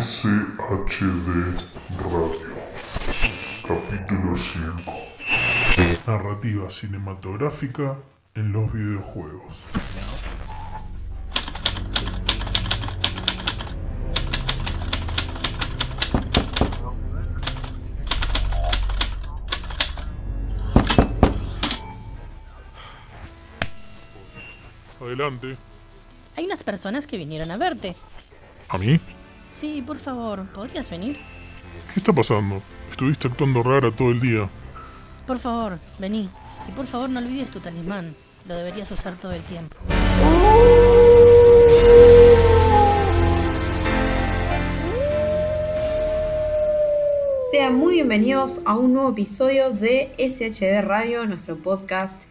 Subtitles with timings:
[0.00, 1.56] SHD
[1.98, 2.52] Radio.
[3.62, 4.92] Capítulo 5.
[6.04, 7.96] Narrativa cinematográfica
[8.34, 9.62] en los videojuegos.
[25.00, 25.56] Adelante.
[26.36, 27.94] Hay unas personas que vinieron a verte.
[28.68, 28.98] ¿A mí?
[29.64, 31.16] Sí, por favor, ¿podrías venir?
[31.94, 32.62] ¿Qué está pasando?
[32.90, 34.50] Estuviste actuando rara todo el día.
[35.26, 36.28] Por favor, vení.
[36.68, 38.14] Y por favor no olvides tu talismán.
[38.46, 39.74] Lo deberías usar todo el tiempo.
[47.50, 52.24] Sean muy bienvenidos a un nuevo episodio de SHD Radio, nuestro podcast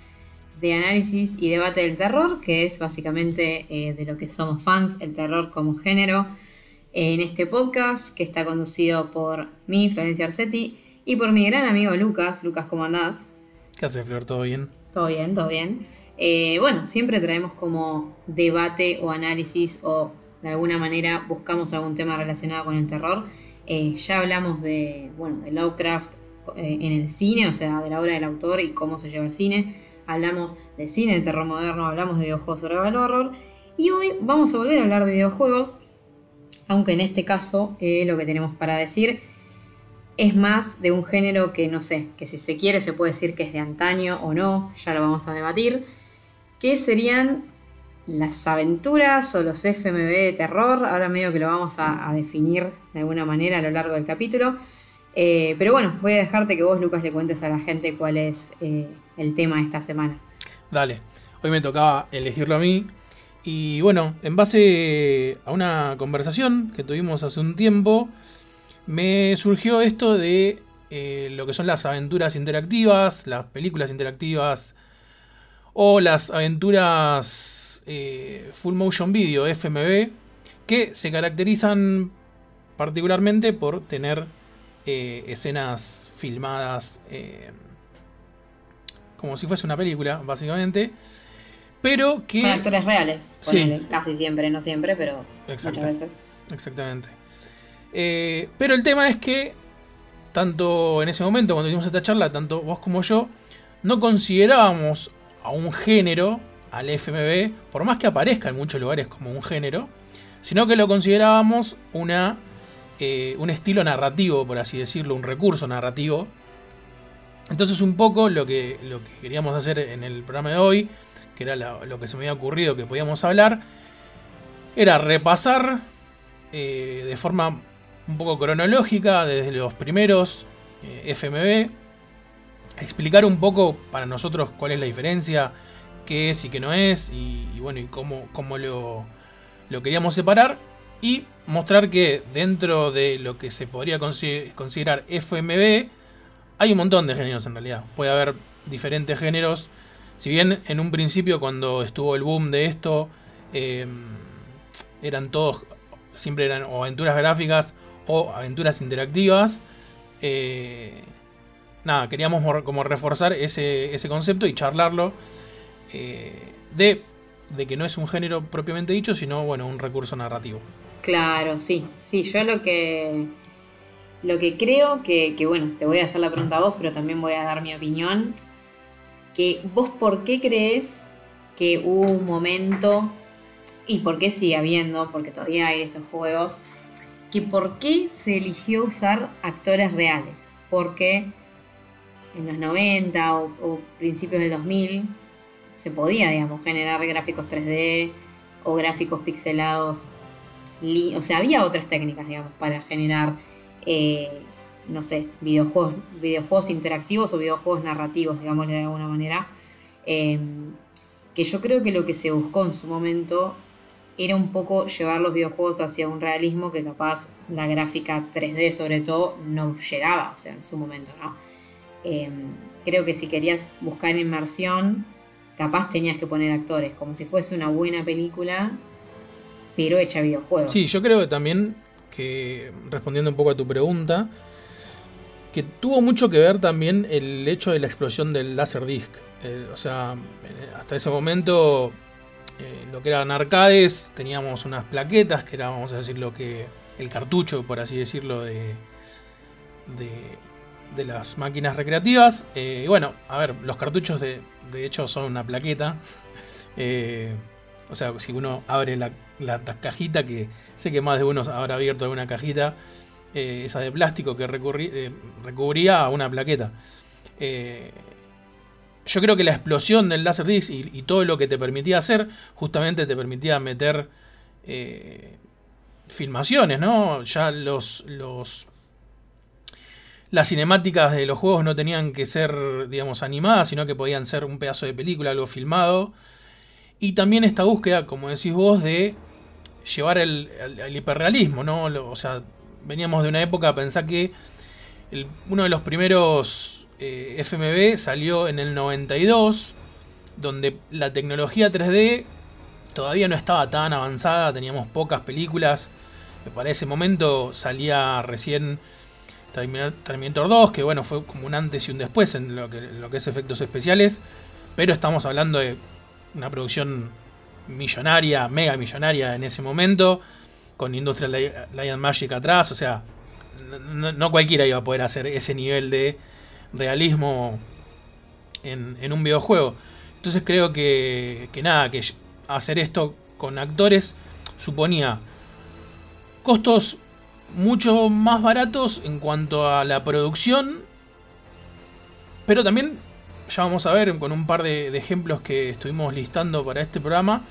[0.62, 4.98] de análisis y debate del terror, que es básicamente eh, de lo que somos fans,
[5.00, 6.28] el terror como género,
[6.94, 11.96] en este podcast que está conducido por mí, Florencia Arcetti, y por mi gran amigo
[11.96, 12.44] Lucas.
[12.44, 13.28] Lucas, ¿cómo andás?
[13.78, 14.26] ¿Qué hace, Flor?
[14.26, 14.70] ¿Todo bien?
[14.94, 15.80] Todo bien, todo bien.
[16.18, 20.12] Eh, bueno, siempre traemos como debate o análisis o
[20.44, 23.26] de alguna manera buscamos algún tema relacionado con el terror.
[23.66, 26.16] Eh, ya hablamos de, bueno, de Lovecraft
[26.56, 29.26] eh, en el cine, o sea, de la obra del autor y cómo se lleva
[29.26, 29.76] el cine.
[30.06, 33.32] Hablamos de cine de terror moderno, hablamos de videojuegos sobre el horror.
[33.78, 35.78] Y hoy vamos a volver a hablar de videojuegos,
[36.68, 39.20] aunque en este caso lo que tenemos para decir
[40.18, 43.36] es más de un género que no sé, que si se quiere se puede decir
[43.36, 45.86] que es de antaño o no, ya lo vamos a debatir,
[46.60, 47.46] que serían
[48.06, 53.00] las aventuras o los FMV de terror, ahora medio que lo vamos a, definir de
[53.00, 54.56] alguna manera a lo largo del capítulo,
[55.16, 58.18] eh, pero bueno, voy a dejarte que vos Lucas le cuentes a la gente cuál
[58.18, 58.88] es eh,
[59.18, 60.20] el tema de esta semana.
[60.70, 61.00] Dale,
[61.44, 62.86] hoy me tocaba elegirlo a mí.
[63.44, 68.08] Y bueno, en base a una conversación que tuvimos hace un tiempo,
[68.86, 74.76] me surgió esto de eh, lo que son las aventuras interactivas, las películas interactivas
[75.74, 80.10] o las aventuras eh, full motion video, FMV,
[80.66, 82.12] que se caracterizan
[82.78, 84.26] particularmente por tener
[84.86, 87.02] eh, escenas filmadas
[89.18, 90.92] como si fuese una película, básicamente.
[91.84, 92.42] Pero que.
[92.42, 93.38] Con actores reales.
[93.90, 96.10] Casi siempre, no siempre, pero muchas veces.
[96.52, 97.10] Exactamente.
[97.92, 99.54] Eh, pero el tema es que,
[100.32, 103.28] tanto en ese momento, cuando tuvimos esta charla, tanto vos como yo,
[103.84, 105.12] no considerábamos
[105.44, 106.40] a un género,
[106.72, 109.90] al FMB, por más que aparezca en muchos lugares como un género,
[110.40, 112.38] sino que lo considerábamos una,
[112.98, 116.30] eh, un estilo narrativo, por así decirlo, un recurso narrativo.
[117.50, 120.90] Entonces un poco lo que, lo que queríamos hacer en el programa de hoy,
[121.36, 123.62] que era lo, que se me había ocurrido que podíamos hablar,
[124.76, 125.80] era repasar
[126.52, 127.62] eh, de forma
[128.08, 130.46] un poco cronológica desde los primeros
[130.84, 131.72] eh, FMB,
[132.82, 135.54] explicar un poco para nosotros cuál es la diferencia,
[136.06, 139.06] qué es y qué no es, y, bueno, y cómo, cómo lo,
[139.70, 140.58] lo, queríamos separar,
[141.02, 145.90] y mostrar que dentro de lo que se podría considerar FMB,
[146.58, 147.84] hay un montón de géneros en realidad.
[147.96, 149.70] Puede haber diferentes géneros.
[150.24, 153.10] Si bien en un principio cuando estuvo el boom de esto,
[153.52, 153.86] eh,
[155.02, 155.64] eran todos,
[156.14, 157.74] siempre eran o aventuras gráficas
[158.08, 159.62] o aventuras interactivas.
[160.22, 160.94] Eh,
[161.84, 165.12] nada, queríamos como reforzar ese, concepto y charlarlo
[165.92, 167.02] eh, de,
[167.50, 170.62] de, que no es un género propiamente dicho, sino bueno, un recurso narrativo.
[171.02, 173.26] Claro, sí, sí, yo lo que,
[174.22, 176.94] lo que creo que, que, bueno, te voy a hacer la pregunta a vos, pero
[176.94, 178.34] también voy a dar mi opinión,
[179.36, 180.98] que vos por qué crees
[181.58, 183.12] que hubo un momento,
[183.86, 186.58] y por qué sigue habiendo, porque todavía hay estos juegos,
[187.32, 190.50] que por qué se eligió usar actores reales.
[190.70, 191.26] Porque
[192.38, 195.04] en los 90 o, principios del 2000
[195.74, 198.12] se podía, digamos, generar gráficos 3D
[198.64, 200.10] o gráficos pixelados.
[201.16, 203.34] O sea, había otras técnicas, digamos, para generar,
[203.86, 204.30] eh,
[204.88, 209.48] no sé, videojuegos, videojuegos interactivos o videojuegos narrativos, digamos, de alguna manera.
[210.06, 210.40] Eh,
[211.34, 213.56] que yo creo que lo que se buscó en su momento
[214.18, 219.02] era un poco llevar los videojuegos hacia un realismo que capaz la gráfica 3D sobre
[219.02, 221.36] todo no llegaba, o sea, en su momento, ¿no?
[222.04, 222.32] Em,
[222.86, 225.06] creo que si querías buscar inmersión,
[225.58, 228.78] capaz tenías que poner actores, como si fuese una buena película,
[229.76, 230.70] pero hecha videojuego.
[230.70, 231.76] Sí, yo creo que también
[232.16, 234.30] que, respondiendo un poco a tu pregunta,
[235.54, 239.10] que tuvo mucho que ver también el hecho de la explosión del Laserdisc.
[239.44, 240.16] Eh, o sea,
[240.78, 241.94] hasta ese momento
[242.60, 246.68] eh, lo que eran arcades, teníamos unas plaquetas, que era, vamos a decir, lo que
[246.98, 248.74] el cartucho, por así decirlo, de,
[249.98, 250.10] de,
[250.96, 252.48] de las máquinas recreativas.
[252.56, 254.42] Eh, bueno, a ver, los cartuchos de,
[254.72, 255.98] de hecho son una plaqueta.
[256.76, 257.36] Eh,
[257.92, 261.76] o sea, si uno abre la, la cajita, que sé que más de uno habrá
[261.76, 262.74] abierto alguna cajita,
[263.34, 265.12] eh, esa de plástico que recurri- eh,
[265.44, 266.74] recubría a una plaqueta.
[267.40, 267.92] Eh,
[269.06, 272.30] yo creo que la explosión del Laserdisc y, y todo lo que te permitía hacer,
[272.56, 274.10] justamente te permitía meter
[274.66, 275.38] eh,
[276.08, 277.24] filmaciones, ¿no?
[277.24, 278.68] Ya los, los
[280.32, 284.46] las cinemáticas de los juegos no tenían que ser, digamos, animadas, sino que podían ser
[284.46, 286.14] un pedazo de película, algo filmado.
[287.00, 289.16] Y también esta búsqueda, como decís vos, de
[289.96, 291.86] llevar el, el- hiperrealismo, ¿no?
[291.86, 292.44] O sea,
[292.86, 294.32] veníamos de una época, pensá que
[295.50, 299.76] uno de los primeros eh, FMV salió en el 92,
[300.38, 302.26] donde la tecnología 3D
[302.94, 305.90] todavía no estaba tan avanzada, teníamos pocas películas.
[306.56, 308.80] Para ese momento salía recién
[309.54, 312.80] Terminator Terminator 2, que bueno, fue como un antes y un después en lo que,
[312.80, 314.22] en lo que es efectos especiales,
[314.76, 315.78] pero estamos hablando de
[316.34, 317.10] una producción
[317.68, 320.22] millonaria, mega millonaria en ese momento,
[320.78, 321.34] con Industrial
[321.78, 323.04] and Magic atrás, o sea,
[323.94, 326.18] no, no cualquiera iba a poder hacer ese nivel de
[326.74, 327.60] realismo
[328.64, 329.76] en, un videojuego.
[330.18, 332.02] Entonces creo que, que nada, que
[332.48, 334.16] hacer esto con actores
[334.58, 335.20] suponía
[336.44, 336.98] costos
[337.56, 340.82] mucho más baratos en cuanto a la producción,
[342.46, 342.98] pero también
[343.50, 347.00] ya vamos a ver con un par de, de ejemplos que estuvimos listando para este
[347.00, 347.44] programa,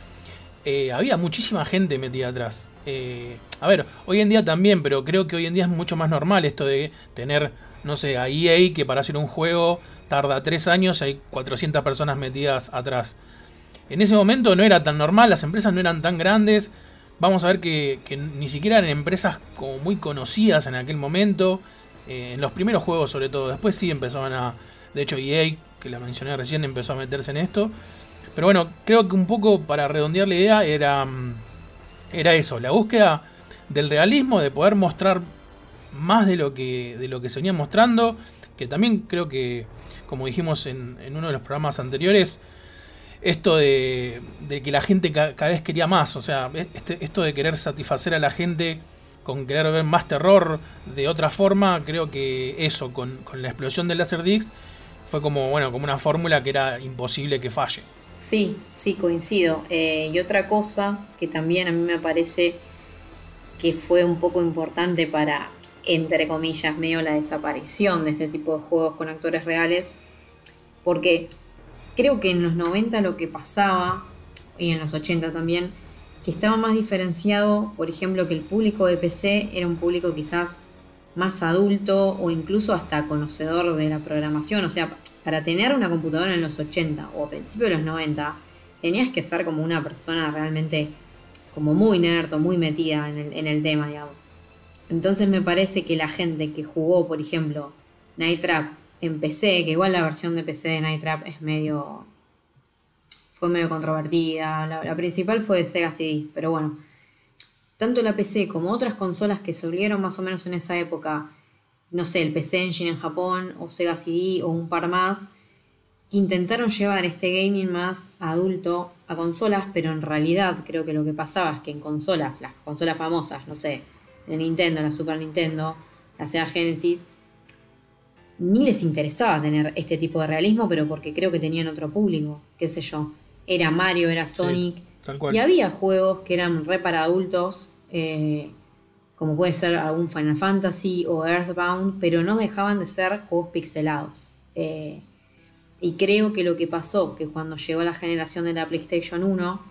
[0.64, 2.68] eh, había muchísima gente metida atrás.
[2.86, 5.96] Eh, a ver, hoy en día también, pero creo que hoy en día es mucho
[5.96, 7.52] más normal esto de tener,
[7.84, 11.82] no sé, a EA que para hacer un juego tarda 3 años y hay 400
[11.82, 13.16] personas metidas atrás.
[13.88, 16.70] En ese momento no era tan normal, las empresas no eran tan grandes.
[17.18, 18.00] Vamos a ver que,
[18.38, 21.60] ni siquiera eran empresas como muy conocidas en aquel momento.
[22.08, 23.48] eh, en los primeros juegos sobre todo.
[23.48, 24.54] Después sí empezaban a...
[24.94, 27.70] De hecho EA, que la mencioné recién, empezó a meterse en esto.
[28.34, 31.34] Pero bueno, creo que un poco para redondear la idea era, mm,
[32.12, 33.22] era eso, la búsqueda
[33.68, 35.20] del realismo, de poder mostrar
[35.92, 38.16] más de lo que, de lo que se venía mostrando,
[38.56, 39.66] que también creo que,
[40.06, 42.38] como dijimos en, en uno de los programas anteriores,
[43.22, 47.22] esto de, de que la gente ca- cada vez quería más, o sea, este- esto
[47.22, 48.80] de querer satisfacer a la gente
[49.22, 50.58] con querer ver más terror
[50.96, 54.48] de otra forma, creo que eso, con, con la explosión del Laserdisc,
[55.06, 57.82] fue como, bueno, como una fórmula que era imposible que falle.
[58.22, 59.64] Sí, sí, coincido.
[59.68, 62.54] Eh, y otra cosa que también a mí me parece
[63.60, 65.50] que fue un poco importante para,
[65.84, 69.94] entre comillas, medio la desaparición de este tipo de juegos con actores reales,
[70.84, 71.30] porque
[71.96, 74.04] creo que en los 90 lo que pasaba,
[74.56, 75.72] y en los 80 también,
[76.24, 80.58] que estaba más diferenciado, por ejemplo, que el público de PC era un público quizás
[81.16, 84.64] más adulto o incluso hasta conocedor de la programación.
[84.64, 88.34] O sea, para tener una computadora en los 80 o a principios de los 90,
[88.80, 90.88] tenías que ser como una persona realmente
[91.54, 94.14] como muy nerd o muy metida en el, tema, digamos.
[94.88, 97.72] Entonces me parece que la gente que jugó, por ejemplo,
[98.16, 102.04] Night Trap en PC, que igual la versión de PC de Night Trap es medio...
[103.32, 104.66] fue medio controvertida.
[104.66, 106.78] La, principal fue de Sega CD, pero bueno.
[107.76, 111.30] Tanto la PC como otras consolas que salieron más o menos en esa época,
[111.92, 115.28] no sé, el PC Engine en Japón o Sega CD o un par más,
[116.10, 121.14] intentaron llevar este gaming más adulto a consolas, pero en realidad creo que lo que
[121.14, 123.82] pasaba es que en consolas, las consolas famosas, no sé,
[124.26, 125.76] la Nintendo, la Super Nintendo,
[126.18, 127.04] la Sega Genesis,
[128.38, 132.40] ni les interesaba tener este tipo de realismo, pero porque creo que tenían otro público,
[132.58, 133.12] qué sé yo.
[133.46, 134.76] Era Mario, era Sonic,
[135.32, 138.50] y había juegos que eran re para adultos, eh,
[139.22, 144.30] como puede ser algún Final Fantasy o Earthbound, pero no dejaban de ser juegos pixelados.
[144.56, 145.00] Eh,
[145.80, 149.62] y creo que lo que pasó, que cuando llegó la generación de la PlayStation 1,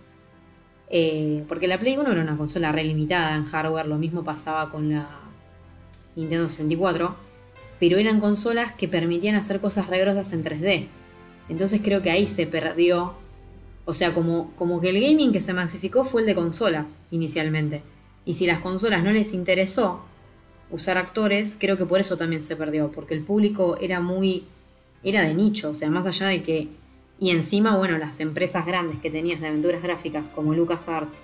[0.89, 4.71] eh, porque la Play 1 era una consola re limitada en hardware, lo mismo pasaba
[4.71, 5.19] con la
[6.15, 7.13] Nintendo 64,
[7.77, 10.87] pero eran consolas que permitían hacer cosas re grosas en 3D.
[11.49, 13.15] Entonces creo que ahí se perdió
[13.83, 17.83] o sea, como que el gaming que se masificó fue el de consolas inicialmente.
[18.25, 20.03] Y si las consolas no les interesó
[20.69, 24.45] usar actores, creo que por eso también se perdió, porque el público era muy,
[25.03, 26.67] era de nicho, o sea, más allá de que,
[27.19, 31.21] y encima, bueno, las empresas grandes que tenías de aventuras gráficas como LucasArts,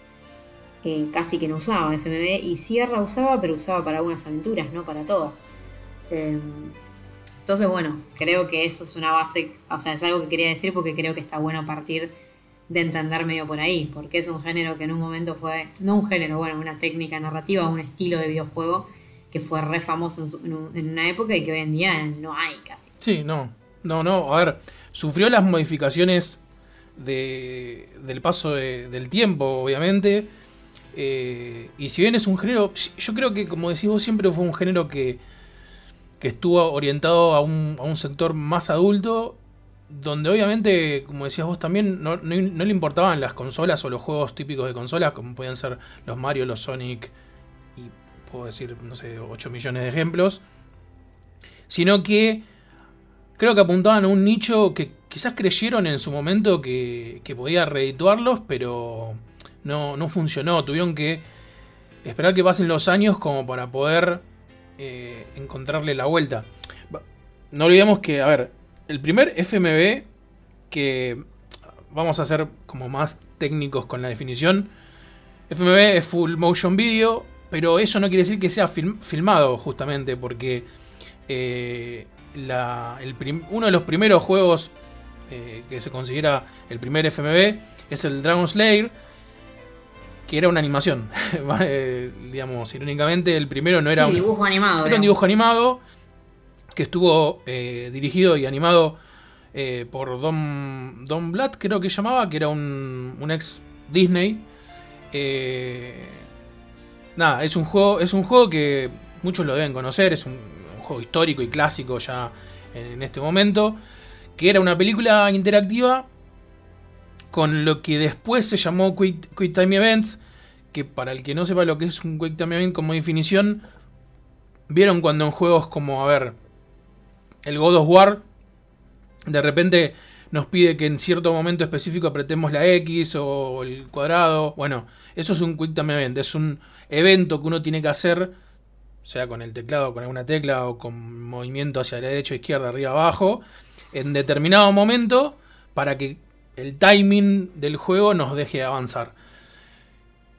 [0.83, 4.83] eh, casi que no usaba FMV, y Sierra usaba, pero usaba para algunas aventuras, no
[4.83, 5.35] para todas.
[6.11, 6.39] Eh,
[7.39, 10.73] entonces, bueno, creo que eso es una base, o sea, es algo que quería decir
[10.73, 12.11] porque creo que está bueno partir
[12.69, 15.95] de entender medio por ahí, porque es un género que en un momento fue, no
[15.95, 18.87] un género, bueno, una técnica narrativa, un estilo de videojuego
[19.31, 21.71] que fue re famoso en, su- en un- en una época y que hoy en
[21.71, 22.89] día no hay casi.
[22.97, 23.53] Sí, no.
[23.83, 24.33] No, no.
[24.35, 24.59] A ver,
[24.91, 26.39] sufrió las modificaciones
[26.97, 30.27] de, del paso de- del tiempo, obviamente.
[30.95, 34.43] Eh, y si bien es un género, yo creo que, como decís vos, siempre fue
[34.43, 35.19] un género que,
[36.19, 39.37] que estuvo orientado a un, a un sector más adulto,
[39.89, 44.35] donde obviamente, como decías vos también, no, no- le importaban las consolas o los juegos
[44.35, 47.09] típicos de consolas, como podían ser los Mario, los Sonic,
[47.77, 47.89] y
[48.31, 50.41] puedo decir, no sé, 8 millones de ejemplos,
[51.67, 52.43] sino que
[53.37, 57.65] creo que apuntaban a un nicho que quizás creyeron en su momento que, que podía
[57.65, 59.15] redituarlos, pero
[59.63, 60.63] no, no funcionó.
[60.65, 61.21] Tuvieron que
[62.03, 64.21] esperar que pasen los años como para poder
[64.77, 66.45] eh, encontrarle la vuelta.
[67.51, 68.51] No olvidemos que, a ver,
[68.87, 70.03] el primer FMV,
[70.69, 71.23] que
[71.91, 74.69] vamos a ser como más técnicos con la definición,
[75.49, 80.17] FMV es Full Motion Video, pero eso no quiere decir que sea film- filmado justamente,
[80.17, 80.65] porque
[81.29, 84.71] eh, la- el prim- uno de los primeros juegos
[85.31, 88.91] eh, que se considera el primer FMV es el Dragon Slayer,
[90.27, 91.09] que era una animación.
[91.61, 94.85] Eh, digamos, irónicamente, el primero no era sí, un, dibujo animado.
[94.85, 95.79] era un dibujo animado
[96.77, 98.99] que estuvo eh, dirigido y animado
[99.55, 104.39] eh, por Don, Don Blatt, creo que llamaba, que era un, un ex Disney.
[105.11, 106.05] Eh,
[107.15, 108.91] nada, es un juego, es un juego que
[109.23, 110.37] muchos lo deben conocer, es un,
[110.83, 112.31] juego histórico y clásico ya
[112.75, 113.75] en, en este momento,
[114.37, 116.05] que era una película interactiva
[117.31, 120.19] con lo que después se llamó Quick, Quick Time Events,
[120.71, 123.63] que para el que no sepa lo que es un Quick Time Event como definición,
[124.69, 126.35] vieron cuando en juegos como, a ver,
[127.47, 128.19] el God of War,
[129.25, 129.95] de repente
[130.31, 134.53] nos pide que en cierto momento específico apretemos la X o el cuadrado.
[134.57, 134.85] Bueno,
[135.15, 138.33] eso es un Quick Time Event, es un evento que uno tiene que hacer,
[139.01, 142.91] sea con el teclado, con alguna tecla o con movimiento hacia la derecha, izquierda, arriba,
[142.91, 143.39] abajo,
[143.93, 145.37] en determinado momento
[145.73, 146.17] para que
[146.57, 149.13] el timing del juego nos deje avanzar.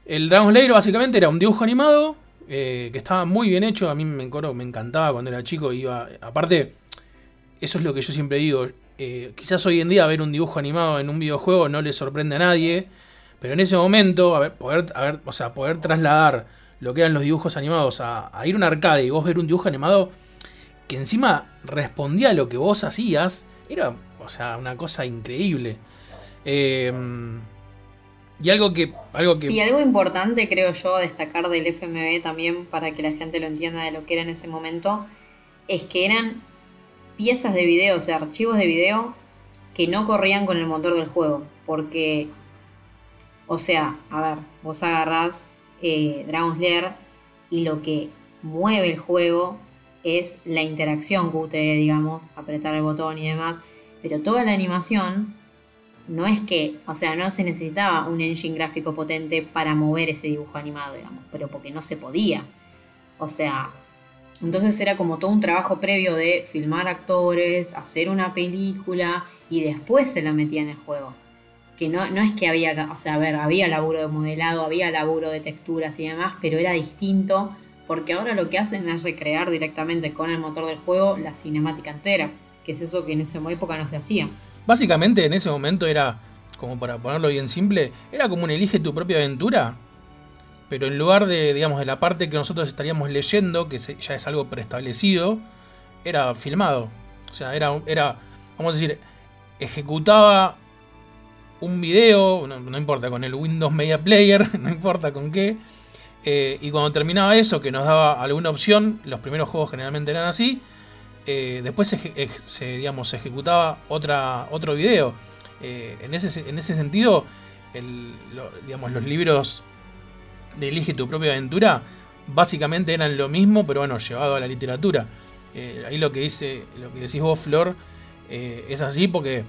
[0.05, 2.17] El Dragon Slayer básicamente era un dibujo animado
[2.49, 3.89] eh, que estaba muy bien hecho.
[3.89, 5.73] A mí me me encantaba cuando era chico.
[5.73, 6.75] Iba, aparte,
[7.61, 8.69] eso es lo que yo siempre digo.
[8.99, 12.37] eh, quizás hoy en día ver un dibujo animado en un videojuego no le sorprende
[12.37, 12.89] a nadie.
[13.41, 14.87] Pero en ese momento, poder,
[15.25, 16.47] o sea, poder trasladar
[16.81, 19.47] lo que eran los dibujos animados a, ir a un arcade y vos ver un
[19.47, 20.11] dibujo animado
[20.89, 25.77] que encima respondía a lo que vos hacías, era, o sea, una cosa increíble.
[26.45, 26.93] Eh,
[28.43, 32.93] y algo que, algo que Sí, algo importante creo yo destacar del FMV también para
[32.93, 35.07] que la gente lo entienda de lo que era en ese momento,
[35.67, 36.41] es que eran
[37.19, 39.15] piezas de video, o sea, archivos de video
[39.75, 41.43] que no corrían con el motor del juego.
[41.67, 42.29] Porque,
[43.47, 45.51] o sea, a ver, vos agarrás
[45.83, 46.93] eh, Dragon Slayer
[47.51, 48.09] y lo que
[48.43, 49.59] mueve el juego
[50.05, 53.57] es la interacción QTE, digamos, apretar el botón y demás.
[54.01, 55.35] Pero toda la animación
[56.07, 60.29] no es que, o sea, no se necesitaba un engine gráfico potente para mover ese
[60.29, 62.43] dibujo animado, digamos, pero porque no se podía.
[63.19, 63.71] O sea,
[64.43, 70.11] entonces era como todo un trabajo previo de filmar actores, hacer una película y después
[70.11, 71.15] se la metía en el juego.
[71.77, 75.31] Que no, no es que había, o sea, ver, había laburo de modelado, había laburo
[75.31, 77.53] de texturas y demás, pero era distinto
[77.89, 81.91] porque ahora lo que hacen es recrear directamente con el motor del juego la cinemática
[81.91, 82.31] entera,
[82.65, 84.29] que es eso que en esa época no se hacía.
[84.67, 86.21] Básicamente en ese momento era,
[86.59, 89.79] como para ponerlo bien simple, era como un elige tu propia aventura.
[90.69, 94.27] Pero en lugar de, digamos, de la parte que nosotros estaríamos leyendo, que ya es
[94.27, 95.39] algo preestablecido,
[96.05, 96.91] era filmado.
[97.31, 98.19] O sea, era, era
[98.59, 98.99] vamos a decir,
[99.61, 100.57] ejecutaba
[101.61, 105.57] un video, no, importa, con el Windows Media Player, no importa con qué.
[106.25, 110.29] eh, y cuando terminaba eso, que nos daba alguna opción, los primeros juegos generalmente eran
[110.29, 110.61] así,
[111.27, 115.15] eh, después ej- se, digamos, se ejecutaba otra, otro video.
[115.61, 117.25] Eh, en, ese, en ese sentido,
[118.67, 119.65] digamos, los libros
[120.59, 121.83] de Elige tu propia aventura
[122.27, 125.07] básicamente eran lo mismo, pero bueno, llevado a la literatura.
[125.55, 127.75] Eh, ahí lo que dice, lo que decís vos, Flor,
[128.29, 129.45] eh, es así porque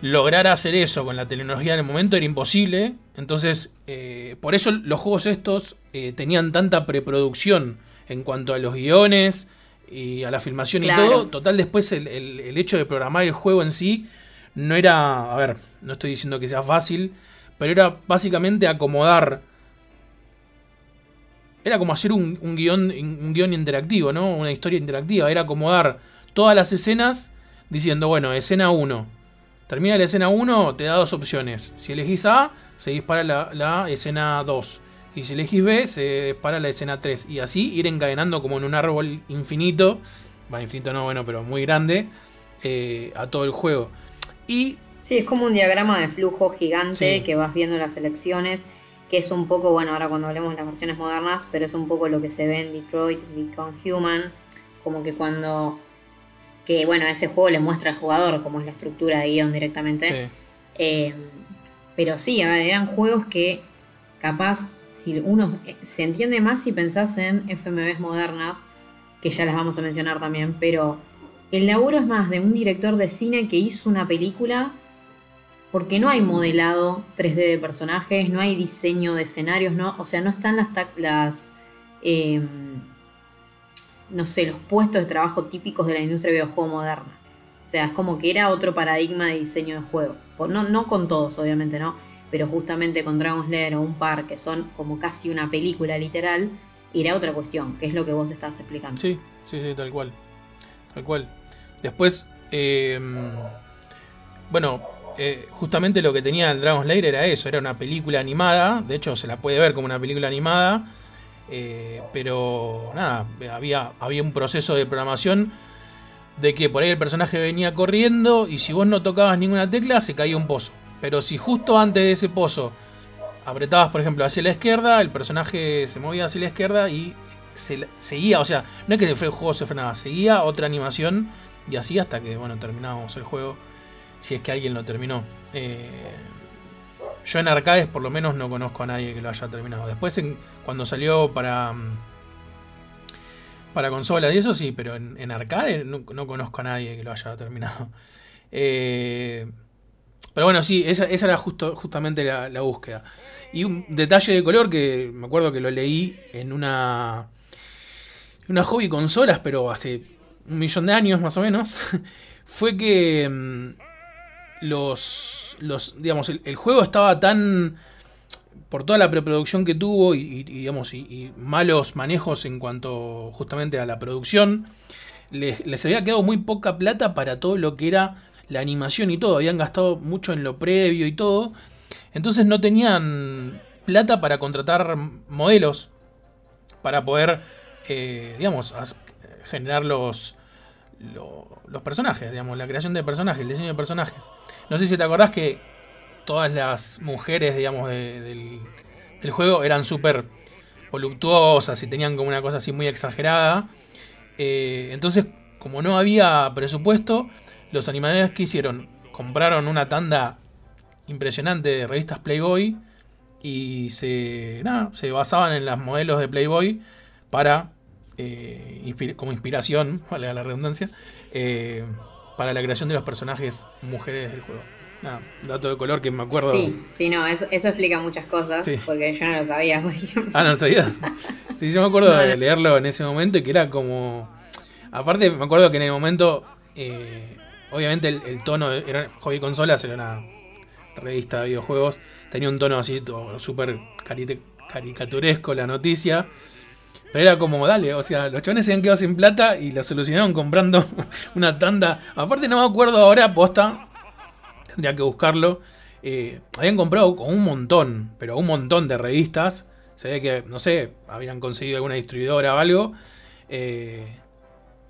[0.00, 2.94] lograr hacer eso con la tecnología del momento era imposible.
[3.16, 5.76] Entonces, eh, por eso los juegos estos
[6.14, 7.78] tenían tanta preproducción
[8.08, 9.48] en cuanto a los guiones
[9.90, 11.04] y a la filmación Claro.
[11.04, 11.26] y todo.
[11.26, 14.06] Total, después el, el- el hecho de programar el juego en sí
[14.54, 17.12] no era, a ver, no estoy diciendo que sea fácil,
[17.58, 19.42] pero era básicamente acomodar.
[21.64, 24.30] Era como hacer un, un guion, un guion interactivo, ¿no?
[24.36, 25.30] Una historia interactiva.
[25.30, 25.98] Era acomodar
[26.32, 27.30] todas las escenas
[27.68, 29.06] diciendo, bueno, escena 1.
[29.66, 31.74] Termina la escena 1, te da dos opciones.
[31.78, 34.80] Si elegís A, se dispara la, la escena 2.
[35.14, 37.26] Y si elegís B, se dispara la escena 3.
[37.28, 40.00] Y así ir encadenando como en un árbol infinito.
[40.52, 42.08] Va, infinito no, bueno, pero muy grande.
[42.62, 43.90] eh, a todo el juego.
[44.46, 47.22] Y Sí, es como un diagrama de flujo gigante Sí.
[47.24, 48.62] que vas viendo las elecciones,
[49.10, 51.88] que es un poco, bueno, ahora cuando hablemos de las versiones modernas, pero es un
[51.88, 54.32] poco lo que se ve en Detroit Become Human,
[54.84, 55.78] como que cuando,
[56.66, 60.08] que bueno, ese juego le muestra al jugador cómo es la estructura de guion directamente.
[60.08, 60.30] sí,
[60.78, 61.14] Eh,
[61.96, 63.60] pero sí, a ver, eran juegos que
[64.20, 68.58] capaz, si uno eh, se entiende más si pensás en FMVs modernas,
[69.22, 70.98] que ya las vamos a mencionar también, pero
[71.50, 74.72] el laburo es más de un director de cine que hizo una película
[75.70, 80.20] porque no hay modelado 3D de personajes, no hay diseño de escenarios, no, o sea,
[80.20, 81.50] no están las, las
[82.02, 82.40] eh,
[84.10, 87.18] no sé, los puestos de trabajo típicos de la industria de videojuego moderna.
[87.64, 90.16] O sea, es como que era otro paradigma de diseño de juegos.
[90.38, 91.94] No, no con todos, obviamente, ¿no?
[92.30, 96.50] Pero justamente con Dragon's Lair o un par que son como casi una película literal,
[96.94, 98.98] era otra cuestión, que es lo que vos estás explicando.
[99.00, 100.12] sí, sí, sí, tal cual.
[100.94, 101.28] Tal cual.
[101.82, 102.98] Después, eh,
[104.50, 104.82] bueno,
[105.18, 108.94] eh, justamente lo que tenía el Dragon's Lair era eso, era una película animada, de
[108.94, 110.86] hecho se la puede ver como una película animada,
[111.50, 115.52] eh, pero nada, había, había un proceso de programación
[116.36, 120.00] de que por ahí el personaje venía corriendo y si vos no tocabas ninguna tecla
[120.00, 120.72] se caía un pozo.
[121.00, 122.72] Pero si justo antes de ese pozo
[123.44, 127.16] apretabas, por ejemplo, hacia la izquierda, el personaje se movía hacia la izquierda y
[127.54, 131.30] se, seguía, o sea, no es que el juego se frenaba, seguía otra animación
[131.68, 133.56] y así hasta que, bueno, terminábamos el juego,
[134.20, 135.24] si es que alguien lo terminó.
[135.52, 135.88] Eh,
[137.24, 139.86] yo en arcades por lo menos no conozco a nadie que lo haya terminado.
[139.86, 140.20] Después
[140.64, 141.98] cuando salió para mm,
[143.74, 147.04] para consolas y eso sí, pero en, en arcade no, no conozco a nadie que
[147.04, 147.90] lo haya terminado.
[148.50, 149.46] Eh,
[150.32, 153.04] pero bueno, sí, esa, esa era justo, justamente la, la búsqueda.
[153.52, 157.28] Y un detalle de color que me acuerdo que lo leí en una,
[158.48, 160.02] una hobby consolas, pero hace
[160.48, 161.78] un millón de años más o menos,
[162.46, 163.87] fue que mm,
[164.60, 167.76] los, los digamos, el, juego estaba tan
[168.68, 173.86] por toda la preproducción que tuvo y, digamos y, malos manejos en cuanto justamente a
[173.86, 174.66] la producción
[175.30, 179.18] les, les había quedado muy poca plata para todo lo que era la animación y
[179.18, 179.36] todo.
[179.36, 181.52] Habían gastado mucho en lo previo y todo.
[182.14, 184.96] Entonces no tenían plata para contratar
[185.28, 185.90] modelos
[186.82, 187.40] para poder
[187.88, 188.74] eh, digamos
[189.44, 190.36] generar los
[191.14, 194.24] lo- los personajes digamos la creación de personajes el diseño de personajes
[194.70, 195.58] no sé si te acordás que
[196.28, 200.26] todas las mujeres, digamos, de- del, juego eran súper
[200.92, 203.70] voluptuosas y tenían como una cosa así muy exagerada.
[204.36, 205.24] Eh, entonces,
[205.58, 207.30] como no había presupuesto,
[207.72, 210.36] los animadores que hicieron, compraron una tanda
[211.06, 212.76] impresionante de revistas Playboy
[213.42, 216.82] y se, nada, se basaban en las modelos de Playboy
[217.30, 217.72] para,
[218.18, 220.90] eh, como inspiración, vale la redundancia,
[221.32, 221.84] eh,
[222.36, 224.60] para la creación de los personajes mujeres del juego.
[225.02, 226.52] Nada, dato de color que me acuerdo.
[226.52, 228.78] Sí, sí, no, eso, eso explica muchas cosas, Sí.
[228.84, 230.32] porque yo no lo sabía, por ejemplo.
[230.34, 230.96] Ah, no sabías.
[231.56, 234.28] Sí, yo me acuerdo No, de leerlo en ese momento y que era como.
[234.92, 236.44] Aparte, me acuerdo que en el momento.
[236.76, 237.36] eh,
[237.72, 238.70] obviamente, el, el tono.
[238.72, 240.24] Era Hobby Consolas, era una
[240.96, 241.98] revista de videojuegos.
[242.30, 243.80] Tenía un tono así, todo súper
[244.68, 246.28] caricaturesco la noticia.
[247.12, 249.82] Pero era como, dale, o sea, los chavales se habían quedado sin plata y lo
[249.82, 250.84] solucionaron comprando
[251.34, 252.00] una tanda.
[252.14, 253.88] Aparte, no me acuerdo ahora, posta.
[254.66, 255.60] Tendría que buscarlo.
[256.02, 259.66] Eh, habían comprado con un montón, pero un montón de revistas.
[259.94, 262.92] Se ve que, no sé, habían conseguido alguna distribuidora o algo.
[263.48, 264.06] eh,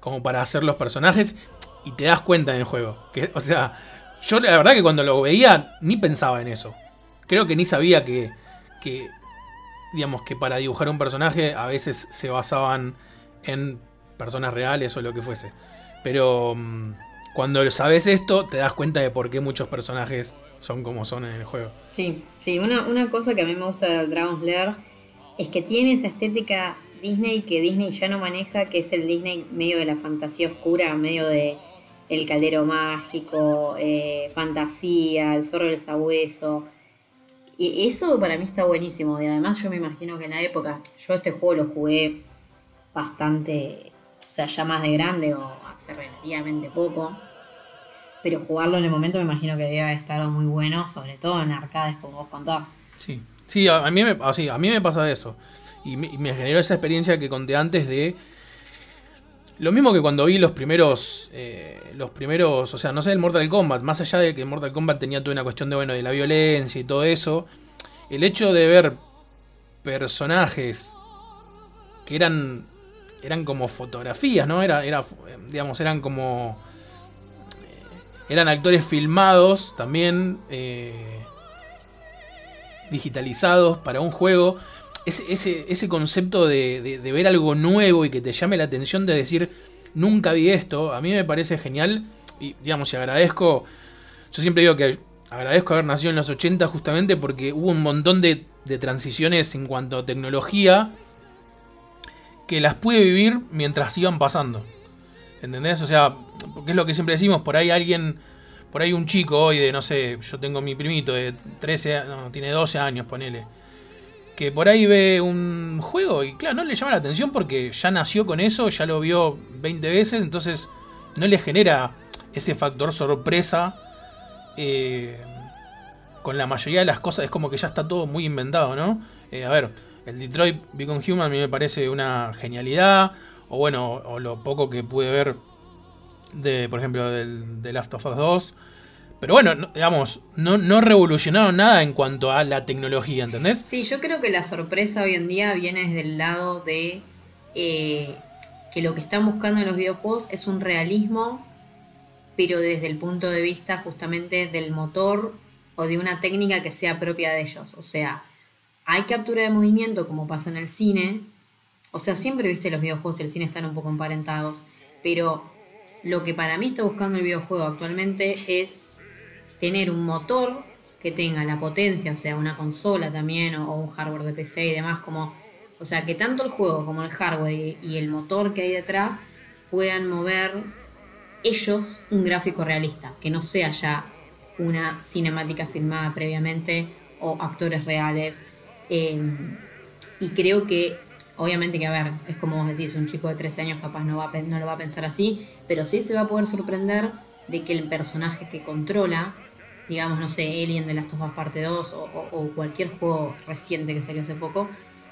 [0.00, 1.36] como para hacer los personajes.
[1.84, 2.98] Y te das cuenta en el juego.
[3.34, 3.72] O sea,
[4.20, 6.74] yo la verdad que cuando lo veía ni pensaba en eso.
[7.26, 8.30] Creo que ni sabía que
[9.92, 12.94] digamos que para dibujar un personaje a veces se basaban
[13.44, 13.78] en
[14.16, 15.52] personas reales o lo que fuese.
[16.04, 16.94] Pero mm,
[17.34, 21.36] cuando sabes esto, te das cuenta de por qué muchos personajes son como son en
[21.36, 21.70] el juego.
[21.92, 24.74] Sí, sí, una, una cosa que a mí me gusta del Dragon's Lair
[25.38, 29.46] es que tiene esa estética Disney que Disney ya no maneja, que es el Disney
[29.52, 31.56] medio de la fantasía oscura, medio de
[32.08, 36.64] el caldero mágico, eh, fantasía, el zorro del sabueso.
[37.60, 39.20] Y eso para mí está buenísimo.
[39.20, 42.22] Y además yo me imagino que en la época, yo este juego lo jugué
[42.94, 47.18] bastante, o sea, ya más de grande o hace relativamente poco.
[48.22, 51.42] Pero jugarlo en el momento me imagino que debe haber estado muy bueno, sobre todo
[51.42, 52.68] en arcades como vos contás.
[52.96, 55.36] Sí, sí, a, mí, me, así, a mí me pasa eso.
[55.84, 58.16] Y me generó esa experiencia que conté antes de
[59.58, 61.30] Lo mismo que cuando vi los primeros.
[61.32, 62.72] eh, los primeros.
[62.74, 63.82] O sea, no sé, el Mortal Kombat.
[63.82, 66.80] Más allá de que Mortal Kombat tenía toda una cuestión de bueno, de la violencia
[66.80, 67.46] y todo eso.
[68.10, 68.94] El hecho de ver
[69.82, 70.92] personajes
[72.06, 72.66] que eran.
[73.22, 74.62] eran como fotografías, ¿no?
[74.62, 74.84] Era.
[74.84, 75.04] era
[75.48, 76.56] digamos, eran como.
[77.62, 80.38] eh, Eran actores filmados también.
[80.50, 81.24] eh,
[82.90, 84.56] digitalizados para un juego.
[85.08, 89.06] Ese, ese, ese concepto de, de- ver algo nuevo y que te llame la atención
[89.06, 89.50] de decir,
[89.94, 92.04] nunca vi esto, a mí me parece genial.
[92.40, 93.64] Y digamos, y agradezco,
[94.32, 94.98] yo siempre digo que
[95.30, 99.66] agradezco haber nacido en los 80 justamente porque hubo un montón de, de transiciones en
[99.66, 100.90] cuanto a tecnología
[102.46, 104.64] que las pude vivir mientras iban pasando.
[105.42, 105.82] ¿Entendés?
[105.82, 106.14] O sea,
[106.54, 108.18] porque es lo que siempre decimos, por ahí alguien,
[108.72, 112.04] por ahí un chico hoy de, no sé, yo tengo mi primito de 13, a-
[112.04, 113.46] no, tiene 12 años, ponele.
[114.38, 117.90] Que por ahí ve un juego y claro, no le llama la atención porque ya
[117.90, 120.68] nació con eso, ya lo vio 20 veces, entonces
[121.16, 121.96] no le genera
[122.32, 123.74] ese factor sorpresa.
[124.56, 125.16] eh,
[126.22, 129.00] con la mayoría de las cosas es como que ya está todo muy inventado, ¿no?
[129.32, 129.72] Eh, a ver,
[130.06, 133.12] el Detroit Become Human a mí me parece una genialidad.
[133.48, 135.34] O bueno, o lo poco que pude ver
[136.32, 138.54] de, por ejemplo, del de Last of Us 2.
[139.20, 143.64] Pero bueno, no- digamos, no, no revolucionaron nada en cuanto a la tecnología, ¿entendés?
[143.68, 147.00] Sí, yo creo que la sorpresa hoy en día viene desde el lado de
[147.54, 148.14] eh,
[148.72, 151.44] que lo que están buscando en los videojuegos es un realismo,
[152.36, 155.34] pero desde el punto de vista justamente del motor
[155.74, 157.74] o de una técnica que sea propia de ellos.
[157.74, 158.22] O sea,
[158.84, 161.20] hay captura de movimiento como pasa en el cine.
[161.90, 164.62] O sea, siempre viste los videojuegos y el cine están un poco emparentados,
[165.02, 165.42] pero
[166.04, 168.86] lo que para mí está buscando el videojuego actualmente es
[169.60, 170.64] tener un motor
[171.00, 174.74] que tenga la potencia, o sea, una consola también, o, un hardware de PC y
[174.74, 175.34] demás, como,
[175.78, 179.14] o sea, que tanto el juego como el hardware y, el motor que hay detrás
[179.70, 180.52] puedan mover
[181.44, 184.06] ellos un gráfico realista, que no sea ya
[184.58, 186.88] una cinemática filmada previamente
[187.20, 188.42] o actores reales.
[188.90, 189.20] eh,
[190.20, 190.96] y creo que,
[191.36, 194.16] obviamente que, a ver, es como vos decís, un chico de 13 años capaz no,
[194.16, 197.10] va no lo va a pensar así, pero sí se va a poder sorprender
[197.46, 199.34] de que el personaje que controla,
[199.88, 204.22] digamos, no sé, Alien de Last of Parte 2 o, cualquier juego reciente que salió
[204.22, 204.68] hace poco,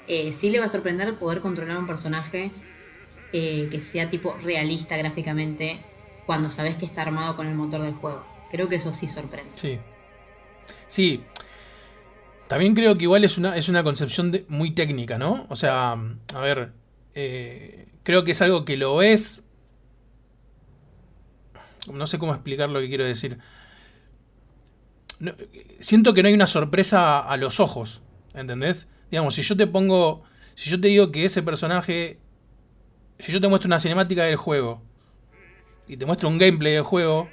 [0.07, 2.51] eh, sí le va a sorprender poder controlar un personaje
[3.33, 5.79] eh, que sea tipo realista gráficamente
[6.25, 8.23] cuando sabes que está armado con el motor del juego.
[8.51, 9.51] Creo que eso sí sorprende.
[9.55, 9.79] Sí.
[10.87, 11.23] Sí.
[12.47, 15.45] También creo que igual es una, es una concepción muy técnica, ¿no?
[15.49, 16.71] O sea, a ver,
[17.13, 19.43] eh, creo que es algo que lo es...
[21.91, 23.39] No sé cómo explicar lo que quiero decir.
[25.19, 25.31] No,
[25.79, 28.01] siento que no hay una sorpresa a los ojos,
[28.33, 28.87] ¿entendés?
[29.09, 30.23] Digamos, si yo te pongo,
[30.55, 32.19] si yo te digo que ese personaje,
[33.19, 34.81] si yo te muestro una cinemática del juego
[35.87, 37.29] y te muestro un gameplay del juego,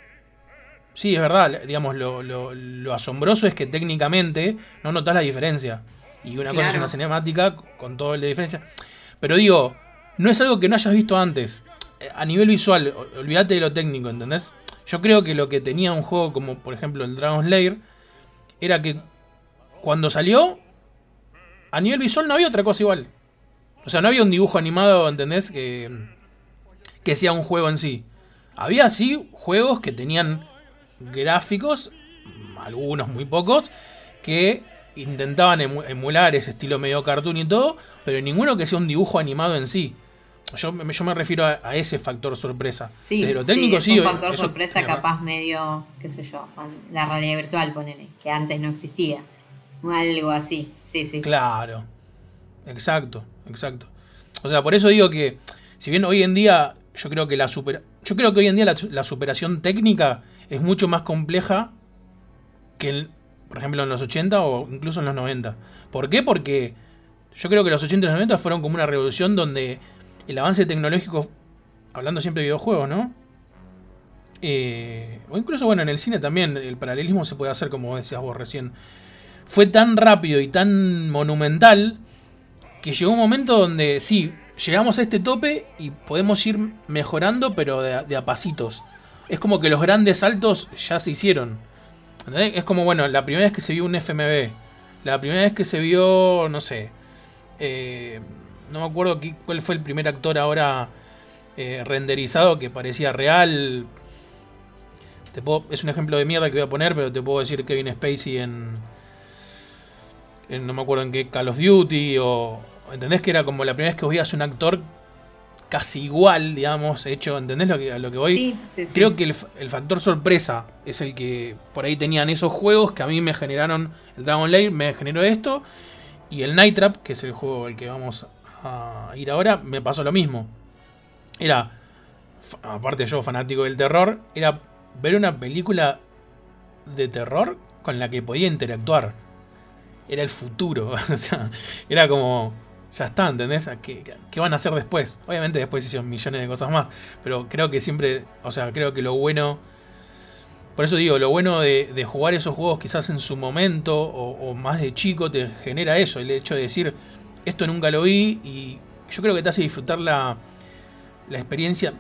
[0.96, 5.82] Sí, es verdad, digamos, lo, lo- lo asombroso es que técnicamente no notas la diferencia.
[6.22, 8.60] Y una cosa es una cinemática con todo el de diferencia.
[9.18, 9.74] Pero digo,
[10.18, 11.64] no es algo que no hayas visto antes.
[12.14, 14.52] A nivel visual, olvídate de lo técnico, ¿entendés?
[14.86, 17.78] Yo creo que lo que tenía un juego como, por ejemplo, el Dragon Slayer,
[18.60, 19.00] era que
[19.80, 20.58] cuando salió,
[21.70, 23.06] a nivel visual no había otra cosa igual.
[23.84, 25.50] O sea, no había un dibujo animado, ¿entendés?
[25.50, 25.90] Que,
[27.02, 28.04] que sea un juego en sí.
[28.56, 30.46] Había sí juegos que tenían
[31.00, 31.90] gráficos,
[32.60, 33.70] algunos muy pocos,
[34.22, 34.62] que
[34.96, 39.18] intentaban emu- emular ese estilo medio cartoon y todo, pero ninguno que sea un dibujo
[39.18, 39.94] animado en sí.
[40.56, 42.90] Yo, me- yo me refiero a, a ese factor sorpresa.
[43.02, 43.98] Sí, Desde lo técnico es sí.
[43.98, 46.46] un factor eso- sorpresa capaz medio, qué sé yo,
[46.92, 49.20] la realidad virtual, ponele, que antes no existía.
[49.82, 51.20] Algo así, sí, sí.
[51.20, 51.84] Claro.
[52.66, 53.86] Exacto, exacto.
[54.42, 55.38] O sea, por eso digo que,
[55.78, 58.56] si bien hoy en día yo creo que la super, yo creo que hoy en
[58.56, 61.72] día la, la superación técnica es mucho más compleja
[62.78, 63.10] que, el-
[63.48, 65.56] por ejemplo, en los 80 o incluso en los 90.
[65.90, 66.22] ¿Por qué?
[66.22, 66.74] Porque
[67.34, 69.78] yo creo que los 80 y los 90 fueron como una revolución donde
[70.28, 71.28] el avance tecnológico,
[71.92, 73.12] hablando siempre de videojuegos, ¿no?
[74.42, 78.20] Eh, o incluso, bueno, en el cine también el paralelismo se puede hacer, como decías
[78.20, 78.72] vos recién.
[79.46, 81.98] Fue tan rápido y tan monumental
[82.82, 84.32] que llegó un momento donde sí,
[84.66, 86.58] llegamos a este tope y podemos ir
[86.88, 88.84] mejorando, pero de, a- pasitos.
[89.28, 91.58] Es como que los grandes saltos ya se hicieron.
[92.36, 94.50] Es como, bueno, la primera vez que se vio un FMV.
[95.04, 96.90] La primera vez que se vio, no sé.
[97.58, 98.20] eh,
[98.74, 100.88] no me acuerdo qué- cuál fue el primer actor ahora
[101.56, 103.86] eh, renderizado que parecía real.
[105.32, 107.64] Te puedo- es un ejemplo de mierda que voy a poner, pero te puedo decir
[107.64, 108.76] Kevin Spacey en,
[110.48, 112.60] en no me acuerdo en qué Call of Duty o
[112.92, 114.80] ¿entendés que era como la primera vez que veías un actor
[115.68, 118.34] casi igual, digamos, hecho, ¿entendés lo que, a lo que voy?
[118.36, 118.92] Sí, sí, sí.
[118.94, 123.02] Creo que el, el factor sorpresa es el que por ahí tenían esos juegos que
[123.02, 125.62] a mí me generaron, el Dragon Lair me generó esto,
[126.30, 128.26] y el Night Trap, que es el juego al que vamos
[128.64, 130.46] a ir ahora, me pasó lo mismo.
[131.38, 131.78] Era,
[132.62, 134.60] aparte yo fanático del terror, era
[135.00, 136.00] ver una película
[136.96, 139.14] de terror con la que podía interactuar.
[140.08, 141.50] Era el futuro, o sea,
[141.88, 142.54] era como,
[142.92, 143.70] ya está, ¿entendés?
[143.82, 145.18] ¿Qué, qué van a hacer después?
[145.26, 146.86] Obviamente después hicieron millones de cosas más,
[147.22, 149.58] pero creo que siempre, o sea, creo que lo bueno,
[150.76, 154.54] por eso digo, lo bueno de, de jugar esos juegos quizás en su momento o
[154.54, 156.94] más de chico te genera eso, el hecho de decir,
[157.44, 158.78] esto nunca lo vi y
[159.10, 160.36] yo creo que te hace disfrutar la,
[161.28, 161.92] la experiencia.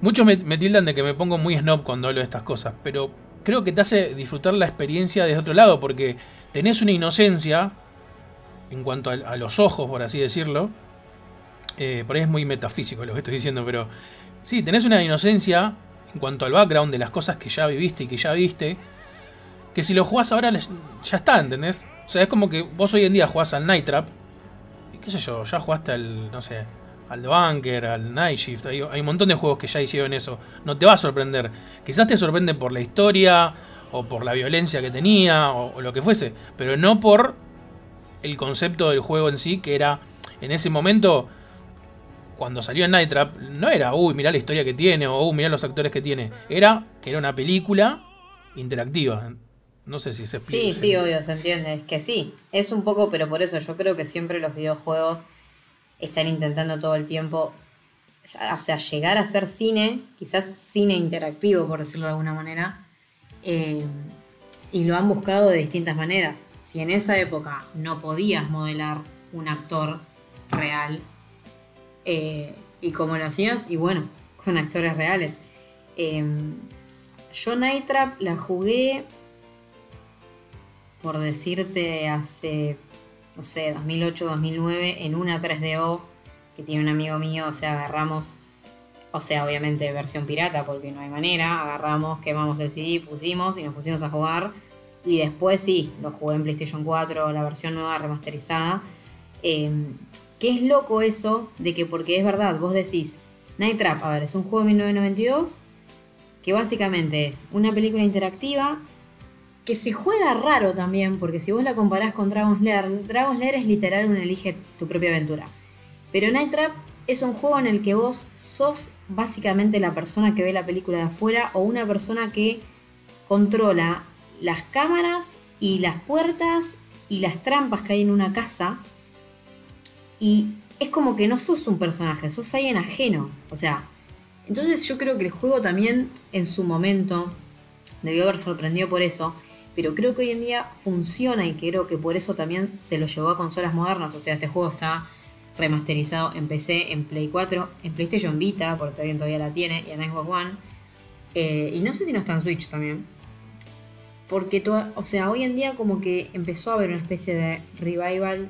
[0.00, 3.10] Muchos me, tildan de que me pongo muy snob cuando hablo de estas cosas, pero
[3.44, 6.16] creo que te hace disfrutar la experiencia desde otro lado, porque
[6.52, 7.72] tenés una inocencia
[8.70, 10.70] en cuanto a, los ojos, por así decirlo.
[11.78, 13.88] Eh, por ahí es muy metafísico lo que estoy diciendo, pero
[14.42, 15.74] sí, tenés una inocencia
[16.12, 18.76] en cuanto al background de las cosas que ya viviste y que ya viste,
[19.74, 21.86] que si lo jugás ahora ya está, ¿entendés?
[22.06, 24.08] O sea, es como que vos hoy en día jugás al Night Trap,
[25.12, 26.64] qué yo, ya jugaste al, no sé,
[27.08, 30.38] al The Bunker, al Night Shift, hay, un montón de juegos que ya hicieron eso,
[30.64, 31.50] no te va a sorprender.
[31.84, 33.54] Quizás te sorprende por la historia,
[33.92, 37.34] o por la violencia que tenía, o, o lo que fuese, pero no por
[38.22, 40.00] el concepto del juego en sí, que era
[40.40, 41.28] en ese momento,
[42.36, 45.34] cuando salió en Night Trap, no era, uy, mirá la historia que tiene, o uy,
[45.34, 48.04] mirá los actores que tiene, era que era una película
[48.56, 49.30] interactiva.
[49.86, 50.64] No sé si se explica.
[50.64, 51.74] Sí, sí, obvio, se entiende.
[51.74, 55.20] Es que sí, es un poco, pero por eso yo creo que siempre los videojuegos
[56.00, 57.52] están intentando todo el tiempo,
[58.24, 62.84] o sea, llegar a ser cine, quizás cine interactivo, por decirlo de alguna manera,
[63.44, 63.84] eh,
[64.72, 66.36] y lo han buscado de distintas maneras.
[66.64, 68.98] Si en esa época no podías modelar
[69.32, 70.00] un actor
[70.50, 71.00] real,
[72.04, 74.04] eh, y cómo lo hacías, y bueno,
[74.44, 75.34] con actores reales.
[75.96, 76.24] Eh,
[77.32, 79.04] yo Night Trap la jugué
[81.02, 82.76] por decirte, hace,
[83.36, 86.00] no sé, 2008, 2009, en una 3DO
[86.56, 88.34] que tiene un amigo mío, o sea, agarramos,
[89.12, 93.62] o sea, obviamente versión pirata, porque no hay manera, agarramos, quemamos el CD, pusimos y
[93.62, 94.50] nos pusimos a jugar.
[95.04, 98.82] Y después sí, lo jugué en PlayStation 4, la versión nueva remasterizada.
[99.42, 99.70] Eh,
[100.38, 103.16] que es loco eso de que, porque es verdad, vos decís,
[103.58, 105.58] Night Trap, a ver, es un juego de 1992
[106.42, 108.78] que básicamente es una película interactiva
[109.66, 113.56] que se juega raro también, porque si vos la comparás con Dragon's Lair, Dragon's Lair
[113.56, 115.48] es literal un elige tu propia aventura.
[116.12, 116.70] Pero Night Trap
[117.08, 120.98] es un juego en el que vos sos básicamente la persona que ve la película
[120.98, 122.60] de afuera o una persona que
[123.28, 124.04] controla
[124.40, 125.26] las cámaras
[125.58, 126.76] y las puertas
[127.08, 128.78] y las trampas que hay en una casa.
[130.20, 130.46] Y
[130.78, 133.30] es como que no sos un personaje, sos alguien ajeno.
[133.50, 133.84] O sea,
[134.48, 137.32] entonces yo creo que el juego también en su momento
[138.02, 139.34] debió haber sorprendido por eso.
[139.76, 143.06] Pero creo que hoy en día funciona y creo que por eso también se lo
[143.06, 144.14] llevó a consolas modernas.
[144.14, 145.06] O sea, este juego está
[145.58, 149.90] remasterizado en PC, en Play 4, en PlayStation Vita, porque alguien todavía la tiene, y
[149.90, 150.50] en Xbox One.
[151.34, 153.04] Eh, y no sé si no está en Switch también.
[154.28, 157.60] Porque, toda- o sea, hoy en día como que empezó a haber una especie de
[157.78, 158.48] revival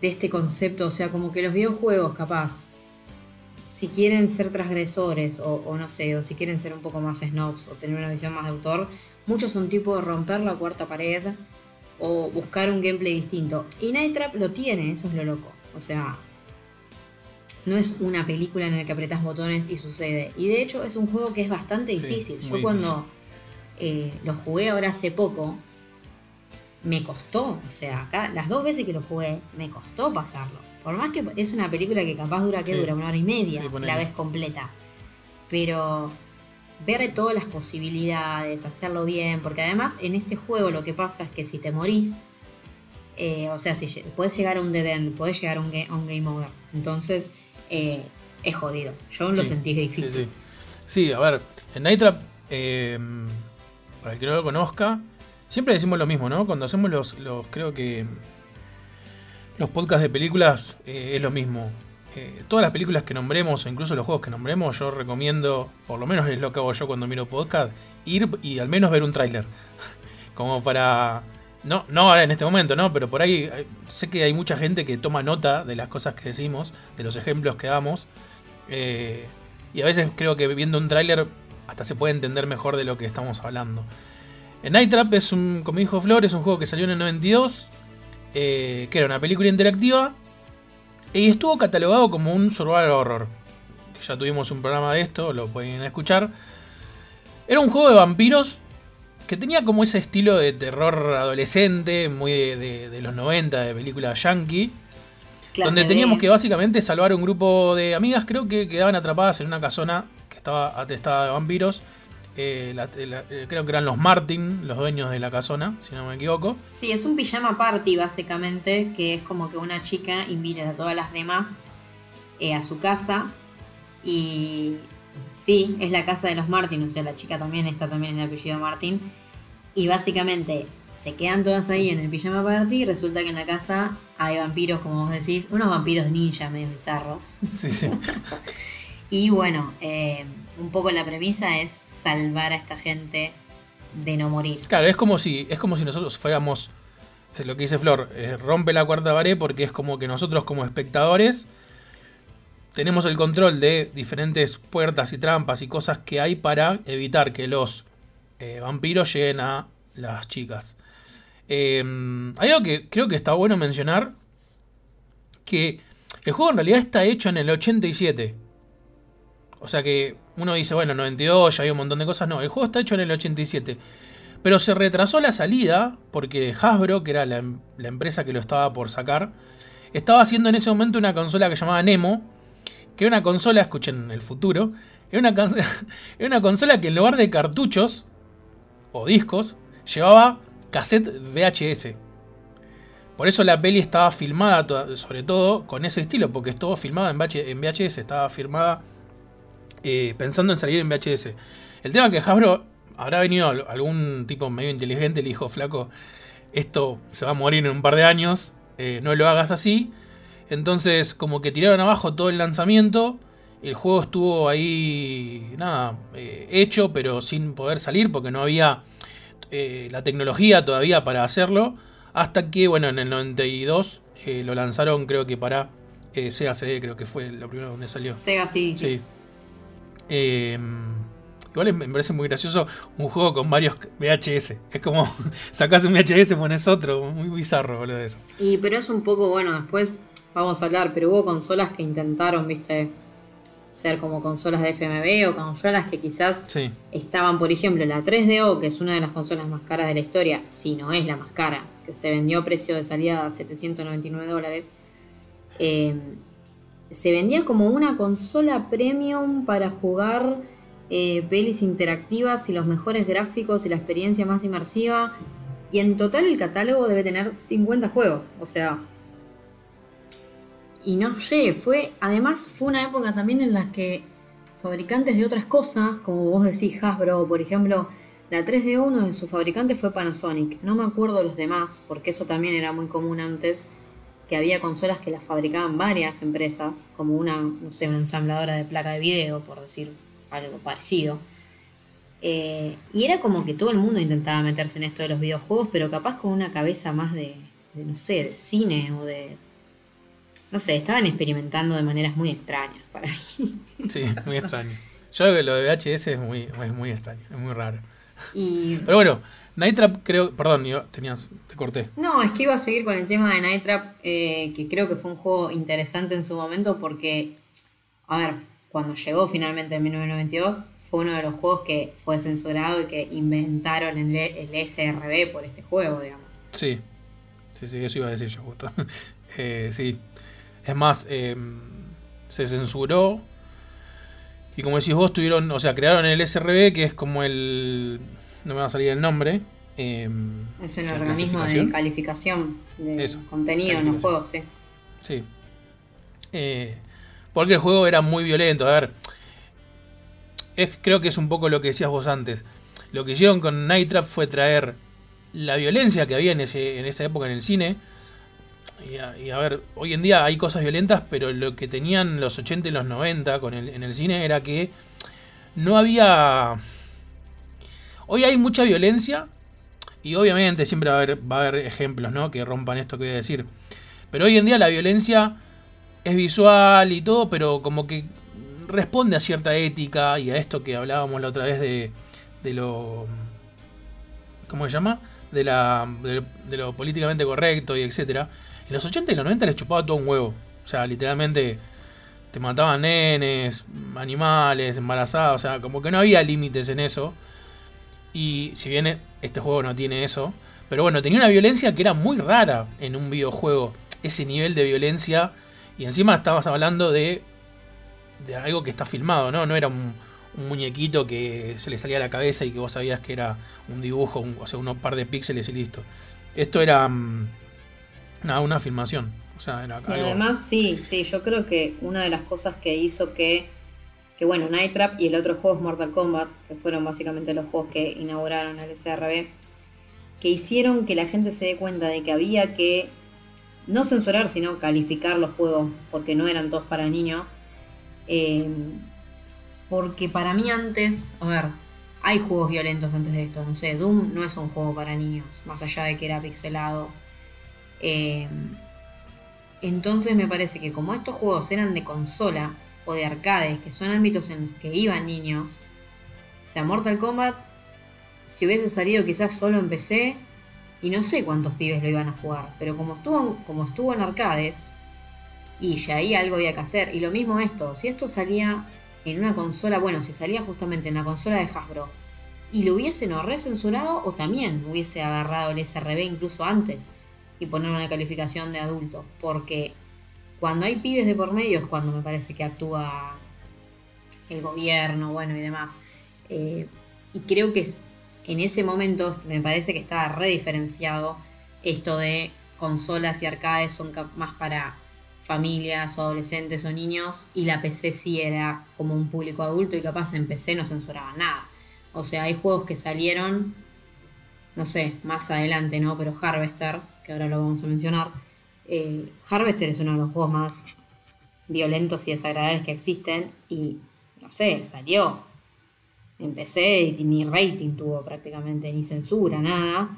[0.00, 0.86] de este concepto.
[0.86, 2.66] O sea, como que los videojuegos, capaz,
[3.64, 7.18] si quieren ser transgresores, o, o no sé, o si quieren ser un poco más
[7.18, 8.88] snobs, o tener una visión más de autor,
[9.26, 11.22] muchos son tipo de romper la cuarta pared,
[11.98, 13.64] o buscar un gameplay distinto.
[13.80, 15.50] Y Night Trap lo tiene, eso es lo loco.
[15.76, 16.16] O sea,
[17.64, 20.32] no es una película en la que apretas botones y sucede.
[20.36, 22.38] Y de hecho es un juego que es bastante Sí, difícil.
[22.40, 23.06] Yo cuando
[23.80, 25.56] eh, lo jugué ahora hace poco,
[26.84, 27.58] me costó.
[27.66, 30.58] O sea, acá, las dos veces que lo jugué, me costó pasarlo.
[30.84, 32.78] Por más que es una película que capaz dura, que Sí.
[32.78, 32.94] dura?
[32.94, 34.70] Una hora y media, Sí, la vez completa.
[35.50, 36.12] Pero
[36.84, 41.30] ver todas las posibilidades, hacerlo bien, porque además en este juego lo que pasa es
[41.30, 42.24] que si te morís,
[43.16, 45.88] eh, o sea, si puedes llegar a un dead end, puedes llegar a un, ga-
[45.88, 46.48] a un game over.
[46.74, 47.30] Entonces,
[47.70, 48.02] eh,
[48.42, 48.92] es jodido.
[49.10, 50.04] Yo lo sentí difícil.
[50.04, 50.28] Sí, sí.
[50.86, 51.40] Sí, a ver,
[51.74, 52.98] en Night Trap, eh,
[54.02, 55.00] para el que no lo conozca,
[55.48, 56.46] siempre decimos lo mismo, ¿no?
[56.46, 58.04] Cuando hacemos los, los creo que
[59.58, 61.70] los podcasts de películas eh, es lo mismo.
[62.16, 66.00] Eh, todas las películas que nombremos, o incluso los juegos que nombremos, yo recomiendo, por
[66.00, 67.72] lo menos es lo que hago yo cuando miro podcast,
[68.06, 69.44] ir y al menos ver un tráiler.
[70.34, 71.22] Como para...
[71.62, 72.90] No, no ahora en este momento, ¿no?
[72.90, 76.14] Pero por ahí eh, sé que hay mucha gente que toma nota de las cosas
[76.14, 78.08] que decimos, de los ejemplos que damos.
[78.68, 79.26] Eh,
[79.74, 81.26] y a veces creo que viendo un tráiler
[81.66, 83.84] hasta se puede entender mejor de lo que estamos hablando.
[84.62, 86.98] En Night Trap es un, como dijo Flor, es un juego que salió en el
[86.98, 87.68] 92,
[88.32, 90.14] eh, que era una película interactiva,
[91.16, 93.26] Y estuvo catalogado como un survival horror.
[94.06, 96.30] Ya tuvimos un programa de esto, lo pueden escuchar.
[97.48, 98.58] Era un juego de vampiros
[99.26, 103.74] que tenía como ese estilo de terror adolescente, muy de, de- de los 90, de
[103.74, 104.70] película yankee.
[105.54, 105.88] Clase donde B.
[105.88, 110.04] teníamos que básicamente salvar un grupo de amigas, creo que quedaban atrapadas en una casona
[110.28, 111.82] que estaba atestada de vampiros.
[112.36, 115.94] Eh, la- la- eh, creo que eran los Martin, los dueños de la casona, si
[115.94, 116.56] no me equivoco.
[116.78, 120.94] Sí, es un pijama party básicamente, que es como que una chica invita a todas
[120.94, 121.60] las demás
[122.38, 123.32] eh, a su casa.
[124.04, 124.74] Y
[125.32, 128.18] sí, es la casa de los Martin, o sea, la chica también, esta también es
[128.18, 129.00] de apellido Martin.
[129.74, 130.66] Y básicamente
[131.02, 134.36] se quedan todas ahí en el pijama party y resulta que en la casa hay
[134.38, 137.22] vampiros, como vos decís, unos vampiros ninja medio bizarros.
[137.52, 137.88] Sí, sí.
[139.08, 140.24] Y bueno, eh,
[140.58, 143.32] un poco la premisa es salvar a esta gente
[144.04, 144.60] de no morir.
[144.68, 146.70] Claro, es como si, es como si nosotros fuéramos,
[147.38, 150.44] es lo que dice Flor, eh, rompe la cuarta pared porque es como que nosotros
[150.44, 151.46] como espectadores
[152.74, 157.48] tenemos el control de diferentes puertas y trampas y cosas que hay para evitar que
[157.48, 157.86] los
[158.38, 160.76] eh, vampiros lleguen a las chicas.
[161.48, 161.82] Eh,
[162.38, 164.10] hay algo que creo que está bueno mencionar,
[165.46, 165.80] que
[166.24, 168.34] el juego en realidad está hecho en el 87.
[169.60, 172.28] O sea que uno dice, bueno, 92, ya hay un montón de cosas.
[172.28, 173.78] No, el juego está hecho en el 87.
[174.42, 178.40] Pero se retrasó la salida porque Hasbro, que era la, em- la empresa que lo
[178.40, 179.32] estaba por sacar,
[179.92, 182.22] estaba haciendo en ese momento una consola que llamaba Nemo,
[182.96, 184.72] que era una consola, escuchen el futuro,
[185.10, 185.30] era una,
[186.18, 188.06] era una consola que en lugar de cartuchos
[188.92, 189.56] o discos,
[189.92, 191.94] llevaba cassette VHS.
[193.16, 197.60] Por eso la peli estaba filmada, sobre todo con ese estilo, porque estuvo filmada en
[197.60, 198.82] VHS, estaba filmada
[199.82, 201.34] eh, pensando en salir en VHS.
[201.82, 202.64] El tema que Hasbro
[202.96, 205.90] habrá venido al- algún tipo medio inteligente le dijo, flaco,
[206.52, 209.92] esto se va a morir en un par de años, eh, no lo hagas así.
[210.48, 213.18] Entonces como que tiraron abajo todo el lanzamiento,
[213.62, 218.82] el juego estuvo ahí, nada, eh, hecho, pero sin poder salir porque no había
[219.50, 221.76] la tecnología todavía para hacerlo.
[222.12, 225.70] Hasta que, bueno, en el 92 eh, lo lanzaron creo que para
[226.30, 228.16] Sega CD, creo que fue lo primero donde salió.
[228.18, 228.96] Sega sí, sí.
[228.96, 229.00] Sí.
[230.08, 230.58] Eh,
[231.52, 232.66] igual me parece muy gracioso
[232.98, 234.56] un juego con varios VHS.
[234.70, 235.06] Es como
[235.52, 237.10] sacas un VHS, pones otro.
[237.10, 238.18] Muy bizarro, boludo, eso.
[238.38, 240.00] Y pero es un poco, bueno, después
[240.34, 242.90] vamos a hablar, pero hubo consolas que intentaron, viste,
[243.72, 248.58] ser como consolas de FMV o consolas que quizás Sí, estaban, por ejemplo, la 3DO,
[248.60, 251.16] que es una de las consolas más caras de la historia, si no es la
[251.16, 254.70] más cara, que se vendió a precio de salida a 799 dólares.
[255.58, 255.94] eh,
[256.90, 260.38] se vendía como una consola premium para jugar
[260.88, 265.12] eh, pelis interactivas y los mejores gráficos y la experiencia más inmersiva.
[265.72, 268.22] Y en total el catálogo debe tener 50 juegos.
[268.40, 268.78] O sea.
[270.84, 271.92] Y no sé, fue.
[272.00, 274.04] Además, fue una época también en la que
[274.62, 277.88] fabricantes de otras cosas, como vos decís, Hasbro, por ejemplo,
[278.30, 280.62] la 3D uno de sus fabricantes fue Panasonic.
[280.62, 283.68] No me acuerdo los demás, porque eso también era muy común antes,
[284.28, 288.64] que había consolas que las fabricaban varias empresas, como una, no sé, una ensambladora de
[288.64, 289.92] placa de video, por decir
[290.30, 291.18] algo parecido.
[292.22, 295.68] Eh, y era como que todo el mundo intentaba meterse en esto de los videojuegos,
[295.70, 297.36] pero capaz con una cabeza más de,
[297.74, 299.36] de, no sé, de cine o de...
[300.50, 303.16] No sé, estaban experimentando de maneras muy extrañas para mí.
[303.88, 304.70] sí, muy extraño.
[305.12, 307.78] Yo creo que lo de VHS es muy, es muy extraño, es muy raro.
[308.34, 309.20] Y Pero bueno,
[309.56, 310.30] Night Trap creo.
[310.36, 311.88] Perdón, tenías, te corté.
[311.96, 314.88] No, es que iba a seguir con el tema de Night Trap, eh, que creo
[314.88, 317.32] que fue un juego interesante en su momento porque,
[318.06, 318.34] a ver,
[318.70, 323.08] cuando llegó finalmente en 1992, fue uno de los juegos que fue censurado y que
[323.10, 326.26] inventaron el, el SRB por este juego, digamos.
[326.50, 326.78] Sí,
[327.50, 328.70] sí, sí, eso iba a decir yo justo.
[329.38, 329.98] Eh, sí.
[330.64, 331.36] Es más, eh,
[332.30, 333.20] se censuró.
[334.56, 338.00] Y como decís vos, tuvieron, o sea, crearon el SRB, que es como el.
[338.44, 339.40] No me va a salir el nombre.
[339.76, 340.08] eh,
[340.62, 344.00] Es la organismo de calificación de Eso, contenido en los calificación.
[344.00, 344.42] juegos, sí.
[345.00, 345.24] Sí.
[346.32, 346.76] Eh,
[347.34, 348.66] porque el juego era muy violento.
[348.66, 348.90] A ver.
[350.56, 352.44] Es, creo que es un poco lo que decías vos antes.
[352.92, 354.74] Lo que hicieron con Night Trap fue traer
[355.34, 357.76] la violencia que había en, ese, en esa época en el cine.
[358.84, 362.68] Y a, ver, hoy en día hay cosas violentas, pero lo que tenían los 80
[362.68, 364.70] y los 90 con el, en el cine era que
[365.54, 366.54] no había...
[368.06, 369.26] Hoy hay mucha violencia
[370.02, 372.30] y obviamente siempre va a haber, va a haber ejemplos ¿no?
[372.30, 373.46] que rompan esto que voy a decir.
[374.10, 375.36] Pero hoy en día la violencia
[376.04, 378.04] es visual y todo, pero como que
[378.68, 381.90] responde a cierta ética y a esto que hablábamos la otra vez de,
[382.44, 383.06] de lo...
[384.46, 385.00] ¿Cómo se llama?
[385.32, 388.30] De, la, de lo políticamente correcto y etcétera.
[388.68, 390.34] En los 80 y los 90 les chupaba todo un huevo.
[390.64, 391.58] O sea, literalmente
[392.30, 393.64] te mataban nenes,
[393.96, 397.14] animales, embarazadas, o sea, como que no había límites en eso.
[398.12, 400.34] Y si bien este juego no tiene eso,
[400.68, 403.72] pero bueno, tenía una violencia que era muy rara en un videojuego.
[404.02, 405.32] Ese nivel de violencia.
[405.78, 407.22] Y encima estabas hablando de,
[408.26, 409.46] de algo que está filmado, ¿no?
[409.46, 409.94] No era un,
[410.36, 413.38] muñequito que se le salía a la cabeza y que vos sabías que era
[413.68, 415.82] un dibujo, o sea, unos par de píxeles y listo.
[416.34, 416.90] Esto era
[418.22, 419.12] mm, una filmación.
[419.36, 423.12] O sea, era además, sí, sí, yo creo que una de las cosas que hizo
[423.12, 423.46] que,
[424.18, 427.46] que, bueno, Night Trap y el otro juego es Mortal Kombat, que fueron básicamente los
[427.50, 429.26] juegos que inauguraron el SRB,
[430.20, 432.88] que hicieron que la gente se dé cuenta de que había que
[433.66, 437.28] no censurar, sino calificar los juegos, porque no eran todos para niños.
[438.08, 438.48] Eh,
[439.68, 441.44] porque para mí antes, a ver,
[442.02, 445.26] hay juegos violentos antes de esto, no sé, Doom no es un juego para niños,
[445.44, 446.88] más allá de que era pixelado.
[447.80, 448.28] Eh,
[449.62, 452.54] entonces me parece que como estos juegos eran de consola
[452.84, 455.58] o de arcades, que son ámbitos en los que iban niños,
[456.48, 457.34] o sea, Mortal Kombat,
[458.26, 460.16] si hubiese salido quizás solo en PC,
[460.82, 464.00] y no sé cuántos pibes lo iban a jugar, pero como estuvo, como estuvo en
[464.00, 464.66] arcades,
[465.58, 466.94] y ya ahí algo había que hacer.
[466.94, 468.66] Y lo mismo esto, si esto salía
[469.04, 471.88] en una consola, bueno, si salía justamente en la consola de Hasbro,
[472.52, 476.90] y lo hubiesen o recensurado o también hubiese agarrado el SRB incluso antes
[477.38, 479.04] y poner una calificación de adulto.
[479.20, 479.72] Porque
[480.40, 483.16] cuando hay pibes de por medio es cuando me parece que actúa
[484.28, 485.72] el gobierno, bueno, y demás.
[486.28, 486.66] Eh,
[487.12, 487.72] y creo que
[488.26, 491.16] en ese momento me parece que estaba rediferenciado
[491.62, 494.76] esto de consolas y arcades son más para
[495.22, 499.82] familias o adolescentes o niños y la PC sí era como un público adulto y
[499.82, 501.44] capaz en PC no censuraba nada.
[501.92, 503.54] O sea, hay juegos que salieron,
[504.54, 505.98] no sé, más adelante, ¿no?
[505.98, 508.08] Pero Harvester, que ahora lo vamos a mencionar,
[508.66, 510.62] eh, Harvester es uno de los juegos más
[511.46, 513.78] violentos y desagradables que existen y,
[514.20, 515.24] no sé, salió
[516.18, 519.90] Empecé y ni rating tuvo prácticamente, ni censura, nada.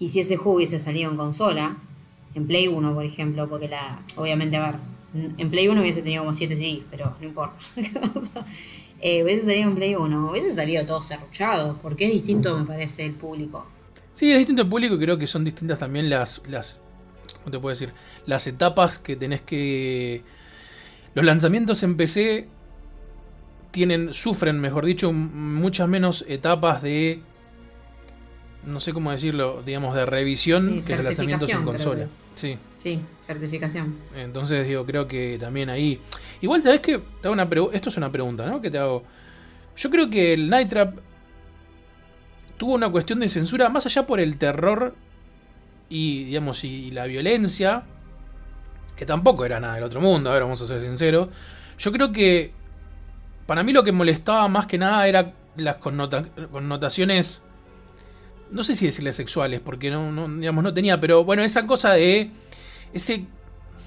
[0.00, 1.76] Y si ese juego hubiese salido en consola,
[2.34, 4.80] en Play 1, por ejemplo, porque la, obviamente, a ver,
[5.36, 7.58] en Play 1 hubiese tenido como 7 CDs, pero no importa.
[9.02, 13.04] eh, hubiese salido en Play 1, hubiese salido todo cerruchado, porque es distinto, me parece,
[13.04, 13.66] el público.
[14.16, 16.80] Sí, es distinto el público y creo que son distintas también las, las,
[17.34, 17.92] ¿cómo te puedo decir?
[18.24, 20.22] Las etapas que tenés que...
[21.12, 22.48] Los lanzamientos en PC
[23.72, 27.20] tienen, sufren, mejor dicho, muchas menos etapas de,
[28.64, 32.06] no sé cómo decirlo, digamos, de revisión que de lanzamientos en consola.
[32.34, 32.56] Sí.
[32.78, 33.98] Sí, certificación.
[34.16, 36.00] Entonces, digo, creo que también ahí.
[36.40, 38.62] Igual, ¿sabes que Te hago una Esto es una pregunta, ¿no?
[38.62, 39.02] Que te hago.
[39.76, 41.00] Yo creo que el Night Trap
[42.56, 44.94] tuvo una cuestión de censura más allá por el terror
[45.88, 47.84] y, digamos, y la violencia,
[48.96, 51.28] que tampoco era nada del otro mundo, a ver, vamos a ser sinceros.
[51.78, 52.52] Yo creo que
[53.46, 57.42] para mí lo que molestaba más que nada era las connotaciones.
[58.50, 62.30] No sé si decirle sexuales, porque no, digamos, no tenía, pero bueno, esa cosa de.
[62.92, 63.26] Ese.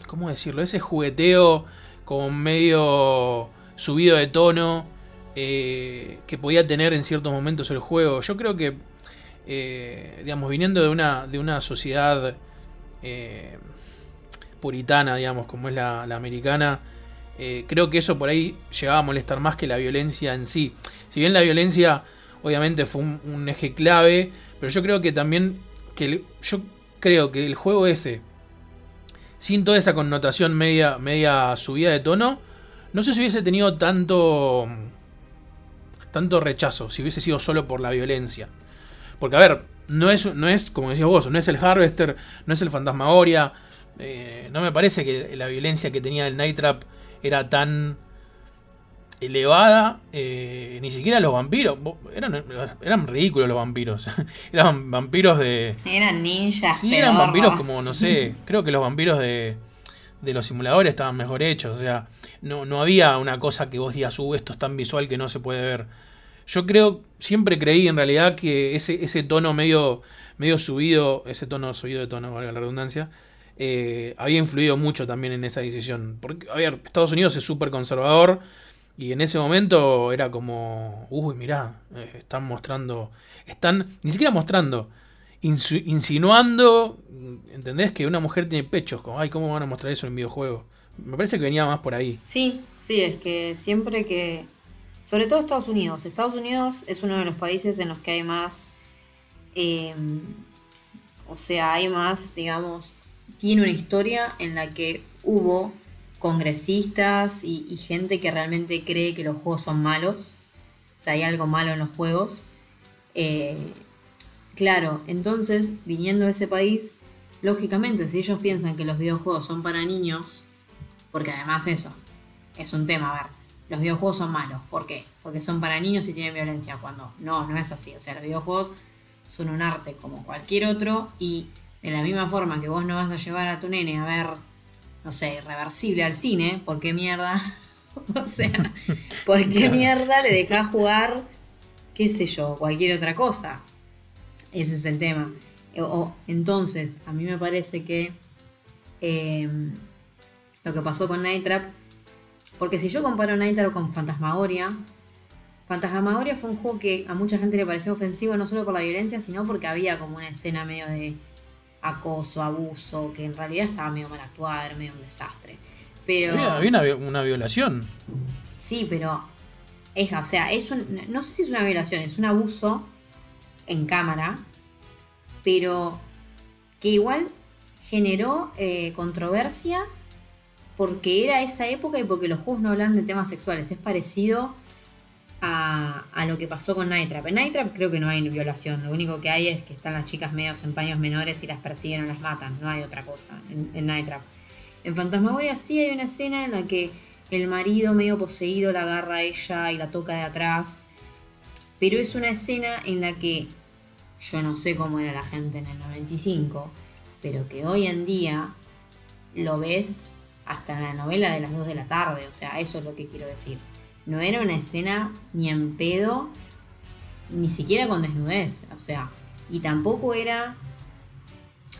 [0.07, 0.61] ¿Cómo decirlo?
[0.61, 1.65] Ese jugueteo
[2.03, 4.85] como medio subido de tono
[5.41, 8.19] eh, que podía tener en ciertos momentos el juego.
[8.19, 8.75] Yo creo que,
[9.47, 12.35] eh, digamos, viniendo de una, de una sociedad
[13.01, 13.57] eh,
[14.59, 16.81] puritana, digamos, como es la americana,
[17.67, 20.73] creo que eso por ahí llegaba a molestar más que la violencia en sí.
[21.07, 22.03] Si bien la violencia
[22.43, 25.61] obviamente fue un, eje clave, pero yo creo que también
[25.95, 26.61] que yo
[26.99, 28.19] creo que el juego ese
[29.37, 32.41] sin toda esa connotación media media subida de tono,
[32.91, 34.67] no sé si hubiese tenido tanto
[36.11, 38.47] tanto rechazo si hubiese sido solo por la violencia.
[39.19, 42.53] Porque a ver, no es, no es como decías vos, no es el Harvester, no
[42.53, 43.53] es el Fantasmagoria.
[43.99, 46.83] Eh, no me parece que la violencia que tenía el Night Trap
[47.21, 47.97] era tan
[49.19, 51.77] elevada, eh, ni siquiera los vampiros,
[52.15, 52.41] eran,
[52.81, 54.07] eran ridículos los vampiros,
[54.53, 55.75] eran vampiros de...
[55.85, 56.79] Eran ninjas.
[56.79, 59.57] Sí, eran vampiros como, no sé, creo que los vampiros de,
[60.21, 62.07] de los simuladores estaban mejor hechos, o sea,
[62.41, 65.29] no, no había una cosa que vos digas, uh, esto es tan visual que no
[65.29, 65.85] se puede ver.
[66.47, 70.01] Yo creo, siempre creí en realidad que ese, ese tono medio,
[70.37, 73.09] medio subido, ese tono subido de tono, valga la redundancia,
[73.57, 76.17] eh, había influido mucho también en esa decisión.
[76.19, 78.39] Porque, a ver, Estados Unidos es súper conservador
[78.97, 83.11] y en ese momento era como, uy, mirá, eh, están mostrando,
[83.45, 84.89] están, ni siquiera mostrando,
[85.41, 86.97] insinuando,
[87.51, 87.91] ¿entendés?
[87.91, 90.65] Que una mujer tiene pechos, como, ay, ¿cómo van a mostrar eso en videojuego?
[90.97, 92.19] Me parece que venía más por ahí.
[92.25, 94.45] Sí, sí, es que siempre que,
[95.05, 98.23] sobre todo Estados Unidos, Estados Unidos es uno de los países en los que hay
[98.23, 98.65] más,
[99.55, 100.19] em,
[101.27, 102.95] o sea, hay más, digamos,
[103.39, 105.71] tiene una historia en la que hubo
[106.19, 110.35] congresistas y, y gente que realmente cree que los juegos son malos.
[110.99, 112.41] O sea, hay algo malo en los juegos.
[113.15, 113.57] Eh,
[114.59, 116.95] claro, entonces, viniendo de ese país,
[117.41, 120.43] lógicamente, si ellos piensan que los videojuegos son para niños,
[121.13, 121.93] porque además eso
[122.57, 123.31] es un tema, a ver,
[123.69, 124.59] los videojuegos son malos.
[124.69, 125.05] ¿Por qué?
[125.23, 127.95] Porque son para niños y tienen violencia, cuando no, no es así.
[127.95, 128.73] O sea, los videojuegos
[129.29, 131.47] son un arte como cualquier otro y
[131.81, 134.27] de la misma forma que vos no vas a llevar a tu nene a ver,
[135.05, 137.41] no sé, irreversible al cine, ¿por qué mierda?
[137.95, 138.73] o sea,
[139.25, 141.23] ¿por qué mierda le dejás jugar,
[141.93, 143.61] qué sé yo, cualquier otra cosa?
[144.51, 145.31] Ese es el tema.
[145.77, 148.11] O, entonces, a mí me parece que
[149.01, 149.71] em,
[150.63, 151.63] lo que pasó con Night Trap,
[152.57, 154.71] porque si yo comparo Night Trap con Fantasmagoria,
[155.67, 158.81] Fantasmagoria fue un juego que a mucha gente le pareció ofensivo no solo por la
[158.81, 161.13] violencia, sino porque había como una escena medio de
[161.81, 165.57] acoso, abuso, que en realidad estaba medio mal actuada, era medio un desastre.
[166.05, 166.31] Pero.
[166.41, 167.85] Había, una, violación.
[168.57, 169.23] Sí, pero.
[169.93, 172.87] Es, o sea, es un, no sé si es una violación, es un abuso
[173.69, 174.37] en cámara,
[175.43, 175.99] pero
[176.81, 177.27] que igual
[177.89, 179.85] generó eh, controversia
[180.77, 183.69] porque era esa época y porque los juegos no hablan de temas sexuales.
[183.71, 184.53] Es parecido
[185.41, 187.27] a, lo que pasó con Night Trap.
[187.27, 189.93] En Night Trap creo que no hay violación, lo único que hay es que están
[189.93, 193.03] las chicas medios en paños menores y las persiguen o las matan, no hay otra
[193.03, 194.21] cosa en, en Night Trap.
[194.83, 196.91] En Fantasmagoria sí hay una escena en la que
[197.31, 200.77] el marido medio poseído la agarra a ella y la toca de atrás,
[201.79, 203.47] pero es una escena en la que
[204.19, 206.69] yo no sé cómo era la gente en el 95,
[207.21, 208.49] pero que hoy en día
[209.35, 210.03] lo ves
[210.45, 212.95] hasta en la novela de las 2 de la tarde, o sea, eso es lo
[212.95, 213.57] que quiero decir.
[214.05, 216.29] No era una escena ni en pedo,
[217.29, 219.09] ni siquiera con desnudez, o sea,
[219.49, 220.55] y tampoco era...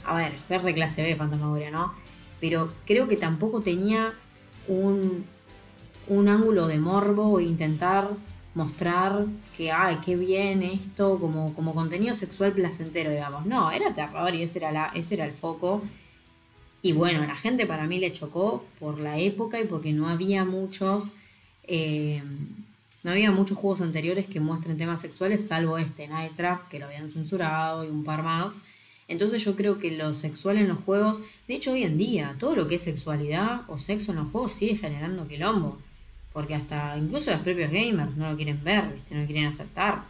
[0.06, 1.94] A ver, fue re clase B Fantasmagoria, ¿no?
[2.40, 4.14] Pero creo que tampoco tenía
[4.68, 5.26] un,
[6.08, 8.08] un ángulo de morbo o intentar
[8.60, 13.46] mostrar que, ay, qué bien esto, como, como contenido sexual placentero, digamos.
[13.46, 15.82] No, era terror y ese era, la, ese era el foco.
[16.82, 20.46] Y bueno, la gente para mí le chocó por la época y porque no había
[20.46, 21.10] muchos
[21.64, 22.22] eh,
[23.04, 26.86] no había muchos juegos anteriores que muestren temas sexuales, salvo este, Night Trap, que lo
[26.86, 28.56] habían censurado y un par más.
[29.08, 32.56] Entonces yo creo que lo sexual en los juegos, de hecho hoy en día, todo
[32.56, 35.80] lo que es sexualidad o sexo en los juegos sigue generando quilombo.
[36.34, 39.16] Porque hasta incluso los propios gamers no lo quieren ver, ¿viste?
[39.16, 40.04] no lo quieren aceptar.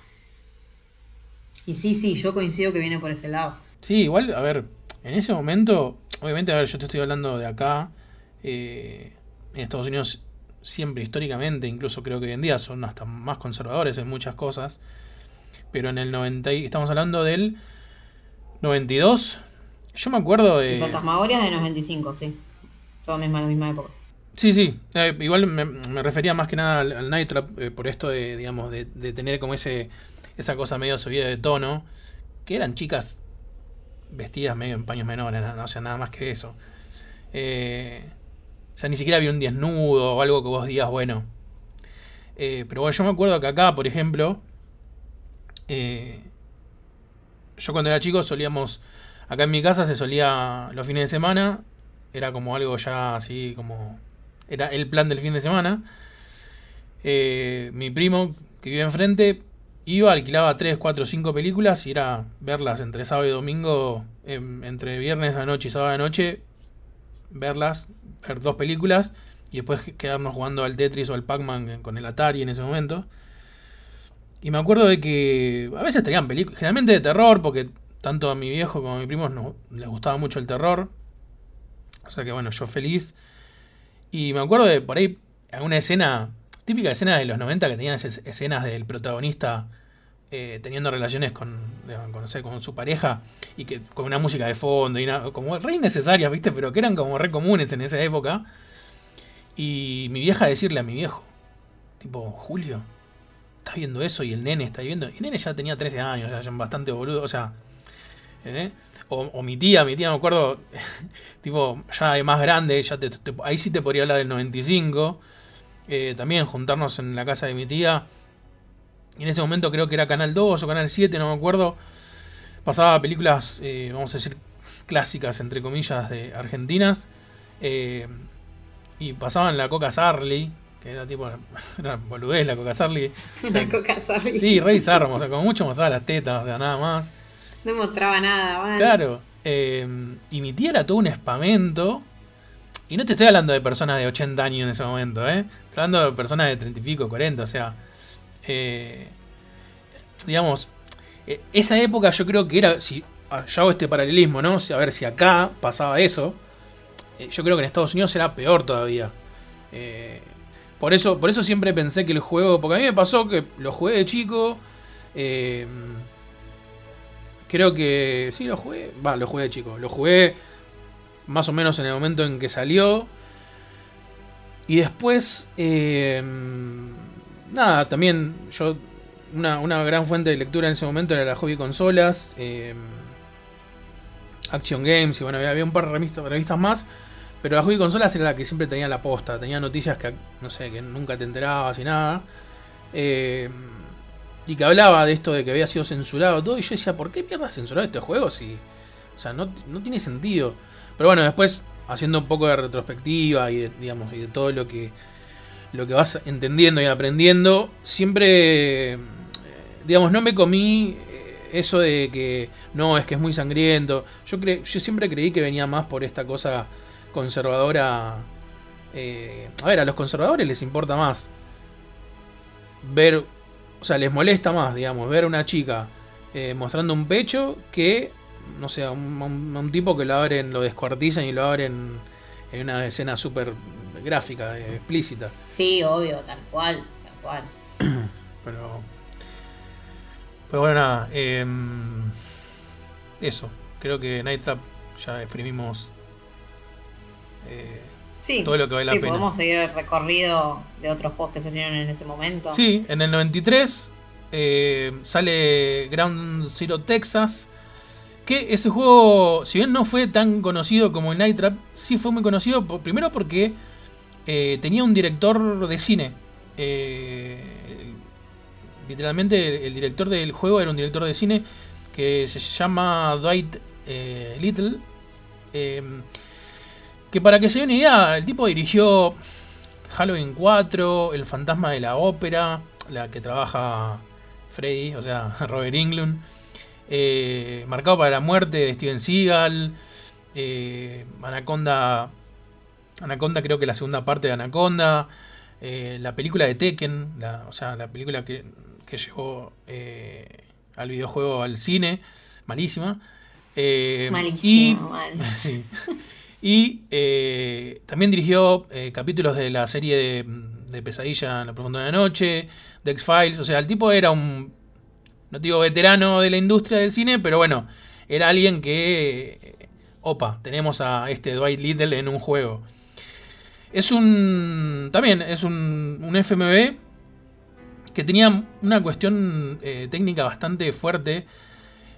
[1.65, 3.55] Y sí, sí, yo coincido que viene por ese lado.
[3.81, 4.65] Sí, igual, a ver,
[5.03, 7.91] en ese momento, obviamente, a ver, yo te estoy hablando de acá,
[8.43, 9.13] eh,
[9.53, 10.21] en Estados Unidos
[10.61, 14.79] siempre históricamente, incluso creo que hoy en día son hasta más conservadores en muchas cosas.
[15.71, 17.57] Pero en el 90, estamos hablando del
[18.61, 19.39] 92.
[19.95, 20.79] Yo me acuerdo de.
[20.79, 22.35] Fantasmagoria de 95, sí.
[23.05, 23.91] Todo mismo la misma época.
[24.39, 24.79] Sí, sí.
[24.93, 25.65] Eh, igual me,
[26.01, 29.53] refería más que nada al, Night Trap eh, por esto de, digamos, de, tener como
[29.53, 29.89] ese
[30.37, 31.83] esa cosa medio subida de tono.
[32.45, 33.17] Que eran chicas
[34.11, 36.55] vestidas medio en paños menores, no, o sea, nada más que eso.
[37.33, 38.09] Eh,
[38.73, 41.25] o sea, ni siquiera había un desnudo o algo que vos digas, bueno.
[42.37, 44.41] Pero bueno, yo me acuerdo que acá, por ejemplo,
[45.67, 48.79] yo cuando era chico solíamos,
[49.27, 51.65] acá en mi casa se solía los fines de semana,
[52.13, 53.99] era como algo ya así como,
[54.49, 55.83] era el plan del fin de semana.
[57.03, 59.41] Eh, mi primo que vive enfrente
[59.85, 64.99] iba, alquilaba 3, 4, 5 películas y era verlas entre sábado y domingo, em, entre
[64.99, 66.41] viernes a noche y sábado a noche,
[67.29, 67.87] verlas,
[68.27, 69.13] ver dos películas
[69.51, 73.05] y después quedarnos jugando al Tetris o al Pac-Man con el Atari en ese momento.
[74.41, 77.69] Y me acuerdo de que a veces tenían películas, generalmente de terror, porque
[78.01, 80.89] tanto a mi viejo como a mi primo les gustaba mucho el terror.
[82.05, 83.15] O sea que bueno, yo feliz.
[84.11, 85.17] Y me acuerdo de por ahí
[85.61, 86.31] una escena,
[86.65, 89.67] típica escena de los 90 que tenían escenas del protagonista
[90.31, 91.59] eh, teniendo relaciones con,
[92.11, 93.21] con, su pareja
[93.57, 96.51] y que con una música de fondo y como re innecesarias, ¿viste?
[96.51, 98.45] Pero que eran como re comunes en esa época.
[99.55, 101.23] Y mi vieja decirle a mi viejo,
[101.97, 102.83] tipo, Julio,
[103.57, 104.23] ¿estás viendo eso?
[104.23, 105.09] Y el nene está viendo.
[105.09, 107.53] Y el nene ya tenía 13 años, ya bastante boludo, o sea.
[109.11, 110.59] O, mi tía, mi tía me acuerdo,
[111.41, 112.97] tipo, ya de más grande, ya
[113.43, 115.19] ahí sí te podría hablar del 95.
[115.87, 118.05] Eh, también juntarnos en la casa de mi tía
[119.19, 121.75] y en ese momento creo que era Canal 2 o Canal 7, no me acuerdo.
[122.63, 124.37] Pasaba películas, eh, vamos a decir,
[124.85, 127.09] clásicas, entre comillas, de argentinas.
[127.59, 128.07] Eh,
[128.97, 130.49] y pasaban la Coca Sarli,
[130.81, 131.29] que era tipo,
[131.77, 133.11] era boludez la Coca Sarli.
[133.51, 134.39] la Coca Sarli.
[134.39, 137.11] Sí, Rey Sarmo, o sea, como mucho mostraba las tetas, o sea, nada más.
[137.65, 139.21] No mostraba nada, Claro.
[139.43, 139.87] Eh,
[140.31, 142.01] y mi tía era todo un espamento.
[142.87, 145.39] Y no te estoy hablando de personas de 80 años en ese momento, ¿eh?
[145.65, 147.75] Estoy hablando de personas de 30 y pico, 40, o sea.
[148.47, 149.07] eh,
[150.25, 150.69] digamos,
[151.27, 152.81] eh, esa época yo creo que era.
[152.81, 153.03] Si
[153.47, 154.57] yo hago este paralelismo, ¿no?
[154.57, 156.33] A ver si acá pasaba eso.
[157.19, 159.11] eh, yo creo que en Estados Unidos era peor todavía.
[159.71, 160.21] Eh,
[160.79, 162.59] por, eso, por eso siempre pensé que el juego.
[162.59, 164.57] Porque a mí me pasó que lo jugué de chico.
[165.15, 165.67] eh,
[167.49, 168.29] creo que.
[168.31, 168.93] Sí, lo jugué.
[169.05, 169.77] Va, lo jugué de chico.
[169.77, 170.35] Lo jugué
[171.27, 173.07] más o menos en el momento en que salió.
[174.67, 176.21] Y después, eh,
[177.51, 178.77] nada, también yo,
[179.33, 182.75] una, una gran fuente de lectura en ese momento era la hobby consolas, eh,
[184.51, 186.85] Action Games, y bueno, había, había un par de revistas, revistas más.
[187.41, 190.49] Pero la hobby consolas era la que siempre tenía la posta, tenía noticias que, no
[190.49, 192.21] sé, que nunca te enterabas y nada.
[192.93, 193.49] Eh,
[194.49, 196.57] y que hablaba de esto de que había sido censurado todo.
[196.57, 198.29] Y yo decía, ¿por qué mierda censurado este juego?
[198.29, 198.57] Si,
[199.15, 200.55] o sea, no, no tiene sentido.
[200.97, 204.67] Pero bueno, después, haciendo un poco de retrospectiva y de, digamos, y de todo lo
[204.67, 204.91] que,
[205.73, 208.97] lo que vas entendiendo y aprendiendo, siempre, eh,
[209.85, 214.05] digamos, no me comí eh, eso de que no, es que es muy sangriento.
[214.25, 216.67] Yo, cre yo siempre creí que venía más por esta cosa
[217.13, 218.17] conservadora.
[218.93, 221.29] eh, a ver, a los conservadores les importa más
[222.83, 223.23] ver,
[223.81, 225.87] o sea, les molesta más, digamos, ver a una chica
[226.33, 228.11] eh, mostrando un pecho que,
[228.59, 231.99] no sé, a un, tipo que lo abren, lo descuartizan y lo abren
[232.51, 233.53] en una escena súper
[234.03, 235.27] gráfica, eh, explícita.
[235.47, 237.43] Sí, obvio, tal cual, tal cual.
[238.43, 238.81] Pero.
[240.49, 241.09] Pero bueno, nada.
[241.11, 242.11] em,
[243.21, 243.49] eso.
[243.79, 244.59] Creo que Night Trap
[245.03, 245.91] ya exprimimos.
[247.47, 247.88] eh,
[248.29, 249.11] Sí, Todo lo que vale la sí, pena.
[249.13, 252.53] podemos seguir el recorrido de otros juegos que salieron en ese momento.
[252.53, 253.89] Sí, en el 93
[254.31, 257.47] eh, sale Ground Zero Texas.
[258.27, 262.11] Que ese juego, si bien no fue tan conocido como el Night Trap, sí fue
[262.11, 262.67] muy conocido.
[262.67, 263.53] por- primero porque
[264.27, 266.11] eh, tenía un director de cine.
[266.55, 267.41] Eh,
[268.87, 271.43] literalmente, el, el director del juego era un director de cine
[271.95, 273.55] que se llama Dwight
[273.87, 274.77] eh, Little.
[277.11, 279.13] Que para que se den una idea, el tipo dirigió
[279.93, 283.99] Halloween 4, El fantasma de la ópera, la que trabaja
[284.49, 286.21] Freddy, o sea, Robert Englund.
[286.89, 289.75] eh, Marcado para la muerte de Steven Seagal.
[290.35, 292.09] eh, Anaconda.
[293.01, 295.07] Anaconda, creo que la segunda parte de Anaconda.
[295.61, 298.45] eh, la película de Tekken, la- o sea, la película que,
[298.85, 300.27] que llevó eh,
[300.77, 302.01] al videojuego al cine.
[302.45, 302.99] Malísima.
[303.55, 305.25] Eh, Malísimo, y- mal.
[305.25, 305.65] Sí.
[306.41, 310.25] Y eh, también dirigió eh, capítulos de la serie de,
[310.69, 312.47] de Pesadilla en lo profundo de la noche,
[312.83, 313.39] de X-Files.
[313.39, 314.53] O sea, el tipo era un,
[315.31, 317.67] no digo veterano de la industria del cine, pero bueno,
[318.07, 319.67] era alguien que, eh,
[320.01, 322.63] opa, tenemos a este Dwight Little en un juego.
[323.73, 326.77] Es un, también es un, un FMV
[327.93, 331.25] que tenía una cuestión técnica bastante fuerte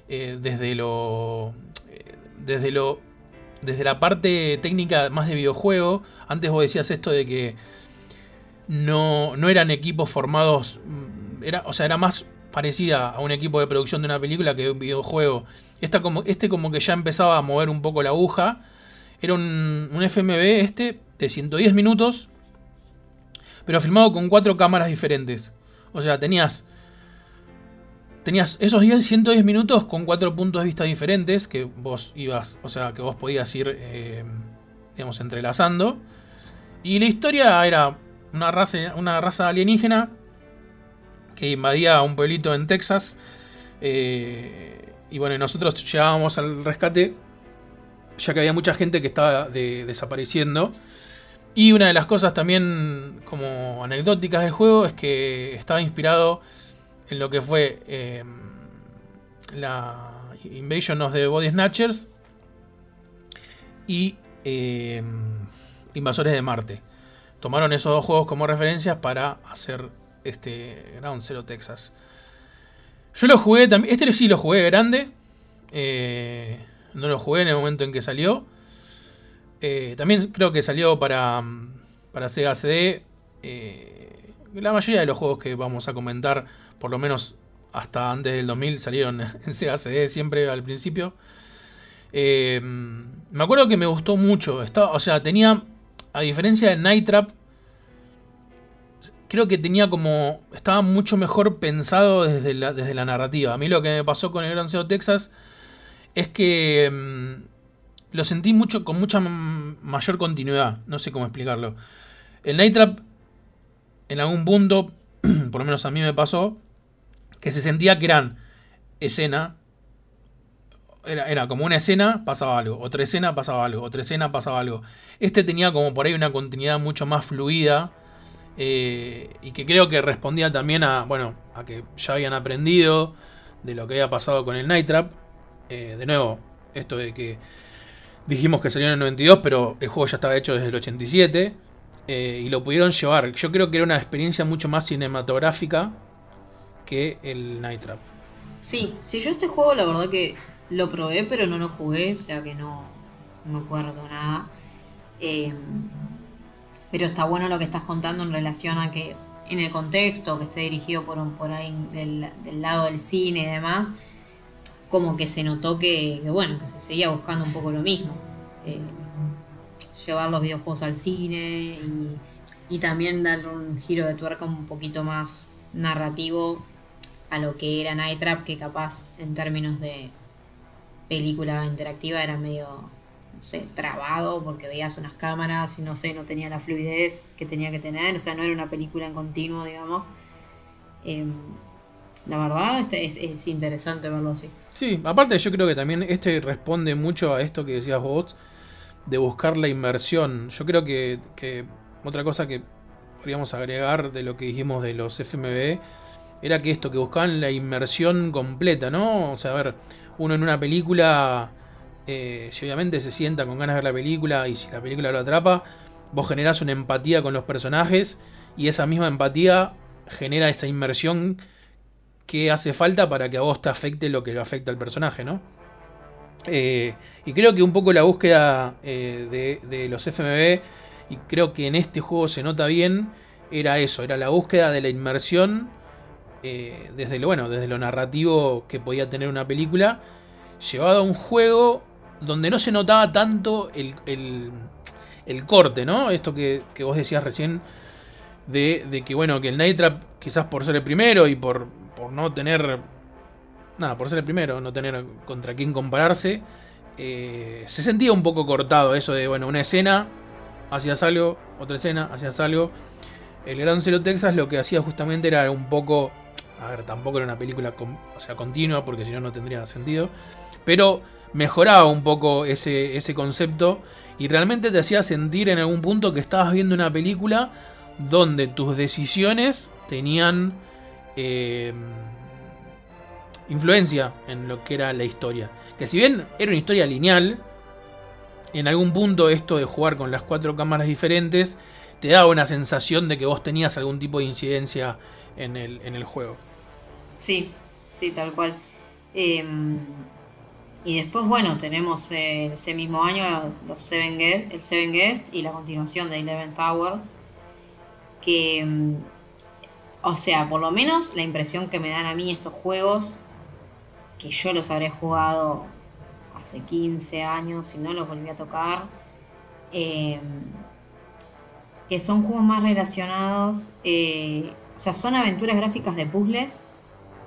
[0.08, 1.54] desde lo,
[2.40, 3.00] desde lo
[3.62, 7.56] desde la parte técnica más de videojuego, antes vos decías esto de que
[8.68, 13.60] no, no eran equipos formados, mm, era, o sea, era más parecida a un equipo
[13.60, 15.46] de producción de una película que de un videojuego.
[15.80, 18.64] Esta como, este como que ya empezaba a mover un poco la aguja.
[19.22, 22.28] Era un, un FMV este de 110 minutos,
[23.66, 25.54] pero filmado con cuatro cámaras diferentes.
[25.94, 26.66] O sea, tenías
[28.24, 32.70] tenías esos 10, 110 minutos con cuatro puntos de vista diferentes que vos ibas, o
[32.70, 34.24] sea, que vos podías ir, eh,
[34.96, 35.98] digamos, entrelazando.
[36.84, 37.98] Y la historia era
[38.34, 40.10] una raza, una raza alienígena
[41.36, 43.18] que invadía un pueblito en Texas.
[43.84, 44.78] eh,
[45.10, 47.16] y bueno, nosotros llegábamos al rescate,
[48.18, 50.72] ya que había mucha gente que estaba de- desapareciendo.
[51.56, 56.42] Y una de las cosas también como anecdóticas del juego es que estaba inspirado
[57.12, 58.24] en lo que fue eh,
[59.54, 62.08] la Invasion of the Body Snatchers
[63.86, 65.04] y eh,
[65.94, 66.82] Invasores de Marte.
[67.42, 69.90] Tomaron esos dos juegos como referencias para hacer
[70.24, 71.92] este Ground Zero Texas.
[73.14, 73.94] Yo lo jugué también.
[73.94, 75.10] Este sí lo jugué grande.
[75.74, 78.46] eh, no lo jugué en el momento en que salió.
[79.98, 81.44] También creo que salió para,
[82.14, 83.04] para Sega CD.
[84.54, 86.48] la mayoría de los juegos que vamos a comentar,
[86.82, 87.36] por lo menos
[87.72, 91.14] hasta antes del 2000, salieron en Sega CD siempre al principio.
[92.12, 92.60] Eh,
[93.32, 94.62] me acuerdo que me gustó mucho.
[94.64, 95.64] Estaba, o sea, tenía,
[96.12, 97.32] a diferencia de Night Trap,
[99.30, 100.42] creo que tenía como.
[100.54, 103.54] Estaba mucho mejor pensado desde la, desde la narrativa.
[103.54, 105.32] A mí lo que me pasó con el Gran Zero Texas
[106.16, 106.90] es que.
[106.92, 107.52] mm,
[108.12, 110.80] lo sentí mucho con mucha mayor continuidad.
[110.86, 111.76] No sé cómo explicarlo.
[112.44, 113.00] El Night Trap,
[114.10, 114.92] en algún punto,
[115.52, 116.58] por lo menos a mí me pasó,
[117.42, 118.38] que se sentía que eran
[119.02, 119.58] escena.
[121.04, 122.80] Era, era como una escena, pasaba algo.
[122.80, 123.82] Otra escena, pasaba algo.
[123.82, 124.84] Otra escena, pasaba algo.
[125.20, 127.92] Este tenía como por ahí una continuidad mucho más fluida.
[128.58, 133.16] Eh, y que creo que respondía también a, bueno, a que ya habían aprendido
[133.64, 135.12] de lo que había pasado con el Night Trap.
[135.70, 136.40] Eh, de nuevo,
[136.76, 137.40] esto de que
[138.28, 141.54] dijimos que salió en el 92, pero el juego ya estaba hecho desde el 87.
[142.08, 143.32] Eh, y lo pudieron llevar.
[143.32, 145.92] Yo creo que era una experiencia mucho más cinematográfica
[146.92, 148.00] que el Night Trap.
[148.60, 150.36] Sí, sí, yo este juego la verdad que
[150.70, 152.84] lo probé, pero no lo jugué, o sea que no,
[153.46, 154.50] no me acuerdo nada.
[155.22, 155.56] Em,
[156.92, 159.16] pero está bueno lo que estás contando en relación a que
[159.50, 162.30] en el contexto, que esté dirigido por, por ahí del,
[162.62, 163.88] lado del cine y demás,
[164.90, 168.14] como que se notó que, bueno, que se seguía buscando un poco lo mismo.
[168.66, 168.82] Eh,
[170.06, 172.18] llevar los videojuegos al cine y,
[172.70, 176.62] y también darle un giro de tuerca un poquito más narrativo
[177.32, 180.10] a lo que era Night Trap, que capaz en términos de
[181.08, 186.24] película interactiva era medio, no sé, trabado porque veías unas cámaras y no sé, no
[186.24, 189.64] tenía la fluidez que tenía que tener, o sea, no era una película en continuo,
[189.64, 190.04] digamos.
[191.06, 191.34] Em,
[192.28, 194.50] la verdad este es, es, interesante verlo así.
[194.74, 198.36] Sí, aparte yo creo que también este responde mucho a esto que decías vos,
[199.06, 200.50] de buscar la inmersión.
[200.50, 201.64] Yo creo que, que
[202.04, 202.62] otra cosa que
[203.18, 205.80] podríamos agregar de lo que dijimos de los FMV
[206.42, 209.32] era que esto, que buscaban la inmersión completa, ¿no?
[209.32, 209.76] O sea, a ver,
[210.18, 211.52] uno en una película,
[212.08, 215.12] eh, si obviamente se sienta con ganas de ver la película y si la película
[215.12, 215.64] lo atrapa,
[216.12, 218.18] vos generás una empatía con los personajes
[218.58, 219.74] y esa misma empatía
[220.08, 221.38] genera esa inmersión
[222.26, 225.24] que hace falta para que a vos te afecte lo que lo afecta al personaje,
[225.24, 225.42] ¿no?
[226.46, 230.62] Eh, y creo que un poco la búsqueda eh, de, de los FMV,
[231.10, 233.10] y creo que en este juego se nota bien,
[233.52, 235.70] era eso, era la búsqueda de la inmersión
[236.44, 240.00] eh, desde, lo, bueno, desde lo narrativo que podía tener una película,
[240.72, 241.84] llevado a un juego
[242.20, 246.12] donde no se notaba tanto el, el, corte, ¿no?
[246.12, 247.62] Esto que, vos decías recién,
[248.48, 251.68] de, de, que, bueno, que el Night Trap, quizás por ser el primero y por,
[251.96, 252.80] por no tener,
[253.78, 256.42] nada, por ser el primero, no tener contra quién compararse,
[256.98, 260.08] eh, se sentía un poco cortado eso de, bueno, una escena,
[260.70, 262.72] hacías algo, otra escena, hacías algo.
[263.46, 266.12] El Gran Cero Texas lo que hacía justamente era un poco
[266.62, 267.74] a ver, tampoco era una película
[268.18, 270.10] sea, continua, porque si no, no tendría sentido.
[270.64, 271.02] Pero
[271.34, 273.80] mejoraba un poco ese, ese concepto
[274.20, 277.52] y realmente te hacía sentir en algún punto que estabas viendo una película
[277.98, 280.54] donde tus decisiones tenían
[281.16, 281.74] eh,
[283.50, 285.50] influencia en lo que era la historia.
[285.80, 287.40] Que si bien era una historia lineal,
[288.54, 291.58] en algún punto esto de jugar con las cuatro cámaras diferentes
[292.00, 294.98] te daba una sensación de que vos tenías algún tipo de incidencia
[295.38, 296.36] en el, en el juego.
[297.22, 297.52] Sí,
[297.92, 298.56] sí, tal cual.
[299.14, 299.78] Em,
[300.84, 303.24] y después, bueno, tenemos ese mismo año
[303.68, 306.96] los Seven Guest, el Seven Guest y la continuación de Eleven Tower.
[308.22, 308.98] Que, em,
[310.02, 313.20] o sea, por lo menos la impresión que me dan a mí estos juegos,
[314.18, 315.66] que yo los habré jugado
[316.42, 318.86] hace 15 años y no los volví a tocar,
[319.72, 320.22] em,
[321.88, 326.64] que son juegos más relacionados, eh, o sea, son aventuras gráficas de puzzles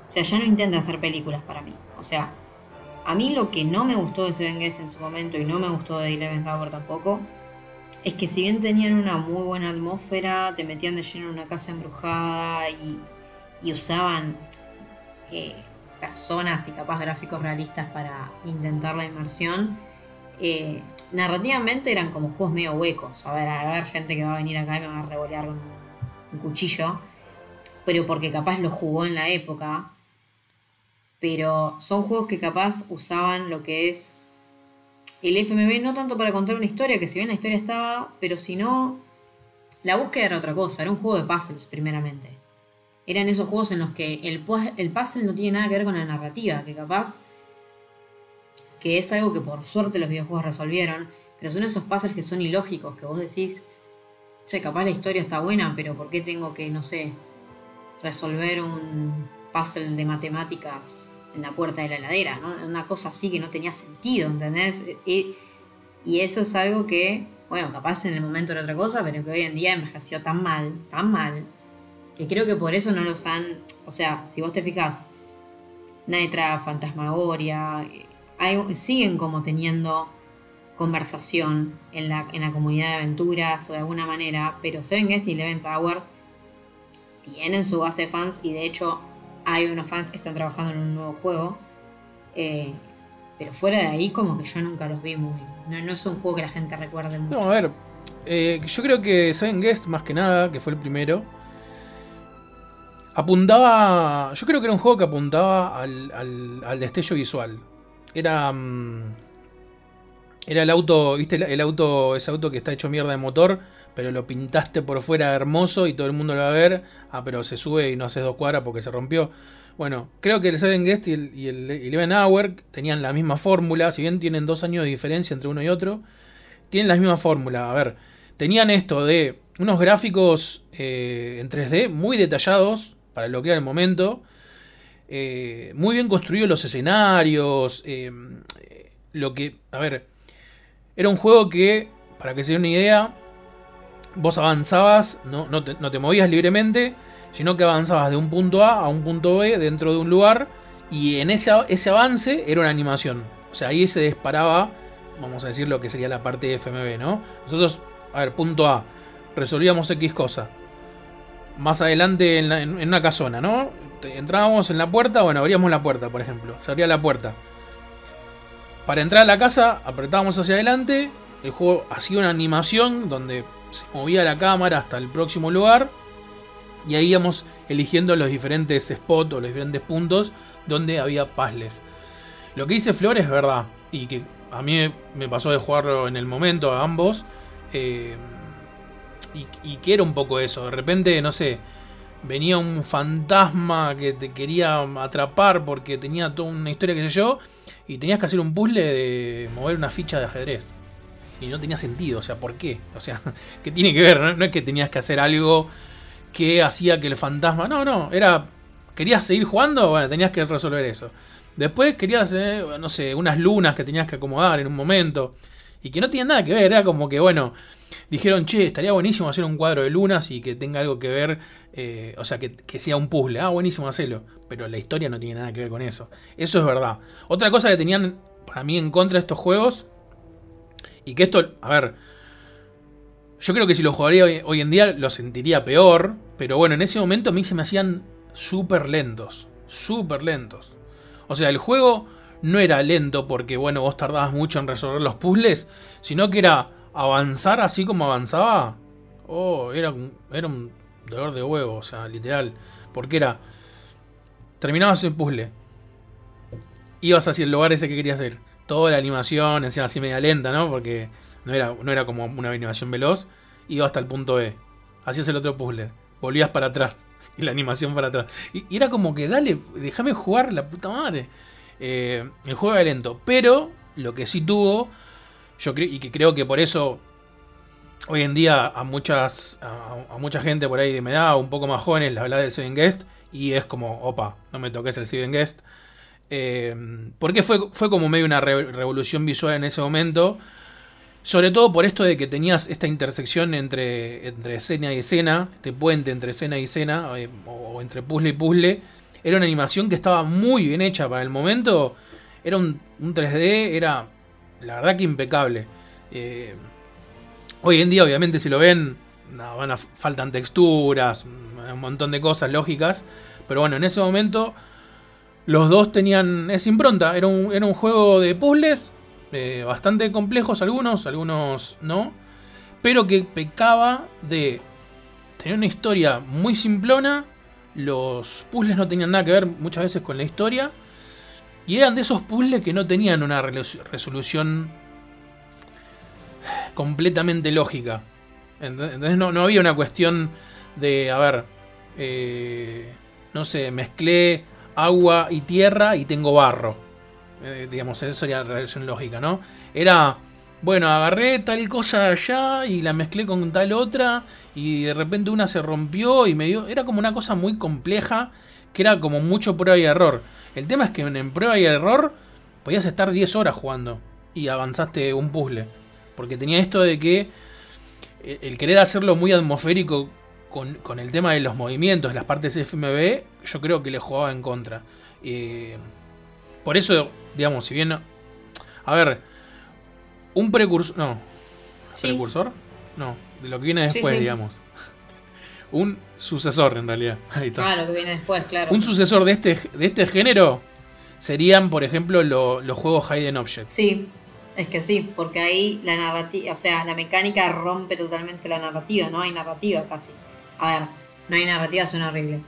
[0.06, 1.72] o sea, ya no intenta hacer películas para mí.
[1.98, 2.30] O sea,
[3.04, 5.58] a mí lo que no me gustó de Seven Guest en su momento y no
[5.58, 7.20] me gustó de Eleven Tower tampoco,
[8.04, 11.44] es que si bien tenían una muy buena atmósfera, te metían de lleno en una
[11.44, 13.00] casa embrujada y,
[13.72, 14.36] usaban
[15.32, 15.54] eh,
[15.98, 19.78] personas y capaz gráficos realistas para intentar la inmersión,
[20.38, 20.82] eh,
[21.12, 23.24] narrativamente eran como juegos medio huecos.
[23.24, 25.46] A ver, a ver, gente que va a venir acá y me va a revolear
[25.46, 25.58] con
[26.32, 27.00] un cuchillo,
[27.86, 29.93] pero porque capaz lo jugó en la época
[31.24, 34.12] pero son juegos que capaz usaban lo que es
[35.22, 38.36] el FMV no tanto para contar una historia, que si bien la historia estaba, pero
[38.36, 38.98] si no,
[39.84, 42.28] la búsqueda era otra cosa, era un juego de puzzles primeramente.
[43.06, 44.44] Eran esos juegos en los que el,
[44.76, 47.20] el puzzle no tiene nada que ver con la narrativa, que capaz,
[48.78, 51.08] que es algo que por suerte los videojuegos resolvieron,
[51.40, 53.64] pero son esos puzzles que son ilógicos, que vos decís,
[54.46, 57.12] che, capaz la historia está buena, pero ¿por qué tengo que, no sé,
[58.02, 62.66] resolver un puzzle de matemáticas en la puerta de la heladera, ¿no?
[62.66, 64.82] Una cosa así que no tenía sentido, ¿entendés?
[65.04, 65.34] Y,
[66.06, 69.40] eso es algo que, bueno, capaz en el momento era otra cosa, pero que hoy
[69.40, 71.44] en día envejeció tan mal, tan mal,
[72.16, 73.44] que creo que por eso no los han,
[73.86, 75.04] o sea, si vos te fijas,
[76.06, 77.86] Naitra, Fantasmagoria,
[78.38, 80.08] hay, siguen como teniendo
[80.76, 85.28] conversación en la, en la comunidad de aventuras o de alguna manera, pero Seven Guest
[85.28, 85.98] y Eleven Tower
[87.24, 89.00] tienen su base de fans y de hecho
[89.44, 91.58] hay unos fans que están trabajando en un nuevo juego.
[92.34, 92.72] Eh,
[93.38, 95.34] pero fuera de ahí como que yo nunca los vi muy...
[95.68, 97.38] No, no es un juego que la gente recuerde mucho.
[97.38, 97.70] No, a ver,
[98.26, 101.24] eh, yo creo que Seven Guest, más que nada, que fue el primero,
[103.14, 104.32] apuntaba.
[104.34, 107.58] Yo creo que era un juego que apuntaba al, al, al destello visual.
[108.14, 108.52] Era.
[108.52, 109.02] mm,
[110.46, 111.36] era el auto, ¿viste?
[111.36, 113.60] El, el auto, ese auto que está hecho mierda de motor,
[113.94, 116.82] pero lo pintaste por fuera hermoso y todo el mundo lo va a ver.
[117.10, 119.30] Ah, pero se sube y no haces dos cuadras porque se rompió.
[119.76, 123.36] Bueno, creo que el Seven Guest y el, y el Eleven Hour tenían la misma
[123.36, 126.02] fórmula, si bien tienen dos años de diferencia entre uno y otro,
[126.70, 127.70] tienen la misma fórmula.
[127.70, 127.96] A ver,
[128.36, 133.64] tenían esto de unos gráficos eh, en 3D muy detallados para lo que era el
[133.64, 134.22] momento,
[135.08, 138.10] eh, muy bien construidos los escenarios, eh,
[139.12, 140.06] lo que, a ver,
[140.96, 141.88] era un juego que,
[142.18, 143.14] para que se den una idea,
[144.16, 146.94] vos avanzabas, no, no, te, no te movías libremente,
[147.32, 150.48] sino que avanzabas de un punto A a un punto B dentro de un lugar
[150.90, 153.24] y en ese, ese avance era una animación.
[153.50, 154.70] O sea, ahí se disparaba,
[155.20, 157.20] vamos a decir lo que sería la parte de FMV, ¿no?
[157.44, 157.80] Nosotros,
[158.12, 158.84] a ver, punto A,
[159.36, 160.48] resolvíamos X cosa.
[161.58, 163.70] Más adelante en, la- en- en una casona, ¿no?
[164.02, 166.54] Entrábamos en la puerta, bueno, abríamos la puerta, por ejemplo.
[166.60, 167.32] Se abría la puerta.
[168.86, 171.10] Para entrar a la casa, apretábamos hacia adelante.
[171.42, 173.44] El juego hacía una animación donde
[173.74, 175.90] se movía la cámara hasta el próximo lugar.
[176.86, 180.32] Y ahí íbamos eligiendo los diferentes spots o los diferentes puntos
[180.66, 181.80] donde había puzzles.
[182.56, 183.66] Lo que dice Flor es verdad.
[183.90, 187.24] Y que a mí me pasó de jugarlo en el momento a ambos.
[187.72, 188.16] eh,
[189.34, 190.66] y, y que era un poco eso.
[190.66, 191.58] De repente, no sé,
[192.22, 197.38] venía un fantasma que te quería atrapar porque tenía toda una historia, qué sé yo.
[197.88, 200.66] Y tenías que hacer un puzzle de mover una ficha de ajedrez.
[201.40, 202.80] Y no tenía sentido, o sea, ¿por qué?
[202.94, 203.20] O sea,
[203.62, 204.36] ¿qué tiene que ver?
[204.36, 205.68] No, es que tenías que hacer algo
[206.32, 207.68] que hacía que el fantasma.
[207.68, 208.46] No, no, era.
[208.94, 209.90] ¿Querías seguir jugando?
[209.90, 211.10] Bueno, tenías que resolver eso.
[211.56, 215.34] Después querías, eh, no sé, unas lunas que tenías que acomodar en un momento.
[215.82, 217.52] Y que no tenían nada que ver, era como que, bueno,
[218.08, 221.38] dijeron, che, estaría buenísimo hacer un cuadro de lunas y que tenga algo que ver,
[221.74, 223.40] eh, o sea, que, que sea un puzzle.
[223.40, 224.24] Ah, buenísimo hacerlo.
[224.48, 226.10] Pero la historia no tiene nada que ver con eso.
[226.36, 226.98] Eso es verdad.
[227.28, 229.86] Otra cosa que tenían para mí en contra de estos juegos,
[231.04, 231.94] y que esto, a ver,
[233.40, 236.82] yo creo que si lo jugaría hoy, en día lo sentiría peor, pero bueno, en
[236.82, 238.02] ese momento a mí se me hacían
[238.32, 240.72] súper lentos, súper lentos.
[241.28, 242.06] O sea, el juego
[242.42, 245.68] no era lento porque, bueno, vos tardabas mucho en resolver los puzzles,
[246.00, 248.76] sino que era avanzar así como avanzaba.
[249.26, 249.92] Oh, era,
[250.32, 250.70] era un
[251.08, 252.52] dolor de huevo, o sea, literal.
[252.92, 253.40] Porque era,
[254.58, 255.50] terminabas el puzzle,
[257.00, 258.38] ibas hacia el lugar ese que querías hacer.
[258.66, 260.70] Toda la animación, encima así media lenta, ¿no?
[260.70, 261.08] Porque
[261.44, 263.28] no era, no era como una animación veloz.
[263.68, 264.56] Iba hasta el punto B.
[265.04, 265.90] Hacías el otro puzzle.
[266.20, 267.06] Volvías para atrás.
[267.36, 268.26] Y la animación para atrás.
[268.52, 271.28] Y, era como que, dale, déjame jugar la puta madre.
[271.80, 273.20] Eh, el juego era lento.
[273.24, 274.88] Pero lo que sí tuvo,
[275.58, 277.00] yo creo, y que creo que por eso
[278.06, 281.66] hoy en día a muchas a, mucha gente por ahí de mi edad, un poco
[281.66, 283.04] más jóvenes, le habla del Seven Guest.
[283.32, 285.60] Y es como, opa, no me toques el Seven Guest.
[286.30, 286.74] Eh,
[287.18, 290.38] porque fue, fue como medio una re- revolución visual en ese momento.
[291.22, 295.72] Sobre todo por esto de que tenías esta intersección entre, entre escena y escena, este
[295.72, 298.82] puente entre escena y escena, eh, o, entre puzzle y puzzle.
[299.22, 301.96] Era una animación que estaba muy bien hecha para el momento.
[302.44, 304.06] Era un, un 3D, era
[304.60, 305.66] la verdad que impecable.
[306.10, 306.54] Eh,
[307.62, 308.96] hoy en día, obviamente, si lo ven,
[309.34, 313.02] van a, faltan texturas, un montón de cosas lógicas.
[313.48, 314.52] Pero bueno, en ese momento
[315.46, 317.16] los dos tenían esa impronta.
[317.16, 318.92] Era un, juego de puzzles,
[319.32, 322.12] eh, bastante complejos algunos, algunos no.
[322.82, 324.60] Pero que pecaba de
[325.38, 327.24] tener una historia muy simplona.
[327.74, 330.70] Los puzzles no tenían nada que ver muchas veces con la historia.
[331.66, 334.70] Y eran de esos puzzles que no tenían una resolución
[336.74, 338.02] completamente lógica.
[338.60, 340.30] Ent- Entonces no, no había una cuestión
[340.76, 341.44] de, a ver,
[341.96, 342.92] eh,
[343.32, 344.44] no sé, mezclé
[344.76, 346.76] agua y tierra y tengo barro.
[347.42, 349.40] Eh, digamos, eso sería la relación lógica, ¿no?
[349.74, 350.16] Era,
[350.62, 355.46] bueno, agarré tal cosa allá y la mezclé con tal otra y de repente una
[355.46, 356.66] se rompió y me dio...
[356.68, 358.30] Era como una cosa muy compleja
[358.72, 360.22] que era como mucho prueba y error.
[360.54, 362.14] El tema es que en prueba y error
[362.64, 364.00] podías estar 10 horas jugando
[364.34, 365.68] y avanzaste un puzzle.
[366.16, 367.30] Porque tenía esto de que
[368.24, 370.08] el el querer hacerlo muy atmosférico
[370.54, 374.30] con, con el tema de los movimientos, las partes FMV, yo creo que le jugaba
[374.30, 374.82] en contra.
[375.24, 375.76] Eh,
[376.62, 377.90] por eso, digamos, si bien...
[377.92, 379.20] A ver,
[380.34, 380.96] Un precursor.
[380.96, 381.18] No.
[381.96, 382.06] Sí.
[382.06, 382.52] ¿Precursor?
[382.96, 384.20] No, de lo que viene Sí, después, sí.
[384.20, 384.62] digamos.
[385.72, 387.18] Un sucesor, en realidad.
[387.32, 387.72] Ahí está.
[387.72, 388.72] Ah, lo que viene después, claro.
[388.72, 390.62] Un sucesor de este, de este género
[391.18, 393.70] serían, por ejemplo, lo- los juegos Hidden Object.
[393.70, 394.06] Sí,
[394.56, 399.08] es que sí, porque ahí la narrativa, o sea, la mecánica rompe totalmente la narrativa,
[399.10, 400.10] no hay narrativa casi.
[400.58, 400.88] A ver,
[401.28, 402.40] no hay narrativa, suena horrible.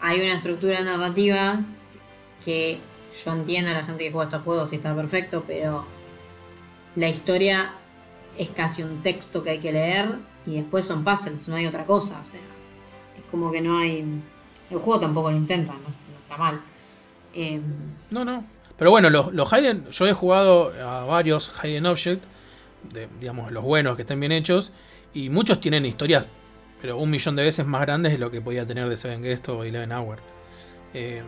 [0.00, 1.60] Hay una estructura narrativa
[2.44, 2.78] que
[3.24, 5.84] yo entiendo a la gente que juega estos juegos y está perfecto, pero
[6.96, 7.72] la historia
[8.38, 11.84] es casi un texto que hay que leer y después son puzzles, no hay otra
[11.86, 14.04] cosa, o sea, es como que no hay...
[14.70, 16.60] El juego tampoco lo intenta, no, no está mal.
[17.34, 17.62] Em,
[18.10, 18.44] No, no.
[18.78, 22.24] Pero bueno, los, los Hidden, yo he jugado a varios Hidden Object,
[22.92, 24.72] de, digamos, los buenos que estén bien hechos,
[25.14, 26.28] y muchos tienen historias,
[26.82, 29.48] pero un millón de veces más grandes de lo que podía tener de Seven Guest
[29.50, 30.18] o Eleven Hour.
[30.92, 31.22] Eh,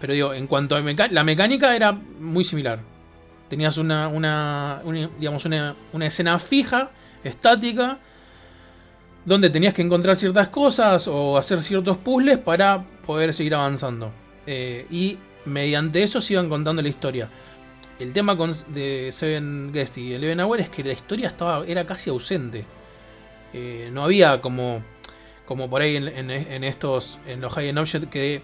[0.00, 2.80] pero digo, en cuanto a la mecánica era muy similar.
[3.48, 4.82] Tenías una, una,
[5.20, 6.90] digamos, una, escena fija,
[7.22, 8.00] estática,
[9.24, 14.12] donde tenías que encontrar ciertas cosas o hacer ciertos puzzles para poder seguir avanzando.
[14.48, 17.30] Eh, y mediante eso se iban contando la historia.
[18.00, 18.36] El tema
[18.66, 22.64] de Seven Guest y Eleven Hour es que la historia estaba, era casi ausente.
[23.52, 24.82] Eh, no había como,
[25.46, 28.42] como por ahí en, estos, en los High End Object que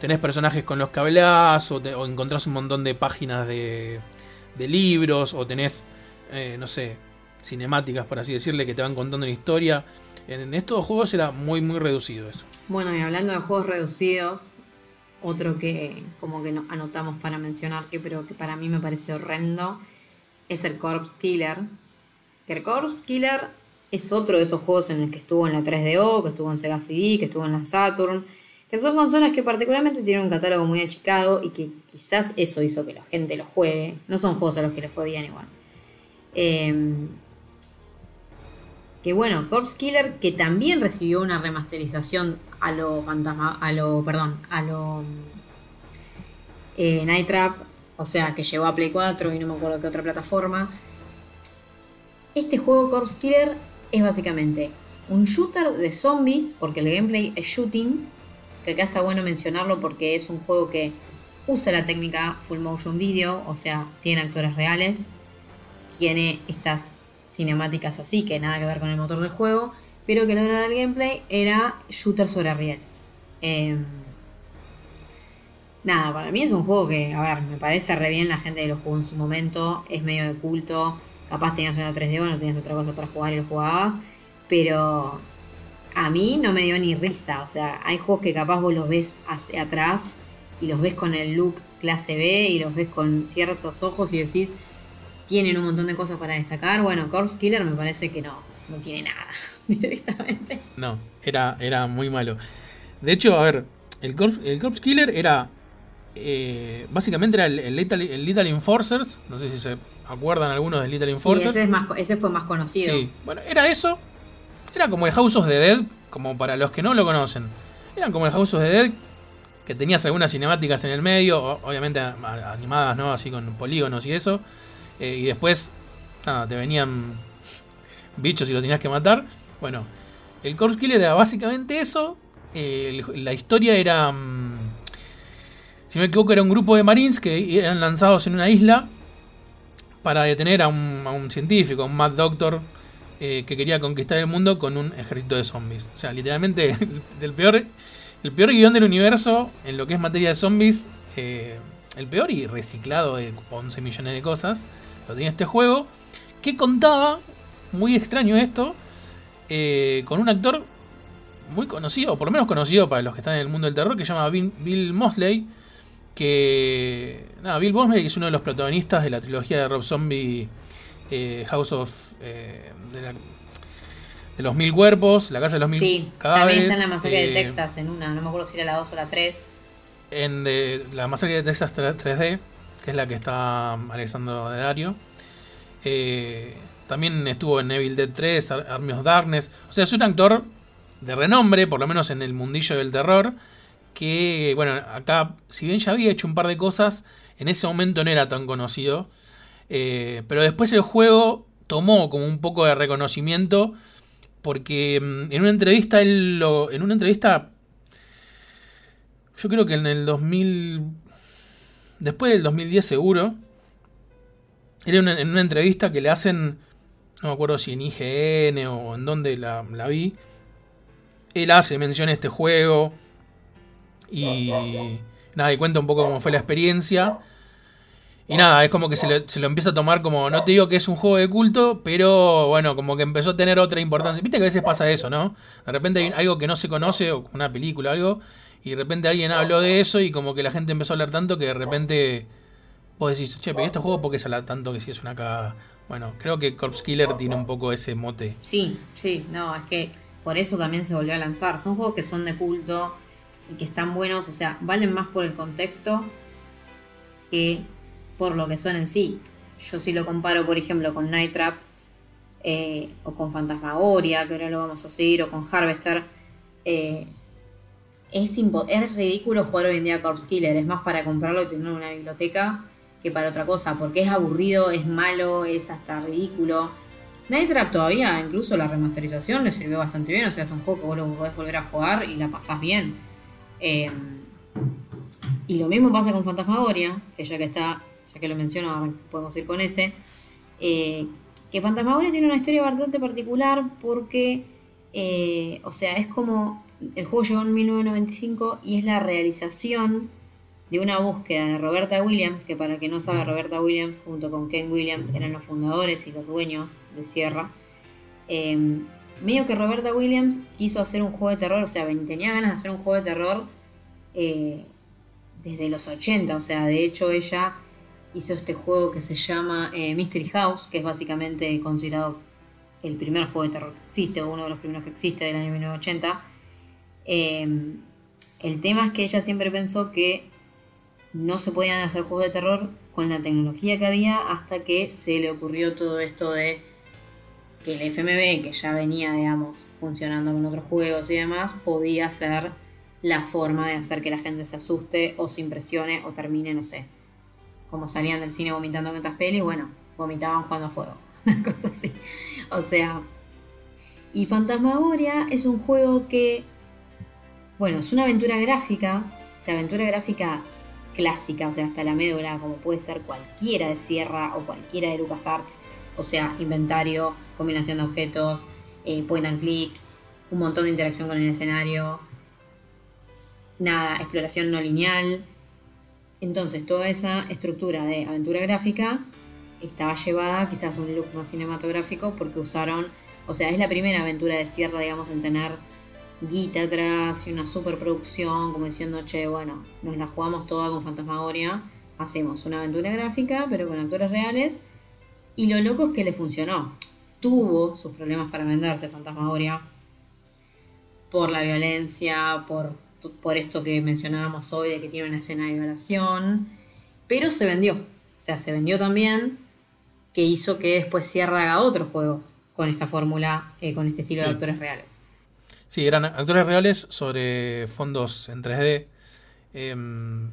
[0.00, 4.00] tenés personajes con los que hablas o, encontrás un montón de páginas de,
[4.56, 5.84] de libros o tenés,
[6.32, 6.96] eh, no sé,
[7.42, 9.84] cinemáticas por así decirle que te van contando una historia.
[10.28, 12.44] En, estos juegos era muy muy reducido eso.
[12.68, 14.54] Bueno, y hablando de juegos reducidos,
[15.22, 19.12] otro que como que no- anotamos para mencionar, que pero que para mí me parece
[19.12, 19.80] horrendo,
[20.48, 21.58] es el Corpse Killer.
[22.46, 23.48] Que el Corpse Killer
[23.90, 26.58] es otro de esos juegos en el que estuvo en la 3DO, que estuvo en
[26.58, 28.24] Sega CD, que estuvo en la Saturn,
[28.70, 32.86] que son consolas que particularmente tienen un catálogo muy achicado y que quizás eso hizo
[32.86, 33.96] que la gente los juegue.
[34.06, 35.46] No son juegos a los que les fue bien igual.
[36.34, 37.08] Em,
[39.02, 44.38] que bueno, Corpse Killer que también recibió una remasterización a lo fantasma, a lo, perdón,
[44.50, 45.02] a lo
[46.76, 47.56] eh, Night Trap,
[47.96, 50.70] o sea, que llegó a Play 4 y no me acuerdo qué otra plataforma.
[52.36, 53.56] Este juego Corpse Killer
[53.92, 54.70] es básicamente
[55.08, 58.06] un shooter de zombies, porque el gameplay es shooting,
[58.64, 60.92] que acá está bueno mencionarlo porque es un juego que
[61.46, 65.04] usa la técnica full motion video, o sea, tiene actores reales,
[65.98, 66.88] tiene estas
[67.30, 69.72] cinemáticas así, que nada que ver con el motor del juego,
[70.06, 73.02] pero que lo era del gameplay era shooter sobre rieles.
[73.42, 73.84] Em,
[75.82, 78.62] nada, para mí es un juego que, a ver, me parece re bien la gente
[78.62, 80.96] que lo jugó en su momento, es medio de culto,
[81.30, 83.94] capaz tenías una 3D o no tenías otra cosa para jugar y lo jugabas,
[84.48, 85.20] pero
[85.94, 88.88] a mí no me dio ni risa, o sea, hay juegos que capaz vos los
[88.88, 90.10] ves hacia atrás
[90.60, 94.18] y los ves con el look clase B y los ves con ciertos ojos y
[94.18, 94.54] decís,
[95.26, 96.82] tienen un montón de cosas para destacar.
[96.82, 99.26] Bueno, Corpse Killer me parece que no, no tiene nada
[99.68, 100.58] directamente.
[100.76, 102.36] No, era, era muy malo.
[103.00, 103.64] De hecho, a ver,
[104.02, 105.48] el Corpse, el Corpse Killer era.
[106.14, 107.76] Eh, básicamente era el, el
[108.24, 109.18] Lethal Enforcers.
[109.28, 109.76] No sé si se
[110.08, 111.50] acuerdan algunos del Lethal Sí, Enforcers.
[111.50, 112.92] ese, es más, ese fue más conocido.
[112.94, 113.98] Sí, bueno, era eso.
[114.74, 115.80] Era como el House of the Dead,
[116.10, 117.46] como para los que no lo conocen.
[117.96, 118.90] Eran como el House of the Dead,
[119.66, 123.12] que tenías algunas cinemáticas en el medio, obviamente animadas, ¿no?
[123.12, 124.40] Así con polígonos y eso.
[124.98, 125.70] Eh, y después,
[126.26, 127.12] nada, te venían
[128.16, 129.24] bichos y los tenías que matar.
[129.60, 129.84] Bueno,
[130.42, 132.16] el Corpse Killer era básicamente eso.
[132.54, 134.10] Eh, la historia era.
[134.12, 134.58] mm,
[135.90, 138.86] si me equivoco, era un grupo de marines que eran lanzados en una isla
[140.04, 142.60] para detener a un, a un científico, un Mad Doctor,
[143.18, 145.88] eh, que quería conquistar el mundo con un ejército de zombies.
[145.92, 146.76] O sea, literalmente,
[147.20, 147.66] del peor,
[148.22, 150.86] el peor guion del universo en lo que es materia de zombies,
[151.16, 151.58] eh,
[151.96, 154.62] el peor y reciclado de 11 millones de cosas,
[155.08, 155.88] lo tenía este juego,
[156.40, 157.18] que contaba,
[157.72, 158.76] muy extraño esto,
[159.48, 160.64] eh, con un actor
[161.52, 163.74] muy conocido, o por lo menos conocido para los que están en el mundo del
[163.74, 165.48] terror, que se llama Bill Mosley,
[166.20, 167.24] que...
[167.42, 170.48] Nada, Bill Mosley es uno de los protagonistas de la trilogía de Rob Zombie
[171.10, 171.90] eh, House of...
[172.20, 176.56] eh, de, la- de los mil cuerpos, la casa de los mil Sí, cadáveres.
[176.56, 178.64] también está en la masacre de eh, Texas en una, no me acuerdo si era
[178.72, 179.52] la 2 o la 3.
[180.10, 182.38] En de, la masacre de Texas 3- 3D,
[182.84, 184.94] que es la que está Alexandro de Dario.
[185.84, 186.54] Eh,
[186.86, 189.50] también estuvo en Evil Dead 3, Ar- Army of Darkness.
[189.70, 190.44] O sea, es un actor
[191.00, 193.32] de renombre, por lo menos en el mundillo del terror.
[193.94, 197.04] Que, bueno, acá, si bien ya había hecho un par de cosas,
[197.38, 199.08] en ese momento no era tan conocido.
[199.68, 203.74] Eh, pero después el juego tomó como un poco de reconocimiento.
[204.42, 207.50] Porque mm, en una entrevista, él lo, en una entrevista
[209.40, 210.82] yo creo que en el 2000.
[211.98, 213.34] Después del 2010 seguro.
[214.84, 216.58] Era en una entrevista que le hacen,
[217.22, 220.14] no me acuerdo si en IGN o en donde la, la vi.
[221.34, 222.94] Él hace mención a este juego
[224.10, 225.00] y
[225.34, 227.18] nada, y cuenta un poco cómo fue la experiencia.
[228.28, 230.52] Y nada, es como que se, le- se lo empieza a tomar como, no te
[230.52, 233.80] digo que es un juego de culto, pero bueno, como que empezó a tener otra
[233.80, 234.22] importancia.
[234.22, 235.34] Viste que a veces pasa eso, ¿no?
[235.66, 238.20] De repente hay algo que no se conoce, una película o algo,
[238.62, 241.10] y de repente alguien habló de eso y como que la gente empezó a hablar
[241.10, 242.26] tanto que de repente
[243.00, 245.00] vos decís, che, pero ¿y este juego por qué se habla tanto que si es
[245.02, 245.56] una cagada?
[245.88, 248.36] Bueno, creo que Corpse Killer tiene un poco ese mote.
[248.42, 249.90] Sí, sí, no, es que
[250.22, 251.58] por eso también se volvió a lanzar.
[251.58, 252.94] Son juegos que son de culto
[253.50, 256.04] y que están buenos, o sea, valen más por el contexto
[257.30, 257.60] que
[258.18, 259.18] por lo que son en sí.
[259.70, 261.54] Yo si lo comparo, por ejemplo, con Night Trap
[262.42, 266.02] eh, o con Fantasmagoria, que ahora lo vamos a seguir, o con Harvester,
[266.64, 267.06] eh,
[268.12, 268.38] es,
[268.68, 270.56] es ridículo jugar hoy en día a Corpse Killer.
[270.56, 272.64] Es más para comprarlo y tenerlo en una biblioteca
[273.02, 276.70] que para otra cosa, porque es aburrido, es malo, es hasta ridículo.
[277.28, 280.80] Night Trap todavía, incluso la remasterización le sirvió bastante bien, o sea, es un juego
[280.80, 282.94] que vos lo podés volver a jugar y la pasás bien.
[283.60, 283.90] Eh,
[285.46, 287.82] y lo mismo pasa con Fantasmagoria, que ya que está,
[288.14, 289.92] ya que lo menciono, podemos ir con ese.
[290.60, 291.06] eh,
[291.50, 294.44] que Fantasmagoria tiene una historia bastante particular porque,
[294.92, 296.64] eh, o sea, es como.
[296.94, 300.08] El juego llegó en 1995 y es la realización
[300.70, 304.30] de una búsqueda de Roberta Williams, que para el que no sabe, Roberta Williams junto
[304.30, 307.50] con Ken Williams eran los fundadores y los dueños de Sierra.
[308.28, 308.80] Eh,
[309.22, 312.56] medio que Roberta Williams quiso hacer un juego de terror, o sea, tenía ganas de
[312.56, 313.44] hacer un juego de terror
[314.14, 314.64] eh,
[315.42, 317.54] desde los 80, o sea, de hecho ella
[318.14, 322.18] hizo este juego que se llama eh, Mystery House, que es básicamente considerado
[322.82, 325.36] el primer juego de terror que existe, o uno de los primeros que existe del
[325.36, 326.20] año 1980.
[327.04, 327.76] Eh,
[328.40, 330.24] el tema es que ella siempre pensó que
[331.12, 335.18] no se podían hacer juegos de terror con la tecnología que había hasta que se
[335.20, 336.62] le ocurrió todo esto de
[337.64, 342.52] que el FMV, que ya venía, digamos, funcionando con otros juegos y demás, podía ser
[343.02, 346.62] la forma de hacer que la gente se asuste o se impresione o termine, no
[346.62, 346.86] sé,
[347.70, 350.94] como salían del cine vomitando en otras pelis, bueno, vomitaban jugando a juego,
[351.26, 351.92] una cosa así.
[352.50, 353.02] O sea,
[354.12, 356.44] y Fantasmagoria es un juego que,
[357.58, 359.04] bueno, es una aventura gráfica,
[359.38, 360.42] o sea, aventura gráfica
[360.94, 364.98] clásica, o sea, hasta la médula, como puede ser cualquiera de Sierra o cualquiera de
[364.98, 365.56] LucasArts,
[366.00, 368.46] o sea, inventario, combinación de objetos,
[368.86, 369.70] eh, point and click,
[370.30, 372.00] un montón de interacción con el escenario,
[373.58, 375.22] nada, exploración no lineal.
[376.22, 379.00] Entonces, toda esa estructura de aventura gráfica
[379.60, 382.86] estaba llevada quizás a un look más cinematográfico porque usaron,
[383.26, 385.52] o sea, es la primera aventura de Sierra, digamos, en tener
[386.22, 391.62] guita atrás y una superproducción, como diciendo, che, bueno, nos la jugamos toda con Fantasmagoria,
[391.98, 394.62] hacemos una aventura gráfica, pero con actores reales,
[395.36, 396.76] y lo loco es que le funcionó.
[397.20, 399.60] Tuvo sus problemas para venderse Fantasmagoria
[401.10, 402.74] por la violencia, por,
[403.22, 406.48] por esto que mencionábamos hoy de que tiene una escena de violación,
[407.06, 407.74] pero se vendió.
[407.74, 409.38] O sea, se vendió también,
[410.14, 414.22] que hizo que después Sierra haga otros juegos con esta fórmula, eh, con este estilo
[414.22, 414.84] de actores reales.
[415.68, 418.86] Sí, eran actores reales sobre fondos en 3D.
[419.54, 420.30] Em,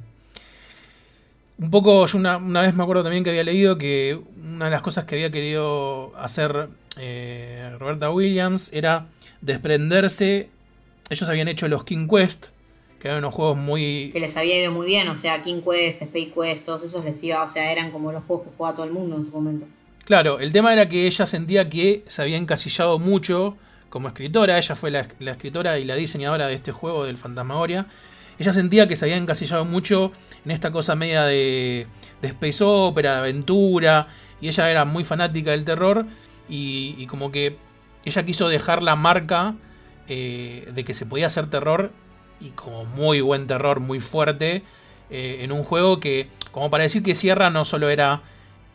[1.60, 4.72] un poco, yo una, una vez me acuerdo también que había leído que una de
[4.72, 9.08] las cosas que había querido hacer eh, Roberta Williams era
[9.41, 10.50] desprenderse.
[11.09, 12.47] Ellos habían hecho los King Quest,
[13.00, 14.12] que eran unos juegos muy.
[14.13, 17.21] Que les había ido muy bien, o sea, King Quest, Space Quest, todos esos les
[17.24, 19.66] iba, o sea, eran como los juegos que jugaba todo el mundo en su momento.
[20.05, 23.58] Claro, el tema era que ella sentía que se había encasillado mucho
[23.89, 24.58] como escritora.
[24.58, 27.88] Ella fue la, la escritora y la diseñadora de este juego del Fantasmagoria.
[28.39, 30.12] Ella sentía que se había encasillado mucho
[30.46, 31.88] en esta cosa media de,
[32.22, 34.08] de space opera, de aventura.
[34.39, 36.05] Y ella era muy fanática del terror.
[36.50, 37.58] Y, como que
[38.05, 39.55] ella quiso dejar la marca
[40.08, 41.92] eh, de que se podía hacer terror.
[42.39, 44.64] Y como muy buen terror, muy fuerte.
[45.09, 48.22] eh, en un juego que, como para decir que Sierra no solo era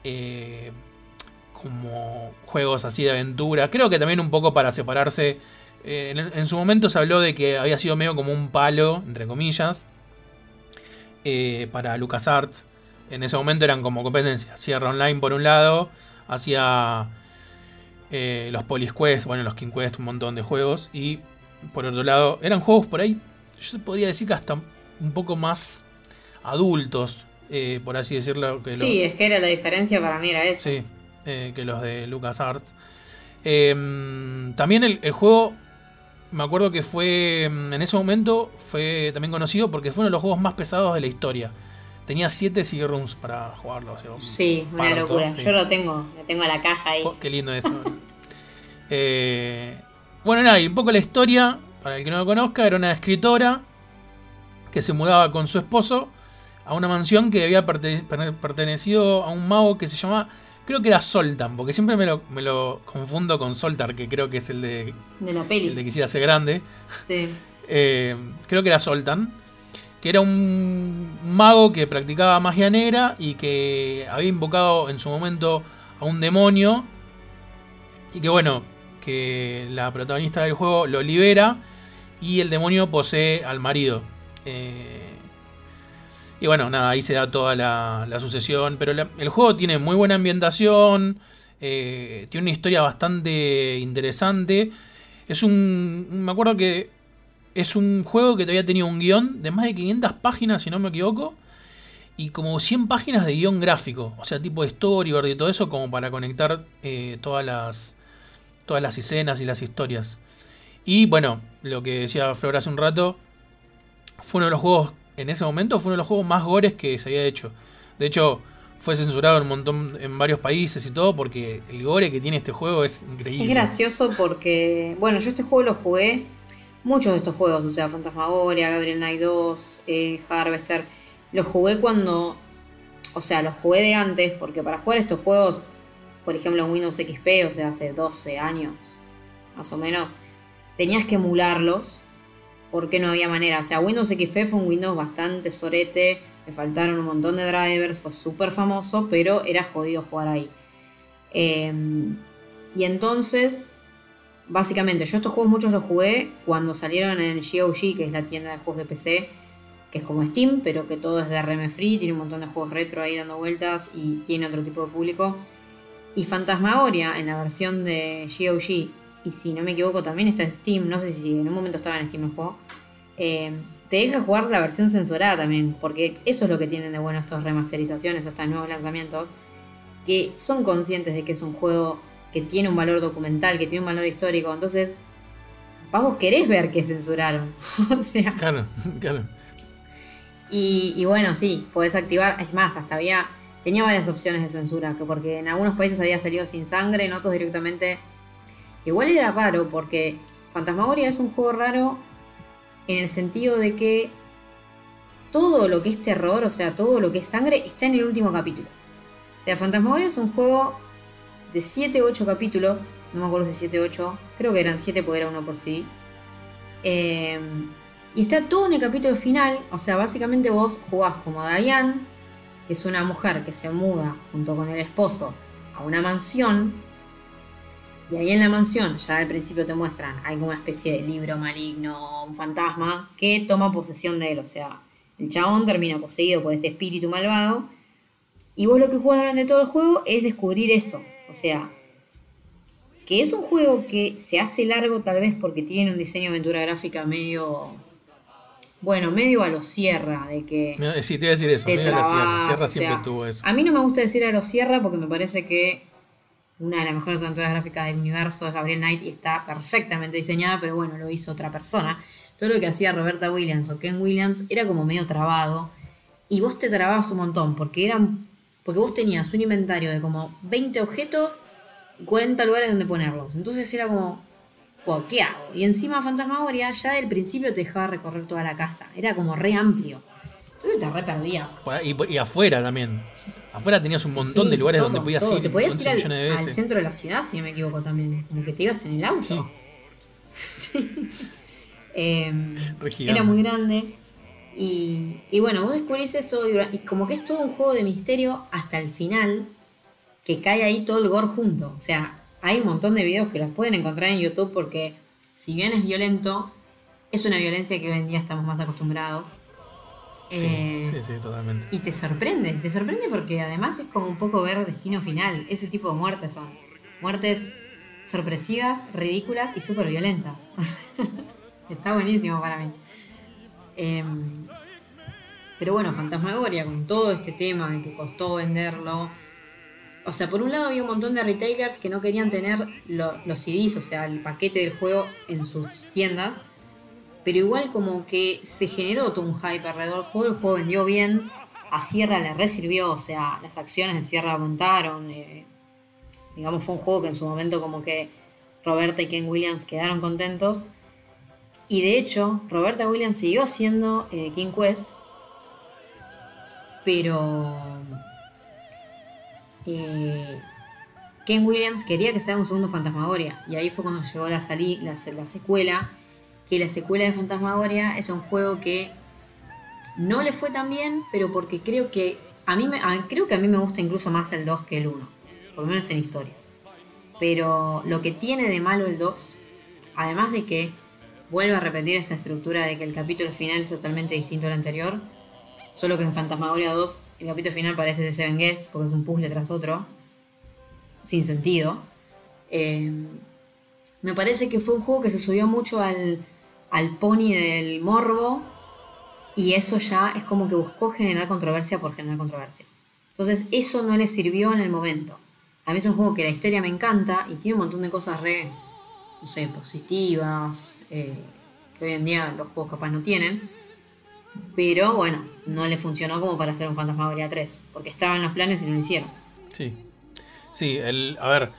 [0.05, 0.73] eh,
[1.53, 3.71] como juegos así de aventura.
[3.71, 5.39] Creo que también un poco para separarse.
[5.85, 9.03] Eh, en, en su momento se habló de que había sido medio como un palo,
[9.07, 9.87] entre comillas,
[11.25, 12.67] eh, para LucasArts.
[13.11, 14.59] En ese momento eran como competencias.
[14.59, 15.91] Sierra Online por un lado,
[16.29, 17.09] hacía
[18.11, 20.89] eh, los Police Quest, bueno, los King Quest, un montón de juegos.
[20.93, 21.19] Y
[21.75, 23.21] por otro lado, eran juegos por ahí,
[23.61, 24.55] yo podría decir que hasta
[25.01, 25.85] un poco más
[26.43, 28.63] adultos, eh, por así decirlo.
[28.63, 30.63] Que Sí, es que era la diferencia para mí era eso.
[30.63, 30.83] Sí,
[31.27, 32.75] eh, que los de LucasArts.
[33.45, 35.55] Eh, también el, el juego,
[36.33, 40.13] me acuerdo que fue, mm, en ese momento, fue también conocido porque fue uno de
[40.13, 41.51] los juegos más pesados de la historia.
[42.07, 43.93] tenía 7 CD-ROOMs para jugarlo.
[43.93, 45.29] o sea, un Sí, una locura.
[45.29, 45.43] sí.
[45.45, 47.05] Yo lo tengo, lo tengo en la caja ahí.
[47.21, 47.71] Qué lindo eso.
[48.91, 49.81] Eh,
[50.25, 52.93] bueno, nada, y un poco la historia, para el que no lo conozca, era una
[52.93, 53.63] escritora
[54.71, 56.09] que se mudaba con su esposo
[56.65, 60.29] a una mansión que había perte- per- pertenecido a un mago que se llamaba,
[60.67, 64.31] creo que era Soltan, porque siempre me lo, me lo confundo con Soltar, que creo
[64.31, 65.85] que es el de, De la el de peli.
[65.85, 66.63] Quisiera ser grande.
[67.07, 67.29] Sí.
[67.75, 68.17] Eh,
[68.49, 69.33] creo que era Soltan,
[70.03, 75.63] que era un mago que practicaba magia negra y que había invocado en su momento
[76.01, 76.85] a un demonio.
[78.13, 78.65] Y que bueno,
[79.01, 81.59] que la protagonista del juego lo libera
[82.21, 84.03] y el demonio posee al marido.
[84.45, 85.12] Eh,
[86.43, 88.77] y bueno, nada, ahí se da toda la, sucesión.
[88.77, 91.21] Pero el juego tiene muy buena ambientación,
[91.61, 94.73] eh, tiene una historia bastante interesante.
[95.29, 96.09] Es un.
[96.11, 96.91] Me acuerdo que
[97.55, 100.81] es un juego que todavía tenía un guion de más de 500 páginas, si no
[100.81, 101.35] me equivoco.
[102.17, 104.13] Y como 100 páginas de guion gráfico.
[104.19, 107.95] O sea, tipo de storyboard y todo eso, como para conectar eh, todas las.
[108.67, 110.19] Todas las escenas y las historias.
[110.85, 113.17] Y bueno, lo que decía Flor hace un rato.
[114.19, 114.93] Fue uno de los juegos.
[115.17, 117.53] En ese momento fue uno de los juegos más gores que se había hecho.
[117.99, 118.41] De hecho,
[118.79, 119.99] fue censurado en un montón.
[120.01, 121.15] en varios países y todo.
[121.15, 123.45] Porque el gore que tiene este juego es increíble.
[123.45, 126.25] Es gracioso porque, bueno, yo este juego lo jugué,
[126.85, 130.85] muchos de estos juegos, o sea, Fantasmagoria, Gabriel Knight 2, eh, Harvester,
[131.33, 132.37] los jugué cuando,
[133.15, 135.63] o sea, los jugué de antes, porque para jugar estos juegos,
[136.25, 138.75] por ejemplo en Windows XP, o sea, hace 12 años,
[139.57, 140.13] más o menos,
[140.77, 142.02] tenías que emularlos,
[142.73, 146.99] porque no había manera, o sea, Windows XP fue un Windows bastante sorete, le faltaron
[146.99, 150.49] un montón de drivers, fue súper famoso, pero era jodido jugar ahí.
[151.33, 152.17] Em,
[152.75, 153.69] y entonces,
[154.49, 158.53] básicamente, yo estos juegos muchos los jugué cuando salieron en GOG, que es la tienda
[158.53, 159.29] de juegos de PC,
[159.91, 162.47] que es como Steam, pero que todo es de RM Free, tiene un montón de
[162.47, 165.37] juegos retro ahí dando vueltas y tiene otro tipo de público.
[166.17, 168.89] Y Fantasmagoria en la versión de GOG,
[169.25, 171.77] y si no me equivoco también está en Steam, no sé si en un momento
[171.77, 172.59] estaba en Steam el juego,
[173.17, 173.53] eh,
[173.89, 177.19] te deja jugar la versión censurada también, porque eso es lo que tienen de bueno
[177.19, 179.29] estas remasterizaciones, estos nuevos lanzamientos,
[180.07, 182.01] que son conscientes de que es un juego
[182.33, 184.97] que tiene un valor documental, que tiene un valor histórico, entonces,
[185.85, 187.53] capaz vos querés ver que censuraron.
[187.99, 188.65] o sea, Claro,
[189.01, 189.25] claro.
[190.51, 193.27] y, y bueno, sí, podés activar, es más, hasta había,
[193.63, 197.13] tenía varias opciones de censura, que porque en algunos países había salido sin sangre, en
[197.13, 197.99] otros directamente,
[198.83, 200.17] que igual era raro, porque
[200.55, 201.99] Fantasmagoria es un juego raro
[202.89, 204.11] en el sentido de que
[205.31, 208.05] todo lo que es terror, o sea, todo lo que es sangre, está en el
[208.05, 208.69] último capítulo.
[209.41, 210.79] O sea, Fantasmagoria es un juego
[211.53, 212.79] de 7 o 8 capítulos,
[213.13, 215.57] no me acuerdo si 7 o 8, creo que eran 7 porque era uno por
[215.57, 215.85] sí.
[216.85, 217.41] Eh,
[218.15, 221.95] y está todo en el capítulo final, o sea, básicamente vos jugás como Diane,
[222.67, 225.33] que es una mujer que se muda junto con el esposo
[225.75, 226.75] a una mansión.
[228.13, 231.01] Y ahí en la mansión, ya al principio te muestran, hay como una especie de
[231.03, 234.39] libro maligno, un fantasma, que toma posesión de él.
[234.39, 234.81] O sea,
[235.19, 237.65] el chabón termina poseído por este espíritu malvado.
[238.55, 241.03] Y vos lo que jugás durante todo el juego es descubrir eso.
[241.31, 241.71] O sea,
[243.07, 246.29] que es un juego que se hace largo tal vez porque tiene un diseño de
[246.37, 247.75] aventura gráfica medio...
[248.83, 251.67] Bueno, medio a lo sierra, de que Me- Sí, te iba a decir eso.
[251.69, 252.01] medio Sierra.
[252.01, 253.41] trabas, Sierra o siempre sea, tuvo eso.
[253.47, 255.83] A mí no me gusta decir a lo Sierra porque me parece que
[256.59, 260.61] una de las mejores aventuras gráficas del universo es Gabriel Knight y está perfectamente diseñada,
[260.61, 261.99] pero bueno, lo hizo otra persona.
[262.39, 265.71] Todo lo que hacía Roberta Williams o Ken Williams era como medio trabado
[266.29, 268.27] y vos te trababas un montón porque eran
[268.65, 271.33] porque vos tenías un inventario de como 20 objetos
[271.99, 273.35] y 40 lugares donde ponerlos.
[273.35, 274.23] Entonces era como
[274.87, 275.51] "Wow, ¿qué hago?
[275.55, 278.87] Y encima Fantasmagoria ya del principio te dejaba recorrer toda la casa.
[278.97, 280.01] Era como re amplio.
[280.65, 281.51] Entonces te re perdías.
[281.85, 283.03] Y, y afuera también.
[283.53, 285.37] Afuera tenías un montón Sí, de lugares todo, donde podías todo.
[285.37, 285.43] ir.
[285.43, 288.25] Te podías 11 ir al, de centro de la ciudad, si no me equivoco también.
[288.29, 289.51] Como que te ibas en el auto.
[290.35, 290.91] Sí.
[291.95, 292.33] Eh,
[292.91, 293.11] gigante.
[293.11, 293.85] era muy grande.
[294.57, 296.41] Y, y bueno, vos descubrís eso
[296.73, 299.45] y como que es todo un juego de misterio hasta el final,
[300.25, 301.75] que cae ahí todo el gore junto.
[301.77, 304.95] O sea, hay un montón de videos que los pueden encontrar en YouTube porque
[305.37, 306.51] si bien es violento,
[307.13, 309.29] es una violencia que hoy en día estamos más acostumbrados.
[310.39, 311.67] Sí, Eh, sí, sí, totalmente.
[311.71, 315.45] y te sorprende, te sorprende porque además es como un poco ver destino final.
[315.51, 316.49] Ese tipo de muertes son
[317.01, 317.49] muertes
[318.07, 320.35] sorpresivas, ridículas y súper violentas.
[321.69, 322.71] Está buenísimo para mí.
[323.77, 324.47] Em,
[325.59, 329.11] pero bueno, Fantasmagoria, con todo este tema de que costó venderlo.
[330.05, 333.17] O sea, por un lado había un montón de retailers que no querían tener lo-
[333.25, 336.35] los CDs, o sea, el paquete del juego en sus tiendas.
[337.25, 340.85] Pero igual como que se generó todo un hype alrededor del juego, el juego vendió
[340.85, 341.31] bien.
[341.71, 345.11] a Sierra le resirvió, o sea, las acciones de Sierra aumentaron.
[345.11, 345.47] eh,
[346.37, 348.09] digamos, fue un juego que en su momento como que
[348.65, 350.67] Roberta y Ken Williams quedaron contentos.
[351.69, 354.91] Y de hecho, Roberta Williams siguió haciendo eh, King Quest,
[356.85, 357.55] pero
[359.67, 360.41] eh,
[361.25, 363.43] Ken Williams quería que sea un segundo Fantasmagoria.
[363.49, 365.89] Y ahí fue cuando llegó la, sali- la, la secuela.
[366.53, 368.91] Que la secuela de Fantasmagoria es un juego que
[369.97, 373.39] no le fue tan bien, pero porque creo que a mí me, creo que a
[373.39, 375.09] mí me gusta incluso más el 2 que el 1.
[375.55, 376.35] Por lo menos en historia.
[377.19, 379.35] Pero lo que tiene de malo el 2,
[379.97, 380.71] además de que
[381.31, 385.01] vuelve a repetir esa estructura de que el capítulo final es totalmente distinto al anterior,
[385.73, 389.07] solo que en Fantasmagoria 2 el capítulo final parece de Seven Guest porque es un
[389.07, 389.87] puzzle tras otro,
[391.03, 391.79] sin sentido.
[392.51, 392.93] Eh,
[394.03, 396.19] me parece que fue un juego que se subió mucho al,
[396.73, 398.43] al pony del morbo
[399.37, 402.67] y eso ya es como que buscó generar controversia por generar controversia.
[403.11, 405.19] Entonces eso no le sirvió en el momento.
[405.67, 407.91] A mí es un juego que la historia me encanta y tiene un montón de
[407.91, 408.49] cosas re,
[409.21, 411.15] no sé, positivas, eh,
[411.79, 413.49] que hoy en día los juegos capaz no tienen.
[414.57, 418.33] Pero bueno, no le funcionó como para hacer un Fantasmagoria 3, porque estaba en los
[418.33, 419.11] planes y no lo hicieron.
[419.53, 419.75] Sí.
[420.53, 421.53] Sí, el, a ver.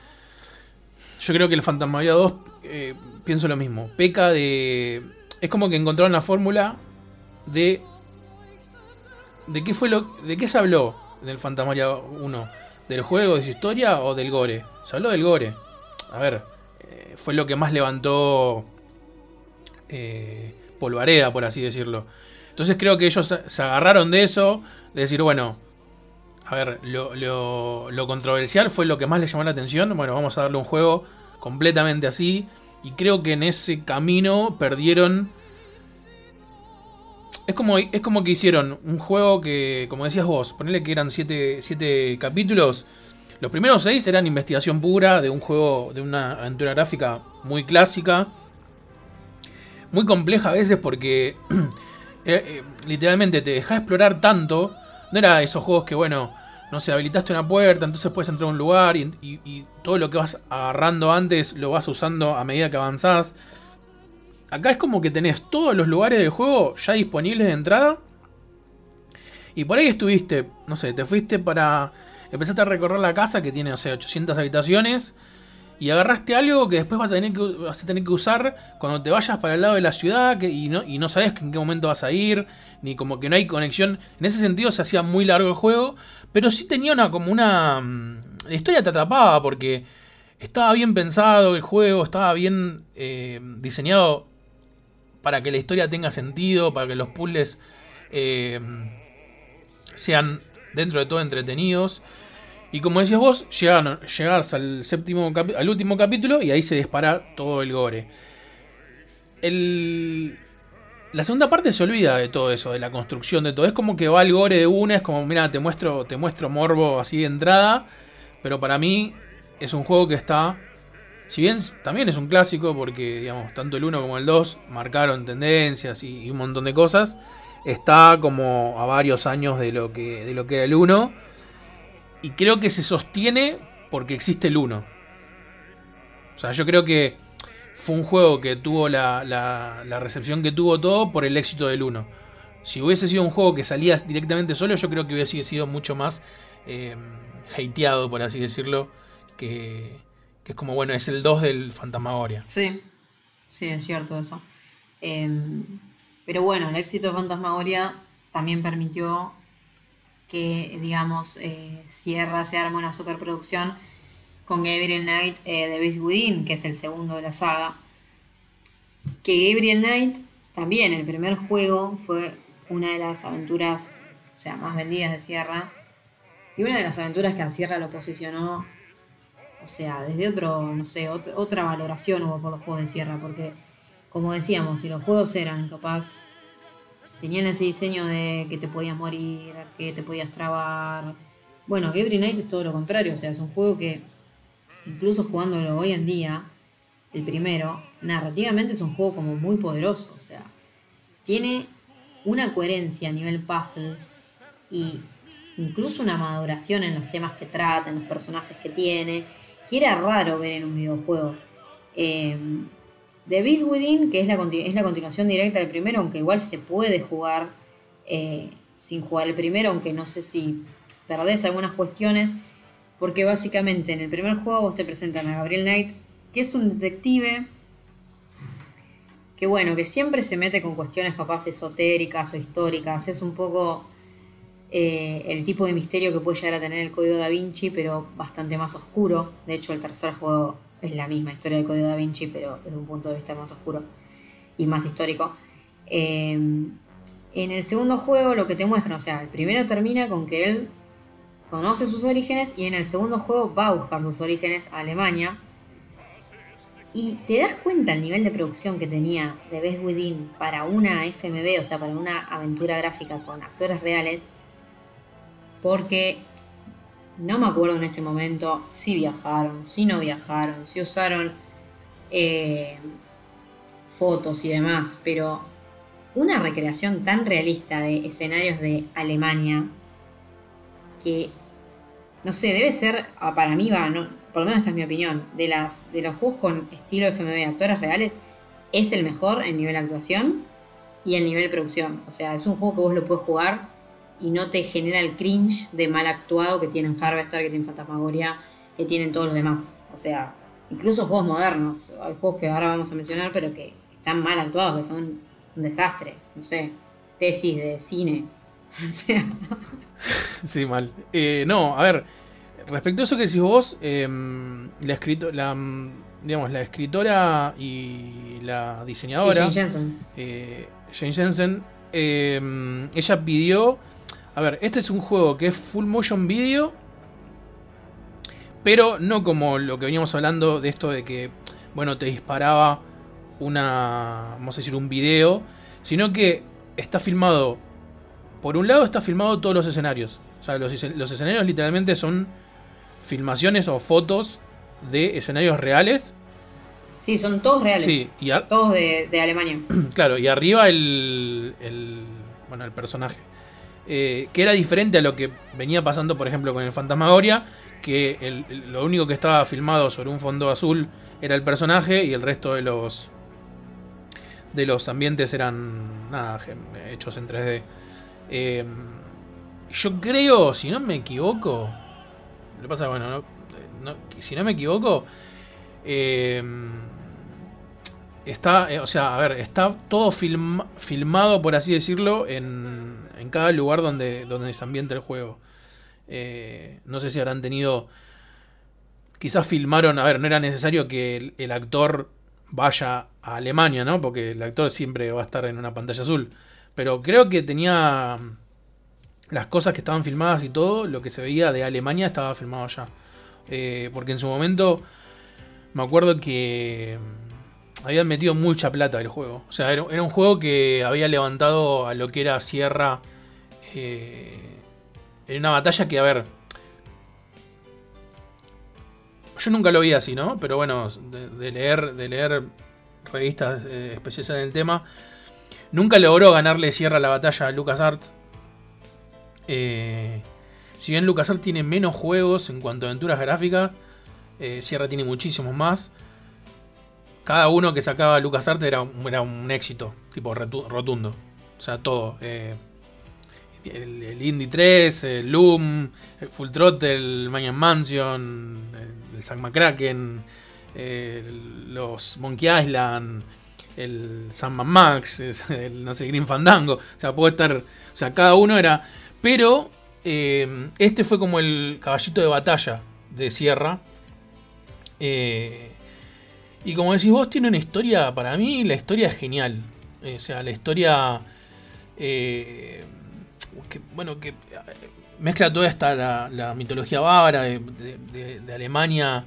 [1.22, 2.34] Yo creo que el Fantasmagoria 2,
[2.64, 2.96] eh,
[3.26, 3.90] pienso lo mismo.
[3.98, 5.04] Peca de.
[5.42, 6.76] Es como que encontraron la fórmula
[7.46, 7.82] de.
[9.48, 10.02] ¿De qué fue lo.
[10.24, 12.50] ¿De qué se habló en el Fantasmagoria 1?
[12.88, 14.66] ¿Del juego, de su historia o del gore?
[14.86, 15.56] Se habló del gore.
[16.12, 16.44] A ver.
[16.82, 18.66] eh, fue lo que más levantó.
[19.90, 22.06] eh, polvareda, por así decirlo.
[22.50, 24.62] Entonces creo que ellos se agarraron de eso.
[24.94, 25.56] De decir, bueno,
[26.46, 29.96] a ver, lo, lo- lo controversial fue lo que más les llamó la atención.
[29.96, 31.04] Bueno, vamos a darle un juego
[31.40, 32.48] completamente así.
[32.84, 35.30] Y creo que en ese camino perdieron.
[37.48, 41.12] Es como, es como que hicieron un juego que, como decías vos, ponele que eran
[41.12, 42.86] 7 siete capítulos.
[43.40, 48.30] Los primeros 6 eran investigación pura de un juego, de una aventura gráfica muy clásica.
[49.92, 51.36] Muy compleja a veces porque
[52.26, 54.74] eh, eh, literalmente te deja explorar tanto.
[55.12, 56.34] No era esos juegos que, bueno,
[56.74, 60.10] no sé, habilitaste una puerta, entonces puedes entrar a un lugar y, y- todo lo
[60.10, 63.36] que vas agarrando antes lo vas usando a medida que avanzás.
[64.50, 68.00] Acá es como que tenés todos los lugares del juego ya disponibles de entrada.
[69.56, 71.92] Y por ahí estuviste, no sé, te fuiste para...
[72.32, 75.14] Empezaste a recorrer la casa que tiene, no sé, 800 habitaciones.
[75.80, 79.02] Y agarraste algo que después vas a tener que, vas a tener que usar cuando
[79.02, 81.60] te vayas para el lado de la ciudad y, no, y no sabes en qué
[81.60, 82.48] momento vas a ir,
[82.82, 84.00] ni como que no hay conexión.
[84.20, 85.96] En ese sentido se hacía muy largo el juego,
[86.32, 87.82] pero sí tenía una como una...
[87.82, 88.18] mm,
[88.48, 89.84] La historia te atrapaba porque
[90.40, 94.28] estaba bien pensado el juego, estaba bien eh, diseñado
[95.22, 97.60] para que la historia tenga sentido, para que los puzzles
[98.12, 98.60] eh,
[99.96, 100.42] sean
[100.74, 102.02] dentro de todo entretenidos.
[102.74, 107.36] Y como decías vos, llegan, llegas al séptimo al último capítulo y ahí se dispara
[107.36, 108.08] todo el gore.
[109.44, 110.40] El,
[111.12, 113.68] la segunda parte se olvida de todo eso, de la construcción de todo.
[113.68, 116.50] Es como que va el gore de una, es como, mira, te muestro, te muestro
[116.50, 117.86] morbo así de entrada.
[118.42, 119.14] Pero para mí
[119.60, 120.58] es un juego que está.
[121.28, 125.26] Si bien también es un clásico, porque digamos, tanto el 1 como el 2 marcaron
[125.26, 127.18] tendencias y, y un montón de cosas.
[127.66, 131.14] Está como a varios años de lo que, de lo que era el 1.
[132.24, 133.60] Y creo que se sostiene
[133.92, 134.84] porque existe el 1.
[136.36, 137.18] O sea, yo creo que
[137.76, 141.84] fue un juego que tuvo la, la- recepción que tuvo todo por el éxito del
[141.84, 142.08] 1.
[142.64, 145.96] Si hubiese sido un juego que salía directamente solo, yo creo que hubiese sido mucho
[145.96, 146.22] más
[146.66, 146.96] eh,
[147.58, 148.90] hateado, por así decirlo,
[149.38, 149.98] que,
[150.44, 152.46] que es como, bueno, es el 2 del Fantasmagoria.
[152.48, 152.82] Sí,
[153.52, 154.42] sí, es cierto eso.
[155.02, 155.64] Em,
[156.26, 157.94] pero bueno, el éxito de Fantasmagoria
[158.32, 159.34] también permitió
[160.34, 163.76] que, digamos, eh, Sierra se arme una superproducción
[164.46, 167.76] con Gabriel Knight eh, de Beast Within, que es el segundo de la saga.
[169.22, 170.18] Que Gabriel Knight,
[170.56, 172.36] también el primer juego, fue
[172.68, 174.00] una de las aventuras,
[174.36, 175.72] o sea, más vendidas de Sierra.
[176.58, 178.66] Y una de las aventuras que a Sierra lo posicionó
[179.64, 183.18] o sea, desde otro, no sé, ot- otra valoración hubo por los juegos de Sierra,
[183.22, 183.54] porque
[184.10, 186.18] como decíamos, si los juegos eran capaz,
[187.24, 191.16] tenían ese diseño de que te podías morir, que te podías trabar.
[191.68, 194.02] Bueno, Gabriel Knight es todo lo contrario, o sea, es un juego que,
[194.86, 196.44] incluso jugándolo hoy en día,
[197.14, 200.44] el primero, narrativamente es un juego como muy poderoso, o sea,
[201.24, 201.66] tiene
[202.26, 204.18] una coherencia a nivel puzzles
[204.70, 205.00] y
[205.56, 209.24] incluso una maduración en los temas que trata, en los personajes que tiene,
[209.70, 211.38] que era raro ver en un videojuego.
[211.96, 212.36] Eh,
[213.26, 217.00] Beast Within, que es la, es la continuación directa del primero, aunque igual se puede
[217.00, 217.50] jugar
[218.06, 220.64] eh, sin jugar el primero, aunque no sé si
[221.08, 222.32] perdés algunas cuestiones,
[223.00, 225.92] porque básicamente en el primer juego vos te presentan a Gabriel Knight,
[226.34, 227.46] que es un detective
[229.38, 233.84] que bueno, que siempre se mete con cuestiones capaz esotéricas o históricas, es un poco
[234.72, 238.08] eh, el tipo de misterio que puede llegar a tener el Código da Vinci, pero
[238.16, 239.32] bastante más oscuro.
[239.46, 242.78] De hecho, el tercer juego es la misma historia del Código da Vinci, pero desde
[242.78, 243.84] un punto de vista más oscuro
[244.58, 245.34] y más histórico.
[245.88, 246.34] Eh,
[247.36, 250.50] en el segundo juego lo que te muestran, o sea, el primero termina con que
[250.50, 250.70] él
[251.50, 255.38] conoce sus orígenes y en el segundo juego va a buscar sus orígenes a Alemania.
[256.96, 261.06] Y te das cuenta el nivel de producción que tenía de Best Within para una
[261.06, 264.24] FMV, o sea, para una aventura gráfica con actores reales,
[265.64, 266.18] porque
[267.18, 271.32] no me acuerdo en este momento si viajaron, si no viajaron, si usaron
[272.12, 272.78] eh,
[273.86, 275.42] fotos y demás, pero
[276.16, 279.66] una recreación tan realista de escenarios de Alemania
[281.04, 281.30] que,
[282.24, 284.84] no sé, debe ser, ah, para mí va, no, por lo menos esta es mi
[284.84, 288.14] opinión, de, las, de los juegos con estilo FMV, actores reales,
[288.72, 290.44] es el mejor en nivel actuación
[291.06, 292.02] y en nivel producción.
[292.08, 293.73] O sea, es un juego que vos lo puedes jugar
[294.22, 298.38] y no te genera el cringe de mal actuado que tienen Harvester, que tienen Fantasmagoria,
[298.78, 299.76] que tienen todos los demás.
[299.94, 300.34] O sea,
[300.72, 301.92] incluso juegos modernos.
[302.02, 305.20] Hay juegos que ahora vamos a mencionar, pero que están mal actuados, que son
[305.56, 306.16] un desastre.
[306.36, 306.72] No sé,
[307.20, 308.26] tesis de cine.
[308.70, 309.24] O sea.
[310.44, 310.92] Sí, mal.
[311.14, 312.04] Eh, no, a ver,
[312.68, 315.92] respecto a eso que decís vos, em, la, escrito, la, mm,
[316.24, 320.00] digamos, la escritora y la diseñadora, Sí, Jane Jensen.
[320.18, 321.64] eh, Jane Jensen,
[321.94, 323.78] em, ella pidió,
[324.36, 326.74] a ver, este es un juego que es full motion video,
[328.64, 331.30] pero no como lo que veníamos hablando de esto de que,
[331.76, 332.80] bueno, te disparaba
[333.40, 335.42] una, vamos a decir, un video,
[335.82, 336.44] sino que
[336.78, 337.58] está filmado,
[338.42, 341.96] por un lado está filmado todos los escenarios, o sea, los, escen- los escenarios literalmente
[341.96, 342.28] son
[343.02, 344.40] filmaciones o fotos
[344.92, 346.14] de escenarios reales,
[347.00, 347.84] Sí, son todos reales.
[347.84, 349.60] sí, y Todos de, de Alemania.
[349.94, 351.98] Claro, y arriba el, el
[352.48, 353.18] bueno, el personaje.
[353.86, 357.46] Eh, que era diferente a lo que venía pasando, por ejemplo, con el Fantasmagoria,
[357.82, 360.88] que lo único que estaba filmado sobre un fondo azul
[361.22, 363.12] era el personaje y el resto de los
[364.54, 366.40] de los ambientes eran nada,
[366.92, 367.64] hechos en 3D.
[368.30, 368.64] Eh,
[369.72, 371.70] yo creo, si no me equivoco,
[372.62, 373.24] lo pasa, bueno,
[373.82, 375.06] no- si no me equivoco,
[375.84, 376.44] eh,
[378.26, 383.30] Está, eh, o sea, a ver, está todo film- filmado, por así decirlo, en, en
[383.30, 385.40] cada lugar donde, donde se ambienta el juego.
[386.08, 387.88] Eh, no sé si habrán tenido.
[389.20, 392.10] Quizás filmaron, a ver, no era necesario que el, actor
[392.50, 394.02] vaya a Alemania, ¿no?
[394.02, 396.30] Porque el actor siempre va a estar en una pantalla azul.
[396.76, 398.20] Pero creo que tenía
[399.30, 402.66] las cosas que estaban filmadas y todo, lo que se veía de Alemania estaba filmado
[402.66, 402.88] allá.
[403.50, 404.82] Eh, porque en su momento
[405.74, 406.98] me acuerdo que
[407.84, 409.44] habían metido mucha plata el juego.
[409.50, 413.02] O sea, era, un juego que había levantado a lo que era Sierra
[413.76, 414.60] eh,
[415.28, 416.26] en una batalla que, a ver,
[419.38, 420.40] yo nunca lo vi así, ¿no?
[420.40, 422.44] Pero bueno, de, de leer, de leer
[423.12, 424.84] revistas eh, especializadas en el tema,
[425.72, 428.14] nunca logró ganarle Sierra la batalla a LucasArts.
[429.48, 430.22] Eh,
[430.78, 433.72] si bien LucasArts tiene menos juegos en cuanto a aventuras gráficas,
[434.40, 435.92] eh, Sierra tiene muchísimos más
[437.24, 441.16] cada uno que sacaba LucasArts era, un- era un éxito, tipo rotundo.
[441.58, 442.18] O sea, todo.
[442.22, 442.56] eh,
[443.66, 445.90] el, el Indie 3, el Loom,
[446.20, 450.22] el Full Throttle, el Mayan Mansion, el, el Zack McCracken,
[450.76, 453.24] el- los Monkey Island,
[453.78, 455.20] el Sandman Max,
[455.50, 456.74] el no sé, Green Fandango.
[456.74, 457.54] O sea, puede estar.
[457.56, 457.62] O
[457.96, 458.84] sea, cada uno era.
[459.22, 459.72] Pero
[460.04, 462.82] eh, este fue como el caballito de batalla
[463.12, 463.80] de Sierra.
[465.00, 465.73] Eh,
[466.66, 469.62] y como decís vos, tiene una historia, para mí la historia es genial.
[470.02, 471.22] Eh, o sea, la historia...
[471.98, 472.84] eh,
[473.96, 474.34] bueno, que eh,
[475.20, 479.26] mezcla toda esta la, mitología bávara de, Alemania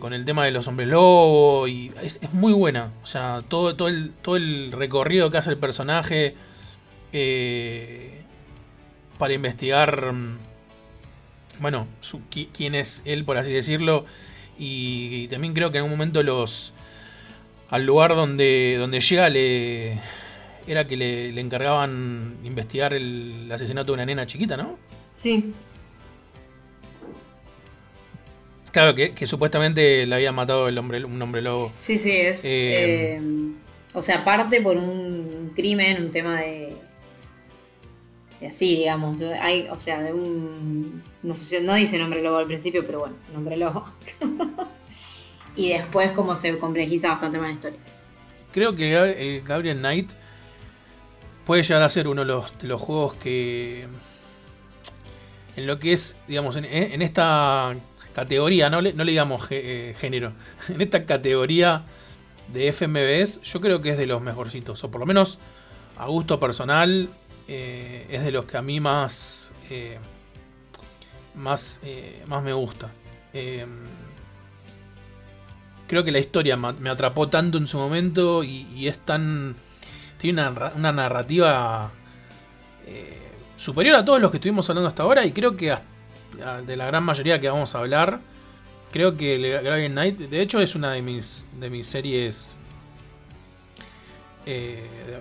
[0.00, 2.92] con el tema de los hombres lobo y es, muy buena.
[3.02, 6.34] O sea, todo, todo, el, todo el recorrido que hace el personaje
[9.18, 10.38] para investigar, mm,
[11.60, 14.04] bueno, su- qui- quién es él, por así decirlo.
[14.58, 16.72] Y, y también creo que en un momento los
[17.70, 19.98] al lugar donde, donde llega le
[20.66, 24.78] era que le, le encargaban investigar el asesinato de una nena chiquita, ¿no?
[25.14, 25.52] Sí,
[28.72, 31.72] Claro, que, que supuestamente le había matado el hombre, un hombre lobo.
[31.78, 32.44] sí, sí, es.
[32.44, 33.20] Eh, eh,
[33.94, 36.74] o sea, parte por un crimen, un tema de.
[38.42, 39.22] De así, digamos.
[39.40, 41.00] Hay, o sea, de un.
[41.22, 43.84] No sé si no dice nombre lobo al principio, pero bueno, nombre lobo.
[45.56, 47.78] y después, como se complejiza bastante más la historia.
[48.50, 50.10] Creo que eh, Gabriel Knight
[51.46, 53.86] puede llegar a ser uno de los, juegos que.
[55.54, 56.64] En lo que es, digamos, en,
[57.00, 57.76] esta
[58.12, 60.32] categoría, no le, no le digamos eh, género,
[60.68, 61.84] en esta categoría
[62.52, 65.38] de FMVs, yo creo que es de los mejorcitos, o por lo menos
[65.96, 67.08] a gusto personal,
[67.48, 69.98] eh, es de los que a mí más, eh,
[71.34, 71.80] más,
[72.26, 72.90] más me gusta.
[75.86, 79.56] creo que la historia me atrapó tanto en su momento y, es tan.
[80.18, 81.90] tiene una, una narrativa
[83.56, 85.76] superior a todos los que estuvimos hablando hasta ahora y creo que
[86.66, 88.20] de la gran mayoría que vamos a hablar.
[88.90, 92.56] Creo que Guardian Knight, de hecho, es una de mis, de mis series.
[94.44, 95.20] Eh,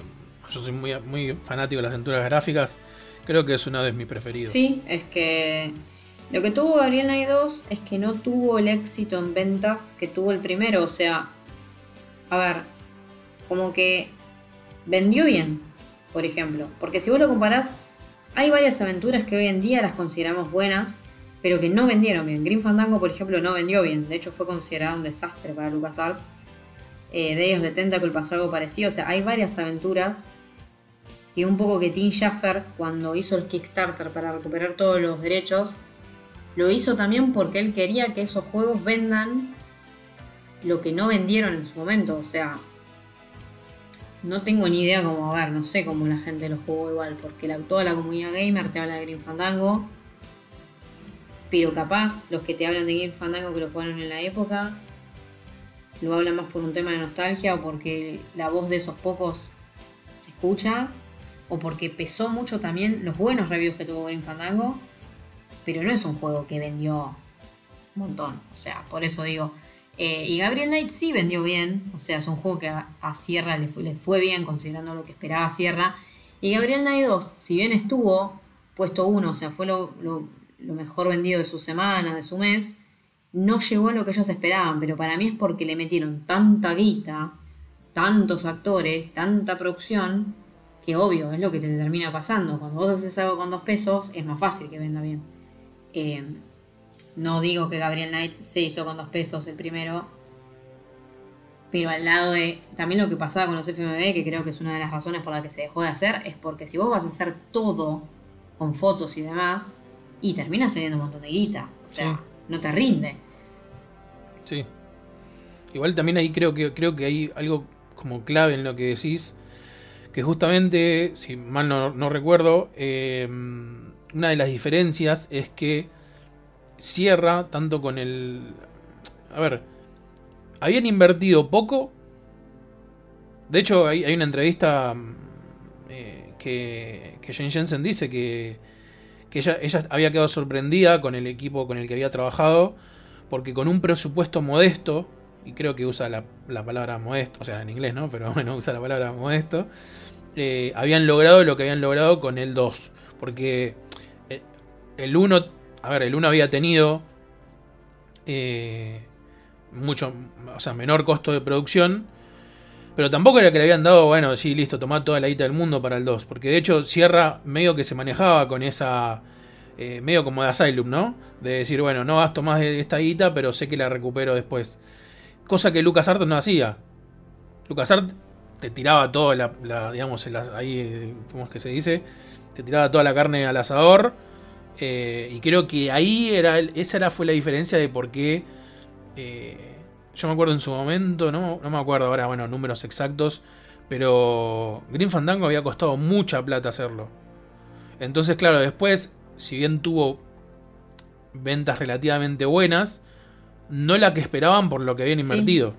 [0.51, 2.77] yo soy muy, fanático de las aventuras gráficas.
[3.25, 4.51] Creo que es una de mis preferidos.
[4.51, 5.71] Sí, es que
[6.31, 10.07] lo que tuvo Gabriel Knight 2 es que no tuvo el éxito en ventas que
[10.07, 10.83] tuvo el primero.
[10.83, 11.29] O sea,
[12.29, 12.57] a ver,
[13.47, 14.09] como que
[14.85, 15.61] vendió bien,
[16.11, 16.67] por ejemplo.
[16.79, 17.69] Porque si vos lo comparás,
[18.35, 20.99] hay varias aventuras que hoy en día las consideramos buenas,
[21.41, 22.43] pero que no vendieron bien.
[22.43, 24.09] Green Fandango, por ejemplo, no vendió bien.
[24.09, 26.29] De hecho, fue considerado un desastre para LucasArts.
[27.13, 28.89] Eh, de ellos de Tentacle pasó algo parecido.
[28.89, 30.23] O sea, hay varias aventuras
[31.35, 35.75] que un poco que Tim Schaffer, cuando hizo el Kickstarter para recuperar todos los derechos,
[36.55, 39.55] lo hizo también porque él quería que esos juegos vendan
[40.63, 42.17] lo que no vendieron en su momento.
[42.17, 42.57] O sea,
[44.23, 47.17] no tengo ni idea cómo, a ver, no sé cómo la gente lo jugó igual,
[47.21, 49.87] porque toda la comunidad gamer te habla de Green Fandango.
[51.49, 54.73] Pero capaz, los que te hablan de Green Fandango que lo jugaron en la época,
[56.01, 59.49] lo hablan más por un tema de nostalgia o porque la voz de esos pocos
[60.19, 60.89] se escucha,
[61.51, 64.79] o porque pesó mucho también los buenos reviews que tuvo Green Fandango,
[65.65, 67.13] pero no es un juego que vendió
[67.95, 68.39] un montón.
[68.53, 69.51] O sea, por eso digo,
[69.97, 73.57] eh, y Gabriel Knight sí vendió bien, o sea, es un juego que a, Sierra
[73.57, 75.93] le fue, bien considerando lo que esperaba Sierra.
[76.39, 78.39] Y Gabriel Knight 2, si bien estuvo
[78.73, 79.93] puesto uno, o sea, fue lo,
[80.57, 82.77] mejor vendido de su semana, de su mes,
[83.33, 86.73] no llegó a lo que ellos esperaban, pero para mí es porque le metieron tanta
[86.75, 87.33] guita,
[87.91, 90.33] tantos actores, tanta producción,
[90.85, 92.59] que obvio, es lo que te termina pasando.
[92.59, 95.21] Cuando vos haces algo con dos pesos, es más fácil que venda bien.
[95.93, 96.23] Eh,
[97.15, 100.07] no digo que Gabriel Knight se hizo con dos pesos el primero.
[101.71, 102.59] Pero al lado de.
[102.75, 105.21] También lo que pasaba con los FMV, que creo que es una de las razones
[105.21, 108.03] por las que se dejó de hacer, es porque si vos vas a hacer todo
[108.57, 109.75] con fotos y demás,
[110.21, 111.69] y termina saliendo un montón de guita.
[111.85, 113.15] O sea, no te rinde.
[114.41, 114.65] Sí.
[115.73, 119.35] Igual también ahí creo que, creo que hay algo como clave en lo que decís.
[120.13, 123.27] Que justamente, si mal no, recuerdo, eh,
[124.13, 125.87] una de las diferencias es que
[126.77, 128.41] cierra tanto con el...
[129.33, 129.61] A ver,
[130.59, 131.91] habían invertido poco.
[133.49, 134.95] De hecho, hay, una entrevista
[135.89, 138.57] eh, que, que Jane Jensen dice que,
[139.29, 142.75] que ella había quedado sorprendida con el equipo con el que había trabajado,
[143.29, 145.07] porque con un presupuesto modesto,
[145.45, 148.09] y creo que usa la, la palabra modesto, o sea, en inglés, ¿no?
[148.09, 149.67] Pero bueno, usa la palabra modesto,
[150.35, 153.75] eh, habían logrado lo que habían logrado con el 2, porque
[154.29, 154.41] eh,
[154.97, 155.45] el 1
[155.83, 157.01] a ver, el 1 había tenido
[158.25, 159.01] eh,
[159.71, 160.13] mucho,
[160.55, 162.05] o sea, menor costo de producción.
[162.95, 165.53] Pero tampoco era que le habían dado, bueno, sí, listo, tomar toda la guita del
[165.53, 166.25] mundo para el 2.
[166.25, 169.21] Porque de hecho Sierra medio que se manejaba con esa...
[169.77, 171.15] Medio como de Asylum, ¿no?
[171.39, 174.77] De decir, bueno, no gasto más de esta guita, pero sé que la recupero después.
[175.51, 176.77] Cosa que LucasArts no hacía.
[177.67, 178.15] LucasArts
[178.61, 180.25] te tiraba toda la, digamos,
[180.55, 182.01] ahí, ¿cómo es que se dice?
[182.53, 184.13] Te tiraba toda la carne al asador
[184.77, 188.45] eh, y creo que ahí era esa era, fue la diferencia de por qué.
[189.17, 189.75] Eh,
[190.15, 193.41] yo me acuerdo en su momento, no, no me acuerdo ahora, bueno, números exactos.
[193.89, 197.09] Pero Green Fandango había costado mucha plata hacerlo.
[197.99, 200.17] Entonces, claro, después, si bien tuvo
[201.33, 203.01] ventas relativamente buenas,
[203.71, 205.73] no la que esperaban por lo que habían invertido.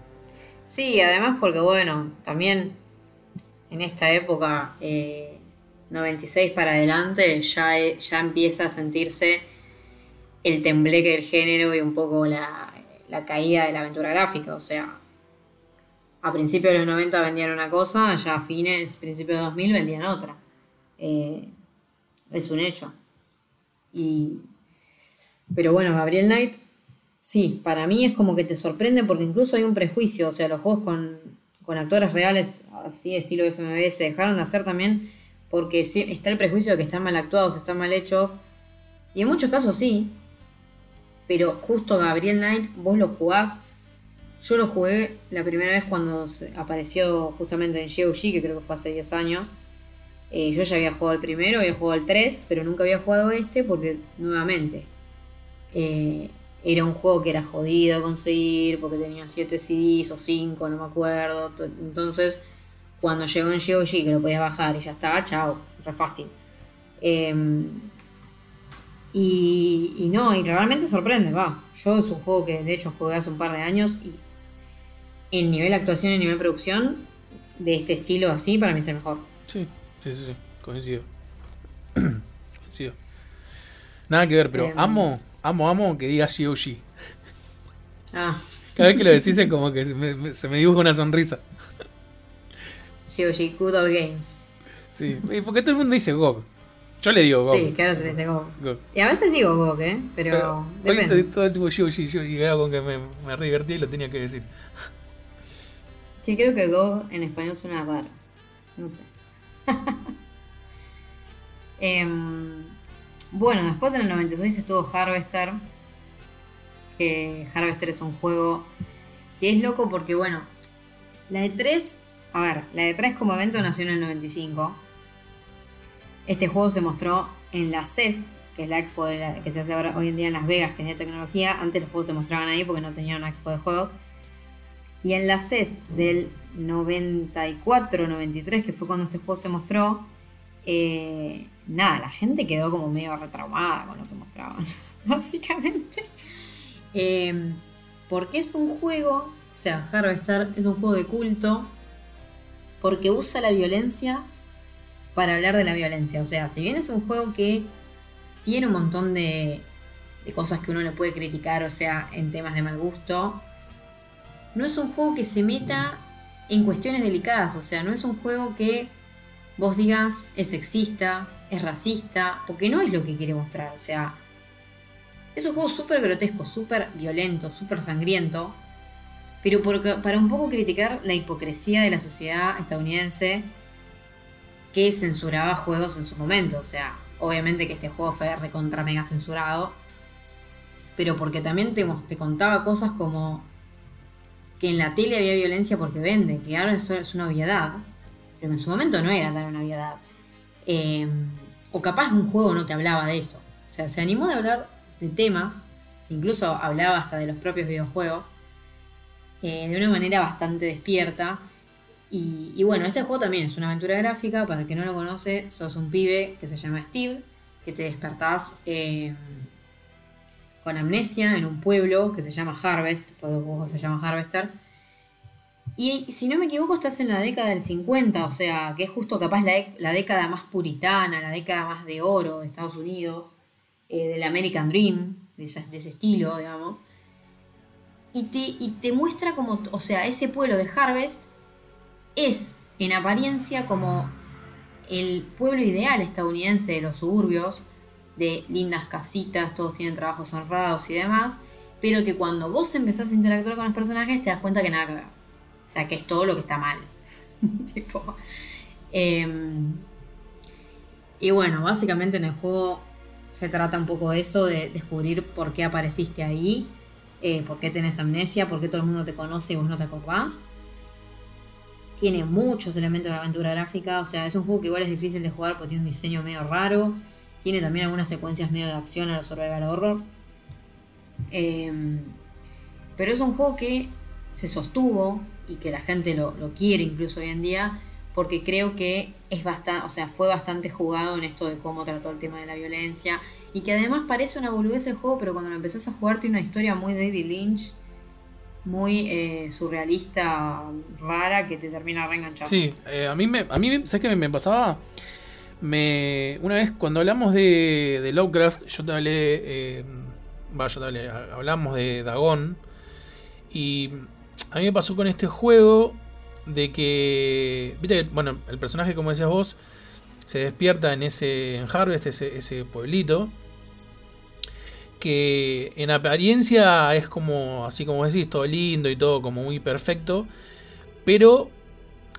[0.68, 2.72] Sí, además porque, bueno, también
[3.70, 5.38] en esta época eh,
[5.90, 9.42] 96 para adelante ya, e, ya empieza a sentirse
[10.42, 12.72] el tembleque del género y un poco la,
[13.26, 14.54] caída de la aventura gráfica.
[14.54, 14.98] O sea,
[16.22, 20.02] a principios de los 90 vendían una cosa, ya a fines, principios de 2000 vendían
[20.04, 20.34] otra.
[20.98, 21.46] Eh,
[22.30, 22.92] es un hecho.
[23.92, 24.38] Y,
[25.54, 26.56] pero bueno, Gabriel Knight,
[27.22, 30.28] sí, para mí es como que te sorprende porque incluso hay un prejuicio.
[30.28, 31.18] O sea, los juegos con,
[31.64, 35.10] con actores reales, así de estilo FMV, se dejaron de hacer también
[35.48, 38.32] porque está el prejuicio de que están mal actuados, están mal hechos.
[39.14, 40.10] Y en muchos casos sí.
[41.28, 43.60] Pero justo Gabriel Knight, vos lo jugás.
[44.42, 46.26] Yo lo jugué la primera vez cuando
[46.56, 49.50] apareció justamente en GOG, que creo que fue hace 10 años.
[50.32, 53.30] Eh, yo ya había jugado el primero, había jugado el 3, pero nunca había jugado
[53.30, 54.86] este porque, nuevamente,
[55.74, 56.30] eh,
[56.64, 60.76] era un juego que era jodido de conseguir porque tenía 7 CDs o 5, no
[60.78, 61.50] me acuerdo.
[61.50, 62.42] To- Entonces,
[63.00, 66.26] cuando llegó en GOG que lo podías bajar y ya estaba, chao, re fácil.
[67.00, 67.68] Em,
[69.12, 71.62] y, y no, y realmente sorprende, va.
[71.74, 74.12] Yo es un juego que de hecho jugué hace un par de años y
[75.36, 76.96] en nivel de actuación y nivel de producción
[77.58, 79.18] de este estilo así, para mí es el mejor.
[79.46, 79.66] Sí,
[80.02, 80.36] sí, sí, sí.
[80.62, 81.02] Coincido.
[81.94, 82.92] Coincido.
[84.08, 84.78] Nada que ver, pero Em.
[84.78, 86.76] amo, amo, amo que diga GOG.
[88.14, 88.36] Ah,
[88.76, 90.94] Cada vez que lo decís es como que se me, me- se me dibuja una
[90.94, 91.38] sonrisa.
[93.16, 94.44] GOG, Good Old Games.
[94.94, 96.42] Sí, y porque todo el mundo dice GOG.
[97.02, 97.56] Yo le digo GOG.
[97.56, 98.44] Sí, que ahora se le dice GOG.
[98.62, 98.78] GOG.
[98.94, 100.00] Y a veces digo GOG, ¿eh?
[100.14, 101.24] Pero, Pero depende.
[101.24, 103.78] todo, todo el tipo GOG, yo y era con que me, me re divertí y
[103.78, 104.42] lo tenía que decir.
[106.22, 108.06] Sí, creo que GOG en español suena raro.
[108.76, 109.00] No sé.
[111.80, 112.64] Em,
[113.32, 115.52] bueno, después en el 96 estuvo Harvester.
[116.98, 118.64] Que Harvester es un juego
[119.40, 120.42] que es loco porque, bueno,
[121.30, 122.00] la de 3,
[122.32, 124.76] a ver, la de 3 como evento nació en el 95.
[126.26, 129.60] Este juego se mostró en la CES, que es la expo de la- que se
[129.60, 131.60] hace ahora, hoy en día en Las Vegas, que es de tecnología.
[131.60, 133.90] Antes los juegos se mostraban ahí porque no tenían una expo de juegos.
[135.02, 140.06] Y en la CES del 94-93, que fue cuando este juego se mostró,
[140.64, 144.66] eh, nada, la gente quedó como medio retraumada con lo que mostraban,
[145.04, 146.04] básicamente.
[146.94, 147.52] Eh,
[148.08, 151.66] porque es un juego, o sea, Harvester es un juego de culto,
[152.80, 154.22] porque usa la violencia
[155.14, 156.20] para hablar de la violencia.
[156.20, 157.64] O sea, si bien es un juego que
[158.42, 159.62] tiene un montón de,
[160.24, 163.40] de cosas que uno le puede criticar, o sea, en temas de mal gusto,
[164.54, 165.98] no es un juego que se meta
[166.48, 168.88] en cuestiones delicadas, o sea, no es un juego que
[169.56, 174.14] vos digas es sexista, es racista, porque no es lo que quiere mostrar, o sea,
[175.36, 178.54] es un juego súper grotesco, súper violento, súper sangriento,
[179.42, 183.44] pero porque- para un poco criticar la hipocresía de la sociedad estadounidense
[184.72, 189.04] que censuraba juegos en su momento, o sea, obviamente que este juego fue recontra mega
[189.04, 189.74] censurado,
[190.96, 193.44] pero porque también te, te contaba cosas como
[194.58, 197.72] que en la tele había violencia porque vende, que ahora eso es una obviedad,
[198.40, 199.96] pero que en su momento no era tan una obviedad.
[200.66, 201.08] Eh,
[201.72, 203.38] o capaz un juego no te hablaba de eso.
[203.38, 204.68] O sea, se animó de hablar
[205.00, 205.66] de temas,
[206.10, 208.26] incluso hablaba hasta de los propios videojuegos,
[209.42, 211.40] eh, de una manera bastante despierta.
[212.14, 215.50] Y, bueno, este juego también es una aventura gráfica, para el que no lo conoce,
[215.50, 217.22] sos un pibe que se llama Steve,
[217.64, 219.14] que te despertás eh,
[220.62, 224.50] con amnesia en un pueblo que se llama Harvest, por el juego se llama Harvester.
[225.76, 228.90] Y si no me equivoco, estás en la década del 50, o sea, que es
[228.90, 233.38] justo capaz la, la década más puritana, la década más de oro de Estados Unidos,
[233.88, 236.78] eh, del American Dream, de ese estilo, digamos.
[238.12, 241.24] Y te, y te muestra como, o sea, ese pueblo de Harvest
[242.16, 244.10] es en apariencia como
[244.90, 247.62] el pueblo ideal estadounidense de los suburbios,
[248.16, 251.38] de lindas casitas, todos tienen trabajos honrados y demás,
[251.80, 254.86] pero que cuando vos empezás a interactuar con los personajes te das cuenta que nada
[254.86, 255.21] que ver.
[255.72, 256.76] O sea, que es todo lo que está mal.
[258.92, 259.72] em,
[261.18, 262.82] y bueno, básicamente en el juego
[263.30, 266.68] se trata un poco de eso, de descubrir por qué apareciste ahí,
[267.22, 269.78] eh, por qué tenés amnesia, por qué todo el mundo te conoce y vos no
[269.78, 270.50] te acordás.
[271.98, 275.22] Tiene muchos elementos de aventura gráfica, o sea, es un juego que igual es difícil
[275.22, 276.92] de jugar porque tiene un diseño medio raro.
[277.42, 280.02] Tiene también algunas secuencias medio de acción a los survival horror.
[281.30, 282.00] Em,
[282.98, 283.88] pero es un juego que
[284.28, 287.78] se sostuvo y que la gente lo, lo quiere incluso hoy en día
[288.14, 292.10] porque creo que es bastante, o sea, fue bastante jugado en esto de cómo trató
[292.10, 293.20] el tema de la violencia
[293.54, 296.38] y que además parece una boludez el juego, pero cuando lo empezás a jugar tiene
[296.38, 297.72] una historia muy David Lynch,
[298.64, 300.62] muy eh, surrealista,
[301.00, 302.50] rara, que te termina reenganchando.
[302.50, 304.78] Sí, eh, a mí, me, a mí ¿sabes qué me, pasaba?
[305.60, 309.84] Me, una vez cuando hablamos de, de Lovecraft, yo te hablé, eh,
[310.54, 312.56] yo te hablé, hablamos de Dagon
[313.50, 313.90] y
[314.52, 315.94] a mí me pasó con este juego
[316.46, 319.56] de que, viste, bueno, el personaje como decías vos
[320.26, 323.28] se despierta en ese en Harvest, ese, ese pueblito
[325.00, 330.28] que en apariencia es como así como decís, todo lindo y todo como muy perfecto,
[331.04, 331.50] pero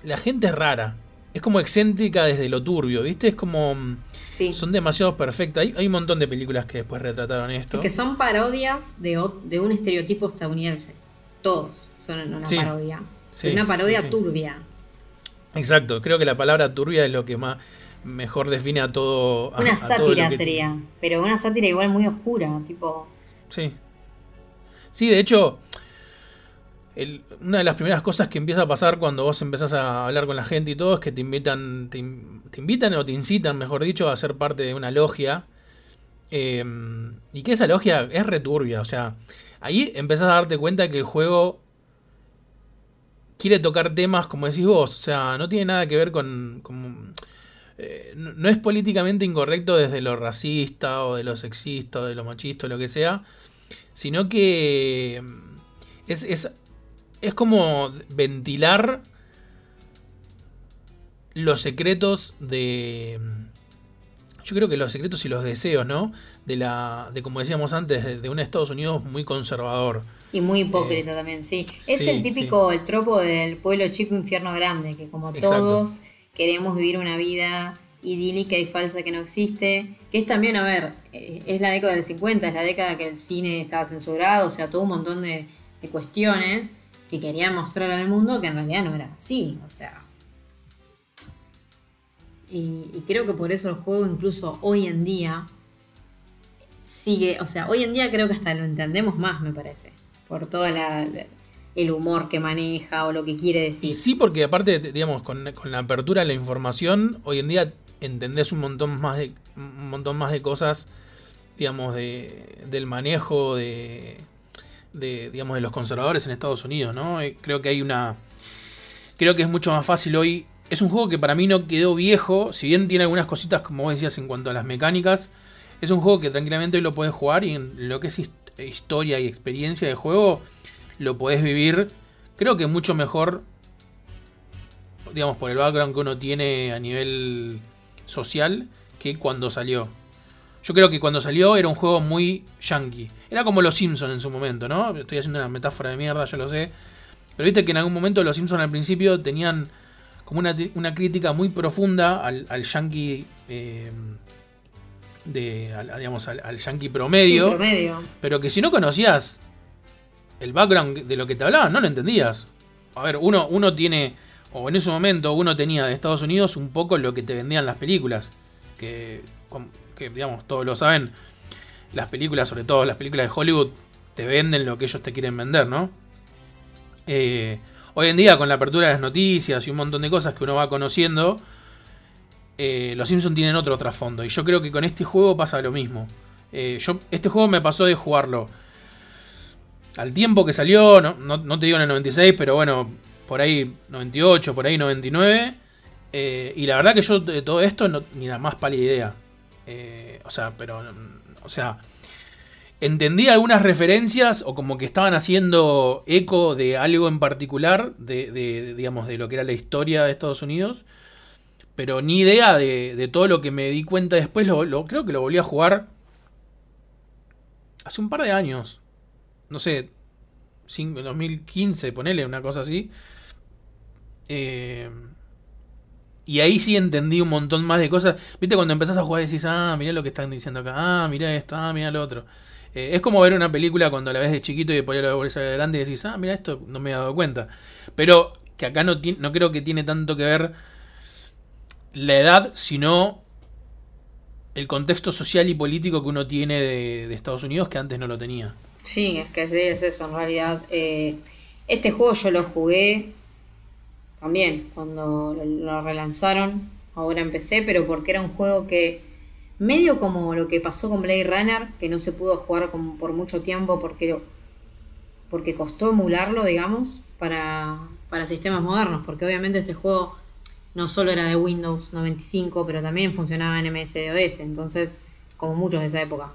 [0.02, 0.96] la gente es rara.
[1.32, 3.28] es como excéntrica desde lo turbio, ¿viste?
[3.28, 3.76] Es como...
[4.28, 4.52] Sí.
[4.52, 5.62] Son demasiado perfectas.
[5.62, 7.76] Hay, hay un montón de películas que después retrataron esto.
[7.76, 10.94] Es que son parodias de, de un estereotipo estadounidense.
[11.44, 12.56] Todos son una Sí.
[12.56, 13.00] parodia.
[13.30, 14.60] Sí, una parodia sí, turbia.
[15.54, 17.58] Exacto, creo que la palabra turbia es lo que más
[18.02, 19.54] mejor define a todo.
[19.54, 20.76] a- Una a todo lo sátira sería.
[21.00, 22.60] Pero una sátira igual muy oscura.
[22.66, 23.06] Tipo.
[23.50, 23.72] Sí.
[24.90, 25.58] Sí, de hecho,
[26.96, 30.26] el- una de las primeras cosas que empieza a pasar cuando vos empezás a hablar
[30.26, 33.12] con la gente y todo es que te invitan, te, in- te invitan o te
[33.12, 35.44] incitan, mejor dicho, a ser parte de una logia.
[36.30, 36.64] Eh,
[37.32, 39.14] y que esa logia es returbia, o sea,
[39.64, 41.58] ahí empezás a darte cuenta que el juego
[43.38, 46.62] quiere tocar temas, como decís vos, o sea, no tiene nada que ver con...
[47.78, 52.24] eh, no, es políticamente incorrecto desde lo racista o de lo sexista o de lo
[52.24, 53.24] machista o lo que sea,
[53.94, 55.56] sino que mm,
[56.08, 56.52] es, es,
[57.22, 59.00] es como ventilar
[61.32, 63.18] los secretos de...
[64.44, 66.12] Yo creo que los secretos y los deseos, ¿no?
[66.44, 70.02] De la, de como decíamos antes, de, de un Estados Unidos muy conservador.
[70.32, 71.66] Y muy hipócrita también, sí.
[71.86, 75.56] Es sí, el típico, el tropo del pueblo chico, infierno grande, que como Exacto.
[75.56, 76.00] todos
[76.34, 79.94] queremos vivir una vida idílica y falsa que no existe.
[80.12, 83.08] Que es también, a ver, eh, es la década del 50, es la década que
[83.08, 85.46] el cine estaba censurado, o sea, todo un montón de,
[85.80, 86.74] de cuestiones
[87.10, 90.03] que querían mostrar al mundo que en realidad no era así, o sea.
[92.50, 95.46] Y, creo que por eso el juego, incluso hoy en día,
[96.86, 99.92] sigue, o sea, hoy en día creo que hasta lo entendemos más, me parece,
[100.28, 101.06] por todo la,
[101.74, 103.90] el humor que maneja o lo que quiere decir.
[103.90, 108.52] Y sí, porque aparte, digamos, con, la apertura de la información, hoy en día entendés
[108.52, 110.88] un montón más de, un montón más de cosas,
[111.58, 114.18] digamos, de, del manejo de,
[114.92, 117.20] de, digamos, de los conservadores en Estados Unidos, ¿no?
[117.20, 118.16] Eh, Creo que hay una...
[119.16, 120.46] Creo que es mucho más fácil hoy.
[120.70, 123.84] Es un juego que para mí no quedó viejo, si bien tiene algunas cositas, como
[123.84, 125.30] vos decías, en cuanto a las mecánicas.
[125.80, 128.30] Es un juego que tranquilamente hoy lo puedes jugar y en lo que es his-
[128.58, 130.40] historia y experiencia de juego
[130.98, 131.88] lo podés vivir,
[132.36, 133.42] creo que mucho mejor,
[135.12, 137.60] digamos, por el background que uno tiene a nivel
[138.06, 138.68] social
[138.98, 139.88] que cuando salió.
[140.62, 143.10] Yo creo que cuando salió era un juego muy yankee.
[143.28, 144.96] Era como los Simpsons en su momento, ¿no?
[144.96, 146.70] Estoy haciendo una metáfora de mierda, yo lo sé.
[147.36, 149.68] Pero viste que en algún momento los Simpsons al principio tenían
[150.24, 153.24] como una, una crítica muy profunda al, al yankee.
[153.48, 153.90] eh,
[155.24, 158.02] de, al- digamos, al, al yankee Sí, promedio.
[158.20, 159.40] Pero que si no conocías
[160.40, 162.48] el background de lo que te hablaban, no lo entendías.
[162.94, 164.14] A ver, uno, uno tiene,
[164.52, 167.64] o en ese momento uno tenía de Estados Unidos un poco lo que te vendían
[167.66, 168.32] las películas.
[168.78, 169.22] Que,
[169.96, 171.12] que digamos, todos lo saben.
[171.94, 173.68] Las películas, sobre todo las películas de Hollywood,
[174.14, 175.90] te venden lo que ellos te quieren vender, ¿no?
[177.06, 177.58] Eh,
[177.94, 180.44] hoy en día, con la apertura de las noticias y un montón de cosas que
[180.44, 181.40] uno va conociendo,
[182.58, 184.24] eh, los Simpsons tienen otro trasfondo.
[184.24, 186.06] Y yo creo que con este juego pasa lo mismo.
[186.52, 188.48] Eh, yo, este juego me pasó de jugarlo
[189.96, 192.90] al tiempo que salió, no, te digo en el 96, pero bueno,
[193.26, 195.54] por ahí 98, por ahí 99.
[196.12, 199.14] eh, y la verdad que yo de todo esto no, ni la más pálida idea.
[199.66, 200.82] Eh, o sea, pero,
[201.42, 201.78] o sea,
[202.80, 208.74] entendí algunas referencias o como que estaban haciendo eco de algo en particular, de, de-
[208.74, 210.84] digamos, de lo que era la historia de Estados Unidos.
[211.76, 215.12] Pero ni idea de, de todo lo que me di cuenta después, lo, creo que
[215.12, 215.88] lo volví a jugar
[217.84, 218.80] hace un par de años.
[219.50, 219.90] No sé,
[220.66, 222.90] cinco- 2015, ponele una cosa así.
[224.28, 224.88] Eh,
[226.26, 228.16] y ahí sí entendí un montón más de cosas.
[228.40, 230.72] Viste, cuando empezás a jugar decís, ah, mirá lo que están diciendo acá,
[231.04, 232.24] ah, mirá esto, ah, mirá lo otro.
[232.74, 235.34] Eh, es como ver una película cuando la ves de chiquito y después la ves
[235.34, 237.48] de grande y decís, ah, mira esto, no me he dado cuenta.
[237.94, 240.52] Pero que acá no, no creo que tiene tanto que ver
[241.92, 243.22] la edad, sino
[244.54, 248.18] el contexto social y político que uno tiene de, Estados Unidos que antes no lo
[248.18, 248.54] tenía.
[248.84, 250.62] Sí, es que sí, es eso en realidad.
[250.70, 251.16] Eh,
[251.66, 253.12] este juego yo lo jugué
[254.20, 259.00] también cuando lo relanzaron, ahora empecé, pero porque era un juego que
[259.58, 263.12] medio como lo que pasó con Blade Runner, que no se pudo jugar como por
[263.12, 264.18] mucho tiempo porque,
[265.30, 267.78] porque costó emularlo, digamos, para,
[268.10, 270.16] para sistemas modernos, porque obviamente este juego
[270.74, 274.98] no solo era de Windows 95, pero también funcionaba en MS-DOS, entonces,
[275.36, 276.32] como muchos de esa época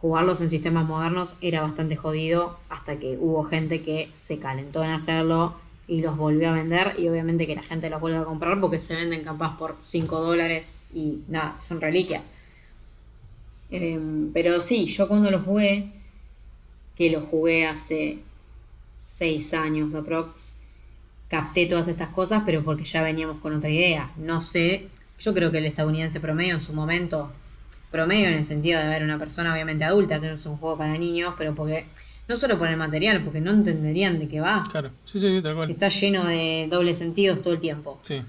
[0.00, 4.90] jugarlos en sistemas modernos era bastante jodido hasta que hubo gente que se calentó en
[4.90, 5.54] hacerlo
[5.88, 8.78] y los volvió a vender y obviamente que la gente los vuelve a comprar porque
[8.78, 12.22] se venden capaz por 5 dólares y nada, son reliquias.
[13.70, 15.92] Em, pero sí, yo cuando lo jugué,
[16.96, 18.18] que lo jugué hace
[19.02, 20.52] 6 años aprox,
[21.28, 24.10] capté todas estas cosas, pero porque ya veníamos con otra idea.
[24.16, 24.88] No sé,
[25.18, 27.30] yo creo que el estadounidense promedio en su momento,
[27.90, 30.96] promedio en el sentido de ver una persona obviamente adulta, no es un juego para
[30.96, 31.86] niños, pero porque
[32.28, 34.62] no solo por el material, porque no entenderían de qué va.
[34.70, 35.70] Claro, sí, sí, tal cual.
[35.70, 37.98] Está lleno de dobles sentidos todo el tiempo.
[38.02, 38.22] Sí.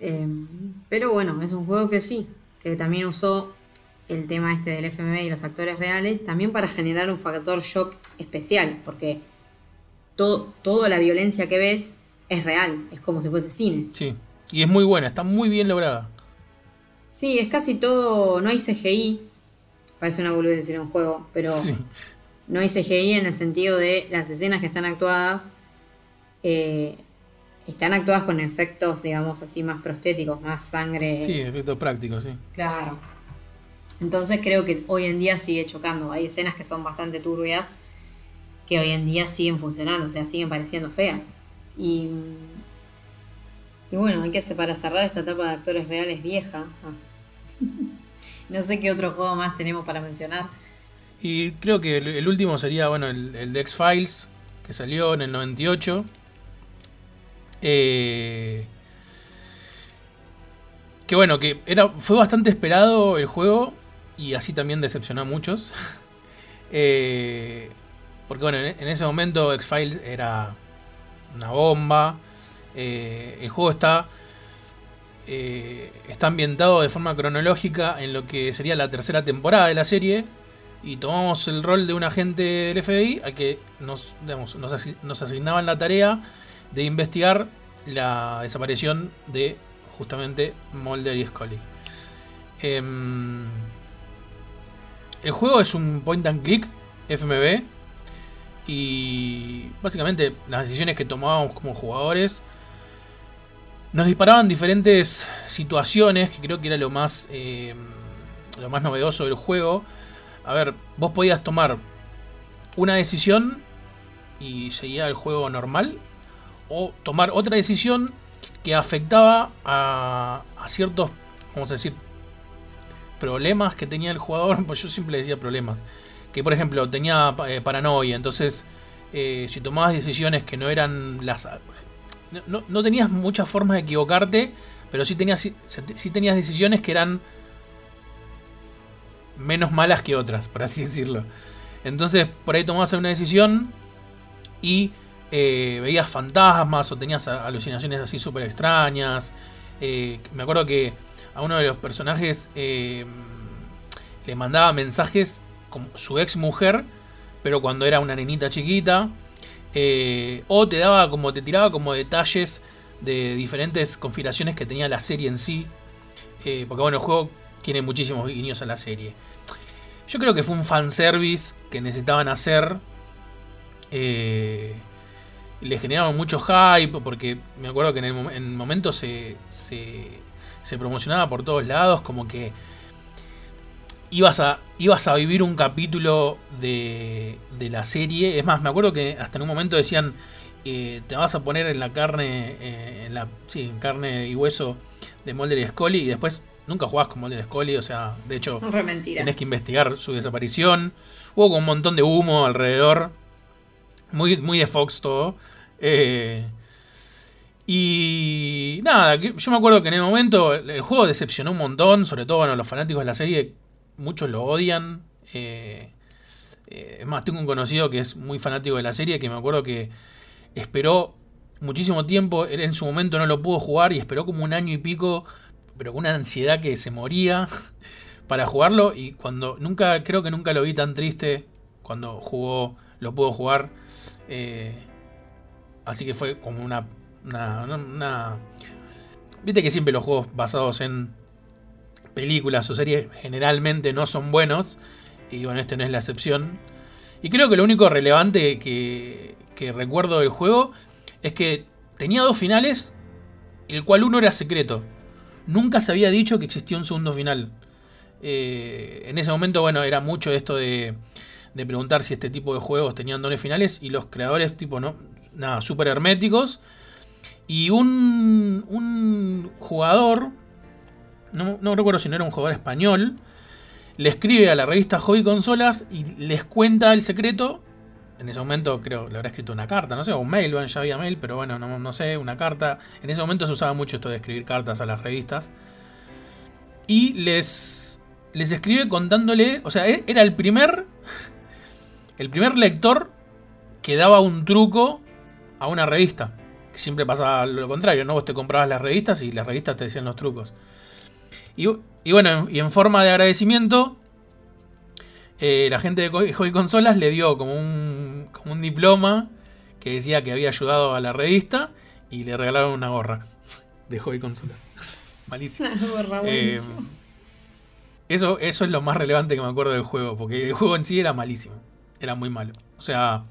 [0.00, 0.26] Eh,
[0.88, 2.26] pero bueno, es un juego que sí,
[2.62, 3.52] que también usó
[4.08, 7.94] el tema este del FMV y los actores reales, también para generar un factor shock
[8.18, 9.20] especial, porque
[10.16, 11.94] todo, toda la violencia que ves
[12.28, 13.86] es real, es como si fuese cine.
[13.92, 14.14] Sí,
[14.50, 16.08] y es muy buena, está muy bien lograda.
[17.10, 19.20] Sí, es casi todo, no hay CGI,
[19.98, 21.74] parece una boludez decir un juego, pero Sí.
[22.48, 25.50] no hay CGI en el sentido de las escenas que están actuadas,
[26.42, 26.96] eh,
[27.70, 31.24] están actuadas con efectos, digamos así, más prostéticos, más sangre.
[31.24, 32.30] Sí, efectos prácticos, sí.
[32.52, 32.98] Claro.
[34.00, 36.12] Entonces creo que hoy en día sigue chocando.
[36.12, 37.66] Hay escenas que son bastante turbias
[38.70, 41.24] que hoy en día siguen funcionando, o sea, siguen pareciendo feas.
[41.76, 42.08] Y,
[43.90, 46.66] y bueno, hay que hacer para cerrar esta etapa de actores reales vieja.
[46.84, 46.92] Ah.
[48.48, 50.46] no sé qué otro juego más tenemos para mencionar.
[51.20, 54.28] Y creo que el, el último sería, bueno, el, el de X-Files,
[54.64, 56.04] que salió en el 98.
[57.62, 58.66] Eh,
[61.06, 63.74] que bueno, que era, fue bastante esperado el juego
[64.16, 65.72] y así también decepcionó a muchos.
[66.72, 67.68] Eh,
[68.28, 70.54] porque bueno, en, ese momento X-Files era
[71.34, 72.16] una bomba.
[72.76, 74.06] Eh, el juego está,
[75.26, 80.26] está ambientado de forma cronológica en lo que sería la tercera temporada de la serie.
[80.84, 85.76] Y tomamos el rol de un agente del FBI al que nos, nos asignaban la
[85.76, 86.22] tarea
[86.72, 87.48] de investigar
[87.86, 89.56] la desaparición de
[89.98, 91.58] justamente Mulder y Scully.
[92.62, 93.46] Em,
[95.22, 96.66] el juego es un point and click
[97.08, 97.62] FMV
[98.66, 102.42] y básicamente las decisiones que tomábamos como jugadores
[103.92, 107.76] nos disparaban diferentes situaciones que creo que era lo más em,
[108.60, 109.84] lo más novedoso del juego.
[110.44, 111.78] A ver, vos podías tomar
[112.76, 113.62] una decisión
[114.38, 115.98] y seguía el juego normal
[116.70, 118.12] o tomar otra decisión
[118.62, 121.10] que afectaba a, ciertos,
[121.54, 121.92] vamos a decir,
[123.18, 125.78] problemas que tenía el jugador, pues yo siempre decía problemas,
[126.32, 128.64] que por ejemplo tenía eh, paranoia, entonces
[129.12, 131.48] eh, si tomabas decisiones que no eran las...
[132.46, 134.52] No, tenías muchas formas de equivocarte,
[134.92, 137.20] pero sí tenías, sí tenías decisiones que eran
[139.36, 141.24] menos malas que otras, por así decirlo.
[141.82, 143.72] Entonces por ahí tomabas una decisión
[144.62, 144.92] y
[145.32, 149.32] eh, veías fantasmas o tenías alucinaciones así súper extrañas.
[149.80, 150.92] Eh, me acuerdo que
[151.34, 153.06] a uno de los personajes eh,
[154.26, 156.84] le mandaba mensajes con su ex mujer,
[157.42, 159.10] pero cuando era una nenita chiquita.
[160.48, 162.62] O te daba como, te tiraba como detalles
[163.00, 165.66] de diferentes configuraciones que tenía la serie en sí.
[166.38, 167.30] Porque bueno, el juego
[167.62, 169.14] tiene muchísimos guiños a la serie.
[170.08, 172.78] Yo creo que fue un fanservice que necesitaban hacer.
[175.60, 177.00] Le generaron mucho hype.
[177.02, 180.08] Porque me acuerdo que en el, mom- en el momento se, se,
[180.62, 182.00] se promocionaba por todos lados.
[182.00, 182.52] Como que
[184.10, 188.38] ibas a, ibas a vivir un capítulo de, de la serie.
[188.38, 190.14] Es más, me acuerdo que hasta en un momento decían.
[190.64, 192.56] eh, te vas a poner en la carne.
[192.60, 194.76] eh, en la, sí, en carne y hueso
[195.24, 195.98] de Mulder y Scully.
[196.00, 197.76] Y después nunca jugás con Mulder y Scully.
[197.76, 198.60] O sea, de hecho.
[199.20, 200.92] Tenés que investigar su desaparición.
[201.36, 203.10] Hubo un montón de humo alrededor.
[204.12, 205.36] Muy, muy de Fox todo.
[205.80, 206.44] Eh,
[207.72, 212.04] y nada, yo me acuerdo que en el momento el, juego decepcionó un montón.
[212.04, 213.54] Sobre todo bueno, los fanáticos de la serie.
[213.96, 215.04] Muchos lo odian.
[215.32, 215.92] Eh,
[216.66, 219.20] eh, es más, tengo un conocido que es muy fanático de la serie.
[219.20, 219.90] Que me acuerdo que
[220.56, 221.14] esperó
[221.60, 222.44] muchísimo tiempo.
[222.46, 223.92] En su momento no lo pudo jugar.
[223.92, 225.24] Y esperó como un año y pico.
[225.78, 227.48] Pero con una ansiedad que se moría
[228.26, 231.46] para jugarlo y cuando nunca creo que nunca lo vi tan triste
[231.82, 233.70] cuando jugó lo pudo jugar
[235.90, 236.86] así que fue como una,
[239.42, 241.10] viste que siempre los juegos basados en
[242.14, 244.78] películas o series generalmente no son buenos
[245.30, 246.58] y bueno este no es la excepción.
[247.22, 250.72] Y creo que lo único relevante que, que recuerdo del juego
[251.22, 251.66] es que
[251.98, 252.94] tenía dos finales
[253.68, 254.82] el cual uno era secreto.
[255.46, 257.50] Nunca se había dicho que existía un segundo final.
[258.22, 260.94] Eh, en ese momento, bueno, era mucho esto de,
[261.54, 264.96] de preguntar si este tipo de juegos tenían dones finales y los creadores, tipo, no,
[265.34, 266.60] nada, súper herméticos.
[267.46, 270.30] Y un, un jugador,
[271.32, 273.16] no, no recuerdo si no era un jugador español,
[273.96, 277.60] le escribe a la revista Hobby Consolas y les cuenta el secreto
[278.20, 280.66] en ese momento creo le habrá escrito una carta, no sé, o un mail, bueno,
[280.66, 282.78] ya había mail, pero bueno, no, no sé, una carta.
[283.02, 285.50] En ese momento se usaba mucho esto de escribir cartas a las revistas.
[286.86, 288.00] Y les,
[288.34, 290.86] les escribe contándole, o sea, e- era el primer,
[292.18, 293.10] el primer lector
[293.80, 295.00] que daba un truco
[295.60, 296.32] a una revista.
[296.72, 298.14] Siempre pasaba lo contrario, ¿no?
[298.14, 300.52] Vos te comprabas las revistas y las revistas te decían los trucos.
[301.56, 301.68] Y,
[302.04, 303.96] y bueno, y en forma de agradecimiento,
[305.38, 309.28] eh, la gente de Hobby Consolas le dio como un, como un diploma
[309.80, 311.70] que decía que había ayudado a la revista
[312.10, 313.20] y le regalaron una gorra
[313.88, 314.58] de Hobby Consolas.
[315.26, 315.68] Malísimo.
[316.24, 316.60] Eh,
[318.08, 320.84] eso, eso es lo más relevante que me acuerdo del juego, porque el juego en
[320.84, 321.54] sí era malísimo.
[322.00, 322.52] Era muy malo.
[322.76, 323.22] O sea,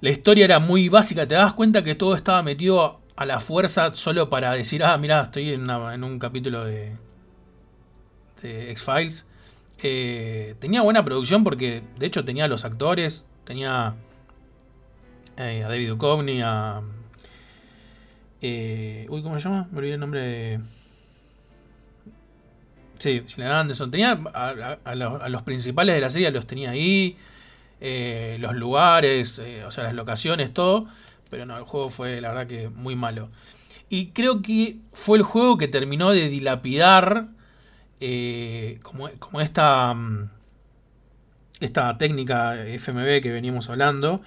[0.00, 1.26] la historia era muy básica.
[1.26, 5.22] Te das cuenta que todo estaba metido a la fuerza solo para decir, ah, mira,
[5.22, 5.68] estoy en,
[6.04, 6.96] un capítulo de,
[8.42, 9.26] de X-Files.
[9.82, 13.26] Eh, tenía buena producción porque, de hecho, tenía los actores.
[13.44, 13.94] Tenía
[15.36, 16.82] eh, a David Duchovny, a...
[18.40, 19.68] eh, uy, ¿cómo se llama?
[19.70, 20.60] Me olvidé el nombre de...
[22.98, 23.90] Sí, Gillian Anderson.
[23.90, 27.16] Tenía a, a- a a los principales de la serie, los tenía ahí.
[27.80, 30.86] Eh, los lugares, eh, o sea, las locaciones, todo.
[31.30, 33.28] Pero no, el juego fue, la verdad, que muy malo.
[33.88, 37.28] Y creo que fue el juego que terminó de dilapidar
[38.00, 40.30] eh, como, como esta, mm,
[41.60, 44.22] esta técnica FMV que veníamos hablando.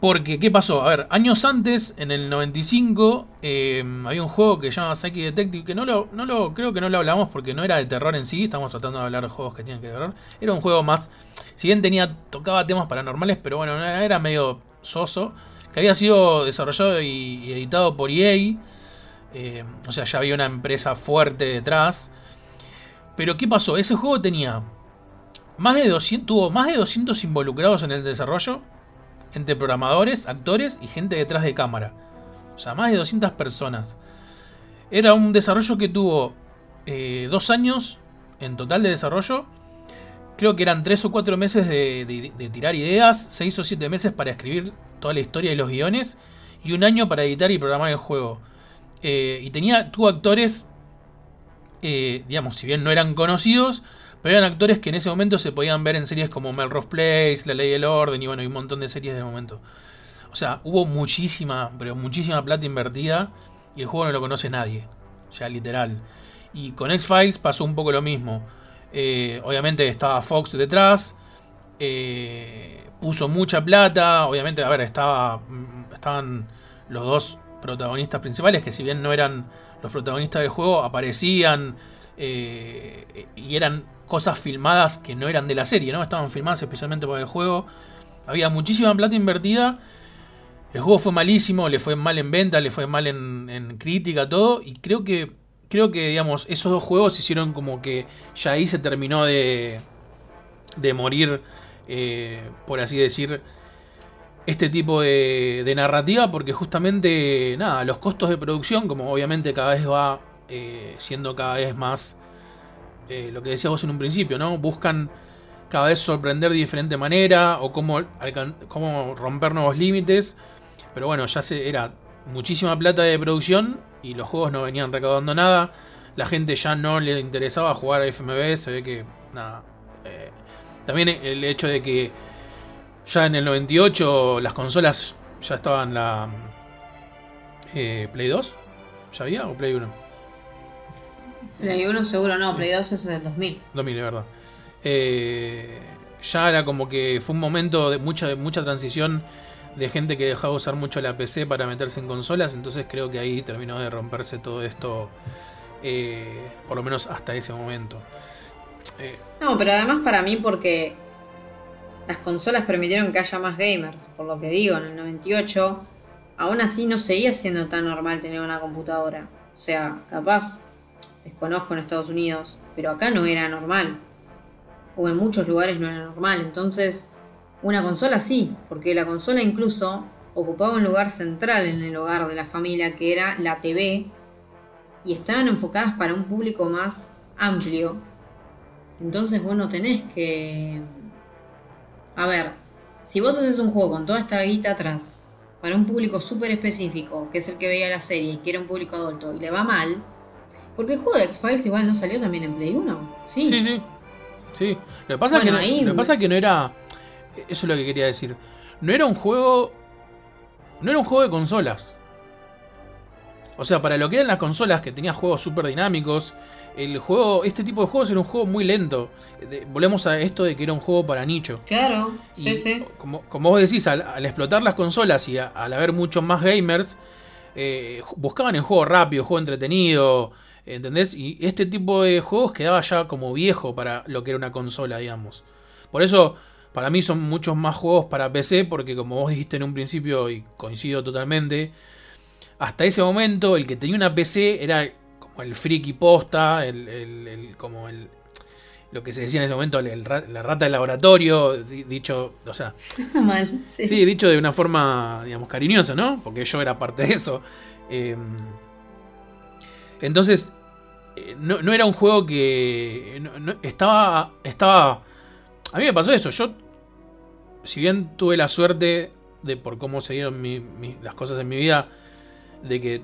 [0.00, 0.82] Porque, ¿qué pasó?
[0.82, 5.22] A ver, años antes, en el 95, eh, había un juego que se llama Psyche
[5.22, 7.86] Detective, que no lo, no lo, creo que no lo hablamos porque no era de
[7.86, 10.14] terror en sí, estamos tratando de hablar de juegos que tienen que terror.
[10.38, 11.10] Era un juego más,
[11.56, 15.34] si bien tenía, tocaba temas paranormales, pero bueno, era medio soso,
[15.72, 18.56] que había sido desarrollado y, y editado por EA,
[19.38, 22.10] eh, o sea, ya había una empresa fuerte detrás.
[23.16, 23.76] Pero ¿qué pasó?
[23.76, 24.62] Ese juego tenía
[25.58, 28.62] más de 200, tuvo más de 200 involucrados en el desarrollo,
[29.34, 31.92] entre programadores, actores y gente detrás de cámara.
[32.54, 33.98] O sea, más de 200 personas.
[34.90, 36.34] Era un desarrollo que tuvo
[36.86, 37.98] eh, dos años
[38.40, 39.44] en total de desarrollo.
[40.36, 42.04] Creo que eran tres o cuatro meses de,
[42.36, 46.18] de- tirar ideas, seis o siete meses para escribir toda la historia y los guiones,
[46.62, 48.40] y un año para editar y programar el juego.
[49.02, 50.66] Eh, y tenía, tuvo actores,
[51.82, 53.82] eh, digamos, si bien no eran conocidos,
[54.22, 57.42] pero eran actores que en ese momento se podían ver en series como Melrose Place,
[57.46, 59.60] La Ley del Orden y bueno, y un montón de series del momento.
[60.32, 63.30] O sea, hubo muchísima, pero muchísima plata invertida
[63.74, 64.84] y el juego no lo conoce nadie.
[65.38, 66.00] Ya literal.
[66.52, 68.42] Y con X-Files pasó un poco lo mismo.
[68.98, 71.16] Eh, obviamente estaba Fox detrás.
[71.78, 74.26] eh, puso mucha plata.
[74.26, 76.48] Obviamente, a ver, estaba, mm, estaban
[76.88, 79.46] los dos protagonistas principales, que si bien no eran
[79.82, 81.76] los protagonistas del juego, aparecían
[82.16, 86.02] eh, y eran cosas filmadas que no eran de la serie, ¿no?
[86.02, 87.66] Estaban filmadas especialmente para el juego.
[88.26, 89.74] Había muchísima plata invertida.
[90.72, 94.28] El juego fue malísimo, le fue mal en venta, le fue mal en, en crítica,
[94.28, 94.62] todo.
[94.62, 95.32] Y creo que,
[95.68, 99.80] creo que, digamos, esos dos juegos hicieron como que ya ahí se terminó de,
[100.76, 101.42] de morir,
[101.88, 103.40] eh, por así decir,
[104.46, 106.30] este tipo de, narrativa.
[106.30, 111.54] Porque justamente, nada, los costos de producción, como obviamente cada vez va eh, siendo cada
[111.54, 112.16] vez más
[113.08, 114.58] eh, lo que decías vos en un principio, ¿no?
[114.58, 115.10] Buscan
[115.68, 118.02] cada vez sorprender de diferente manera o cómo,
[118.68, 120.36] cómo romper nuevos límites.
[120.94, 121.92] Pero bueno, ya se, era
[122.26, 125.72] muchísima plata de producción y los juegos no venían recaudando nada.
[126.14, 129.04] La gente ya no le interesaba jugar a FMV, se ve que
[129.34, 129.62] nada.
[130.04, 130.30] eh,
[130.86, 132.12] también el hecho de que
[133.06, 136.28] ya en el 98 las consolas ya estaban la
[137.74, 138.54] eh, Play 2,
[139.12, 139.92] ¿ya había o Play 1?
[141.60, 143.60] Play 1 seguro no, Play 2 es del 2000.
[143.74, 144.24] 2000, es verdad.
[144.84, 145.80] Eh,
[146.22, 149.22] ya era como que fue un momento de mucha, de mucha transición
[149.76, 153.18] de gente que dejaba usar mucho la PC para meterse en consolas, entonces creo que
[153.18, 155.10] ahí terminó de romperse todo esto,
[155.82, 157.98] eh, por lo menos hasta ese momento.
[158.98, 160.94] Eh, No, pero además para mí porque
[162.08, 165.84] las consolas permitieron que haya más gamers, por lo que digo, en el 98,
[166.38, 169.28] aún así no seguía siendo tan normal tener una computadora.
[169.54, 170.62] O sea, capaz,
[171.24, 173.98] desconozco en Estados Unidos, pero acá no era normal.
[174.96, 176.40] O en muchos lugares no era normal.
[176.40, 177.10] Entonces,
[177.62, 182.34] una consola sí, porque la consola incluso ocupaba un lugar central en el hogar de
[182.34, 184.06] la familia, que era la TV,
[185.04, 187.96] y estaban enfocadas para un público más amplio
[189.00, 190.80] entonces vos no tenés que...
[192.16, 192.52] A ver,
[193.02, 195.22] si vos haces un juego con toda esta guita atrás,
[195.60, 198.58] para un público súper específico, que es el que veía la serie y que era
[198.60, 200.02] un público adulto, y le va mal,
[200.74, 203.16] porque el juego de X-Files igual no salió también en Play 1.
[203.26, 203.48] Sí.
[203.50, 203.82] sí, sí.
[204.54, 204.78] Sí.
[205.08, 206.72] Lo que pasa, Bueno, es que, ahí- no- lo que pasa es que no era.
[207.42, 208.36] Eso es lo que quería decir.
[208.80, 209.72] No era un juego.
[210.80, 211.96] No era un juego de consolas.
[213.58, 216.34] O sea, para lo que eran las consolas, que tenía juegos súper dinámicos,
[216.76, 219.08] el juego, este tipo de juegos era un juego muy lento.
[219.72, 221.60] volvemos a esto de que era un juego para nicho.
[221.66, 222.84] Claro, sí, sí.
[222.98, 226.98] Como, como, vos decís, al, explotar las consolas y al haber muchos más gamers,
[227.54, 230.32] eh, buscaban el juego rápido, juego entretenido,
[230.66, 231.14] ¿entendés?
[231.14, 234.98] Y este tipo de juegos quedaba ya como viejo para lo que era una consola,
[234.98, 235.44] digamos.
[235.90, 236.36] Por eso,
[236.76, 240.28] para mí son muchos más juegos para PC, porque como vos dijiste en un principio,
[240.28, 241.72] y coincido totalmente,
[242.58, 244.86] hasta ese momento el que tenía una PC era
[245.18, 248.10] como el friki posta, el, como el
[248.92, 252.74] lo que se decía en ese momento, la rata de laboratorio, dicho, o sea,
[253.22, 253.86] Mal, sí.
[254.04, 256.20] dicho de una forma, digamos, cariñosa, ¿no?
[256.22, 257.40] Porque yo era parte de eso.
[257.88, 258.36] Em,
[260.02, 260.52] entonces,
[261.16, 263.22] eh, no, era un juego que
[263.62, 265.02] estaba, estaba,
[265.72, 266.28] a mí me pasó eso.
[266.28, 266.65] Yo,
[267.66, 269.12] si bien tuve la suerte
[269.42, 270.42] de por cómo se dieron
[271.02, 271.88] las cosas en mi vida
[272.62, 273.02] de que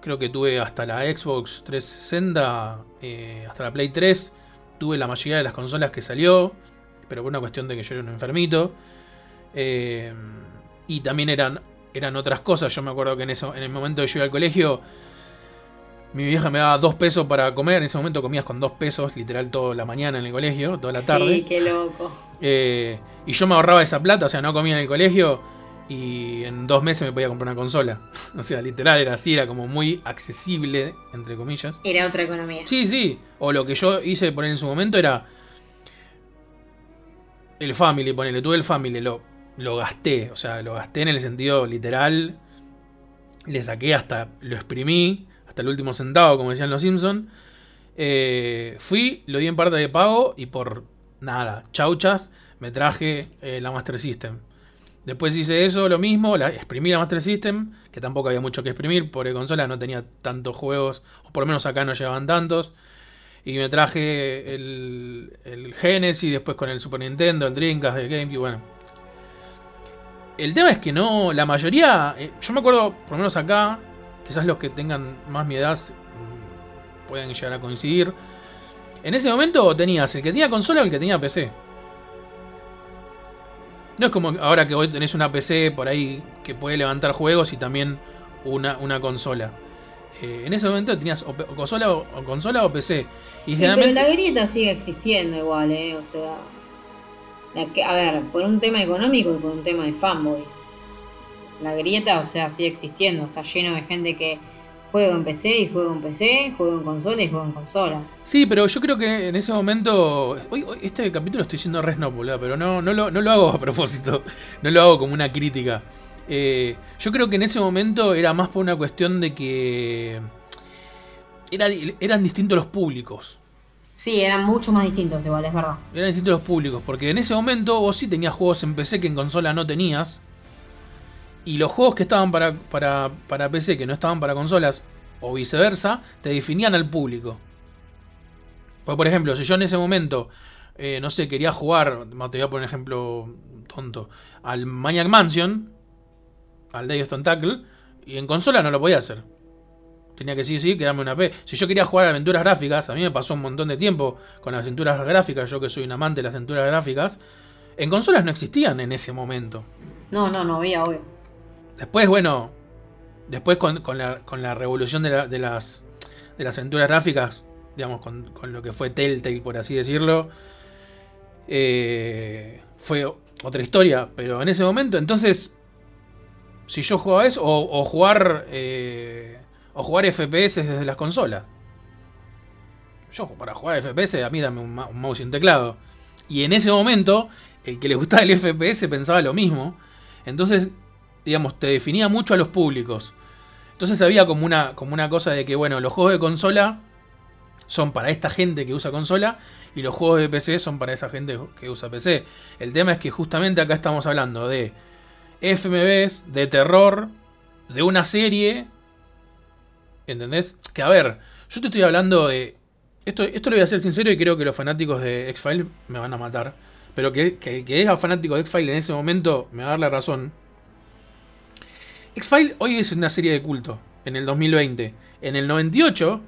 [0.00, 4.32] creo que tuve hasta la Xbox 360, eh, hasta la Play 3,
[4.78, 6.52] tuve la mayoría de las consolas que salió,
[7.08, 8.72] pero por una cuestión de que yo era un enfermito.
[9.54, 10.12] Eh,
[10.88, 11.60] y también eran,
[11.94, 12.74] eran otras cosas.
[12.74, 14.80] Yo me acuerdo que en, eso, en el momento que yo iba al colegio,
[16.14, 17.78] mi vieja me daba dos pesos para comer.
[17.78, 20.92] En ese momento comías con dos pesos, literal, toda la mañana en el colegio, toda
[20.92, 21.36] la tarde.
[21.36, 22.12] Sí, qué loco.
[22.40, 25.40] Eh, y yo me ahorraba esa plata, o sea, no comía en el colegio
[25.88, 28.00] y en dos meses me podía comprar una consola.
[28.36, 31.80] o sea, literal era así, era como muy accesible, entre comillas.
[31.84, 32.62] Era otra economía.
[32.66, 33.18] Sí, sí.
[33.38, 35.26] O lo que yo hice por en su momento era.
[37.58, 39.22] El Family, ponele, tuve el Family, lo,
[39.56, 40.30] lo gasté.
[40.32, 42.38] O sea, lo gasté en el sentido literal.
[43.46, 44.28] Le saqué hasta.
[44.40, 45.26] Lo exprimí.
[45.52, 47.26] Hasta el último centavo, como decían los Simpsons.
[47.98, 50.84] Eh, fui, lo di en parte de pago y por
[51.20, 54.38] nada, chauchas, me traje eh, la Master System.
[55.04, 58.70] Después hice eso, lo mismo, la, exprimí la Master System, que tampoco había mucho que
[58.70, 62.72] exprimir, por consola no tenía tantos juegos, o por lo menos acá no llevaban tantos.
[63.44, 68.38] Y me traje el, el Genesis, después con el Super Nintendo, el Dreamcast, el GameCube,
[68.38, 68.62] bueno.
[70.38, 73.78] El tema es que no, la mayoría, eh, yo me acuerdo, por lo menos acá,
[74.26, 78.12] quizás los que tengan más mi edad mm, pueden llegar a coincidir.
[79.02, 81.50] En ese momento tenías el que tenía consola o el que tenía PC.
[83.98, 87.52] No es como ahora que hoy tenés una PC por ahí que puede levantar juegos
[87.52, 87.98] y también
[88.44, 89.52] una, una consola.
[90.20, 93.06] Eh, en ese momento tenías o, consola o, consola o PC.
[93.46, 95.96] Y Pero la grieta sigue existiendo igual, ¿eh?
[95.96, 96.36] O sea.
[97.86, 100.44] a ver, por un tema económico y por un tema de fanboy.
[101.62, 103.24] La grieta, o sea, sigue existiendo.
[103.24, 104.38] Está lleno de gente que
[104.92, 108.02] Juego en PC y juego en PC, juego en consola y juego en consola.
[108.22, 110.36] Sí, pero yo creo que en ese momento.
[110.50, 111.96] Hoy, este capítulo estoy siendo re
[112.38, 114.22] pero no, no, lo, no lo hago a propósito.
[114.62, 115.82] No lo hago como una crítica.
[116.28, 120.20] Eh, yo creo que en ese momento era más por una cuestión de que.
[121.50, 123.38] eran distintos los públicos.
[123.94, 125.76] Sí, eran mucho más distintos, igual, es verdad.
[125.94, 129.06] Eran distintos los públicos, porque en ese momento vos sí tenías juegos en PC que
[129.06, 130.20] en consola no tenías.
[131.44, 134.82] Y los juegos que estaban para, para, PC, que no estaban para consolas,
[135.20, 137.38] o viceversa, te definían al público.
[138.84, 140.28] Pues, por ejemplo, si yo en ese momento,
[140.76, 143.34] eh, no sé, quería jugar, te voy a poner un ejemplo
[143.72, 144.08] tonto,
[144.42, 145.72] al Maniac Mansion,
[146.72, 147.62] al Day of Tentacle,
[148.06, 149.24] y en consola no lo podía hacer.
[150.16, 151.32] Tenía que sí, sí, quedarme una P.
[151.44, 154.52] Si yo quería jugar aventuras gráficas, a mí me pasó un montón de tiempo con
[154.52, 157.20] las aventuras gráficas, yo que soy un amante de las aventuras gráficas,
[157.76, 159.64] en consolas no existían en ese momento.
[160.10, 161.11] No, no, no había, obvio.
[161.82, 162.52] Después, bueno,
[163.26, 165.82] después con, la, revolución de, las,
[166.38, 167.42] de las aventuras gráficas,
[167.76, 170.28] digamos, con, lo que fue Telltale, por así decirlo,
[171.48, 173.04] eh, fue
[173.42, 174.08] otra historia.
[174.14, 175.50] Pero en ese momento, entonces,
[176.66, 179.40] si yo jugaba eso, o, jugar, eh,
[179.74, 181.46] o jugar FPS desde las consolas.
[183.10, 185.76] Yo para jugar FPS a mí dame un, un mouse y un teclado.
[186.28, 187.28] Y en ese momento,
[187.64, 189.76] el que le gustaba el FPS pensaba lo mismo.
[190.24, 190.68] Entonces
[191.24, 193.14] digamos, te definía mucho a los públicos.
[193.72, 196.80] Entonces había como una, como una cosa de que, bueno, los juegos de consola
[197.66, 199.38] son para esta gente que usa consola
[199.74, 202.24] y los juegos de PC son para esa gente que usa PC.
[202.58, 204.72] El tema es que justamente acá estamos hablando de
[205.40, 207.08] FMVs, de terror,
[207.68, 208.66] de una serie.
[210.06, 210.56] ¿Entendés?
[210.74, 211.18] Que a ver,
[211.48, 212.56] yo te estoy hablando de...
[213.04, 215.98] Esto, esto lo voy a ser sincero y creo que los fanáticos de X-File me
[215.98, 216.54] van a matar.
[216.94, 219.70] Pero que, que el que era fanático de X-File en ese momento me va a
[219.70, 220.32] dar la razón.
[222.14, 224.94] X-File hoy es una serie de culto, en el 2020.
[225.22, 226.20] En el 98,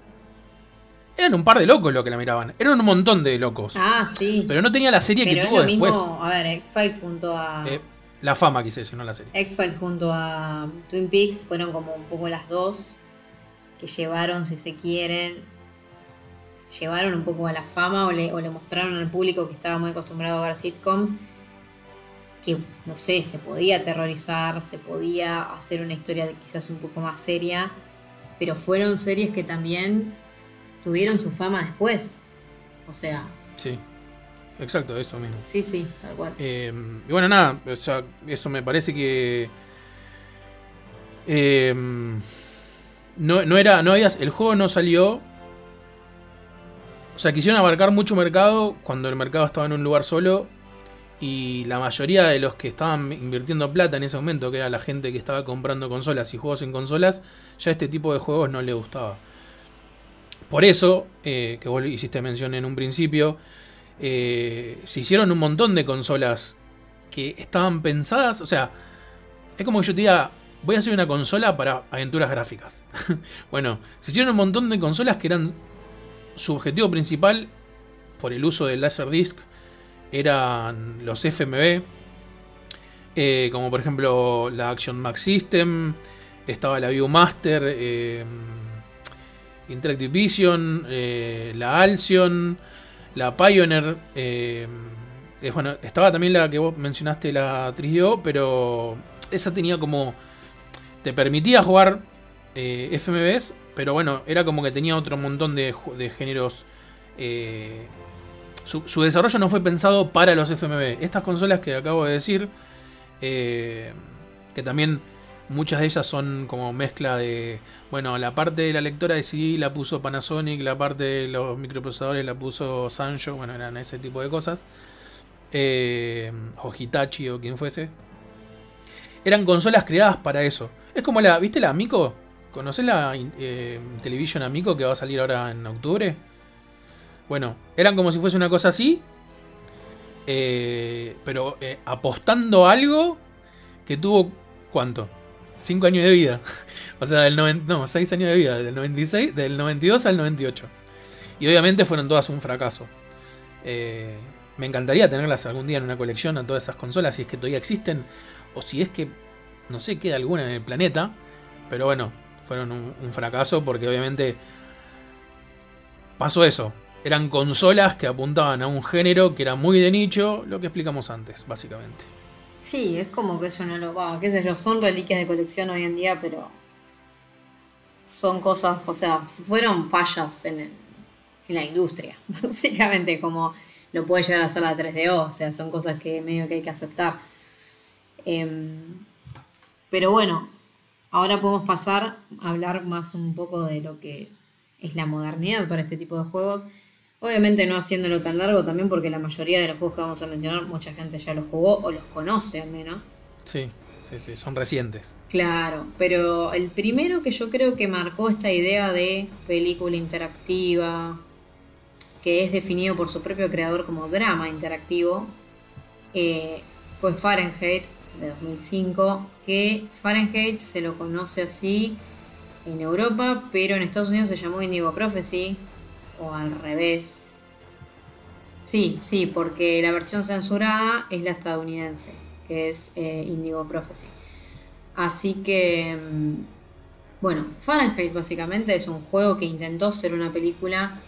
[1.17, 2.55] Eran un par de locos los que la miraban.
[2.59, 3.75] Eran un montón de locos.
[3.77, 4.45] Ah, sí.
[4.49, 6.07] Pero no tenía la serie Pero que es tuvo lo mismo, después.
[6.21, 7.65] a ver, X-Files junto a...
[7.69, 7.81] Eh,
[8.23, 9.31] la fama quise decir, no la serie.
[9.35, 12.97] X-Files junto a Twin Peaks fueron como un poco las dos
[13.79, 15.37] que llevaron, si se quieren,
[16.81, 19.79] llevaron un poco a la fama o le, o le mostraron al público que estaba
[19.79, 21.11] muy acostumbrado a ver sitcoms
[22.45, 22.57] que,
[22.87, 27.19] no sé, se podía aterrorizar, se podía hacer una historia de quizás un poco más
[27.21, 27.71] seria,
[28.39, 30.13] pero fueron series que también
[30.83, 32.13] tuvieron su fama después.
[32.89, 33.25] O sea,
[33.57, 33.79] Sí.
[34.61, 35.37] Exacto, eso mismo.
[35.45, 36.33] sí, sí, tal cual.
[36.39, 36.73] Eh,
[37.09, 39.49] y bueno, nada, o sea, eso me parece que.
[41.27, 41.75] eh,
[43.17, 43.83] no, no era.
[43.83, 45.21] No había, el juego no salió.
[47.15, 50.47] O sea, quisieron abarcar mucho mercado cuando el mercado estaba en un lugar solo.
[51.27, 54.79] Y la mayoría de los que estaban invirtiendo plata en ese momento, que era la
[54.79, 57.23] gente que estaba comprando consolas y juegos en consolas,
[57.59, 59.17] ya este tipo de juegos no le gustaba.
[60.51, 63.39] Por eso, eh, que vos hiciste mención en un principio,
[64.01, 66.57] eh, se hicieron un montón de consolas
[67.11, 68.71] que estaban pensadas, o sea,
[69.57, 70.31] es como que yo te diga,
[70.63, 72.85] voy a hacer una consola para aventuras gráficas.
[73.51, 75.55] bueno, se hicieron un montón de consolas que eran
[76.35, 77.49] su objetivo principal
[78.21, 79.39] por el uso del Laserdisc
[80.15, 81.83] eran los FMV,
[83.17, 85.95] eh, como por ejemplo la Action Max System,
[86.47, 88.25] estaba la Viewmaster, eh,
[89.69, 92.59] Interactive Vision, eh, la Alcyon,
[93.17, 93.97] la Pioneer.
[94.15, 94.69] eh,
[95.53, 98.97] bueno, estaba también la que vos mencionaste, la 3DO, pero
[99.31, 100.15] esa tenía como.
[101.03, 102.01] Te permitía jugar
[102.55, 105.75] FMVs, pero bueno, era como que tenía otro montón de
[106.17, 106.65] géneros.
[108.65, 111.03] Su, desarrollo no fue pensado para los FMV.
[111.03, 112.49] Estas consolas que acabo de decir,
[113.21, 113.93] eh,
[114.55, 115.01] que también
[115.49, 117.61] muchas de ellas son como mezcla de,
[117.91, 121.59] bueno, la parte de la lectora de CD la puso Panasonic, la parte de los
[121.59, 124.65] microprocesadores la puso Sanyo, bueno, eran ese tipo de cosas.
[125.53, 126.33] Eh,
[126.63, 127.89] o Hitachi o quien fuese.
[129.25, 130.71] Eran consolas creadas para eso.
[130.95, 132.15] Es como la, ¿viste la Amico?
[132.51, 136.17] ¿Conocés la eh, Television Amico que va a salir ahora en octubre?
[137.29, 139.03] Bueno, eran como si fuese una cosa así.
[140.27, 143.19] eh, pero eh, apostando a algo
[143.87, 144.33] que tuvo,
[144.73, 145.09] ¿cuánto?
[145.57, 146.41] 5 años de vida.
[147.01, 148.59] o sea, del 90, no, 6 años de vida.
[148.63, 150.67] Del 96, del 92 al 98.
[151.41, 152.89] Y obviamente fueron todas un fracaso.
[153.65, 154.19] Eh,
[154.57, 157.37] me encantaría tenerlas algún día en una colección a todas esas consolas, si es que
[157.37, 158.05] todavía existen,
[158.55, 159.09] o si es que,
[159.69, 161.13] no sé, queda alguna en el planeta.
[161.71, 162.13] Pero bueno,
[162.47, 164.37] fueron un, un fracaso porque obviamente
[166.19, 166.73] pasó eso.
[167.05, 171.11] Eran consolas que apuntaban a un género que era muy de nicho, lo que explicamos
[171.11, 172.05] antes, básicamente.
[172.61, 175.97] Sí, es como que eso no lo va, qué son reliquias de colección hoy en
[175.97, 176.49] día, pero
[178.07, 180.71] son cosas, o sea, fueron fallas en,
[181.49, 183.53] la industria, básicamente, como
[183.93, 186.63] lo puede llegar a ser la 3DO, o sea, son cosas que medio que hay
[186.63, 187.19] que aceptar.
[188.25, 189.05] Em,
[189.91, 190.49] pero bueno,
[191.11, 194.31] ahora podemos pasar a hablar más un poco de lo que
[194.81, 196.63] es la modernidad para este tipo de juegos.
[197.25, 200.27] Obviamente no haciéndolo tan largo también porque la mayoría de los juegos que vamos a
[200.27, 202.97] mencionar mucha gente ya los jugó o los conoce al menos.
[203.45, 203.71] Sí,
[204.07, 205.15] sí, sí, son recientes.
[205.31, 211.19] Claro, pero el primero que yo creo que marcó esta idea de película interactiva,
[212.23, 215.27] que es definido por su propio creador como drama interactivo,
[216.13, 216.61] eh,
[216.93, 217.85] fue Fahrenheit
[218.21, 221.97] de 2005, que Fahrenheit se lo conoce así
[222.67, 225.57] en Europa, pero en Estados Unidos se llamó Indigo Prophecy,
[226.21, 227.35] o al revés.
[228.65, 232.13] Sí, sí, porque la versión censurada es la estadounidense,
[232.49, 234.07] que es eh, Indigo Prophecy.
[234.97, 236.35] Así que, mm,
[237.21, 241.01] bueno, Fahrenheit básicamente es un juego que intentó ser una película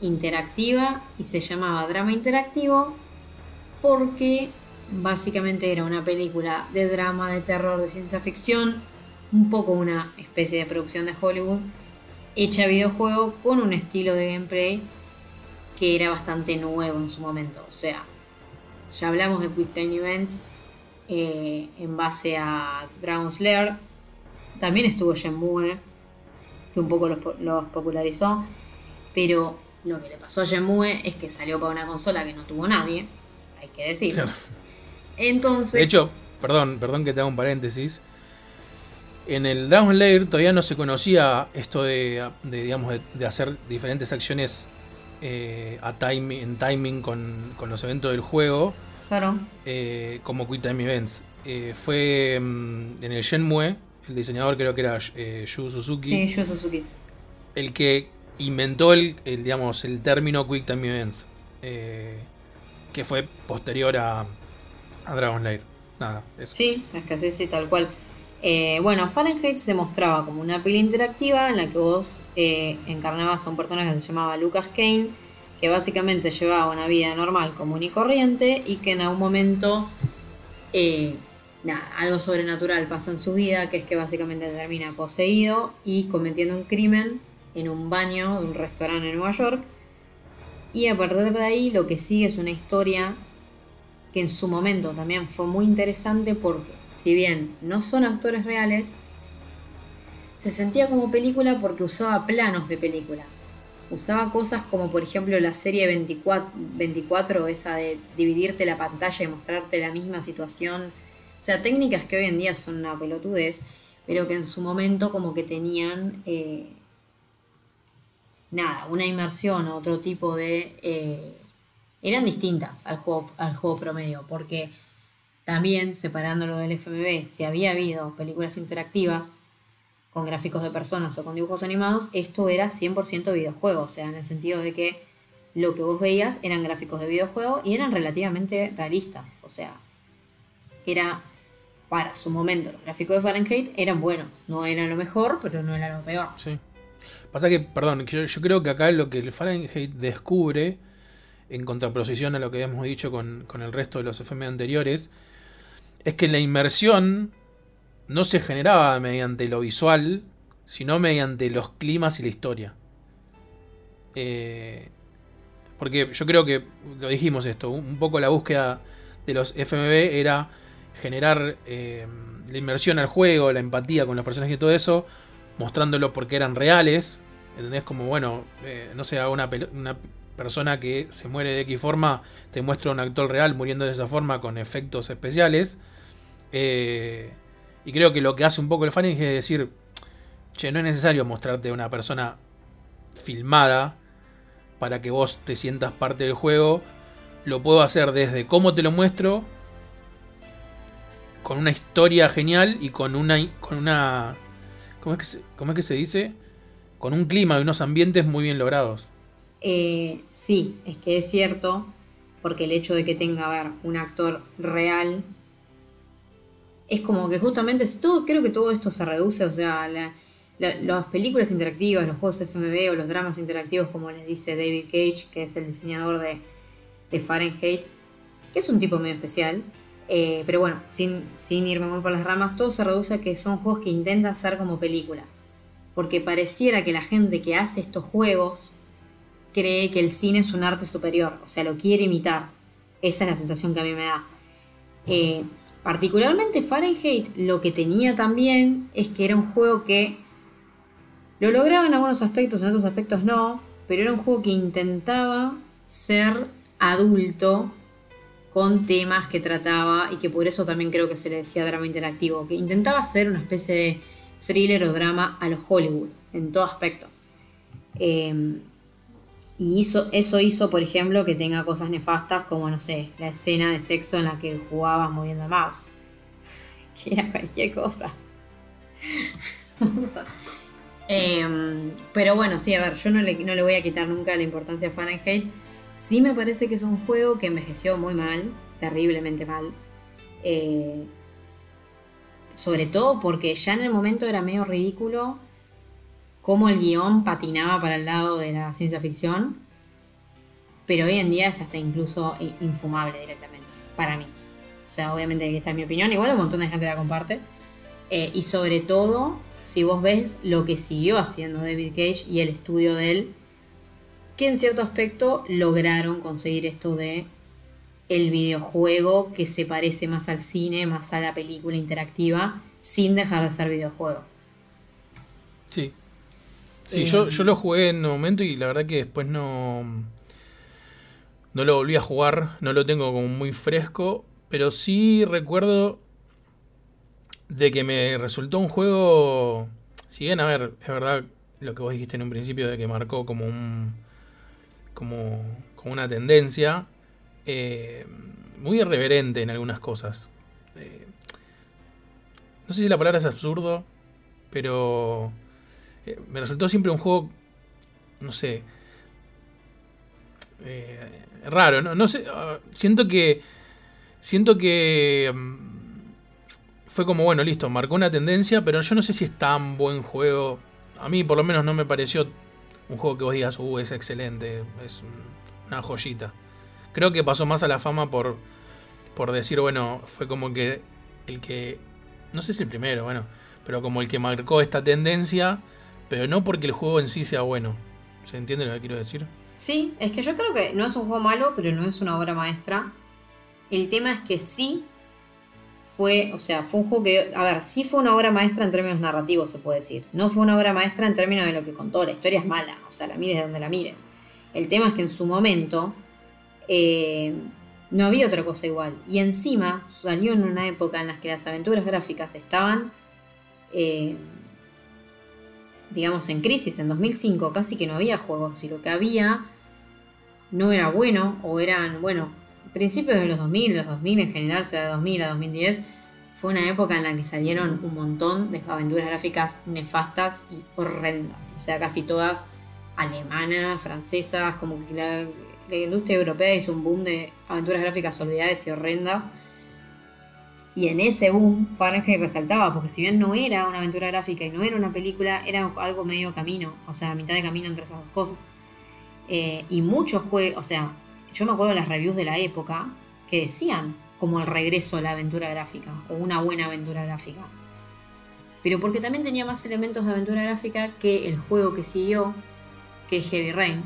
[0.00, 2.94] interactiva y se llamaba drama interactivo
[3.80, 4.50] porque
[4.90, 8.76] básicamente era una película de drama, de terror, de ciencia ficción,
[9.32, 11.60] un poco una especie de producción de Hollywood,
[12.36, 14.82] hecha videojuego con un estilo de gameplay
[15.78, 17.64] que era bastante nuevo en su momento.
[17.68, 18.02] O sea,
[18.96, 20.44] ya hablamos de Quick Time Events
[21.08, 23.74] eh, en base a Dragon Slayer.
[24.60, 25.76] También estuvo Shenmue,
[26.72, 28.44] que un poco los, po- los popularizó.
[29.14, 32.42] Pero lo que le pasó a Shenmue es que salió para una consola que no
[32.42, 33.06] tuvo nadie,
[33.60, 34.24] hay que decirlo.
[35.16, 36.10] Entonces, De hecho,
[36.40, 38.00] perdón, perdón que te haga un paréntesis.
[39.26, 43.56] En el Dragon Lair todavía no se conocía esto de, de, digamos, de, de hacer
[43.68, 44.66] diferentes acciones
[45.20, 48.74] eh, a time, en timing con, con los eventos del juego,
[49.08, 51.22] claro, eh, como Quick Time Events.
[51.44, 53.76] Eh, fue mm, en el Shenmue,
[54.08, 56.84] el diseñador creo que era eh, Yu Suzuki, sí, Yu Suzuki.
[57.56, 58.08] el que
[58.38, 61.26] inventó el, el, digamos, el término Quick Time Events.
[61.62, 62.18] eh,
[62.92, 64.24] que fue posterior a,
[65.04, 65.60] a Dragon Lair.
[66.00, 66.54] Nada, eso.
[66.54, 67.88] Sí, es que así, sí, tal cual.
[68.42, 73.46] Eh, bueno, Fahrenheit se mostraba como una pila interactiva en la que vos eh, encarnabas
[73.46, 75.08] a un personaje que se llamaba Lucas Kane,
[75.60, 79.88] que básicamente llevaba una vida normal, común y corriente, y que en algún momento
[80.72, 81.14] eh,
[81.98, 86.64] algo sobrenatural pasa en su vida, que es que básicamente termina poseído y cometiendo un
[86.64, 87.20] crimen
[87.54, 89.62] en un baño de un restaurante en Nueva York.
[90.74, 93.14] Y a partir de ahí lo que sigue es una historia
[94.12, 98.88] que en su momento también fue muy interesante porque si bien no son actores reales,
[100.38, 103.24] se sentía como película porque usaba planos de película.
[103.90, 109.28] Usaba cosas como por ejemplo la serie 24, 24 esa de dividirte la pantalla y
[109.28, 110.92] mostrarte la misma situación.
[111.40, 113.60] O sea, técnicas que hoy en día son una pelotudez,
[114.06, 116.22] pero que en su momento como que tenían...
[116.26, 116.66] eh,
[118.50, 120.74] nada, una inmersión o otro tipo de...
[120.82, 121.32] eh,
[122.02, 124.70] eran distintas al juego, al juego promedio, porque
[125.46, 129.34] también, separándolo del FMV, si había habido películas interactivas
[130.12, 134.16] con gráficos de personas o con dibujos animados, esto era 100% videojuego, o sea, en
[134.16, 135.00] el sentido de que
[135.54, 139.72] lo que vos veías eran gráficos de videojuego y eran relativamente realistas, o sea,
[140.84, 141.20] era
[141.88, 145.76] para su momento, los gráficos de Fahrenheit eran buenos, no eran lo mejor, pero no
[145.76, 146.26] eran lo peor.
[146.38, 146.58] Sí.
[147.30, 150.78] Pasa que, perdón, yo creo que acá lo que el Fahrenheit descubre,
[151.50, 155.10] en contraposición a lo que habíamos dicho con, con el resto de los FM anteriores,
[156.06, 157.32] es que la inmersión
[158.06, 160.22] no se generaba mediante lo visual,
[160.64, 162.74] sino mediante los climas y la historia.
[164.14, 164.88] Eh,
[165.80, 166.62] porque yo creo que,
[167.00, 168.80] lo dijimos esto, un poco la búsqueda
[169.26, 170.48] de los FMV era
[171.02, 172.06] generar eh,
[172.52, 175.06] la inmersión al juego, la empatía con los personajes y todo eso,
[175.58, 177.18] mostrándolo porque eran reales.
[177.56, 177.82] ¿Entendés?
[177.82, 179.96] Como, bueno, eh, no sé, una, una
[180.36, 182.22] persona que se muere de X forma,
[182.52, 185.78] te muestra un actor real muriendo de esa forma con efectos especiales.
[186.58, 187.30] Eh,
[187.84, 189.68] y creo que lo que hace un poco el fan es decir,
[190.56, 192.38] che, no es necesario mostrarte a una persona
[193.14, 193.96] filmada
[194.78, 196.80] para que vos te sientas parte del juego.
[197.44, 199.44] Lo puedo hacer desde cómo te lo muestro,
[201.42, 203.36] con una historia genial y con una.
[203.60, 204.34] Con una
[205.00, 206.32] ¿cómo, es que se, ¿Cómo es que se dice?
[206.98, 209.06] Con un clima y unos ambientes muy bien logrados.
[209.60, 211.86] Eh, sí, es que es cierto,
[212.40, 215.22] porque el hecho de que tenga a ver un actor real
[216.88, 220.12] es como que justamente todo, creo que todo esto se reduce, o sea, la-
[220.58, 224.84] la- las películas interactivas, los juegos FMV o los dramas interactivos, como les dice David
[224.86, 226.38] Cage, que es el diseñador de,
[227.10, 227.82] de Fahrenheit,
[228.52, 229.62] que es un tipo medio especial.
[230.08, 233.34] eh, pero bueno, sin, sin irme muy por las ramas, todo se reduce a que
[233.36, 235.26] son juegos que intentan ser como películas.
[235.96, 238.70] Porque pareciera que la gente que hace estos juegos
[239.52, 242.50] cree que el cine es un arte superior, o sea, lo quiere imitar.
[243.02, 244.24] Esa es la sensación que a mí me da.
[245.08, 245.42] Eh,
[245.86, 250.16] particularmente Fahrenheit lo que tenía también es que era un juego que
[251.38, 255.56] lo lograba en algunos aspectos, en otros aspectos no, pero era un juego que intentaba
[255.84, 256.48] ser
[256.80, 257.70] adulto
[258.52, 261.86] con temas que trataba y que por eso también creo que se le decía drama
[261.86, 264.00] interactivo, que intentaba ser una especie de
[264.44, 267.06] thriller o drama a los Hollywood, en todo aspecto.
[268.00, 268.58] Eh,
[269.58, 273.80] y eso hizo, por ejemplo, que tenga cosas nefastas como, no sé, la escena de
[273.80, 275.86] sexo en la que jugabas moviendo el mouse.
[277.02, 278.10] Que era cualquier cosa.
[281.08, 284.34] Em, pero bueno, sí, a ver, yo no le, no le voy a quitar nunca
[284.34, 285.52] la importancia a Fahrenheit.
[285.96, 289.72] Sí me parece que es un juego que envejeció muy mal, terriblemente mal.
[290.42, 291.06] Eh,
[292.54, 295.38] sobre todo porque ya en el momento era medio ridículo
[296.46, 299.56] cómo el guion patinaba para el lado de la ciencia ficción.
[300.86, 303.66] Pero hoy en día es hasta incluso infumable directamente,
[303.96, 304.22] para mí.
[304.22, 307.40] O sea, obviamente esta es mi opinión, igual un montón de gente la comparte.
[308.10, 312.50] Eh, y sobre todo, si vos ves lo que siguió haciendo David Cage y el
[312.50, 313.34] estudio de él,
[314.36, 317.26] que en cierto aspecto lograron conseguir esto de
[318.08, 323.42] el videojuego que se parece más al cine, más a la película interactiva, sin dejar
[323.42, 324.20] de ser videojuego.
[325.68, 325.92] Sí.
[326.88, 330.04] Sí, Eh, yo, yo lo jugué en un momento y la verdad que después no.
[331.54, 335.98] No lo volví a jugar, no lo tengo como muy fresco, pero sí recuerdo
[337.48, 339.68] de que me resultó un juego.
[340.08, 341.24] Si bien, a ver, es verdad
[341.60, 343.94] lo que vos dijiste en un principio de que marcó como un.
[344.94, 345.42] como,
[345.76, 346.86] como una tendencia.
[347.46, 348.06] eh,
[348.58, 350.30] muy irreverente en algunas cosas.
[350.76, 351.06] Eh,
[352.66, 353.84] no sé si la palabra es absurdo,
[354.50, 355.32] pero.
[356.28, 357.28] Me resultó siempre un juego
[358.20, 358.62] no sé,
[360.64, 363.42] eh, raro, no, no sé, ah, siento que,
[364.20, 365.56] siento que mm,
[366.86, 370.02] fue como, bueno, listo, marcó una tendencia, pero yo no sé si es tan buen
[370.02, 370.58] juego.
[370.98, 372.26] A mí por lo menos no me pareció
[372.88, 375.02] un juego que vos digas, uh, es excelente, es
[375.66, 376.32] una joyita.
[376.92, 378.36] Creo que pasó más a la fama por,
[379.14, 380.80] por decir, bueno, fue como que
[381.26, 381.78] el que,
[382.32, 383.26] no sé si el primero, bueno,
[383.66, 385.60] pero como el que marcó esta tendencia,
[386.08, 387.76] pero no porque el juego en sí sea bueno.
[388.24, 389.26] ¿Se entiende lo que quiero decir?
[389.58, 392.18] Sí, es que yo creo que no es un juego malo, pero no es una
[392.18, 392.92] obra maestra.
[393.70, 394.84] El tema es que sí
[395.96, 398.70] fue, o sea, fue un juego que, a ver, sí fue una obra maestra en
[398.70, 400.04] términos narrativos, se puede decir.
[400.12, 402.04] No fue una obra maestra en términos de lo que contó.
[402.04, 403.96] La historia es mala, o sea, la mires de donde la mires.
[404.52, 405.94] El tema es que en su momento
[406.68, 407.34] eh,
[407.90, 408.94] no había otra cosa igual.
[409.08, 412.92] Y encima salió en una época en la que las aventuras gráficas estaban,
[413.72, 414.16] eh,
[415.90, 416.78] digamos, en crisis.
[416.78, 418.62] En 2005 casi que no había juegos.
[418.64, 419.44] Y lo que había
[420.50, 422.30] no era bueno o eran, bueno,
[422.72, 425.82] principios de los 2000, los 2000 en general, o sea, de 2000 a 2010,
[426.34, 431.54] fue una época en la que salieron un montón de aventuras gráficas nefastas y horrendas.
[431.56, 432.44] O sea, casi todas
[432.96, 435.26] alemanas, francesas, como que la,
[435.70, 439.24] la industria europea hizo un boom de aventuras gráficas olvidadas y horrendas.
[440.76, 444.50] Y en ese boom Fahrenheit resaltaba, porque si bien no era una aventura gráfica y
[444.50, 447.98] no era una película, era algo medio camino, o sea, mitad de camino entre esas
[447.98, 448.36] dos cosas.
[449.26, 450.92] Eh, y muchos juegos, o sea,
[451.32, 452.90] yo me acuerdo de las reviews de la época
[453.26, 457.40] que decían como el regreso a la aventura gráfica, o una buena aventura gráfica.
[458.62, 462.34] Pero porque también tenía más elementos de aventura gráfica que el juego que siguió,
[463.08, 463.82] que es Heavy Rain,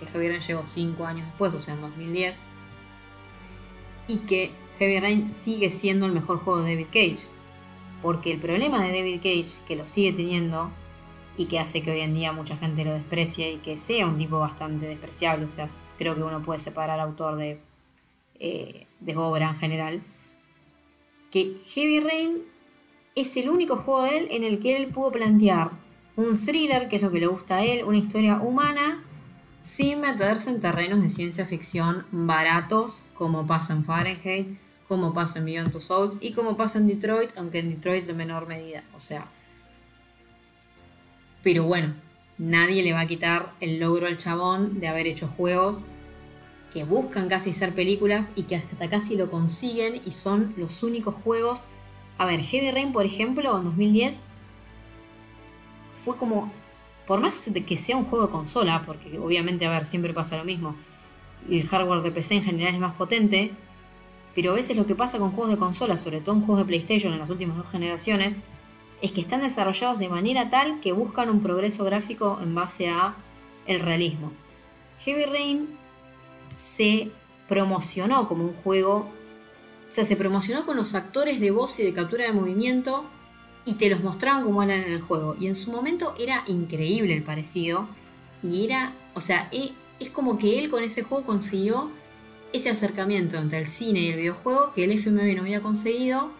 [0.00, 2.42] que Heavy Rain llegó 5 años después, o sea, en 2010,
[4.08, 7.28] y que Heavy Rain sigue siendo el mejor juego de David Cage.
[8.02, 10.70] Porque el problema de David Cage, que lo sigue teniendo,
[11.36, 14.18] y que hace que hoy en día mucha gente lo desprecie y que sea un
[14.18, 15.66] tipo bastante despreciable, o sea,
[15.98, 17.60] creo que uno puede separar autor de,
[18.38, 18.86] eh,
[19.16, 20.02] obra en general,
[21.30, 22.42] que Heavy Rain
[23.14, 25.72] es el único juego de él en el que él pudo plantear
[26.16, 29.02] un thriller, que es lo que le gusta a él, una historia humana,
[29.60, 34.58] sin meterse en terrenos de ciencia ficción baratos, como pasa en Fahrenheit,
[34.94, 38.14] como pasa en Beyond Two Souls y como pasa en Detroit, aunque en Detroit de
[38.14, 38.84] menor medida.
[38.94, 39.26] O sea.
[41.42, 41.94] Pero bueno,
[42.38, 45.78] nadie le va a quitar el logro al chabón de haber hecho juegos
[46.72, 51.16] que buscan casi ser películas y que hasta casi lo consiguen y son los únicos
[51.16, 51.64] juegos.
[52.16, 54.26] A ver, Heavy Rain, por ejemplo, en 2010
[56.04, 56.52] fue como,
[57.04, 57.34] por más
[57.66, 60.76] que sea un juego de consola, porque obviamente, a ver, siempre pasa lo mismo,
[61.50, 63.52] el hardware de PC en general es más potente,
[64.34, 66.64] pero a veces lo que pasa con juegos de consola, sobre todo en juegos de
[66.66, 68.34] PlayStation en las últimas dos generaciones,
[69.02, 73.14] es que están desarrollados de manera tal que buscan un progreso gráfico en base a
[73.66, 74.32] el realismo.
[75.00, 75.68] Heavy Rain
[76.56, 77.10] se
[77.48, 79.08] promocionó como un juego,
[79.86, 83.04] o sea, se promocionó con los actores de voz y de captura de movimiento
[83.64, 85.36] y te los mostraban como eran en el juego.
[85.38, 87.88] Y en su momento era increíble el parecido
[88.42, 91.90] y era, o sea, e, es como que él con ese juego consiguió
[92.54, 96.30] ese acercamiento entre el cine y el videojuego que el FMV no había conseguido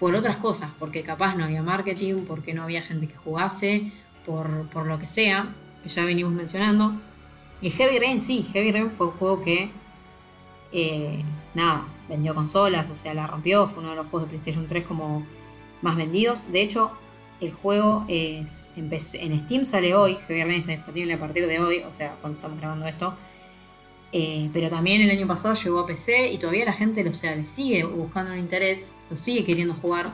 [0.00, 3.92] por otras cosas, porque capaz no había marketing, porque no había gente que jugase,
[4.24, 6.98] por, lo que sea, que ya venimos mencionando.
[7.60, 9.70] Y Heavy Rain sí, Heavy Rain fue un juego que,
[10.72, 11.22] eh,
[11.54, 14.84] nada, vendió consolas, o sea, la rompió, fue uno de los juegos de PlayStation 3
[14.84, 15.26] como
[15.82, 16.50] más vendidos.
[16.52, 16.92] De hecho,
[17.42, 21.82] el juego es en Steam sale hoy, Heavy Rain está disponible a partir de hoy,
[21.86, 23.14] o sea, cuando estamos grabando esto.
[24.12, 27.36] Eh, pero también el año pasado llegó a PC y todavía la gente lo sea,
[27.36, 30.12] le sigue buscando un interés, lo sigue queriendo jugar,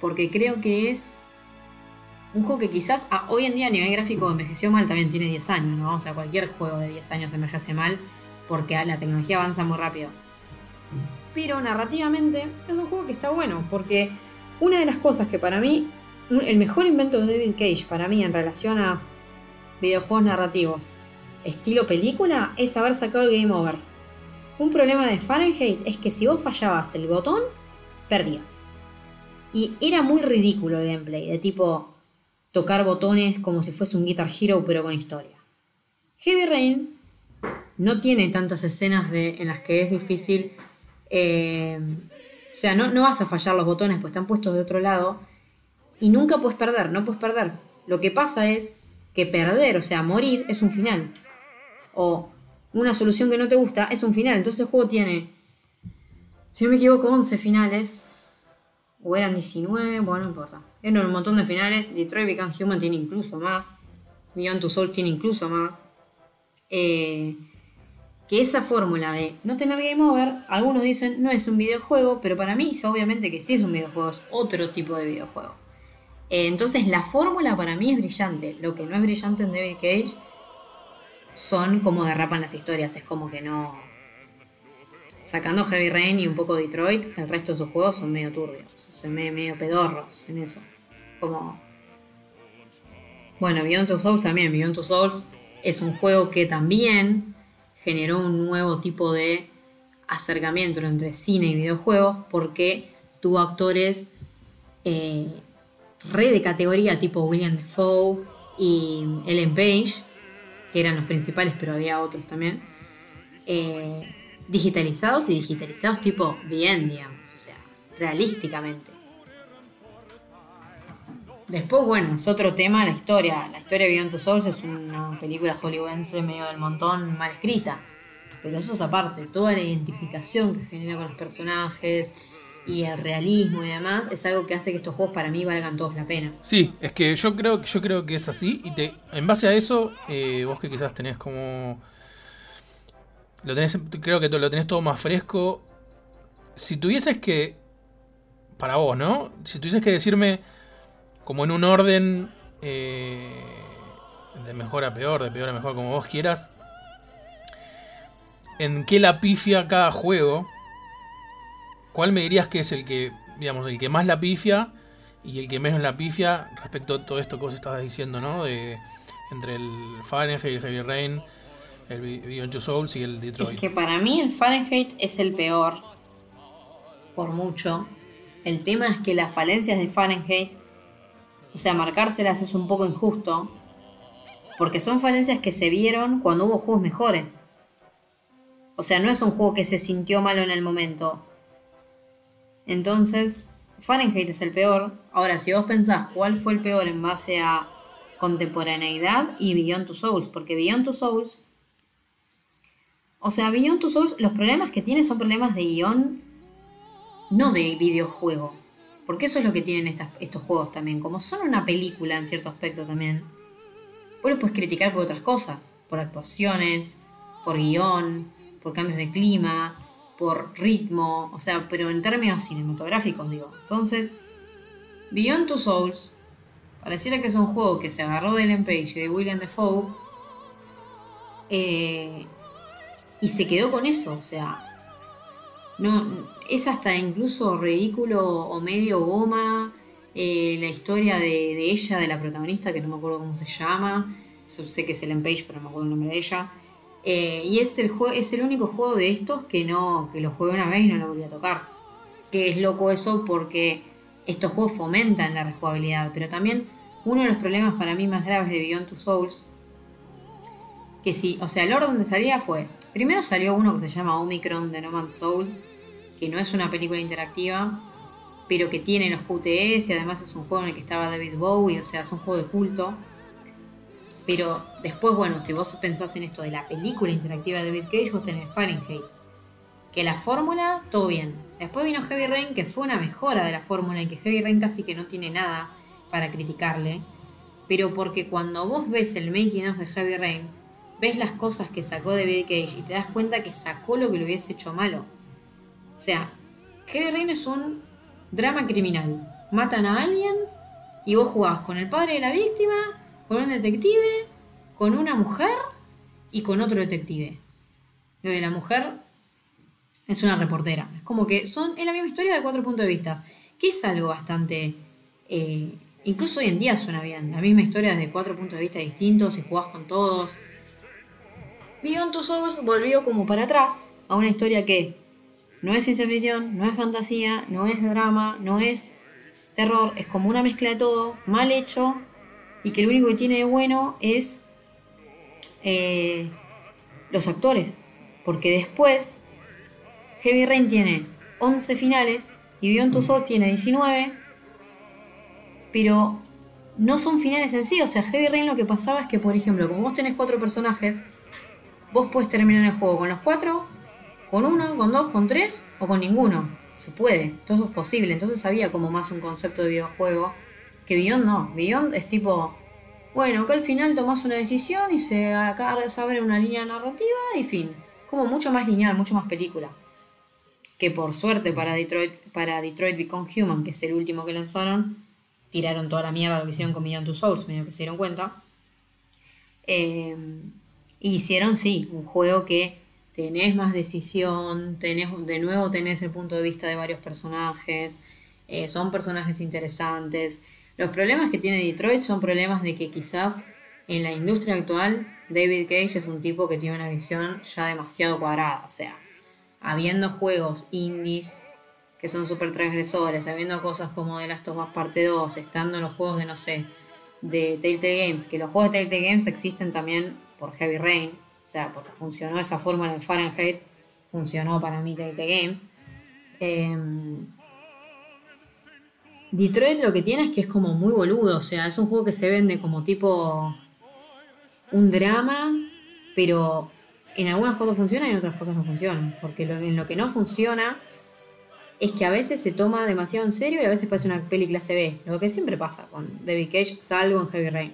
[0.00, 1.16] porque creo que es
[2.34, 5.50] un juego que quizás hoy en día a nivel gráfico envejeció mal, también tiene 10
[5.50, 5.94] años, ¿no?
[5.94, 7.98] O sea, cualquier juego de 10 años envejece mal
[8.48, 10.10] porque la tecnología avanza muy rápido.
[11.32, 14.10] Pero narrativamente es un juego que está bueno, porque
[14.60, 15.88] una de las cosas que para mí,
[16.30, 19.00] el mejor invento de David Cage para mí en relación a
[19.80, 20.88] videojuegos narrativos
[21.46, 23.76] estilo película es haber sacado el game over.
[24.58, 27.42] Un problema de Fahrenheit es que si vos fallabas el botón,
[28.08, 28.64] perdías.
[29.52, 31.94] Y era muy ridículo el gameplay, de tipo
[32.52, 35.36] tocar botones como si fuese un Guitar Hero pero con historia.
[36.18, 36.98] Heavy Rain
[37.76, 40.52] no tiene tantas escenas de, en las que es difícil...
[41.10, 41.78] Eh,
[42.50, 45.20] o sea, no, no vas a fallar los botones, pues están puestos de otro lado.
[46.00, 47.52] Y nunca puedes perder, no puedes perder.
[47.86, 48.72] Lo que pasa es
[49.12, 51.12] que perder, o sea, morir, es un final
[51.96, 52.28] o
[52.72, 54.36] una solución que no te gusta, es un final.
[54.36, 55.30] Entonces el juego tiene,
[56.52, 58.06] si no me equivoco, 11 finales.
[59.02, 60.62] O eran 19, bueno, no importa.
[60.82, 61.94] Eran un montón de finales.
[61.94, 63.80] Detroit Become Human tiene incluso más.
[64.34, 65.78] Beyond Two Souls tiene incluso más.
[66.68, 67.36] Eh,
[68.28, 72.36] que esa fórmula de no tener game over, algunos dicen no es un videojuego, pero
[72.36, 75.54] para mí obviamente que sí es un videojuego, es otro tipo de videojuego.
[76.28, 78.56] Eh, entonces la fórmula para mí es brillante.
[78.60, 80.16] Lo que no es brillante en David Cage
[81.36, 83.78] son como derrapan las historias, es como que no...
[85.24, 88.72] Sacando Heavy Rain y un poco Detroit, el resto de sus juegos son medio turbios,
[88.74, 90.60] son medio, medio pedorros en eso.
[91.20, 91.60] Como...
[93.38, 95.24] Bueno, Beyond Two Souls también, Beyond Two Souls
[95.62, 97.34] es un juego que también
[97.82, 99.50] generó un nuevo tipo de
[100.08, 102.88] acercamiento entre cine y videojuegos porque
[103.20, 104.06] tuvo actores
[104.84, 105.28] eh,
[106.12, 108.24] re de categoría tipo William Defoe
[108.58, 110.02] y Ellen Page,
[110.76, 112.62] que eran los principales, pero había otros también,
[113.46, 114.14] eh,
[114.46, 117.56] digitalizados y digitalizados tipo bien, digamos, o sea,
[117.98, 118.92] realísticamente.
[121.48, 123.48] Después, bueno, es otro tema la historia.
[123.50, 127.80] La historia de Beyond Two Souls es una película hollywoodense medio del montón, mal escrita.
[128.42, 132.12] Pero eso es aparte, toda la identificación que genera con los personajes
[132.66, 135.76] y el realismo y demás es algo que hace que estos juegos para mí valgan
[135.76, 136.32] todos la pena.
[136.42, 138.60] Sí, es que yo creo, yo creo que es así.
[138.64, 141.80] Y te, en base a eso, eh, vos que quizás tenés como.
[143.44, 145.62] Lo tenés, creo que lo tenés todo más fresco.
[146.54, 147.56] Si tuvieses que.
[148.58, 149.32] Para vos, ¿no?
[149.44, 150.40] Si tuvieses que decirme
[151.24, 152.32] como en un orden
[152.62, 153.30] eh,
[154.44, 156.50] de mejor a peor, de peor a mejor, como vos quieras,
[158.58, 160.48] en qué la pifia cada juego,
[161.96, 164.74] ¿cuál me dirías que es el que, digamos, el que más la pifia
[165.24, 168.44] y el que menos la pifia respecto a todo esto que vos estabas diciendo, ¿no?
[168.44, 168.76] De,
[169.32, 169.70] entre el
[170.04, 171.22] Fahrenheit, el Heavy Rain,
[171.88, 173.54] el Beyond Two Souls y el Detroit.
[173.54, 175.78] Es que para mí el Fahrenheit es el peor,
[177.14, 177.88] por mucho.
[178.44, 180.52] El tema es que las falencias de Fahrenheit
[181.56, 183.50] o sea, marcárselas es un poco injusto,
[184.58, 187.36] porque son falencias que se vieron cuando hubo juegos mejores.
[188.76, 191.25] O sea, no es un juego que se sintió malo en el momento.
[192.66, 193.44] Entonces,
[193.78, 194.92] Fahrenheit es el peor.
[195.12, 197.68] Ahora, si vos pensás cuál fue el peor en base a
[198.18, 201.42] contemporaneidad y Beyond Two Souls, porque Beyond Two Souls...
[203.18, 206.22] O sea, Beyond Two Souls, los problemas que tiene son problemas de guion,
[207.30, 208.54] no de videojuego.
[209.06, 211.00] Porque eso es lo que tienen estos juegos también.
[211.00, 213.24] Como son una película en cierto aspecto también,
[214.22, 215.58] vos los puedes criticar por otras cosas.
[215.88, 216.98] Por actuaciones,
[217.44, 218.26] por guion,
[218.60, 219.78] por cambios de clima,
[220.16, 221.30] por ritmo.
[221.32, 223.52] O sea, pero en términos cinematográficos digo.
[223.62, 224.14] Entonces,
[225.10, 226.12] Beyond Two Souls,
[226.82, 229.88] pareciera que es un juego que se agarró de Ellen Page y de William Defoe.
[231.48, 232.26] Eh,
[233.20, 234.14] y se quedó con eso.
[234.14, 234.62] O sea,
[235.78, 239.72] no, es hasta incluso ridículo o medio goma
[240.14, 244.16] eh, la historia de, ella, de la protagonista, que no me acuerdo cómo se llama.
[244.46, 246.50] Sé que es Ellen Page, pero no me acuerdo el nombre de ella.
[247.08, 250.54] Eh, y es el, es el único juego de estos que no que lo jugué
[250.54, 251.62] una vez y no lo volví a tocar.
[252.30, 253.82] Que es loco eso porque
[254.26, 256.10] estos juegos fomentan la rejugabilidad.
[256.12, 256.66] Pero también
[257.04, 259.46] uno de los problemas para mí más graves de Beyond Two Souls,
[261.04, 264.20] que sí, o sea, el orden de salida fue, primero salió uno que se llama
[264.20, 265.48] Omicron de No Man's Soul,
[266.18, 267.80] que no es una película interactiva,
[268.48, 271.36] pero que tiene los QTS y además es un juego en el que estaba David
[271.36, 272.94] Bowie, o sea, es un juego de culto.
[274.26, 278.10] Pero después, bueno, si vos pensás en esto de la película interactiva de David Cage,
[278.10, 279.02] vos tenés Fahrenheit.
[279.92, 281.34] Que la fórmula, todo bien.
[281.58, 284.60] Después vino Heavy Rain, que fue una mejora de la fórmula y que Heavy Rain
[284.60, 285.70] casi que no tiene nada
[286.10, 287.00] para criticarle.
[287.68, 290.42] Pero porque cuando vos ves el making of de Heavy Rain,
[291.00, 294.18] ves las cosas que sacó David Cage y te das cuenta que sacó lo que
[294.18, 295.04] lo hubiese hecho malo.
[295.96, 296.30] O sea,
[296.86, 297.82] Heavy Rain es un
[298.32, 299.32] drama criminal.
[299.50, 300.34] Matan a alguien
[301.06, 302.74] y vos jugás con el padre de la víctima,
[303.28, 304.26] con un detective,
[304.76, 305.56] con una mujer
[306.30, 307.38] y con otro detective.
[308.22, 308.84] Lo la mujer
[310.06, 310.88] es una reportera.
[310.96, 313.24] Es como que son en la misma historia de cuatro puntos de vista.
[313.58, 314.74] Que es algo bastante.
[315.28, 315.74] Eh,
[316.04, 317.30] incluso hoy en día suena bien.
[317.30, 320.38] La misma historia de cuatro puntos de vista distintos y jugás con todos.
[321.82, 324.96] Beyond tus ojos volvió como para atrás a una historia que
[325.62, 328.92] no es ciencia ficción, no es fantasía, no es drama, no es
[329.54, 331.96] terror, es como una mezcla de todo, mal hecho,
[332.66, 334.40] y que lo único que tiene de bueno es
[335.62, 336.28] eh,
[337.12, 337.78] los actores.
[338.24, 339.18] Porque después,
[340.22, 341.06] Heavy Rain tiene
[341.38, 342.24] 11 finales
[342.60, 344.12] y Beyond Two Souls tiene 19,
[345.72, 346.20] pero
[346.76, 347.80] no son finales en sí.
[347.82, 350.40] O sea, Heavy Rain lo que pasaba es que, por ejemplo, como vos tenés cuatro
[350.40, 351.04] personajes,
[351.92, 353.64] vos puedes terminar el juego con los cuatro
[354.28, 356.48] con uno, con dos, con tres o con ninguno.
[356.74, 358.12] Se puede, todo es posible.
[358.12, 360.34] Entonces había como más un concepto de videojuego
[360.86, 361.52] que Beyond no.
[361.54, 362.54] Beyond es tipo
[363.14, 367.70] Bueno, acá al final tomás una decisión y se, abre una línea narrativa y fin.
[368.08, 369.70] Como mucho más lineal, mucho más película.
[370.78, 374.96] Que por suerte para Detroit, para Detroit Become Human, que es el último que lanzaron,
[375.50, 377.96] tiraron toda la mierda lo que hicieron con Million Two Souls, medio que se dieron
[377.96, 378.42] cuenta.
[379.66, 380.16] Eh,
[381.00, 382.78] hicieron, sí, un juego que
[383.14, 387.98] tenés más decisión, tenés, de nuevo tenés el punto de vista de varios personajes,
[388.48, 390.42] eh, son personajes interesantes.
[390.76, 393.44] Los problemas que tiene Detroit son problemas de que quizás
[393.88, 398.18] en la industria actual David Cage es un tipo que tiene una visión ya demasiado
[398.18, 398.96] cuadrada, o sea,
[399.60, 401.42] habiendo juegos indies
[401.98, 405.82] que son súper transgresores, habiendo cosas como The Last of Us Parte 2, estando en
[405.82, 406.66] los juegos de, no sé,
[407.22, 411.10] de Telltale Games, que los juegos de Telltale Games existen también por Heavy Rain,
[411.42, 413.60] o sea, porque funcionó esa fórmula en Fahrenheit,
[414.10, 415.62] funcionó para mí Telltale Games.
[416.38, 417.28] Em,
[419.32, 422.04] Detroit lo que tiene es que es como muy boludo, o sea, es un juego
[422.04, 423.54] que se vende como tipo
[424.72, 425.54] un drama,
[426.14, 426.70] pero
[427.16, 430.08] en algunas cosas funciona y en otras cosas no funcionan, porque en lo que no
[430.08, 430.78] funciona
[431.80, 434.46] es que a veces se toma demasiado en serio y a veces parece una peli
[434.46, 437.72] clase B, lo que siempre pasa con David Cage, salvo en Heavy Rain.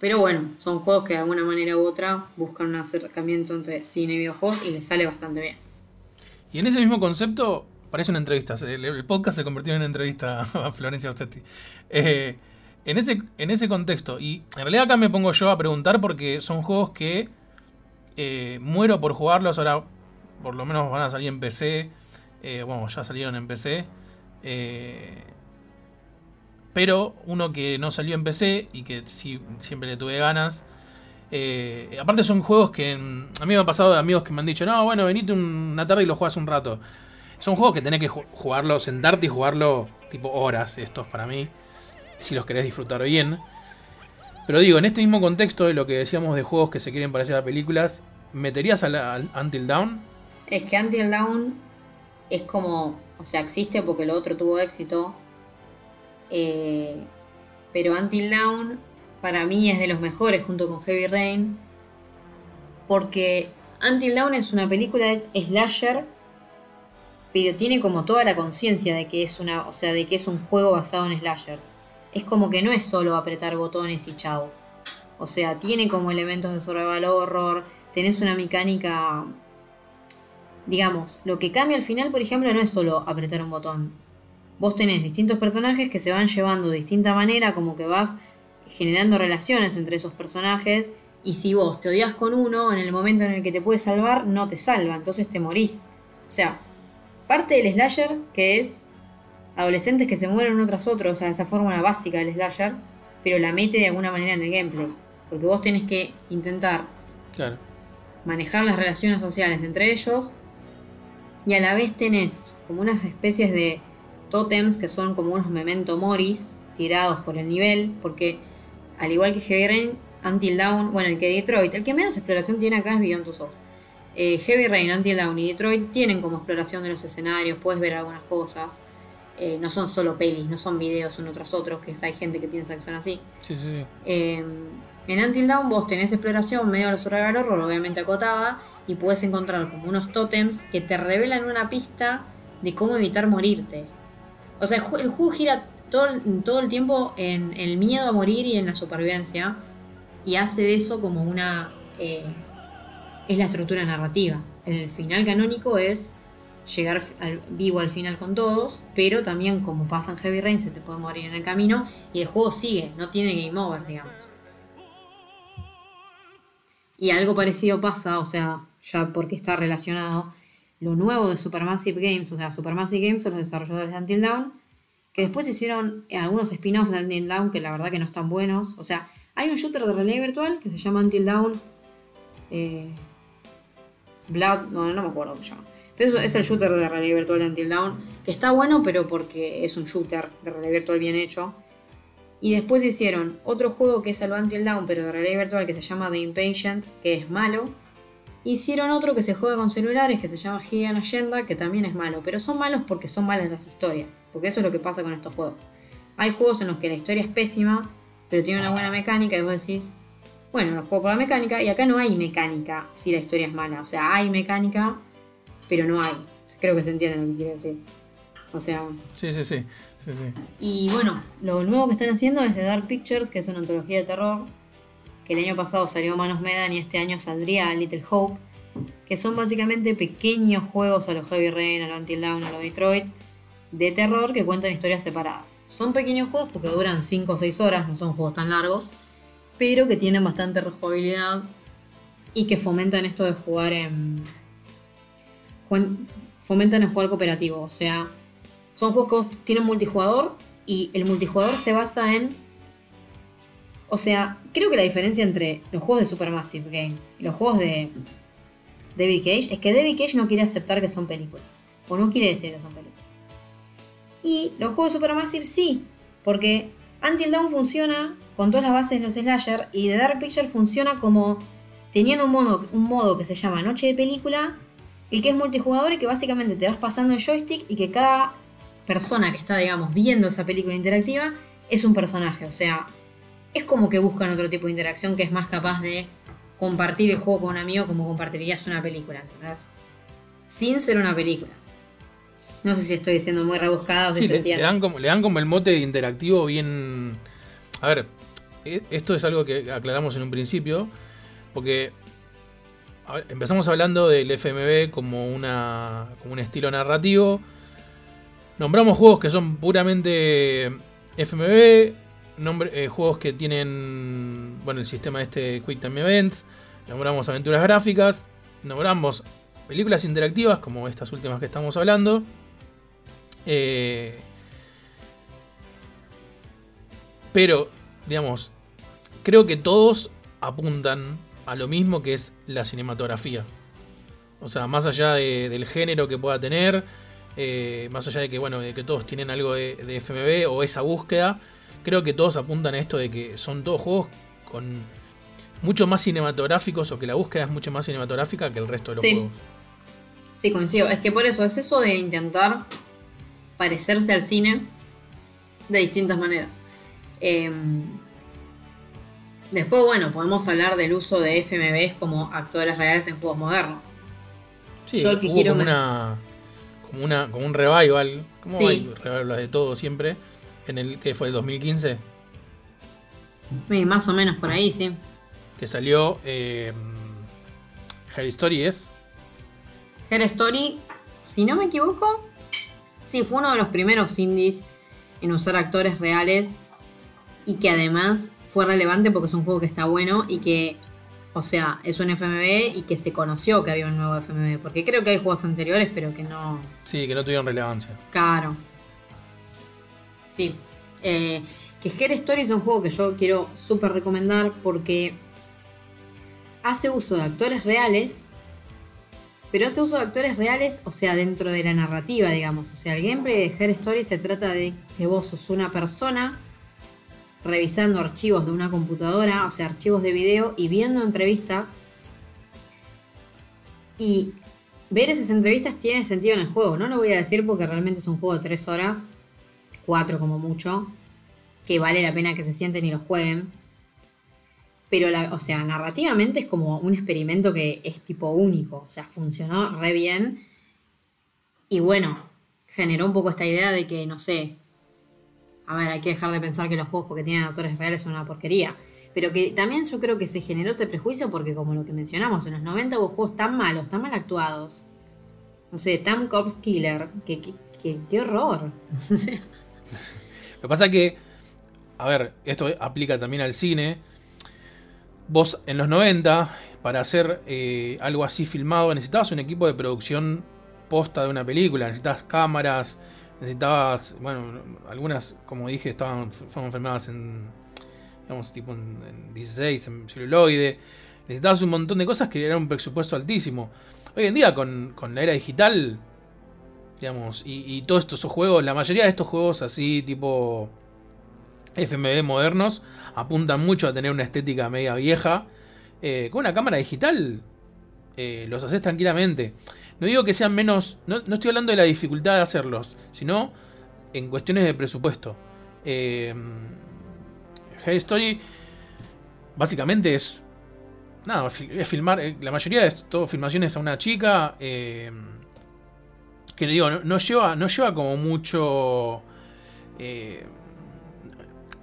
[0.00, 4.14] Pero bueno, son juegos que de alguna manera u otra buscan un acercamiento entre cine
[4.14, 5.56] y videojuegos y les sale bastante bien.
[6.52, 8.54] Y en ese mismo concepto, parece una entrevista.
[8.54, 11.42] El, podcast se convirtió en una entrevista a Florencia Orsetti.
[11.90, 12.36] Eh,
[12.84, 16.40] en, ese, en ese contexto, y en realidad acá me pongo yo a preguntar porque
[16.40, 17.28] son juegos que
[18.16, 19.58] eh, muero por jugarlos.
[19.58, 19.82] Ahora,
[20.42, 21.90] por lo menos van a salir en PC.
[22.42, 23.84] Eh, bueno, ya salieron en PC.
[26.72, 30.64] pero uno que no salió en PC y que sí, siempre le tuve ganas.
[32.00, 34.64] aparte son juegos que a mí me han pasado de amigos que me han dicho,
[34.64, 36.80] no, bueno, venite una tarde y lo juegas un rato.
[37.40, 41.48] Son juegos que tenés que jugarlo, sentarte y jugarlo tipo horas, estos para mí,
[42.18, 43.40] si los querés disfrutar bien.
[44.46, 47.12] Pero digo, en este mismo contexto de lo que decíamos de juegos que se quieren
[47.12, 48.02] parecer a películas,
[48.34, 50.02] ¿meterías a, Until Dawn?
[50.48, 51.54] Es que Until Dawn
[52.28, 55.14] es como, o sea, existe porque lo otro tuvo éxito.
[56.28, 56.96] Eh,
[57.72, 58.78] pero Until Dawn
[59.22, 61.58] para mí es de los mejores junto con Heavy Rain.
[62.86, 63.48] Porque
[63.88, 66.04] Until Dawn es una película de slasher
[67.32, 70.26] pero tiene como toda la conciencia de que es una, o sea, de que es
[70.26, 71.74] un juego basado en slashers.
[72.12, 74.50] Es como que no es solo apretar botones y chao.
[75.18, 79.26] O sea, tiene como elementos de survival horror, tenés una mecánica
[80.66, 83.92] digamos, lo que cambia al final, por ejemplo, no es solo apretar un botón.
[84.58, 88.14] Vos tenés distintos personajes que se van llevando de distinta manera, como que vas
[88.66, 90.90] generando relaciones entre esos personajes.
[91.24, 93.78] Y si vos te odias con uno, en el momento en el que te puede
[93.78, 95.84] salvar, no te salva, entonces te morís.
[96.28, 96.60] O sea,
[97.30, 98.82] parte del slasher, que es
[99.54, 102.74] adolescentes que se mueren uno tras otro, o sea, esa fórmula básica del slasher,
[103.22, 104.88] pero la mete de alguna manera en el gameplay.
[105.28, 106.80] Porque vos tenés que intentar
[108.24, 110.32] manejar las relaciones sociales entre ellos
[111.46, 113.80] y a la vez tenés como unas especies de
[114.28, 118.40] tótems que son como unos memento moris tirados por el nivel, porque
[118.98, 119.90] al igual que Heavy Rain,
[120.24, 123.34] Until Dawn, bueno, el que Detroit, el que menos exploración tiene acá es Beyond Two
[123.34, 123.59] Souls.
[124.22, 127.94] Eh, Heavy Rain, Until Dawn y Detroit tienen como exploración de los escenarios, puedes ver
[127.94, 128.78] algunas cosas.
[129.38, 132.46] Eh, no son solo pelis, no son videos uno tras otro, que hay gente que
[132.46, 133.18] piensa que son así.
[133.40, 133.86] Sí, sí, sí.
[134.04, 134.44] Eh,
[135.06, 139.22] en Until Dawn vos tenés exploración medio de los survival horror, obviamente acotada, y puedes
[139.22, 142.26] encontrar como unos tótems que te revelan una pista
[142.60, 143.86] de cómo evitar morirte.
[144.60, 146.08] O sea, el juego gira todo,
[146.44, 149.56] todo el tiempo en el miedo a morir y en la supervivencia,
[150.26, 151.72] y hace de eso como una
[153.30, 154.42] es la estructura narrativa.
[154.66, 156.10] El final canónico es
[156.66, 157.00] llegar
[157.50, 160.98] vivo al final con todos, pero también como pasa en Heavy Rain se te puede
[160.98, 164.30] morir en el camino y el juego sigue, no tiene game over, digamos.
[166.98, 170.34] Y algo parecido pasa, o sea, ya porque está relacionado,
[170.80, 174.52] lo nuevo de Supermassive Games, o sea, Supermassive Games son los desarrolladores de Until Dawn,
[175.12, 178.74] que después hicieron algunos spin-offs de Until Dawn que la verdad que no están buenos.
[178.76, 181.52] O sea, hay un shooter de realidad virtual que se llama Until Dawn.
[182.50, 182.92] Eh,
[184.30, 185.62] Blood, no, no me acuerdo llama.
[185.96, 189.64] Pero es el shooter de realidad virtual de Until Dawn, que está bueno, pero porque
[189.64, 191.54] es un shooter de realidad virtual bien hecho.
[192.40, 195.74] Y después hicieron otro juego que es el Until Dawn, pero de realidad virtual, que
[195.74, 197.68] se llama The Impatient, que es malo.
[198.44, 201.94] Hicieron otro que se juega con celulares, que se llama Hidden Agenda, que también es
[201.94, 202.22] malo.
[202.24, 204.22] Pero son malos porque son malas las historias.
[204.32, 205.60] Porque eso es lo que pasa con estos juegos.
[206.16, 207.90] Hay juegos en los que la historia es pésima,
[208.30, 209.92] pero tiene una buena mecánica y vos decís,
[210.52, 213.52] bueno, lo juego por la mecánica y acá no hay mecánica si la historia es
[213.52, 213.80] mala.
[213.80, 214.96] O sea, hay mecánica,
[215.68, 216.12] pero no hay.
[216.60, 217.78] Creo que se entiende lo que quiero decir.
[218.52, 218.82] O sea.
[219.14, 219.64] Sí, sí, sí.
[219.98, 220.34] sí, sí.
[220.58, 223.98] Y bueno, lo nuevo que están haciendo es de Dark Pictures, que es una antología
[223.98, 224.46] de terror.
[225.24, 228.40] Que el año pasado salió Manos Medan y este año saldría Little Hope.
[229.06, 232.60] Que son básicamente pequeños juegos a los Heavy Rain, a los Until Dawn, a los
[232.60, 233.06] Detroit.
[233.70, 235.56] De terror que cuentan historias separadas.
[235.66, 238.90] Son pequeños juegos porque duran 5 o 6 horas, no son juegos tan largos.
[239.60, 241.42] Pero que tienen bastante rejugabilidad.
[242.32, 244.22] Y que fomentan esto de jugar en.
[246.42, 247.60] Fomentan el jugar cooperativo.
[247.60, 248.08] O sea,
[248.74, 252.30] son juegos que tienen multijugador y el multijugador se basa en.
[253.90, 257.58] O sea, creo que la diferencia entre los juegos de Supermassive Games y los juegos
[257.58, 257.90] de
[258.96, 261.66] David Cage es que David Cage no quiere aceptar que son películas.
[261.86, 263.04] O no quiere decir que son películas.
[264.22, 265.84] Y los juegos de Supermassive sí,
[266.24, 266.70] porque
[267.02, 270.98] Until Dawn funciona con todas las bases de los slasher y The Dark Picture funciona
[270.98, 271.38] como
[271.92, 274.56] teniendo un modo, un modo que se llama Noche de Película
[275.10, 278.32] y que es multijugador y que básicamente te vas pasando el joystick y que cada
[278.86, 281.32] persona que está, digamos, viendo esa película interactiva
[281.68, 282.44] es un personaje.
[282.44, 282.86] O sea,
[283.54, 286.06] es como que buscan otro tipo de interacción que es más capaz de
[286.58, 289.60] compartir el juego con un amigo como compartirías una película, ¿entendés?
[290.46, 291.52] Sin ser una película.
[292.62, 294.98] No sé si estoy diciendo muy rebuscada o si Sí, se le, le dan como,
[294.98, 297.16] le dan como el mote de interactivo bien...
[297.80, 298.06] A ver,
[298.64, 300.88] esto es algo que aclaramos en un principio,
[301.54, 301.92] porque
[303.28, 307.40] empezamos hablando del FMV como, una, como un estilo narrativo.
[308.58, 310.70] Nombramos juegos que son puramente
[311.16, 311.94] FMV,
[312.38, 316.44] nombre- eh, juegos que tienen bueno el sistema este Quick Time Events,
[316.88, 318.26] nombramos aventuras gráficas,
[318.62, 319.24] nombramos
[319.66, 322.22] películas interactivas como estas últimas que estamos hablando.
[323.46, 324.18] Eh,
[327.32, 327.68] pero,
[328.10, 328.50] digamos,
[329.22, 330.10] creo que todos
[330.42, 331.16] apuntan
[331.46, 333.44] a lo mismo que es la cinematografía.
[334.42, 336.84] O sea, más allá de- del género que pueda tener,
[337.36, 340.62] eh, más allá de que, bueno, de que todos tienen algo de, de FMV o
[340.62, 341.40] esa búsqueda,
[341.82, 344.08] creo que todos apuntan a esto de que son todos juegos
[344.44, 344.82] con
[345.62, 348.94] mucho más cinematográficos o que la búsqueda es mucho más cinematográfica que el resto de
[348.96, 349.12] los Sí.
[349.12, 349.32] juegos.
[350.36, 350.88] Sí, coincido.
[350.88, 352.64] Es que por eso es eso de intentar
[353.58, 354.62] parecerse al cine
[355.68, 356.58] de distintas maneras.
[357.20, 357.82] Em,
[359.52, 363.84] después, bueno, podemos hablar del uso de FMVs como actores reales en juegos modernos.
[364.86, 366.18] Sí, Yo el que hubo quiero como, me- una,
[366.90, 368.64] como una como un revival, como Sí.
[368.66, 370.16] hay revivals de todo siempre,
[370.66, 371.98] en el que fue el 2015,
[373.68, 374.94] Sí, más o menos por ahí, sí.
[375.58, 376.72] que salió eh,
[378.16, 378.90] Her Story es
[380.10, 380.78] Her Story,
[381.20, 382.24] si no me equivoco,
[383.06, 384.62] sí, fue uno de los primeros indies
[385.20, 386.56] en usar actores reales
[387.46, 390.76] y que además fue relevante porque es un juego que está bueno y que,
[391.34, 394.84] o sea, es un FMV y que se conoció que había un nuevo FMV, porque
[394.84, 397.96] creo que hay juegos anteriores pero que no, sí, que no tuvieron relevancia.
[398.10, 398.56] Caro.
[400.28, 400.56] Sí.
[401.02, 401.42] Eh,
[401.80, 405.14] que Her Story es un juego que yo quiero súper recomendar porque
[406.64, 408.24] hace uso de actores reales,
[409.52, 412.70] pero hace uso de actores reales, o sea, dentro de la narrativa, digamos.
[412.70, 416.38] O sea, el gameplay de Her Story se trata de que vos sos una persona
[417.44, 421.68] revisando archivos de una computadora, o sea, archivos de video y viendo entrevistas.
[423.98, 424.32] Y
[424.90, 426.76] ver esas entrevistas tiene sentido en el juego.
[426.76, 429.04] No lo voy a decir porque realmente es un juego de 3 horas,
[429.86, 430.86] 4 como mucho,
[431.66, 433.52] que vale la pena que se sienten y lo jueguen.
[434.90, 438.78] Pero, o sea, narrativamente es como un experimento que es tipo único.
[438.78, 440.44] O sea, funcionó re bien.
[441.68, 442.18] Y bueno,
[442.66, 444.56] generó un poco esta idea de que, no sé.
[445.70, 448.12] A ver, hay que dejar de pensar que los juegos porque tienen actores reales son
[448.12, 448.74] una porquería.
[449.14, 452.46] Pero que también yo creo que se generó ese prejuicio porque, como lo que mencionamos,
[452.46, 454.84] en los 90 hubo juegos tan malos, tan mal actuados.
[455.70, 457.08] No sé, tan Corpse Killer.
[457.24, 458.72] Que, que, que- qué horror.
[460.56, 461.16] Lo que pasa que,
[461.98, 463.98] a ver, esto aplica también al cine.
[465.28, 466.48] Vos en los 90,
[466.82, 470.44] para hacer eh, algo así filmado, necesitabas un equipo de producción
[470.88, 471.86] posta de una película.
[471.86, 472.98] Necesitabas cámaras,
[473.40, 477.46] necesitabas, bueno, algunas, como dije, estaban fueron filmadas en,
[478.22, 480.78] digamos, tipo en, en 16, en celuloide.
[481.22, 483.70] Necesitabas un montón de cosas que eran un presupuesto altísimo.
[484.16, 485.98] Hoy en día, con, con la era digital,
[487.00, 490.68] digamos, y, y todos estos juegos, la mayoría de estos juegos así, tipo
[491.74, 492.82] FMV modernos,
[493.14, 495.46] apuntan mucho a tener una estética media vieja.
[496.02, 497.42] Eh, con una cámara digital,
[498.16, 499.54] eh, los haces tranquilamente.
[500.00, 500.98] No digo que sean menos.
[501.06, 503.52] No, no estoy hablando de la dificultad de hacerlos, sino
[504.12, 505.36] en cuestiones de presupuesto.
[505.84, 506.34] Eh,
[507.86, 508.40] Story
[509.56, 510.42] básicamente es.
[511.26, 512.20] Nada, es filmar.
[512.20, 514.56] eh, La mayoría de todo filmaciones a una chica.
[514.58, 515.10] eh,
[516.56, 519.22] que digo, no, no lleva, no lleva como mucho...
[519.98, 520.44] eh,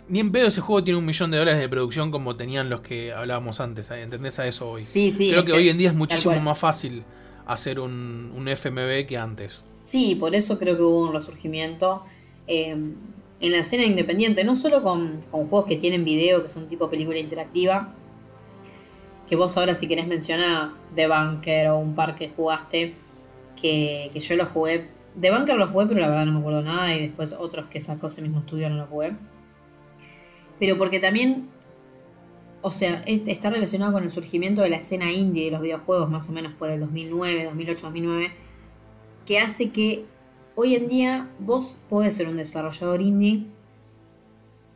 [0.07, 2.81] ni en pedo ese juego tiene un millón de dólares de producción como tenían los
[2.81, 3.89] que hablábamos antes.
[3.91, 4.85] ¿entendés a eso hoy?
[4.85, 5.29] Sí, sí.
[5.29, 7.03] Creo es que hoy en día es muchísimo más fácil
[7.47, 9.63] hacer un, un FMV que antes.
[9.83, 12.03] Sí, por eso creo que hubo un resurgimiento
[12.45, 12.71] eh,
[13.39, 17.19] en la escena independiente, no solo con, juegos que tienen video, que son tipo película
[17.19, 17.93] interactiva,
[19.29, 22.95] que vos ahora si querés mencionar The Bunker o un par que jugaste,
[23.61, 24.89] que, que yo lo jugué.
[25.19, 27.79] The Bunker lo jugué, pero la verdad no me acuerdo nada, y después otros que
[27.79, 29.15] sacó ese mismo estudio no lo jugué.
[30.59, 31.49] Pero porque también,
[32.67, 36.09] o sea, es- está relacionado con el surgimiento de la escena indie de los videojuegos,
[36.09, 38.31] más o menos por el 2009, 2008, 2009
[39.25, 40.05] que hace que
[40.55, 43.45] hoy en día vos podés ser un desarrollador indie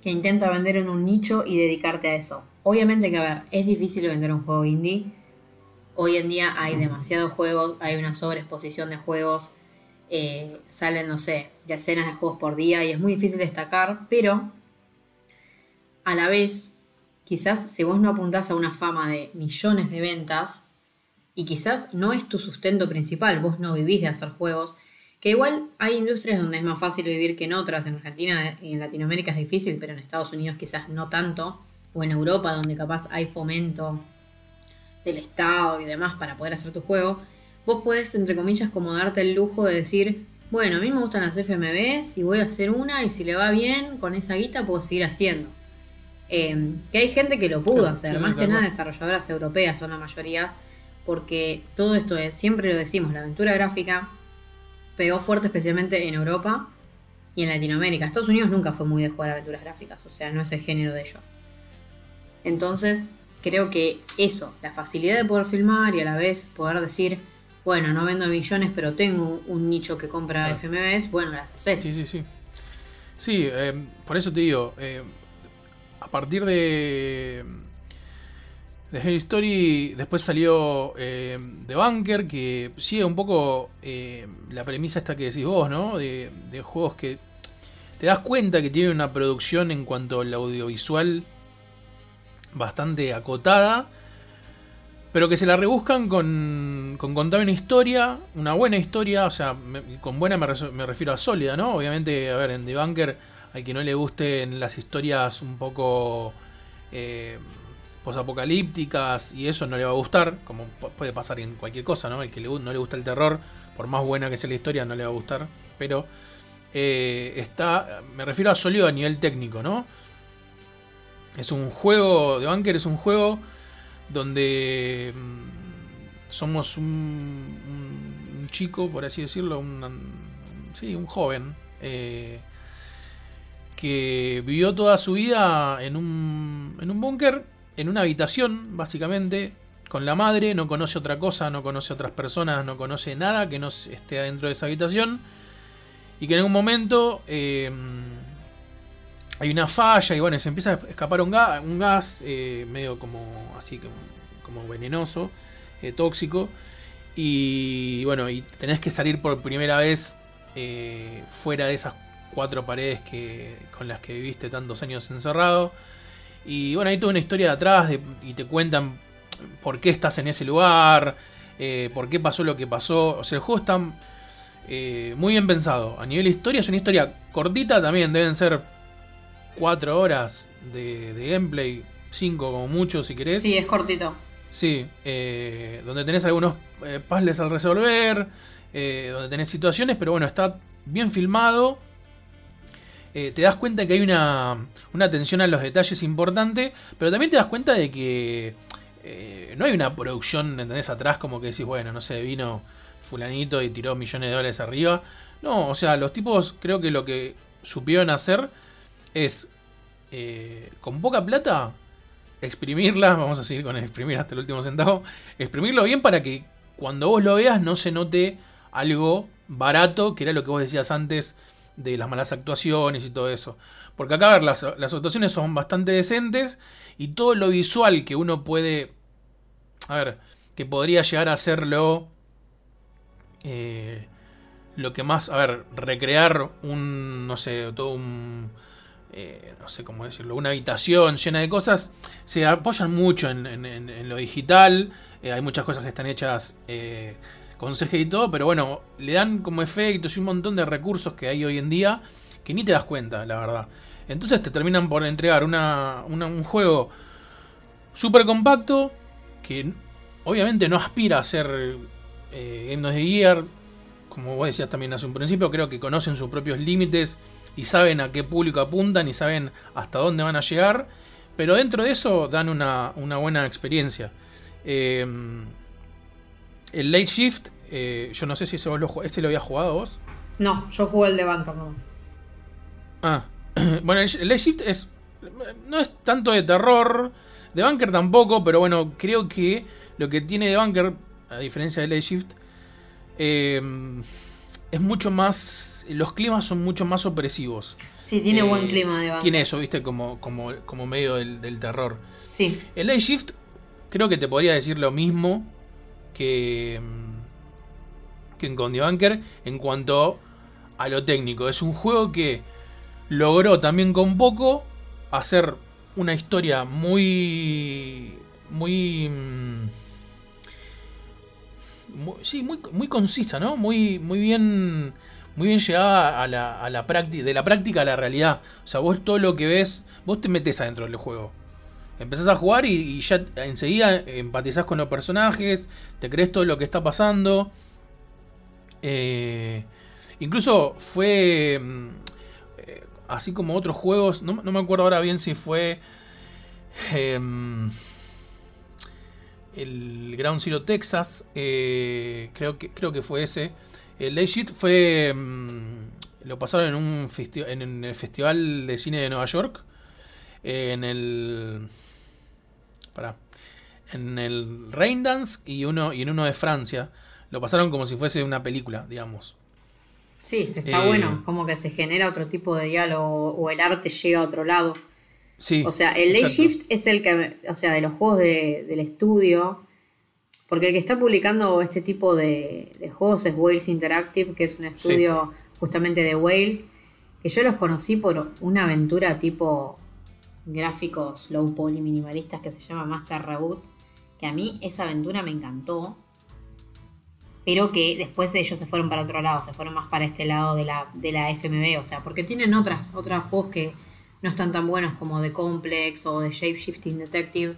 [0.01, 2.43] que intenta vender en un nicho y dedicarte a eso.
[2.63, 5.05] Obviamente que, a ver, es difícil vender un juego indie.
[5.95, 9.51] Hoy en día hay demasiados juegos, hay una sobreexposición de juegos,
[10.09, 14.51] eh, salen, no sé, decenas de juegos por día y es muy difícil destacar, pero
[16.03, 16.71] a la vez,
[17.31, 20.63] quizás si vos no apuntás a una fama de millones de ventas,
[21.33, 24.75] y quizás no es tu sustento principal, vos no vivís de hacer juegos,
[25.21, 28.73] que igual hay industrias donde es más fácil vivir que en otras, en Argentina y
[28.73, 31.61] en Latinoamérica es difícil, pero en Estados Unidos quizás no tanto,
[31.93, 34.03] o en Europa donde capaz hay fomento
[35.05, 37.21] del Estado y demás para poder hacer tu juego,
[37.65, 41.21] vos podés, entre comillas, como darte el lujo de decir, bueno, a mí me gustan
[41.21, 44.65] las FMVs y voy a hacer una y si le va bien con esa guita
[44.65, 45.60] puedo seguir haciendo.
[46.33, 49.77] Eh, que hay gente que lo pudo Claro, hacer, sí, más que nada desarrolladoras europeas
[49.77, 50.53] son la mayoría,
[51.05, 54.09] porque todo esto es, siempre lo decimos, la aventura gráfica
[54.95, 56.69] pegó fuerte especialmente en Europa
[57.35, 58.05] y en Latinoamérica.
[58.05, 60.93] Estados Unidos nunca fue muy de jugar aventuras gráficas, o sea, no es el género
[60.93, 61.19] de ellos.
[62.43, 63.09] Entonces,
[63.41, 67.19] creo que eso, la facilidad de poder filmar y a la vez poder decir,
[67.65, 70.55] bueno, no vendo millones, pero tengo un nicho que compra Claro.
[70.55, 71.81] FMVs, bueno, las haces.
[71.81, 72.23] Sí, sí, sí.
[73.17, 73.73] Sí, eh,
[74.05, 75.03] por eso te digo, eh,
[76.01, 77.45] a partir de,
[78.91, 84.99] de Hell Story, después salió eh, The Bunker, que sigue un poco eh, la premisa
[84.99, 85.97] esta que decís vos, ¿no?
[85.97, 87.17] De, de juegos que
[87.99, 91.23] te das cuenta que tienen una producción en cuanto al audiovisual
[92.53, 93.87] bastante acotada,
[95.13, 99.53] pero que se la rebuscan con, con contar una historia, una buena historia, o sea,
[99.53, 101.75] me- con buena me refiero a sólida, ¿no?
[101.75, 103.17] Obviamente, a ver, en The Bunker,
[103.53, 106.33] al que no le gusten las historias un poco
[106.91, 107.37] eh,
[108.03, 112.09] posapocalípticas y eso no le va a gustar, como pu- puede pasar en cualquier cosa,
[112.09, 112.23] ¿no?
[112.23, 113.39] El que no le gusta el terror,
[113.75, 115.47] por más buena que sea la historia, no le va a gustar,
[115.77, 116.05] pero
[116.73, 119.85] eh, está, me refiero a sólido a nivel técnico, ¿no?
[121.37, 123.39] Es un juego, The Bunker es un juego
[124.09, 126.83] donde mm, somos un,
[127.67, 130.13] un- chico, por así decirlo, un, un-
[130.73, 132.41] sí, un joven, eh,
[133.81, 137.43] que vivió toda su vida en un, en un búnker,
[137.75, 139.53] en una habitación, básicamente,
[139.89, 143.57] con la madre, no conoce otra cosa, no conoce otras personas, no conoce nada que
[143.57, 145.19] no esté adentro de esa habitación,
[146.19, 147.23] y que en algún momento...
[147.27, 147.71] eh,
[149.39, 152.99] hay una falla y bueno, se empieza a escapar un gas, un gas eh, medio
[152.99, 153.19] como
[153.57, 153.95] así como,
[154.43, 155.31] como venenoso,
[155.81, 156.47] eh, tóxico.
[157.15, 160.15] Y bueno, y tenés que salir por primera vez
[160.53, 161.95] eh, fuera de esas
[162.33, 165.71] cuatro paredes que, con las que viviste tantos años encerrado.
[166.45, 168.99] Y bueno, hay toda una historia de atrás de- y te cuentan
[169.61, 171.15] por qué estás en ese lugar,
[171.59, 173.17] eh, por qué pasó lo que pasó.
[173.19, 173.79] O sea, el juego está
[174.67, 175.99] eh, muy bien pensado.
[175.99, 178.61] A nivel historia es una historia cortita también, deben ser
[179.57, 183.43] 4 horas de, de gameplay, 5 como mucho si querés.
[183.43, 184.15] Sí, es cortito.
[184.49, 186.55] Sí, eh, donde tenés algunos
[187.07, 188.27] puzzles al resolver,
[188.73, 191.79] donde tenés situaciones, pero bueno, está bien filmado.
[193.13, 197.29] Eh, te das cuenta que hay una, una atención a los detalles importante, pero también
[197.29, 198.55] te das cuenta de que
[199.03, 200.89] eh, no hay una producción, ¿entendés?
[200.89, 202.61] Atrás como que decís, bueno, no sé, vino
[203.01, 205.03] fulanito y tiró millones de dólares arriba.
[205.41, 208.49] No, o sea, los tipos creo que lo que supieron hacer
[209.13, 209.47] es,
[210.11, 211.73] eh, con poca plata,
[212.41, 215.03] exprimirla, vamos a seguir con exprimir hasta el último centavo,
[215.37, 216.45] exprimirlo bien para que
[216.77, 218.37] cuando vos lo veas no se note
[218.71, 221.35] algo barato, que era lo que vos decías antes
[221.77, 223.57] de las malas actuaciones y todo eso.
[223.95, 226.59] Porque acá, a ver, las, las actuaciones son bastante decentes
[226.97, 228.91] y todo lo visual que uno puede,
[229.89, 230.19] a ver,
[230.55, 232.09] que podría llegar a hacerlo,
[233.43, 234.07] eh,
[234.75, 238.51] lo que más, a ver, recrear un, no sé, todo un
[239.13, 241.91] eh, no sé cómo decirlo, una habitación llena de cosas,
[242.25, 244.91] se apoyan mucho en, en- lo digital.
[245.23, 247.17] eh, hay muchas cosas que están hechas eh,
[247.61, 251.27] con y todo, pero bueno, le dan como efectos y un montón de recursos que
[251.27, 252.01] hay hoy en día
[252.43, 253.67] que ni te das cuenta, la verdad.
[254.07, 256.89] Entonces te terminan por entregar una, un juego
[257.93, 258.91] súper compacto
[259.43, 259.71] que
[260.23, 261.77] obviamente no aspira a ser
[262.31, 263.47] eh, Game of the.
[264.09, 267.19] Como vos decías también hace un principio, creo que conocen sus propios límites
[267.55, 270.87] y saben a qué público apuntan y saben hasta dónde van a llegar.
[271.37, 274.11] Pero dentro de eso dan una, una buena experiencia.
[274.65, 275.05] Eh,
[276.73, 279.73] el Late Shift, eh, yo no sé si ese, vos lo, este lo habías jugado
[279.73, 279.99] vos.
[280.39, 281.91] No, yo jugué el de Banca nomás.
[283.01, 283.23] Ah,
[283.83, 284.89] bueno, el, el Late Shift es.
[285.67, 287.11] No es tanto de terror.
[287.53, 289.65] De Bunker tampoco, pero bueno, creo que
[289.97, 290.93] lo que tiene de Bunker,
[291.29, 292.31] a diferencia de Late Shift,
[293.17, 293.61] eh,
[294.71, 295.85] es mucho más.
[295.89, 297.75] Los climas son mucho más opresivos.
[298.01, 299.21] Sí, tiene Eh, buen clima de Banca.
[299.23, 301.97] Tiene eso, viste, como, como, como medio del, del terror.
[302.31, 303.31] Sí, El Late Shift,
[303.89, 305.45] creo que te podría decir lo mismo
[306.21, 306.79] que.
[306.81, 310.19] mm, que en Conde Bunker en cuanto
[310.77, 311.47] a lo técnico.
[311.49, 312.41] Es un juego que
[313.09, 314.63] logró también con poco
[315.11, 315.55] hacer
[315.95, 318.13] una historia muy.
[318.49, 319.09] muy.
[319.09, 319.67] mm,
[321.95, 323.57] muy- sí, muy, muy concisa, ¿no?
[323.57, 324.93] Muy, muy bien.
[325.37, 327.23] Muy bien llegada a la, a la práctica.
[327.23, 328.41] De la práctica a la realidad.
[328.65, 329.83] O sea, vos todo lo que ves.
[330.05, 331.31] Vos te metes adentro del juego.
[332.01, 335.69] Empezás a jugar y, ya enseguida empatizás con los personajes.
[335.99, 337.51] Te crees todo lo que está pasando.
[338.81, 339.63] Eh,
[340.19, 341.59] incluso fue.
[341.61, 341.87] mm,
[342.57, 344.23] eh, así como otros juegos.
[344.23, 345.79] No, no me acuerdo ahora bien si fue.
[346.93, 347.69] em,
[349.55, 351.23] el Ground Zero Texas.
[351.35, 353.51] eh, creo, que, creo que fue ese.
[353.99, 355.13] El Shift fue.
[355.15, 355.91] mm,
[356.25, 357.09] lo pasaron en un
[357.47, 359.63] en el Festival de Cine de Nueva York.
[360.43, 361.67] En el.
[362.93, 363.15] Pará.
[363.93, 366.91] En el Raindance y uno y en uno de Francia.
[367.29, 369.35] Lo pasaron como si fuese una película, digamos.
[370.23, 371.21] sí, está Eh, bueno.
[371.25, 374.75] Como que se genera otro tipo de diálogo o el arte llega a otro lado.
[375.37, 375.63] Sí.
[375.65, 376.41] O sea, el Late exacto.
[376.43, 379.65] Shift es el que, o sea, de los juegos de- del estudio,
[380.47, 384.59] porque el que está publicando este tipo de, de juegos es Wales Interactive, que es
[384.59, 386.67] un estudio justamente de Wales,
[387.23, 389.79] que yo los conocí por una aventura tipo
[390.53, 393.63] gráficos low poly minimalistas que se llama Master Reboot,
[394.19, 395.97] que a mí esa aventura me encantó,
[397.45, 400.55] pero que después ellos se fueron para otro lado, se fueron más para este lado
[400.55, 403.73] de la, de la FMB, o sea, porque tienen otras, otros juegos que
[404.21, 407.55] no están tan buenos como The Complex o The Shape Shifting Detective.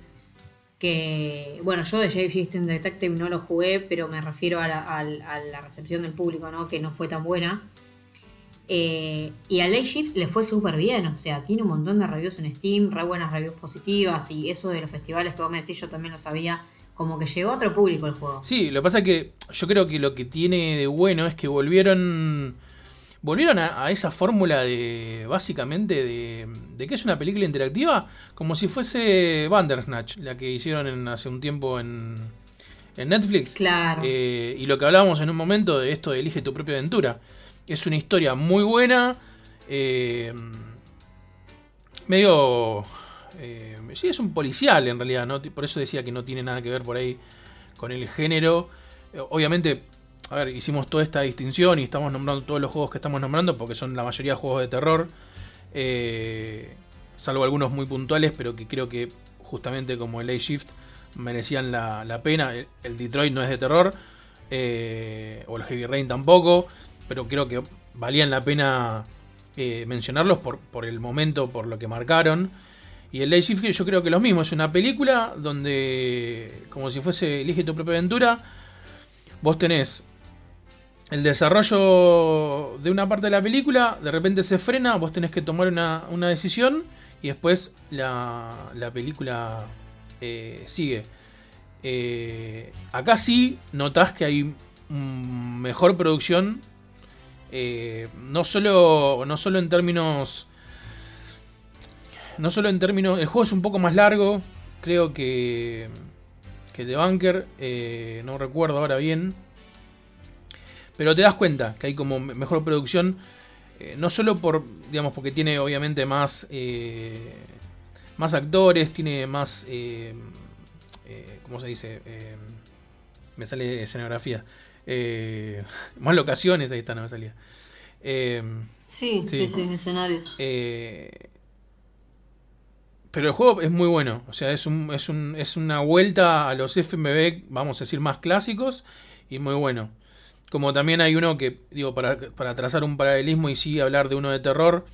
[0.79, 4.79] Que, bueno, yo de Shape Shifting Detective no lo jugué, pero me refiero a la,
[4.99, 6.67] a la- recepción del público, ¿no?
[6.67, 7.69] Que no fue tan buena.
[8.69, 12.07] Eh, y a Late Shift le fue súper bien, o sea, tiene un montón de
[12.07, 15.59] reviews en Steam, re buenas reviews positivas, y eso de los festivales que vos me
[15.59, 18.41] decís, yo también lo sabía, como que llegó a otro público el juego.
[18.43, 21.35] Sí, lo que pasa es que yo creo que lo que tiene de bueno es
[21.35, 22.55] que volvieron.
[23.21, 25.25] Volvieron a, a esa fórmula de.
[25.29, 26.47] básicamente de.
[26.77, 28.09] de que es una película interactiva.
[28.35, 32.17] Como si fuese Bandersnatch, la que hicieron en- hace un tiempo en.
[32.97, 33.53] en Netflix.
[33.53, 34.01] Claro.
[34.05, 37.19] Eh, y lo que hablábamos en un momento de esto de Elige tu propia aventura.
[37.67, 39.15] Es una historia muy buena.
[39.69, 40.33] eh,
[42.07, 42.83] medio.
[43.39, 45.41] eh, sí, es un policial en realidad, ¿no?
[45.41, 47.17] Por eso decía que no tiene nada que ver por ahí
[47.77, 48.69] con el género.
[49.13, 49.81] Eh, Obviamente,
[50.29, 53.57] a ver, hicimos toda esta distinción y estamos nombrando todos los juegos que estamos nombrando
[53.57, 55.07] porque son la mayoría juegos de terror.
[57.17, 59.09] salvo algunos muy puntuales, pero que creo que
[59.39, 60.69] justamente como el A-Shift
[61.15, 62.53] merecían la, la pena.
[62.83, 63.93] El, Detroit no es de terror,
[65.47, 66.67] o el Heavy Rain tampoco,
[67.07, 67.61] pero creo que
[67.93, 69.05] valían la pena
[69.55, 72.51] eh, mencionarlos por, por el momento, por lo que marcaron.
[73.11, 76.99] Y el Late Shift yo creo que lo mismo, es una película donde, como si
[76.99, 78.39] fuese Elige tu propia aventura,
[79.41, 80.03] vos tenés
[81.11, 85.43] el desarrollo de una parte de la película, de repente se frena, vos tenés que
[85.43, 86.83] tomar una, una decisión
[87.21, 89.63] y después la, la película
[90.21, 91.03] eh, sigue.
[91.83, 94.55] Eh, acá sí notás que hay
[94.89, 96.61] mejor producción,
[97.55, 100.47] eh, no, solo, no solo en términos...
[102.39, 103.19] No solo en términos...
[103.19, 104.41] El juego es un poco más largo,
[104.81, 105.87] creo que...
[106.73, 109.35] Que The Bunker, eh, no recuerdo ahora bien.
[110.97, 113.17] Pero te das cuenta que hay como me- mejor producción.
[113.79, 116.47] eh, no solo por, digamos, porque tiene obviamente más,
[118.17, 119.67] más actores, tiene más,
[121.43, 122.01] ¿cómo se dice?
[123.37, 124.43] Me sale escenografía.
[124.85, 125.63] Eh,
[125.99, 127.35] más locaciones, ahí está, no me salía.
[128.01, 128.43] Eh,
[128.87, 130.35] Sí, sí, sí, sí, escenarios.
[130.37, 131.29] eh,
[133.11, 134.23] pero el juego es muy bueno.
[134.27, 137.99] O sea, es, un, es, un, es una vuelta a los FMV, vamos a decir,
[137.99, 138.83] más clásicos.
[139.29, 139.89] y muy bueno.
[140.49, 144.15] Como también hay uno que, digo, para, para trazar un paralelismo y sí hablar de
[144.15, 144.85] uno de terror,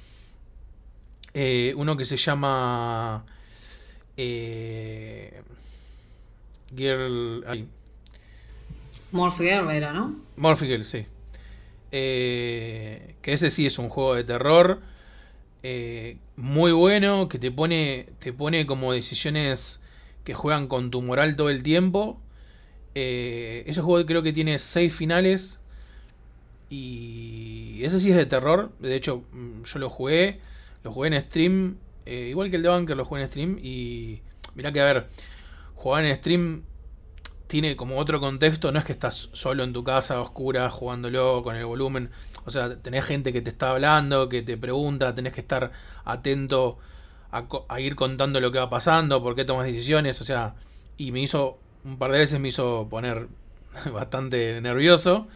[1.76, 3.26] uno que se llama...
[6.76, 7.44] Girl...
[7.48, 7.68] Ay,
[9.12, 10.16] Morph Girl era, ¿no?
[10.38, 11.06] Morphy Girl, sí.
[11.92, 14.82] Eh, que ese sí es un juego de terror.
[15.64, 17.28] eh, muy bueno.
[17.30, 18.08] Que te pone.
[18.20, 19.82] Te pone como decisiones
[20.24, 22.20] que juegan con tu moral todo el tiempo.
[22.96, 25.60] Eh, ese juego creo que tiene 6 finales.
[26.70, 28.72] Y ese sí es de terror.
[28.80, 30.40] De hecho, mm, yo lo jugué.
[30.84, 31.78] Lo jugué en stream.
[32.06, 33.60] igual que el de Bunker lo jugué en stream.
[33.62, 34.22] Y
[34.56, 35.08] mirá que a ver.
[35.76, 36.64] Jugar en stream
[37.50, 41.56] tiene como otro contexto, no es que estás solo en tu casa, oscura, jugándolo con
[41.56, 42.12] el volumen.
[42.46, 45.72] O sea, tenés gente que te está hablando, que te pregunta, tenés que estar
[46.06, 46.78] atento
[47.32, 50.22] a, ir contando lo que va pasando, por qué tomas decisiones.
[50.22, 50.54] O sea,
[50.96, 53.28] y me hizo, un par de veces me hizo poner
[53.94, 55.28] bastante nervioso.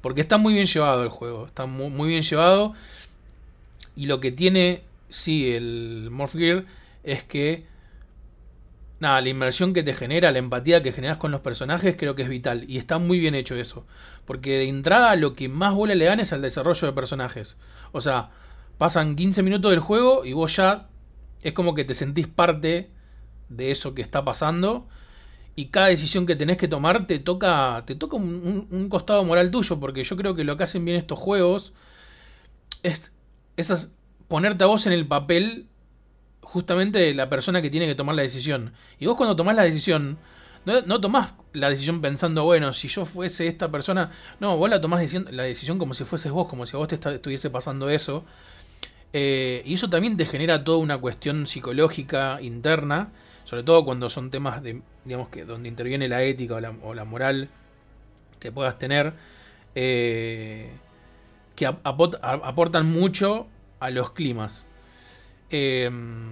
[0.00, 2.74] Porque está muy bien llevado el juego, está muy bien llevado.
[3.94, 6.64] Y lo que tiene, sí, el Morph Gear
[7.04, 7.64] es que
[9.00, 12.22] nada, la inmersión que te genera, la empatía que generas con los personajes, creo que
[12.22, 12.64] es vital.
[12.68, 13.86] Y está muy bien hecho eso.
[14.24, 17.56] Porque de entrada lo que más bola le dan es al desarrollo de personajes.
[17.92, 18.30] O sea,
[18.78, 20.88] pasan 15 minutos del juego y vos ya
[21.42, 22.90] es como que te sentís parte
[23.48, 24.88] de eso que está pasando.
[25.56, 29.24] Y cada decisión que tenés que tomar te toca, te toca un, un- un costado
[29.24, 29.80] moral tuyo.
[29.80, 31.74] Porque yo creo que lo que hacen bien estos juegos
[32.82, 33.12] es
[33.56, 33.94] esas,
[34.28, 35.66] ponerte a vos en el papel
[36.50, 38.72] justamente la persona que tiene que tomar la decisión.
[38.98, 40.18] Y vos cuando tomás la decisión,
[40.64, 44.80] no, no tomás la decisión pensando, bueno, si yo fuese esta persona, no, vos la
[44.80, 48.24] tomás la decisión como si fueses vos, como si a vos te estuviese pasando eso.
[49.12, 53.12] Eh, y eso también te genera toda una cuestión psicológica interna,
[53.44, 56.94] sobre todo cuando son temas de, digamos que donde interviene la ética o la, o
[56.94, 57.48] la moral
[58.40, 59.14] que puedas tener,
[59.76, 60.72] eh,
[61.54, 63.46] que aportan mucho
[63.78, 64.66] a los climas.
[65.50, 65.90] Eh,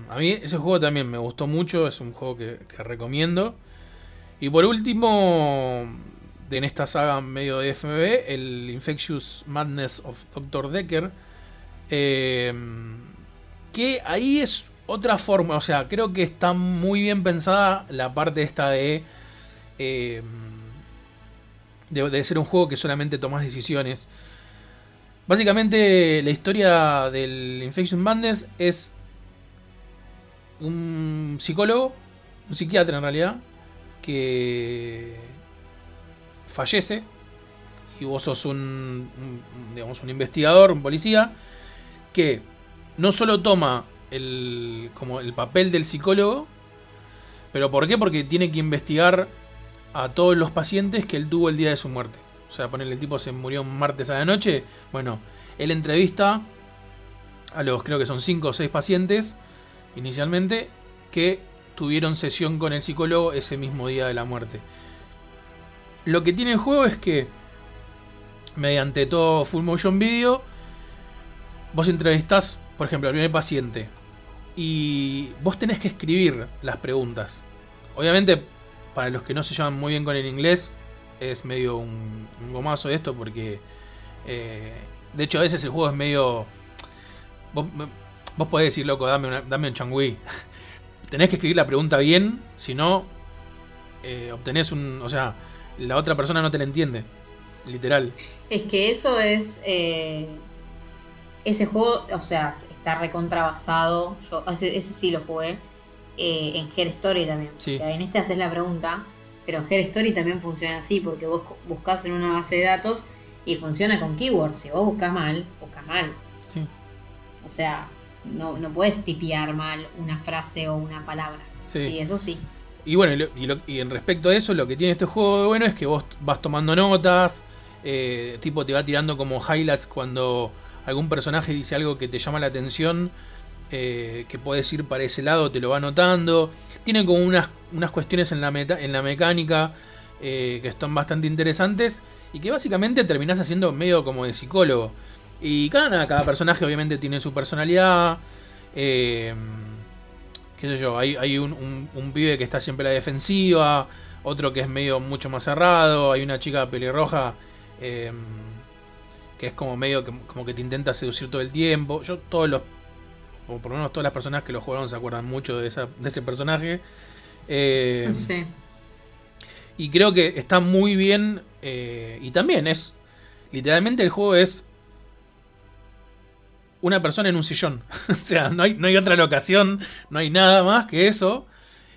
[0.08, 3.56] a mí ese juego también me gustó mucho, es un juego que, recomiendo.
[4.40, 5.86] Y por último,
[6.50, 10.70] en esta saga medio de FMV, el Infectious Madness of Dr.
[10.70, 11.10] Decker.
[11.90, 12.52] eh,
[13.72, 18.42] que ahí es otra forma, o sea, creo que está muy bien pensada la parte
[18.42, 19.04] esta de...
[19.78, 20.22] de,
[21.90, 24.08] de ser un juego que solamente tomas decisiones.
[25.26, 28.90] Básicamente la historia del Infection Madness es
[30.60, 31.94] un psicólogo,
[32.48, 33.36] un psiquiatra en realidad,
[34.02, 35.16] que
[36.46, 37.02] fallece
[38.00, 39.10] y vos sos un,
[39.74, 41.32] digamos, un investigador, un policía,
[42.12, 42.42] que
[42.96, 46.46] no solo toma el, como el papel del psicólogo,
[47.52, 47.98] pero ¿por qué?
[47.98, 49.28] Porque tiene que investigar
[49.94, 52.18] a todos los pacientes que él tuvo el día de su muerte.
[52.48, 54.64] O sea, ponerle el tipo se murió un martes a la noche.
[54.92, 55.18] Bueno,
[55.58, 56.42] él entrevista
[57.54, 59.36] a los, creo que son 5 o 6 pacientes
[59.98, 60.70] inicialmente,
[61.10, 61.40] que
[61.74, 64.60] tuvieron sesión con el psicólogo ese mismo día de la muerte.
[66.04, 67.28] Lo que tiene el juego es que,
[68.56, 70.42] mediante todo full motion video,
[71.72, 73.88] vos entrevistás, por ejemplo, al primer paciente,
[74.56, 77.44] y vos tenés que escribir las preguntas.
[77.94, 78.42] Obviamente,
[78.94, 80.72] para los que no se llevan muy bien con el inglés,
[81.20, 83.60] es medio un, gomazo esto, porque,
[84.26, 84.72] eh,
[85.12, 86.46] de hecho, a veces el juego es medio...
[88.38, 90.16] vos podés decir, loco, dame, una- dame un changui.
[91.10, 93.04] Tenés que escribir la pregunta bien, si no,
[94.02, 95.00] eh, obtenés un...
[95.02, 95.34] O sea,
[95.78, 97.04] la otra persona no te la entiende.
[97.66, 98.12] Literal.
[98.48, 99.60] Es que eso es.
[99.64, 100.26] eh,
[101.44, 104.16] ese juego, o sea, está recontrabasado.
[104.30, 105.58] Yo, ese, ese sí lo jugué.
[106.16, 107.52] eh, en Her Story también.
[107.56, 107.74] Sí.
[107.76, 109.04] O sea, en este haces la pregunta.
[109.46, 111.00] Pero Her Story también funciona así.
[111.00, 113.04] Porque vos buscas en una base de datos
[113.46, 114.56] y funciona con keywords.
[114.58, 116.12] Si vos buscas mal, buscas mal.
[116.48, 116.66] Sí.
[117.44, 117.88] O sea,
[118.34, 121.40] no, no puedes tipear mal una frase o una palabra.
[121.66, 121.88] Sí.
[121.88, 122.38] Sí, eso sí.
[122.84, 125.04] Y bueno, y, lo- y lo- y en respecto a eso, lo que tiene este
[125.04, 127.42] juego de bueno es que vos vas tomando notas,
[127.84, 130.50] eh, tipo te va tirando como highlights cuando
[130.86, 133.10] algún personaje dice algo que te llama la atención,
[133.70, 136.50] eh, que puedes ir para ese lado, te lo va anotando.
[136.84, 139.74] Tiene como unas, unas cuestiones en la, meta- en la mecánica
[140.22, 144.92] eh, que están bastante interesantes y que básicamente terminás haciendo medio como de psicólogo.
[145.40, 148.18] Y cada, cada personaje obviamente tiene su personalidad.
[148.74, 149.34] eh,
[150.60, 153.88] qué sé yo, hay, hay un, un- un pibe que está siempre a la defensiva,
[154.24, 157.34] otro que es medio mucho más cerrado, hay una chica pelirroja
[157.80, 158.12] eh,
[159.38, 162.02] que es como medio que, como que te intenta seducir todo el tiempo.
[162.02, 162.62] Yo todos los,
[163.48, 165.88] o por lo menos todas las personas que lo jugaron se acuerdan mucho de, esa,
[165.98, 166.80] de ese personaje.
[167.48, 168.44] Eh, Sí.
[169.76, 172.94] y creo que está muy bien Eh, y también es.
[173.50, 174.62] Literalmente el juego es.
[176.80, 177.82] Una persona en un sillón.
[178.08, 181.46] o sea, no hay, no hay otra locación, no hay nada más que eso.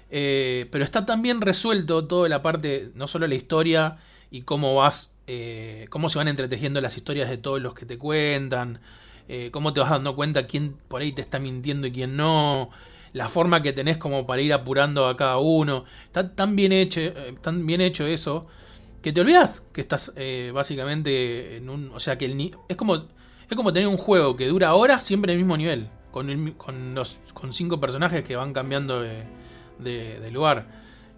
[0.09, 3.97] Eh, pero está tan bien resuelto toda la parte, no solo la historia
[4.29, 7.97] y cómo vas, eh, cómo se van entretejiendo las historias de todos los que te
[7.97, 8.81] cuentan,
[9.51, 12.69] cómo te vas dando cuenta quién por ahí te está mintiendo y quién no,
[13.13, 15.85] la forma que tenés como para ir apurando a cada uno.
[16.05, 16.99] Está tan bien hecho,
[17.41, 18.47] tan bien hecho eso
[19.01, 21.91] que te olvidas que estás eh, básicamente en un.
[21.93, 23.05] O sea, que el es como
[23.51, 25.88] es como tener un juego que dura horas siempre en el mismo nivel.
[26.11, 30.67] Con, los, con cinco personajes que van cambiando de, lugar.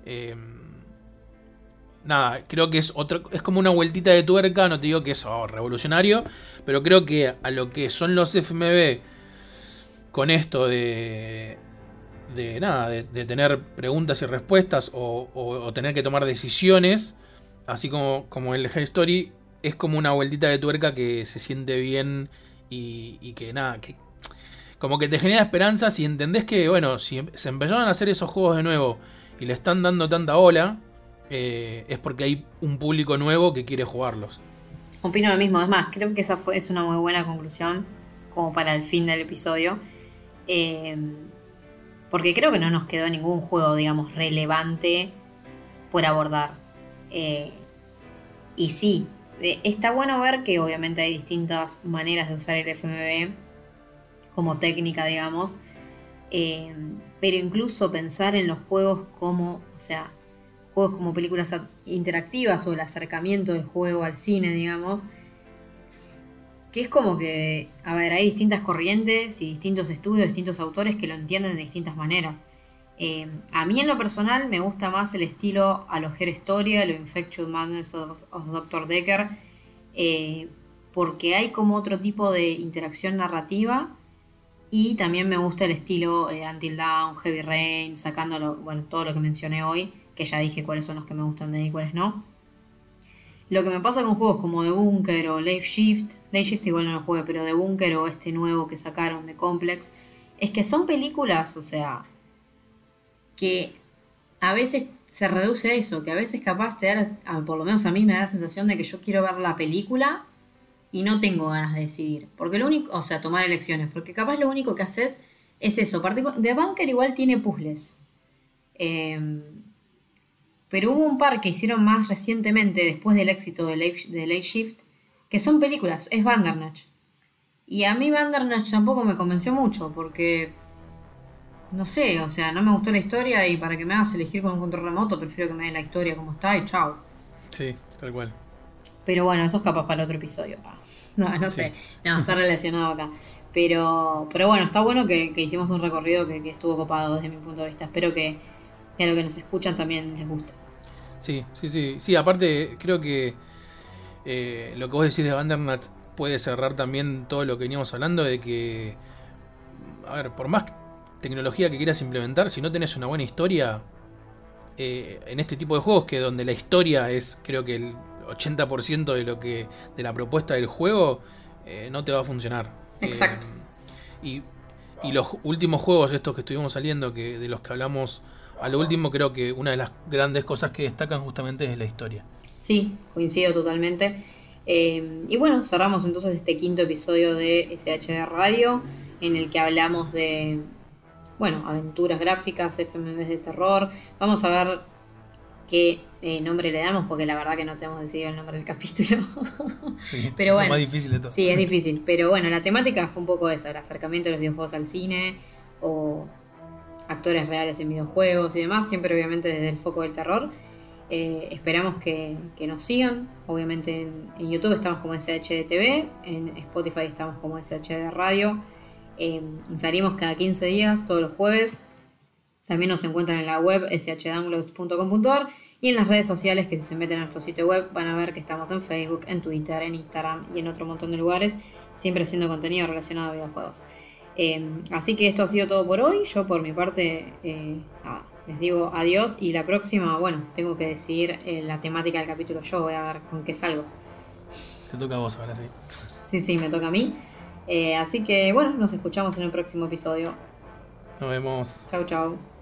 [0.06, 0.60] Em,
[2.06, 3.24] nada, creo que es otro.
[3.32, 4.70] Es como una vueltita de tuerca.
[4.70, 6.24] No te digo que es oh, revolucionario.
[6.66, 9.00] Pero creo que a lo que son los FMB.
[10.12, 11.58] Con esto de.
[12.36, 17.16] De nada, de, tener preguntas y respuestas o, o tener que tomar decisiones
[17.68, 19.32] así como, como el Hell Story,
[19.64, 22.30] es como una vueltita de tuerca que se siente bien
[22.69, 23.95] y, que nada, que
[24.80, 28.09] como que te genera esperanzas y entendés que, bueno, si em, se empezaron a hacer
[28.09, 28.98] esos juegos de nuevo
[29.40, 30.80] y le están dando tanta ola,
[31.30, 34.42] eh, es porque hay un público nuevo que quiere jugarlos.
[35.01, 37.85] Opino lo mismo, es más, creo que esa es una muy buena conclusión
[38.33, 39.80] como para el fin del episodio.
[40.48, 40.98] Eh,
[42.14, 45.11] porque creo que no nos quedó ningún juego, digamos, relevante
[45.92, 46.53] por abordar.
[47.09, 47.51] Eh,
[48.56, 49.08] y sí,
[49.42, 53.34] está bueno ver que obviamente hay distintas maneras de usar el FMV
[54.36, 55.60] como técnica, digamos.
[56.32, 56.74] Eh,
[57.22, 60.12] pero incluso pensar en los juegos como, o sea,
[60.74, 61.53] juegos como películas
[61.86, 65.03] interactivas o el acercamiento del juego al cine, digamos,
[66.72, 71.06] que es como que, a ver, hay distintas corrientes y distintos estudios, distintos autores que
[71.06, 72.45] lo entienden de distintas maneras.
[72.98, 76.78] Eh, a mí en lo personal me gusta más el estilo a lo Her Story,
[76.78, 78.88] a lo Infectious Madness of, Dr.
[78.88, 79.30] Decker,
[79.96, 80.48] eh,
[80.94, 83.96] porque hay como otro tipo de interacción narrativa
[84.70, 88.56] y también me gusta el estilo eh, Until Dawn, Heavy Rain, sacando
[88.90, 91.60] todo lo que mencioné hoy, que ya dije cuáles son los que me gustan de
[91.60, 92.24] ahí y cuáles no.
[93.50, 96.86] Lo que me pasa con juegos como The Bunker o Life Shift, Life Shift igual
[96.86, 99.92] no lo jugué, pero The Bunker o este nuevo que sacaron de Complex,
[100.40, 102.06] es que son películas, o sea,
[103.44, 103.74] que
[104.40, 107.86] a veces se reduce a eso, que a veces capaz te da, por lo menos
[107.86, 110.26] a mí me da la sensación de que yo quiero ver la película
[110.94, 112.30] y no tengo ganas de decidir.
[112.38, 115.18] Porque lo único, o sea, tomar elecciones, porque capaz lo único que haces
[115.60, 116.02] es eso.
[116.02, 117.98] The Bunker igual tiene puzzles.
[118.76, 119.44] Em,
[120.70, 124.84] pero hubo un par que hicieron más recientemente, después del éxito de Late, Shift,
[125.28, 126.86] que son películas, es Bandernach.
[127.68, 130.54] Y a mí Bandernach tampoco me convenció mucho, porque
[131.74, 134.43] no sé, o sea, no me gustó la historia y para que me hagas elegir
[134.43, 136.98] con un control remoto, prefiero que me den la historia como está y chao.
[137.50, 138.32] Sí, tal cual.
[139.06, 140.58] Pero bueno, eso es capaz para el otro episodio.
[140.64, 140.77] Ah,
[141.18, 141.74] no, no sé.
[142.06, 143.10] No, está relacionado acá.
[143.53, 147.61] Pero, pero bueno, está bueno que, hicimos un recorrido que, estuvo copado desde mi punto
[147.61, 147.85] de vista.
[147.85, 148.38] Espero que,
[149.00, 150.53] a lo que nos escuchan también les guste.
[151.19, 151.95] Sí, sí, sí.
[152.00, 153.34] Sí, aparte creo que
[154.26, 155.85] eh, lo que vos decís de Vandernat
[156.16, 158.95] puede cerrar también todo lo que veníamos hablando de que,
[160.08, 160.66] a ver, por más
[161.24, 163.82] tecnología que quieras implementar, si no tenés una buena historia,
[164.77, 167.93] eh, en este tipo de juegos, que donde la historia es creo que el
[168.27, 169.68] 80% de lo que.
[169.95, 171.22] de la propuesta del juego,
[171.66, 172.72] eh, no te va a funcionar.
[173.02, 173.48] Exacto.
[174.24, 174.42] Eh,
[175.03, 178.22] y, los últimos juegos, estos que estuvimos saliendo, que de los que hablamos
[178.61, 181.85] a lo último, creo que una de las grandes cosas que destacan justamente es la
[181.85, 182.26] historia.
[182.61, 184.24] Sí, coincido totalmente.
[184.66, 188.82] y bueno, cerramos entonces este quinto episodio de SHD Radio,
[189.19, 190.61] en el que hablamos de,
[191.44, 193.90] bueno, aventuras gráficas, FMVs de terror.
[194.18, 194.80] Vamos a ver
[195.68, 198.66] qué eh, nombre le damos, porque la verdad que no tenemos decidido el nombre del
[198.74, 199.22] capítulo.
[199.98, 201.32] Sí, pero bueno, es más difícil de todo.
[201.34, 202.02] Sí, es difícil.
[202.06, 205.36] Pero bueno, la temática fue un poco eso, el acercamiento de los videojuegos al cine
[205.82, 206.28] o
[207.10, 210.50] actores reales en videojuegos y demás, siempre obviamente desde el foco del terror.
[211.10, 213.28] Eh, esperamos que, nos sigan.
[213.48, 218.62] Obviamente en, en, YouTube estamos como SHD en Spotify estamos como SHD Radio.
[219.17, 219.42] Eh,
[219.75, 221.85] salimos cada 15 días, todos los jueves.
[222.67, 225.48] También nos encuentran en la web shdownloads.com.ar
[225.82, 228.16] y en las redes sociales que si se meten a nuestro sitio web van a
[228.16, 231.58] ver que estamos en Facebook, en Twitter, en Instagram y en otro montón de lugares,
[231.95, 233.83] siempre haciendo contenido relacionado a videojuegos.
[234.38, 236.24] Eh, así que esto ha sido todo por hoy.
[236.25, 237.82] Yo por mi parte eh,
[238.48, 242.82] les digo adiós y la próxima, bueno, tengo que decidir la temática del capítulo yo,
[242.82, 243.83] voy a ver con qué salgo.
[244.93, 245.64] Se toca a vos ahora sí.
[246.30, 247.16] Sí, sí, me toca a mí.
[247.67, 250.33] Eh, así que bueno, nos escuchamos en el próximo episodio.
[251.19, 251.88] Nos vemos.
[251.90, 252.53] Chau, chau.